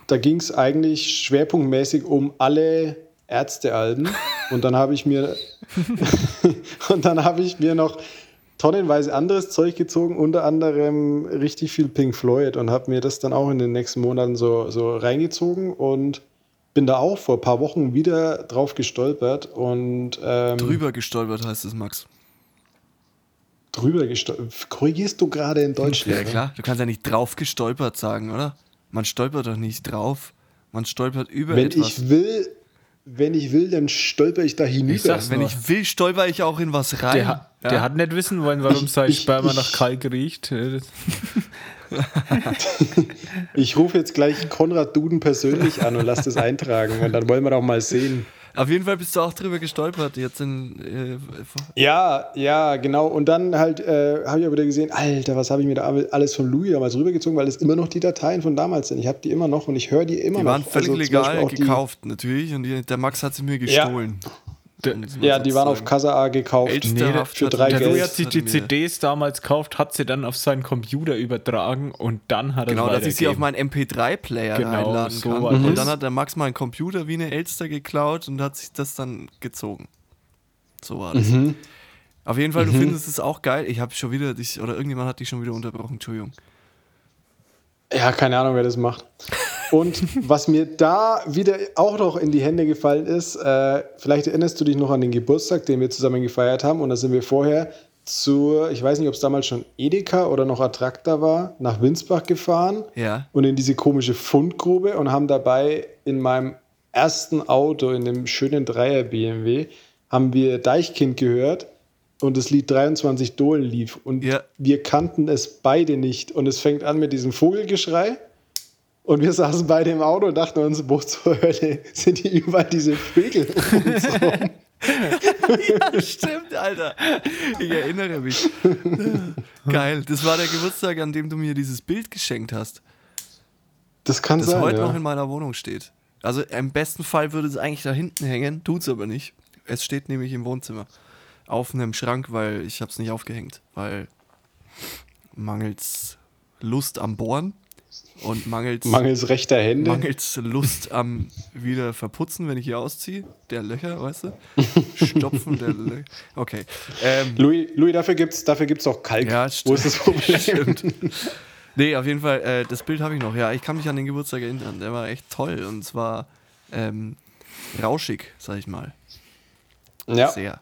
Da 0.07 0.17
ging 0.17 0.39
es 0.39 0.53
eigentlich 0.53 1.21
schwerpunktmäßig 1.21 2.05
um 2.05 2.33
alle 2.39 2.97
Ärztealben 3.27 4.09
und 4.51 4.65
dann 4.65 4.77
habe 4.77 4.95
ich 4.95 5.07
mir 5.07 5.37
und 6.89 7.05
dann 7.05 7.25
habe 7.25 7.43
ich 7.43 7.61
mir 7.61 7.75
noch 7.75 7.99
tonnenweise 8.59 9.15
anderes 9.15 9.51
Zeug 9.51 9.77
gezogen, 9.77 10.19
unter 10.19 10.45
anderem 10.45 11.25
richtig 11.25 11.73
viel 11.73 11.89
Pink 11.89 12.15
Floyd 12.15 12.57
und 12.57 12.71
habe 12.71 12.91
mir 12.91 13.01
das 13.01 13.19
dann 13.19 13.33
auch 13.33 13.51
in 13.51 13.59
den 13.59 13.73
nächsten 13.73 14.01
Monaten 14.01 14.37
so, 14.37 14.71
so 14.71 14.97
reingezogen 14.97 15.73
und 15.73 16.21
bin 16.75 16.87
da 16.87 16.99
auch 16.99 17.19
vor 17.19 17.39
ein 17.39 17.41
paar 17.41 17.61
Wochen 17.61 17.95
wieder 17.95 18.43
drauf 18.45 18.75
gestolpert 18.75 19.47
und 19.47 20.19
ähm, 20.23 20.59
Drüber 20.59 20.93
gestolpert 20.93 21.45
heißt 21.45 21.65
es, 21.65 21.75
Max. 21.75 22.07
drüber 23.73 24.07
gestolpert. 24.07 24.69
Korrigierst 24.69 25.21
du 25.21 25.29
gerade 25.29 25.63
in 25.63 25.75
Deutsch? 25.75 26.07
Ja, 26.07 26.17
Lehrer? 26.17 26.25
klar. 26.25 26.55
Du 26.57 26.63
kannst 26.63 26.81
ja 26.81 26.87
nicht 26.87 27.03
drauf 27.03 27.37
gestolpert 27.37 27.97
sagen, 27.97 28.31
oder? 28.31 28.57
Man 28.91 29.05
stolpert 29.05 29.47
doch 29.47 29.57
nicht 29.57 29.83
drauf. 29.83 30.33
Man 30.73 30.85
stolpert 30.85 31.29
über 31.31 31.57
Wenn 31.57 31.67
etwas. 31.67 31.89
ich 31.99 32.09
will, 32.11 32.49
wenn 33.05 33.35
ich 33.35 33.51
will, 33.53 33.71
dann 33.71 33.89
stolper 33.89 34.43
ich 34.45 34.57
da 34.57 34.65
hinüber. 34.65 34.95
Ich 34.95 35.03
sag's 35.03 35.31
Wenn 35.31 35.41
nur. 35.41 35.49
ich 35.49 35.69
will, 35.69 35.85
stolper 35.85 36.27
ich 36.29 36.43
auch 36.43 36.61
in 36.61 36.73
was 36.73 37.03
rein. 37.03 37.17
Der, 37.17 37.27
ha- 37.29 37.51
ja? 37.63 37.69
der 37.71 37.81
hat 37.83 37.97
nicht 37.97 38.15
wissen 38.15 38.43
wollen, 38.43 38.63
warum 38.63 38.85
Ich- 38.85 38.93
sein 38.93 39.11
ich- 39.11 39.21
Sperma 39.23 39.51
ich- 39.51 39.57
nach 39.57 39.73
Kalk 39.73 40.05
riecht. 40.11 40.53
Ich 43.55 43.77
rufe 43.77 43.99
jetzt 43.99 44.15
gleich 44.15 44.49
Konrad 44.49 44.95
Duden 44.97 45.19
persönlich 45.21 45.83
an 45.85 45.97
und 45.97 46.07
lass 46.07 46.23
das 46.25 46.37
eintragen 46.37 47.01
und 47.01 47.13
dann 47.13 47.29
wollen 47.29 47.43
wir 47.45 47.51
doch 47.51 47.63
mal 47.63 47.81
sehen. 47.81 48.27
Auf 48.57 48.69
jeden 48.69 48.85
Fall 48.85 48.97
bist 48.97 49.15
du 49.17 49.21
auch 49.21 49.33
drüber 49.33 49.59
gestolpert. 49.59 50.17
Jetzt 50.17 50.41
in. 50.41 51.19
Äh, 51.77 51.81
Ja, 51.81 52.27
ja, 52.35 52.77
genau. 52.77 53.07
Und 53.07 53.27
dann 53.27 53.57
halt 53.57 53.81
äh, 53.81 54.25
habe 54.27 54.41
ich 54.41 54.47
auch 54.47 54.53
wieder 54.53 54.65
gesehen, 54.65 54.91
Alter, 54.91 55.37
was 55.37 55.51
habe 55.51 55.63
ich 55.63 55.69
mir 55.69 55.75
da 55.75 55.83
alles 56.11 56.35
von 56.35 56.51
Louis 56.51 56.73
damals 56.73 56.97
rübergezogen, 56.97 57.37
weil 57.39 57.49
es 57.49 57.57
immer 57.57 57.77
noch 57.77 57.89
die 57.89 58.01
Dateien 58.01 58.43
von 58.43 58.57
damals 58.57 58.89
sind. 58.89 58.99
Ich 58.99 59.07
habe 59.07 59.19
die 59.23 59.31
immer 59.31 59.49
noch 59.49 59.69
und 59.69 59.77
ich 59.77 59.91
höre 59.91 60.05
die 60.05 60.19
immer 60.21 60.39
die 60.39 60.45
noch. 60.45 60.51
waren 60.53 60.65
völlig 60.65 60.89
Also 60.91 61.01
legal 61.01 61.47
die- 61.47 61.57
gekauft, 61.57 62.05
natürlich. 62.07 62.55
Und 62.55 62.65
die, 62.65 62.83
der 62.83 62.97
Max 62.97 63.23
hat 63.23 63.35
sie 63.35 63.43
mir 63.43 63.59
gestohlen. 63.59 64.19
Um 64.47 64.50
mal 64.87 65.07
Ja, 65.21 65.39
die 65.39 65.55
waren 65.55 65.69
auf 65.69 65.79
sagen. 65.79 65.89
Casa 65.89 66.15
A 66.15 66.29
gekauft. 66.29 66.73
Ältester 66.73 67.27
für 67.27 67.49
drei 67.49 67.71
Der 67.71 67.79
Geld. 67.81 67.91
Louis 67.91 68.03
hat 68.03 68.13
sich 68.13 68.29
die. 68.29 68.45
CDs 68.45 68.99
damals 68.99 69.43
gekauft, 69.43 69.79
hat 69.79 69.95
sie 69.95 70.05
dann 70.05 70.25
auf 70.25 70.37
seinen 70.37 70.63
Computer 70.63 71.17
übertragen 71.17 71.93
und 71.93 72.21
dann 72.29 72.57
hat 72.57 72.69
er 72.69 72.75
Genau, 72.75 72.89
dass 72.89 73.07
ich 73.07 73.17
sie 73.17 73.29
auf 73.29 73.39
meinen 73.39 73.69
MP3-Player 73.71 74.57
Genau, 74.57 74.89
einladen 74.89 75.13
so 75.13 75.31
kann. 75.31 75.65
Und 75.65 75.77
dann 75.77 75.89
hat 75.89 76.03
der 76.03 76.11
Max 76.11 76.37
meinen 76.37 76.55
Computer 76.55 77.07
wie 77.07 77.15
eine 77.15 77.31
Elster 77.31 77.69
geklaut 77.69 78.29
und 78.29 78.41
hat 78.41 78.57
sich 78.57 78.73
das 78.73 78.95
dann 78.95 79.29
gezogen. 79.41 79.89
So 80.83 80.99
war 81.01 81.15
das. 81.15 81.29
Mhm. 81.29 81.55
Auf 82.25 82.39
jeden 82.39 82.53
Fall, 82.53 82.67
du 82.67 82.73
findest 82.73 83.09
es 83.09 83.19
auch 83.19 83.43
geil. 83.43 83.65
Ich 83.67 83.81
habe 83.81 83.95
schon 83.95 84.11
wieder 84.11 84.35
dich, 84.35 84.61
oder 84.61 84.75
irgendjemand 84.75 85.09
hat 85.09 85.21
dich 85.21 85.29
schon 85.29 85.43
wieder 85.43 85.53
unterbrochen, 85.53 85.95
Entschuldigung. 85.95 86.33
Ja, 87.93 88.13
keine 88.13 88.39
Ahnung, 88.39 88.55
wer 88.55 88.63
das 88.63 88.77
macht. 88.77 89.05
Und 89.71 90.03
was 90.29 90.49
mir 90.49 90.67
da 90.67 91.21
wieder 91.27 91.57
auch 91.77 91.99
noch 91.99 92.17
in 92.17 92.31
die 92.31 92.41
Hände 92.41 92.67
gefallen 92.67 93.07
ist, 93.07 93.37
äh, 93.37 93.83
vielleicht 93.99 94.27
erinnerst 94.27 94.61
du 94.61 94.65
dich 94.65 94.77
noch 94.77 94.91
an 94.91 95.01
den 95.01 95.11
Geburtstag, 95.11 95.67
den 95.67 95.81
wir 95.81 95.91
zusammen 95.91 96.23
gefeiert 96.23 96.65
haben. 96.65 96.81
Und 96.81 96.89
da 96.91 96.97
sind 96.97 97.13
wir 97.13 97.23
vorher 97.23 97.73
zur, 98.05 98.71
ich 98.71 98.83
weiß 98.83 98.99
nicht, 98.99 99.09
ob 99.09 99.15
es 99.15 99.21
damals 99.21 99.47
schon 99.47 99.65
Edeka 99.79 100.27
oder 100.27 100.45
noch 100.45 100.61
Attrakta 100.61 101.21
war, 101.21 101.55
nach 101.59 101.81
Winsbach 101.81 102.25
gefahren. 102.25 102.85
Ja. 102.95 103.29
Und 103.33 103.45
in 103.45 103.57
diese 103.57 103.75
komische 103.75 104.15
Fundgrube 104.15 104.97
und 104.99 105.13
haben 105.13 105.29
dabei 105.29 105.87
in 106.05 106.19
meinem 106.21 106.55
ersten 106.93 107.49
Auto, 107.49 107.91
in 107.91 108.05
dem 108.05 108.27
schönen 108.27 108.65
Dreier 108.65 109.05
BMW, 109.05 109.67
haben 110.09 110.33
wir 110.33 110.59
Deichkind 110.59 111.17
gehört 111.19 111.69
und 112.21 112.37
das 112.37 112.51
Lied 112.51 112.69
23 112.71 113.37
Dohlen 113.37 113.63
lief. 113.63 114.01
Und 114.03 114.25
Ja. 114.25 114.43
wir 114.59 114.83
kannten 114.83 115.29
es 115.29 115.47
beide 115.47 115.97
nicht. 115.97 116.33
Und 116.33 116.49
es 116.49 116.59
fängt 116.59 116.83
an 116.83 116.99
mit 116.99 117.13
diesem 117.13 117.31
Vogelgeschrei. 117.33 118.19
Und 119.11 119.23
wir 119.23 119.33
saßen 119.33 119.67
beide 119.67 119.91
im 119.91 120.03
Auto 120.03 120.29
und 120.29 120.37
dachten 120.37 120.61
uns, 120.61 120.89
wo 120.89 121.01
zur 121.01 121.37
Hölle 121.43 121.81
sind 121.93 122.19
hier 122.19 122.31
überall 122.31 122.63
diese 122.63 122.95
Vögel 122.95 123.45
um 123.73 123.93
uns 123.93 124.05
rum? 124.09 124.51
ja, 125.69 126.01
stimmt, 126.01 126.55
Alter. 126.55 126.95
Ich 127.59 127.69
erinnere 127.73 128.21
mich. 128.21 128.49
Geil. 129.69 130.05
Das 130.07 130.25
war 130.25 130.37
der 130.37 130.47
Geburtstag, 130.47 131.01
an 131.01 131.13
dem 131.13 131.29
du 131.29 131.37
mir 131.37 131.55
dieses 131.55 131.83
Bild 131.83 132.09
geschenkt 132.13 132.53
hast, 132.53 132.83
Das 134.05 134.23
kann 134.23 134.39
das 134.39 134.51
sein, 134.51 134.61
heute 134.61 134.79
ja. 134.79 134.87
noch 134.87 134.95
in 134.95 135.03
meiner 135.03 135.29
Wohnung 135.29 135.55
steht. 135.55 135.91
Also 136.23 136.43
im 136.43 136.71
besten 136.71 137.03
Fall 137.03 137.33
würde 137.33 137.49
es 137.49 137.57
eigentlich 137.57 137.83
da 137.83 137.91
hinten 137.91 138.27
hängen, 138.27 138.63
tut's 138.63 138.89
aber 138.89 139.09
nicht. 139.09 139.35
Es 139.65 139.83
steht 139.83 140.09
nämlich 140.09 140.33
im 140.33 140.45
Wohnzimmer. 140.45 140.87
Auf 141.49 141.75
einem 141.75 141.95
Schrank, 141.95 142.31
weil 142.31 142.65
ich 142.65 142.81
habe 142.81 142.93
es 142.93 142.99
nicht 143.01 143.11
aufgehängt, 143.11 143.61
weil 143.75 144.07
mangels 145.35 146.17
Lust 146.61 147.01
am 147.01 147.17
Bohren 147.17 147.55
und 148.23 148.47
mangels, 148.47 148.85
Mangels 148.85 149.29
rechter 149.29 149.59
Hände. 149.61 149.91
mangels 149.91 150.37
Lust 150.37 150.93
am 150.93 151.29
wieder 151.55 151.93
verputzen, 151.93 152.49
wenn 152.49 152.59
ich 152.59 152.65
hier 152.65 152.79
ausziehe. 152.79 153.25
Der 153.51 153.63
Löcher, 153.63 154.01
weißt 154.01 154.25
du? 154.25 154.33
Stopfen 155.07 155.59
der 155.59 155.69
Löcher. 155.69 156.05
Okay. 156.35 156.65
Ähm, 157.03 157.35
Louis, 157.37 157.69
Louis, 157.75 157.93
dafür 157.93 158.15
gibt 158.15 158.35
es 158.35 158.45
dafür 158.45 158.67
gibt's 158.67 158.87
auch 158.87 159.03
Kalk. 159.03 159.31
Ja, 159.31 159.47
Wo 159.65 159.75
ist 159.75 159.85
das 159.87 159.97
Problem? 159.97 160.39
Stimmt. 160.39 160.85
Nee, 161.77 161.97
auf 161.97 162.05
jeden 162.07 162.21
Fall, 162.21 162.41
äh, 162.41 162.65
das 162.69 162.83
Bild 162.83 163.01
habe 163.01 163.15
ich 163.15 163.23
noch. 163.23 163.35
Ja, 163.35 163.53
ich 163.53 163.63
kann 163.63 163.77
mich 163.77 163.89
an 163.89 163.97
den 163.97 164.07
Geburtstag 164.07 164.43
erinnern. 164.43 164.81
Der 164.81 164.93
war 164.93 165.09
echt 165.09 165.31
toll 165.31 165.65
und 165.65 165.85
zwar 165.85 166.27
ähm, 166.73 167.17
rauschig, 167.83 168.33
sag 168.39 168.59
ich 168.59 168.67
mal. 168.67 168.93
Ja, 170.07 170.29
Sehr. 170.29 170.61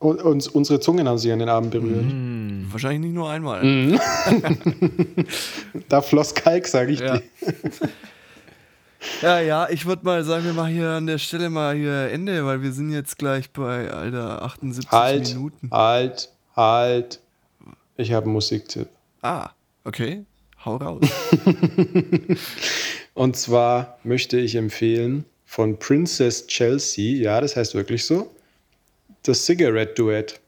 Und, 0.00 0.20
uns, 0.22 0.48
unsere 0.48 0.80
Zungen 0.80 1.08
haben 1.08 1.18
sich 1.18 1.30
an 1.30 1.38
den 1.38 1.48
Abend 1.48 1.70
berührt. 1.70 2.06
Wahrscheinlich 2.72 3.00
nicht 3.00 3.14
nur 3.14 3.30
einmal. 3.30 3.62
Mhm. 3.62 4.00
Da 5.88 6.02
floss 6.02 6.34
Kalk, 6.34 6.66
sage 6.66 6.92
ich 6.92 7.00
Ja. 7.00 7.18
dir. 7.18 7.22
Ja, 9.22 9.40
ja, 9.40 9.68
ich 9.70 9.86
würde 9.86 10.04
mal 10.04 10.22
sagen, 10.24 10.44
wir 10.44 10.52
machen 10.52 10.74
hier 10.74 10.90
an 10.90 11.06
der 11.06 11.18
Stelle 11.18 11.48
mal 11.48 11.74
hier 11.74 12.10
Ende, 12.10 12.44
weil 12.44 12.62
wir 12.62 12.72
sind 12.72 12.92
jetzt 12.92 13.18
gleich 13.18 13.50
bei, 13.50 13.90
Alter, 13.90 14.42
78 14.42 14.90
Halt, 14.92 15.28
Minuten. 15.34 15.70
halt, 15.70 16.28
halt. 16.54 17.20
Ich 17.96 18.12
habe 18.12 18.24
einen 18.24 18.34
Musiktipp. 18.34 18.88
Ah, 19.22 19.50
okay. 19.84 20.24
Hau 20.64 20.76
raus. 20.76 21.00
Und 23.14 23.36
zwar 23.36 23.98
möchte 24.04 24.38
ich 24.38 24.54
empfehlen 24.56 25.24
von 25.46 25.78
Princess 25.78 26.46
Chelsea, 26.46 27.22
ja, 27.22 27.40
das 27.40 27.56
heißt 27.56 27.74
wirklich 27.74 28.04
so, 28.04 28.30
das 29.22 29.44
Cigarette 29.44 29.94
Duett. 29.94 30.40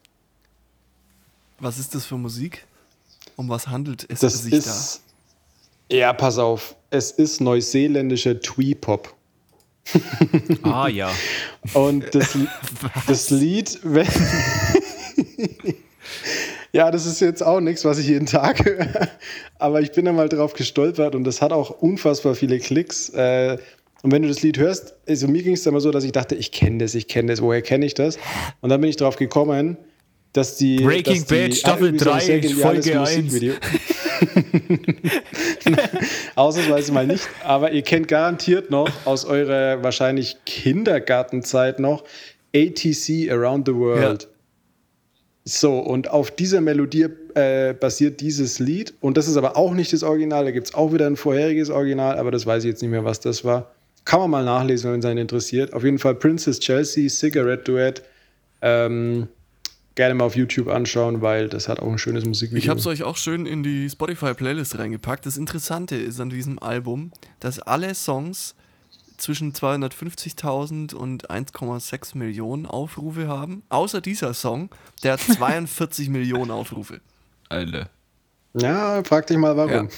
Was 1.59 1.77
ist 1.79 1.93
das 1.95 2.05
für 2.05 2.17
Musik? 2.17 2.65
Um 3.35 3.49
was 3.49 3.67
handelt 3.67 4.05
es 4.09 4.19
Das 4.19 4.43
sich 4.43 4.53
ist. 4.53 5.01
Ja, 5.91 6.13
pass 6.13 6.37
auf. 6.37 6.75
es 6.89 7.11
ist 7.11 7.41
neuseeländischer 7.41 8.39
Twee-Pop. 8.39 9.13
Ah 10.63 10.87
ja. 10.87 11.11
Und 11.73 12.15
das, 12.15 12.37
das 13.07 13.29
Lied, 13.29 13.79
wenn- 13.83 14.07
ja, 16.71 16.89
das 16.91 17.05
ist 17.05 17.19
jetzt 17.19 17.43
auch 17.43 17.59
nichts, 17.59 17.83
was 17.85 17.97
ich 17.97 18.07
jeden 18.07 18.25
Tag 18.25 18.63
höre, 18.65 19.09
aber 19.59 19.81
ich 19.81 19.91
bin 19.91 20.05
da 20.05 20.13
mal 20.13 20.29
drauf 20.29 20.53
gestolpert 20.53 21.15
und 21.15 21.23
das 21.25 21.41
hat 21.41 21.51
auch 21.51 21.69
unfassbar 21.69 22.33
viele 22.35 22.59
Klicks. 22.59 23.09
Äh, 23.09 23.57
Und 24.03 24.11
wenn 24.11 24.21
du 24.21 24.27
das 24.27 24.41
Lied 24.41 24.57
hörst, 24.57 24.95
also 25.07 25.29
mir 25.29 25.41
ging 25.43 25.53
es 25.53 25.65
immer 25.65 25.79
so, 25.79 25.89
dass 25.89 26.03
ich 26.03 26.11
dachte, 26.11 26.35
ich 26.35 26.51
kenne 26.51 26.79
das, 26.79 26.93
ich 26.93 27.07
kenne 27.07 27.31
das, 27.31 27.41
woher 27.41 27.61
kenne 27.61 27.85
ich 27.85 27.93
das? 27.93 28.17
Und 28.59 28.69
dann 28.69 28.81
bin 28.81 28.89
ich 28.89 28.97
drauf 28.97 29.15
gekommen, 29.15 29.77
dass 30.33 30.57
die 30.57 30.75
Breaking 30.75 31.15
dass 31.15 31.25
die, 31.25 31.33
Bad, 31.33 31.55
Staffel 31.55 31.85
irgendwie 31.85 32.03
so 32.03 32.11
ein 32.11 32.17
3, 32.17 32.25
sehr 32.25 32.39
geniales 32.41 32.83
Folge 32.83 32.99
1. 32.99 33.17
Musikvideo- 33.17 33.55
Ausnahmsweise 36.35 36.91
mal 36.91 37.07
nicht, 37.07 37.29
aber 37.45 37.71
ihr 37.71 37.81
kennt 37.81 38.09
garantiert 38.09 38.71
noch 38.71 38.89
aus 39.05 39.23
eurer 39.23 39.81
wahrscheinlich 39.83 40.35
Kindergartenzeit 40.45 41.79
noch 41.79 42.03
ATC 42.53 43.31
Around 43.31 43.67
the 43.67 43.75
World. 43.75 44.27
So, 45.45 45.79
und 45.79 46.09
auf 46.09 46.31
dieser 46.31 46.61
Melodie 46.61 47.07
äh, 47.35 47.73
basiert 47.73 48.21
dieses 48.21 48.59
Lied. 48.59 48.93
Und 49.01 49.17
das 49.17 49.27
ist 49.27 49.35
aber 49.37 49.57
auch 49.57 49.73
nicht 49.73 49.91
das 49.93 50.03
Original. 50.03 50.45
Da 50.45 50.51
gibt 50.51 50.67
es 50.67 50.73
auch 50.73 50.93
wieder 50.93 51.05
ein 51.07 51.15
vorheriges 51.17 51.69
Original, 51.69 52.17
aber 52.17 52.31
das 52.31 52.45
weiß 52.45 52.63
ich 52.63 52.69
jetzt 52.69 52.81
nicht 52.81 52.91
mehr, 52.91 53.03
was 53.05 53.19
das 53.19 53.43
war. 53.43 53.71
Kann 54.05 54.19
man 54.19 54.29
mal 54.29 54.43
nachlesen, 54.43 54.91
wenn 54.91 54.99
es 54.99 55.05
einen 55.05 55.19
interessiert. 55.19 55.73
Auf 55.73 55.83
jeden 55.83 55.99
Fall 55.99 56.15
Princess 56.15 56.59
Chelsea, 56.59 57.09
Cigarette 57.09 57.63
Duet. 57.63 58.03
Ähm, 58.61 59.27
gerne 59.95 60.15
mal 60.15 60.25
auf 60.25 60.35
YouTube 60.35 60.67
anschauen, 60.67 61.21
weil 61.21 61.49
das 61.49 61.67
hat 61.69 61.79
auch 61.79 61.91
ein 61.91 61.97
schönes 61.97 62.25
Musikvideo. 62.25 62.61
Ich 62.61 62.69
habe 62.69 62.79
es 62.79 62.87
euch 62.87 63.03
auch 63.03 63.17
schön 63.17 63.45
in 63.45 63.63
die 63.63 63.89
Spotify-Playlist 63.89 64.77
reingepackt. 64.77 65.25
Das 65.25 65.37
Interessante 65.37 65.95
ist 65.95 66.19
an 66.19 66.29
diesem 66.29 66.59
Album, 66.59 67.11
dass 67.39 67.59
alle 67.59 67.93
Songs 67.95 68.55
zwischen 69.17 69.53
250.000 69.53 70.93
und 70.93 71.29
1,6 71.29 72.17
Millionen 72.17 72.65
Aufrufe 72.65 73.27
haben. 73.27 73.63
Außer 73.69 74.01
dieser 74.01 74.33
Song, 74.33 74.69
der 75.03 75.13
hat 75.13 75.21
42 75.21 76.09
Millionen 76.09 76.51
Aufrufe. 76.51 76.99
Alter. 77.49 77.89
Ja, 78.55 79.03
frag 79.03 79.27
dich 79.27 79.37
mal 79.37 79.55
warum. 79.57 79.89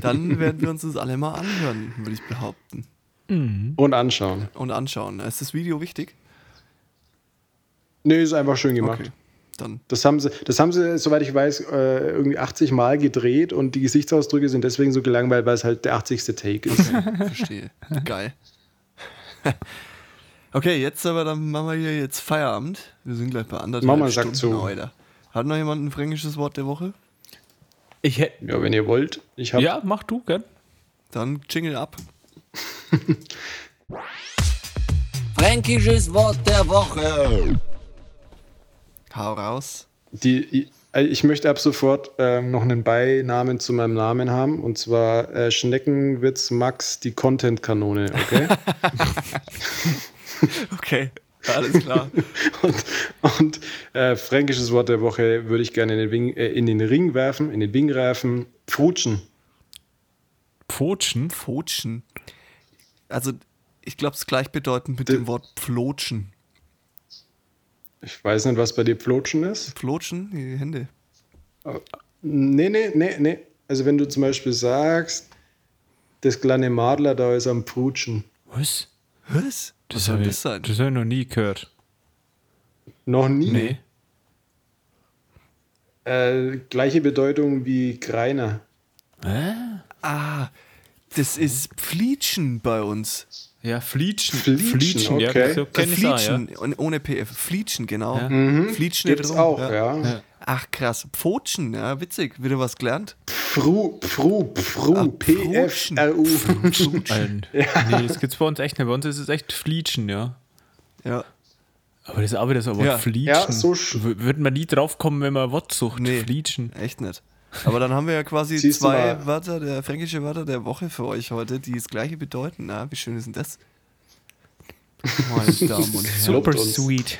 Dann 0.00 0.38
werden 0.38 0.60
wir 0.60 0.70
uns 0.70 0.82
das 0.82 0.96
alle 0.96 1.16
mal 1.16 1.34
anhören, 1.34 1.92
würde 1.98 2.12
ich 2.12 2.26
behaupten. 2.26 2.86
Und 3.28 3.94
anschauen. 3.94 4.48
Und 4.54 4.70
anschauen. 4.70 5.20
Ist 5.20 5.40
das 5.40 5.54
Video 5.54 5.80
wichtig? 5.80 6.14
Nee, 8.04 8.22
ist 8.22 8.32
einfach 8.32 8.56
schön 8.56 8.74
gemacht. 8.74 9.00
Okay. 9.00 9.10
Dann 9.58 9.80
Das 9.88 10.04
haben 10.04 10.18
sie, 10.20 10.30
das 10.44 10.58
haben 10.58 10.72
sie, 10.72 10.98
soweit 10.98 11.22
ich 11.22 11.32
weiß, 11.32 11.60
äh, 11.70 12.10
irgendwie 12.10 12.38
80 12.38 12.72
Mal 12.72 12.98
gedreht 12.98 13.52
und 13.52 13.74
die 13.74 13.80
Gesichtsausdrücke 13.80 14.48
sind 14.48 14.64
deswegen 14.64 14.92
so 14.92 15.02
gelangweilt, 15.02 15.46
weil 15.46 15.54
es 15.54 15.64
halt 15.64 15.84
der 15.84 15.94
80. 15.94 16.24
Take 16.36 16.68
ist. 16.68 16.90
verstehe. 17.16 17.70
Geil. 18.04 18.34
Okay, 20.54 20.82
jetzt 20.82 21.06
aber 21.06 21.24
dann 21.24 21.50
machen 21.50 21.68
wir 21.68 21.74
hier 21.76 21.98
jetzt 21.98 22.20
Feierabend. 22.20 22.78
Wir 23.04 23.14
sind 23.14 23.30
gleich 23.30 23.46
bei 23.46 23.56
anderthalb 23.56 23.90
einen 23.90 24.10
Sack 24.10 24.34
Stunden, 24.34 24.34
zu. 24.34 24.62
Alter. 24.62 24.92
Hat 25.30 25.46
noch 25.46 25.56
jemand 25.56 25.82
ein 25.82 25.90
fränkisches 25.90 26.36
Wort 26.36 26.58
der 26.58 26.66
Woche? 26.66 26.92
Ich 28.02 28.18
hätte. 28.18 28.44
ja, 28.44 28.60
wenn 28.60 28.74
ihr 28.74 28.86
wollt. 28.86 29.22
Ich 29.36 29.54
habe 29.54 29.64
Ja, 29.64 29.80
mach 29.82 30.02
du, 30.02 30.20
gell? 30.26 30.44
Dann 31.10 31.40
Jingle 31.48 31.76
ab. 31.76 31.96
Fränkisches 35.36 36.12
Wort 36.12 36.38
der 36.46 36.66
Woche. 36.68 37.58
Hau 39.14 39.32
raus. 39.34 39.86
die. 40.12 40.68
äh, 40.94 41.02
Ich 41.02 41.24
möchte 41.24 41.48
ab 41.50 41.58
sofort 41.58 42.12
ähm, 42.18 42.50
noch 42.50 42.62
einen 42.62 42.82
Beinamen 42.82 43.58
zu 43.60 43.72
meinem 43.72 43.94
Namen 43.94 44.30
haben 44.30 44.62
und 44.62 44.78
zwar 44.78 45.34
äh, 45.34 45.50
Schneckenwitz 45.50 46.50
Max, 46.50 47.00
die 47.00 47.12
Content-Kanone, 47.12 48.12
okay? 48.14 48.48
Okay, 50.72 51.10
alles 51.54 51.84
klar. 51.84 52.10
und 52.62 52.84
und 53.38 53.60
äh, 53.92 54.16
fränkisches 54.16 54.72
Wort 54.72 54.88
der 54.88 55.00
Woche 55.00 55.48
würde 55.48 55.62
ich 55.62 55.72
gerne 55.72 55.92
in 55.92 55.98
den, 56.00 56.10
Wing, 56.10 56.36
äh, 56.36 56.48
in 56.48 56.66
den 56.66 56.80
Ring 56.80 57.14
werfen, 57.14 57.52
in 57.52 57.60
den 57.60 57.72
Wing 57.72 57.94
werfen. 57.94 58.46
Frutschen. 58.68 59.22
Pfotschen? 60.68 61.30
Pfotschen. 61.30 62.02
Also, 63.12 63.32
ich 63.82 63.96
glaube, 63.96 64.14
es 64.14 64.20
ist 64.20 64.26
gleichbedeutend 64.26 64.98
mit 64.98 65.08
dem 65.08 65.26
Wort 65.26 65.52
Pflotschen. 65.56 66.32
Ich 68.00 68.22
weiß 68.24 68.46
nicht, 68.46 68.56
was 68.56 68.74
bei 68.74 68.82
dir 68.84 68.96
Pflotschen 68.96 69.44
ist. 69.44 69.78
Pflotschen, 69.78 70.30
die 70.32 70.56
Hände. 70.58 70.88
Nee, 72.22 72.68
nee, 72.68 72.90
nee, 72.94 73.16
nee. 73.18 73.38
Also 73.68 73.84
wenn 73.84 73.96
du 73.96 74.08
zum 74.08 74.22
Beispiel 74.22 74.52
sagst, 74.52 75.28
das 76.22 76.40
kleine 76.40 76.68
Madler 76.70 77.14
da 77.14 77.34
ist 77.34 77.46
am 77.46 77.64
Prutschen. 77.64 78.24
Was? 78.46 78.88
Was? 79.28 79.74
Hab 80.08 80.20
ich- 80.20 80.26
das 80.28 80.42
sein? 80.42 80.62
Das 80.62 80.78
habe 80.78 80.88
ich 80.88 80.94
noch 80.94 81.04
nie 81.04 81.26
gehört. 81.26 81.70
Noch 83.06 83.28
nie. 83.28 83.50
Nee. 83.50 83.78
Äh, 86.04 86.58
gleiche 86.68 87.00
Bedeutung 87.00 87.64
wie 87.64 87.98
Greiner. 88.00 88.60
Ah, 90.02 90.48
das 91.16 91.36
ist 91.38 91.74
Pflietschen 91.76 92.60
bei 92.60 92.82
uns. 92.82 93.26
Ja, 93.62 93.80
Flietschen. 93.80 94.40
Flietschen, 94.58 95.20
ja, 95.20 95.30
okay. 95.30 95.54
so 95.54 95.66
kenn 95.66 95.92
ich's 95.92 96.04
auch, 96.04 96.10
ja. 96.10 96.16
Flietschen, 96.18 96.56
und 96.56 96.78
ohne 96.78 96.98
PF. 96.98 97.28
Flietschen, 97.30 97.86
genau. 97.86 98.18
Ja. 98.18 98.28
Flietschen 98.72 99.08
Gibt's 99.08 99.28
drum, 99.28 99.38
auch, 99.38 99.58
ja. 99.60 100.22
Ach 100.44 100.66
krass, 100.72 101.06
Pfotschen, 101.12 101.72
ja, 101.74 102.00
witzig. 102.00 102.42
Wieder 102.42 102.58
was 102.58 102.76
gelernt? 102.76 103.16
Pfru, 103.28 104.00
Pfru, 104.00 104.52
Pfru, 104.54 104.96
Ah, 104.96 105.06
P-F-R-U. 105.06 106.26
Ein, 107.10 107.46
Nee, 107.52 108.06
das 108.08 108.18
gibt's 108.18 108.34
bei 108.36 108.44
uns 108.46 108.58
echt 108.58 108.78
nicht. 108.78 108.88
Bei 108.88 108.94
uns 108.94 109.04
ist 109.04 109.18
es 109.18 109.28
echt 109.28 109.52
Flietschen, 109.52 110.08
ja. 110.08 110.34
Ja. 111.04 111.24
Aber 112.04 112.22
das 112.22 112.32
ist 112.32 112.36
auch 112.36 112.48
wieder 112.48 112.62
so, 112.62 112.72
aber 112.72 112.84
Ja. 112.84 112.98
Flietschen. 112.98 113.26
Ja, 113.28 113.52
so 113.52 113.74
Würde 114.02 114.40
man 114.40 114.54
nie 114.54 114.66
drauf 114.66 114.98
kommen, 114.98 115.20
wenn 115.20 115.34
man 115.34 115.52
Wort 115.52 115.72
sucht. 115.72 116.00
Nee. 116.00 116.20
Flietschen. 116.24 116.72
Echt 116.72 117.00
nicht. 117.00 117.22
Aber 117.64 117.80
dann 117.80 117.92
haben 117.92 118.06
wir 118.06 118.14
ja 118.14 118.24
quasi 118.24 118.58
Siehst 118.58 118.80
zwei. 118.80 119.16
Wörter, 119.26 119.60
der 119.60 119.82
fränkische 119.82 120.22
Wörter 120.22 120.44
der 120.44 120.64
Woche 120.64 120.90
für 120.90 121.06
euch 121.06 121.30
heute, 121.30 121.60
die 121.60 121.72
das 121.72 121.86
gleiche 121.88 122.16
bedeuten. 122.16 122.66
Na, 122.66 122.90
wie 122.90 122.96
schön 122.96 123.16
ist 123.16 123.26
denn 123.26 123.32
das? 123.34 123.58
Meine 125.36 125.52
Damen 125.68 125.94
und 125.94 126.04
Herren. 126.06 126.20
Super 126.20 126.52
sweet. 126.56 127.18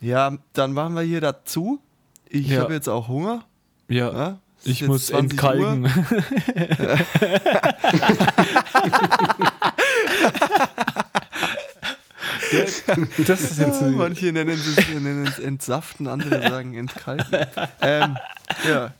Ja, 0.00 0.36
dann 0.52 0.72
machen 0.72 0.94
wir 0.94 1.02
hier 1.02 1.20
dazu. 1.20 1.80
Ich 2.28 2.48
Ja. 2.48 2.62
habe 2.62 2.74
jetzt 2.74 2.88
auch 2.88 3.08
Hunger. 3.08 3.44
Ja. 3.88 4.12
Ja, 4.12 4.38
ich 4.64 4.82
muss 4.86 5.06
20 5.06 5.32
entkalken. 5.38 5.84
das 13.26 13.40
ist 13.40 13.58
jetzt 13.58 13.80
Ja, 13.80 13.88
manche 13.88 14.32
nennen 14.32 14.50
es, 14.50 14.88
nennen 14.88 15.26
es 15.26 15.38
entsaften, 15.38 16.06
andere 16.06 16.42
sagen 16.42 16.74
entkalken. 16.74 17.46
ähm, 17.80 18.16
ja, 18.68 18.92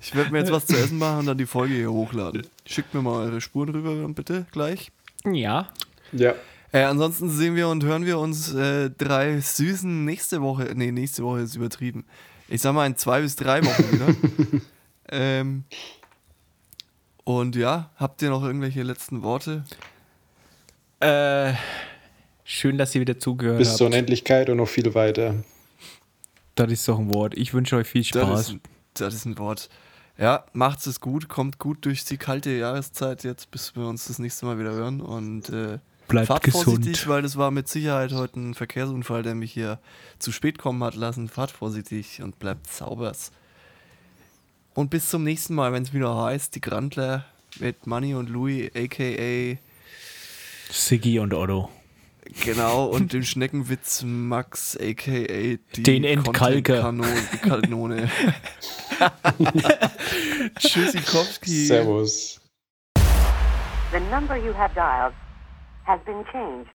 ich 0.00 0.14
werde 0.14 0.30
mir 0.30 0.38
jetzt 0.38 0.52
was 0.52 0.66
zu 0.66 0.76
essen 0.76 0.98
machen 0.98 1.20
und 1.20 1.26
dann 1.26 1.38
die 1.38 1.46
Folge 1.46 1.74
hier 1.74 1.90
hochladen. 1.90 2.46
Schickt 2.66 2.94
mir 2.94 3.02
mal 3.02 3.26
eure 3.26 3.40
Spuren 3.40 3.70
rüber 3.70 3.94
dann 3.94 4.14
bitte 4.14 4.46
gleich. 4.52 4.92
Ja. 5.24 5.68
Ja. 6.12 6.34
Äh, 6.70 6.82
ansonsten 6.82 7.30
sehen 7.30 7.56
wir 7.56 7.68
und 7.68 7.82
hören 7.82 8.04
wir 8.04 8.18
uns 8.18 8.54
äh, 8.54 8.90
drei 8.90 9.40
Süßen 9.40 10.04
nächste 10.04 10.42
Woche. 10.42 10.72
Nee, 10.74 10.92
nächste 10.92 11.24
Woche 11.24 11.40
ist 11.40 11.56
übertrieben. 11.56 12.04
Ich 12.48 12.60
sag 12.60 12.74
mal 12.74 12.86
in 12.86 12.96
zwei 12.96 13.22
bis 13.22 13.36
drei 13.36 13.64
Wochen 13.64 13.92
wieder. 13.92 14.60
ähm, 15.10 15.64
und 17.24 17.56
ja, 17.56 17.90
habt 17.96 18.22
ihr 18.22 18.30
noch 18.30 18.42
irgendwelche 18.44 18.82
letzten 18.82 19.22
Worte? 19.22 19.64
Äh, 21.00 21.54
schön, 22.48 22.78
dass 22.78 22.94
ihr 22.94 23.00
wieder 23.00 23.18
zugehört 23.18 23.58
Bis 23.58 23.68
habt. 23.68 23.78
zur 23.78 23.86
Unendlichkeit 23.88 24.48
und 24.50 24.56
noch 24.56 24.68
viel 24.68 24.94
weiter. 24.94 25.34
Das 26.54 26.72
ist 26.72 26.88
doch 26.88 26.98
ein 26.98 27.12
Wort. 27.14 27.36
Ich 27.36 27.54
wünsche 27.54 27.76
euch 27.76 27.86
viel 27.86 28.00
Das 28.02 28.08
Spaß. 28.08 28.48
ist, 28.50 28.56
das 28.94 29.14
ist 29.14 29.24
ein 29.26 29.38
Wort. 29.38 29.68
Ja, 30.16 30.44
macht's 30.52 30.86
es 30.86 31.00
gut, 31.00 31.28
kommt 31.28 31.58
gut 31.60 31.84
durch 31.84 32.04
die 32.04 32.16
kalte 32.16 32.50
Jahreszeit 32.50 33.22
jetzt, 33.22 33.52
bis 33.52 33.76
wir 33.76 33.86
uns 33.86 34.06
das 34.08 34.18
nächste 34.18 34.46
Mal 34.46 34.58
wieder 34.58 34.72
hören. 34.72 35.00
Und 35.00 35.48
äh, 35.50 35.78
Bleibt 36.08 36.26
fahrt 36.26 36.42
gesund. 36.42 36.64
vorsichtig, 36.64 37.06
weil 37.06 37.22
das 37.22 37.36
war 37.36 37.50
mit 37.52 37.68
Sicherheit 37.68 38.12
heute 38.12 38.40
ein 38.40 38.54
Verkehrsunfall, 38.54 39.22
der 39.22 39.36
mich 39.36 39.52
hier 39.52 39.78
zu 40.18 40.32
spät 40.32 40.58
kommen 40.58 40.82
hat 40.82 40.96
lassen. 40.96 41.28
Fahrt 41.28 41.52
vorsichtig 41.52 42.20
und 42.22 42.38
bleibt 42.40 42.66
saubers. 42.66 43.30
Und 44.74 44.90
bis 44.90 45.08
zum 45.10 45.22
nächsten 45.22 45.54
Mal, 45.54 45.72
wenn 45.72 45.82
es 45.84 45.92
wieder 45.92 46.16
heißt, 46.20 46.54
die 46.54 46.60
Grandler 46.60 47.24
mit 47.60 47.86
Manny 47.86 48.14
und 48.14 48.28
Louis, 48.28 48.70
aka 48.74 49.56
Siggi 50.70 51.18
und 51.20 51.32
Otto. 51.34 51.68
Genau, 52.44 52.86
und 52.86 53.12
dem 53.12 53.22
Schneckenwitz 53.22 54.02
Max, 54.04 54.76
a.k.a. 54.76 55.58
die 55.74 55.82
Den 55.82 56.04
Entkalker. 56.04 56.82
Kanone. 57.42 58.10
Tschüssikowski. 60.58 61.66
Servus. 61.66 62.40
The 63.92 64.00
number 64.10 64.36
you 64.36 64.52
have 64.52 64.74
dialed 64.74 65.14
has 65.84 66.00
been 66.04 66.24
changed. 66.32 66.70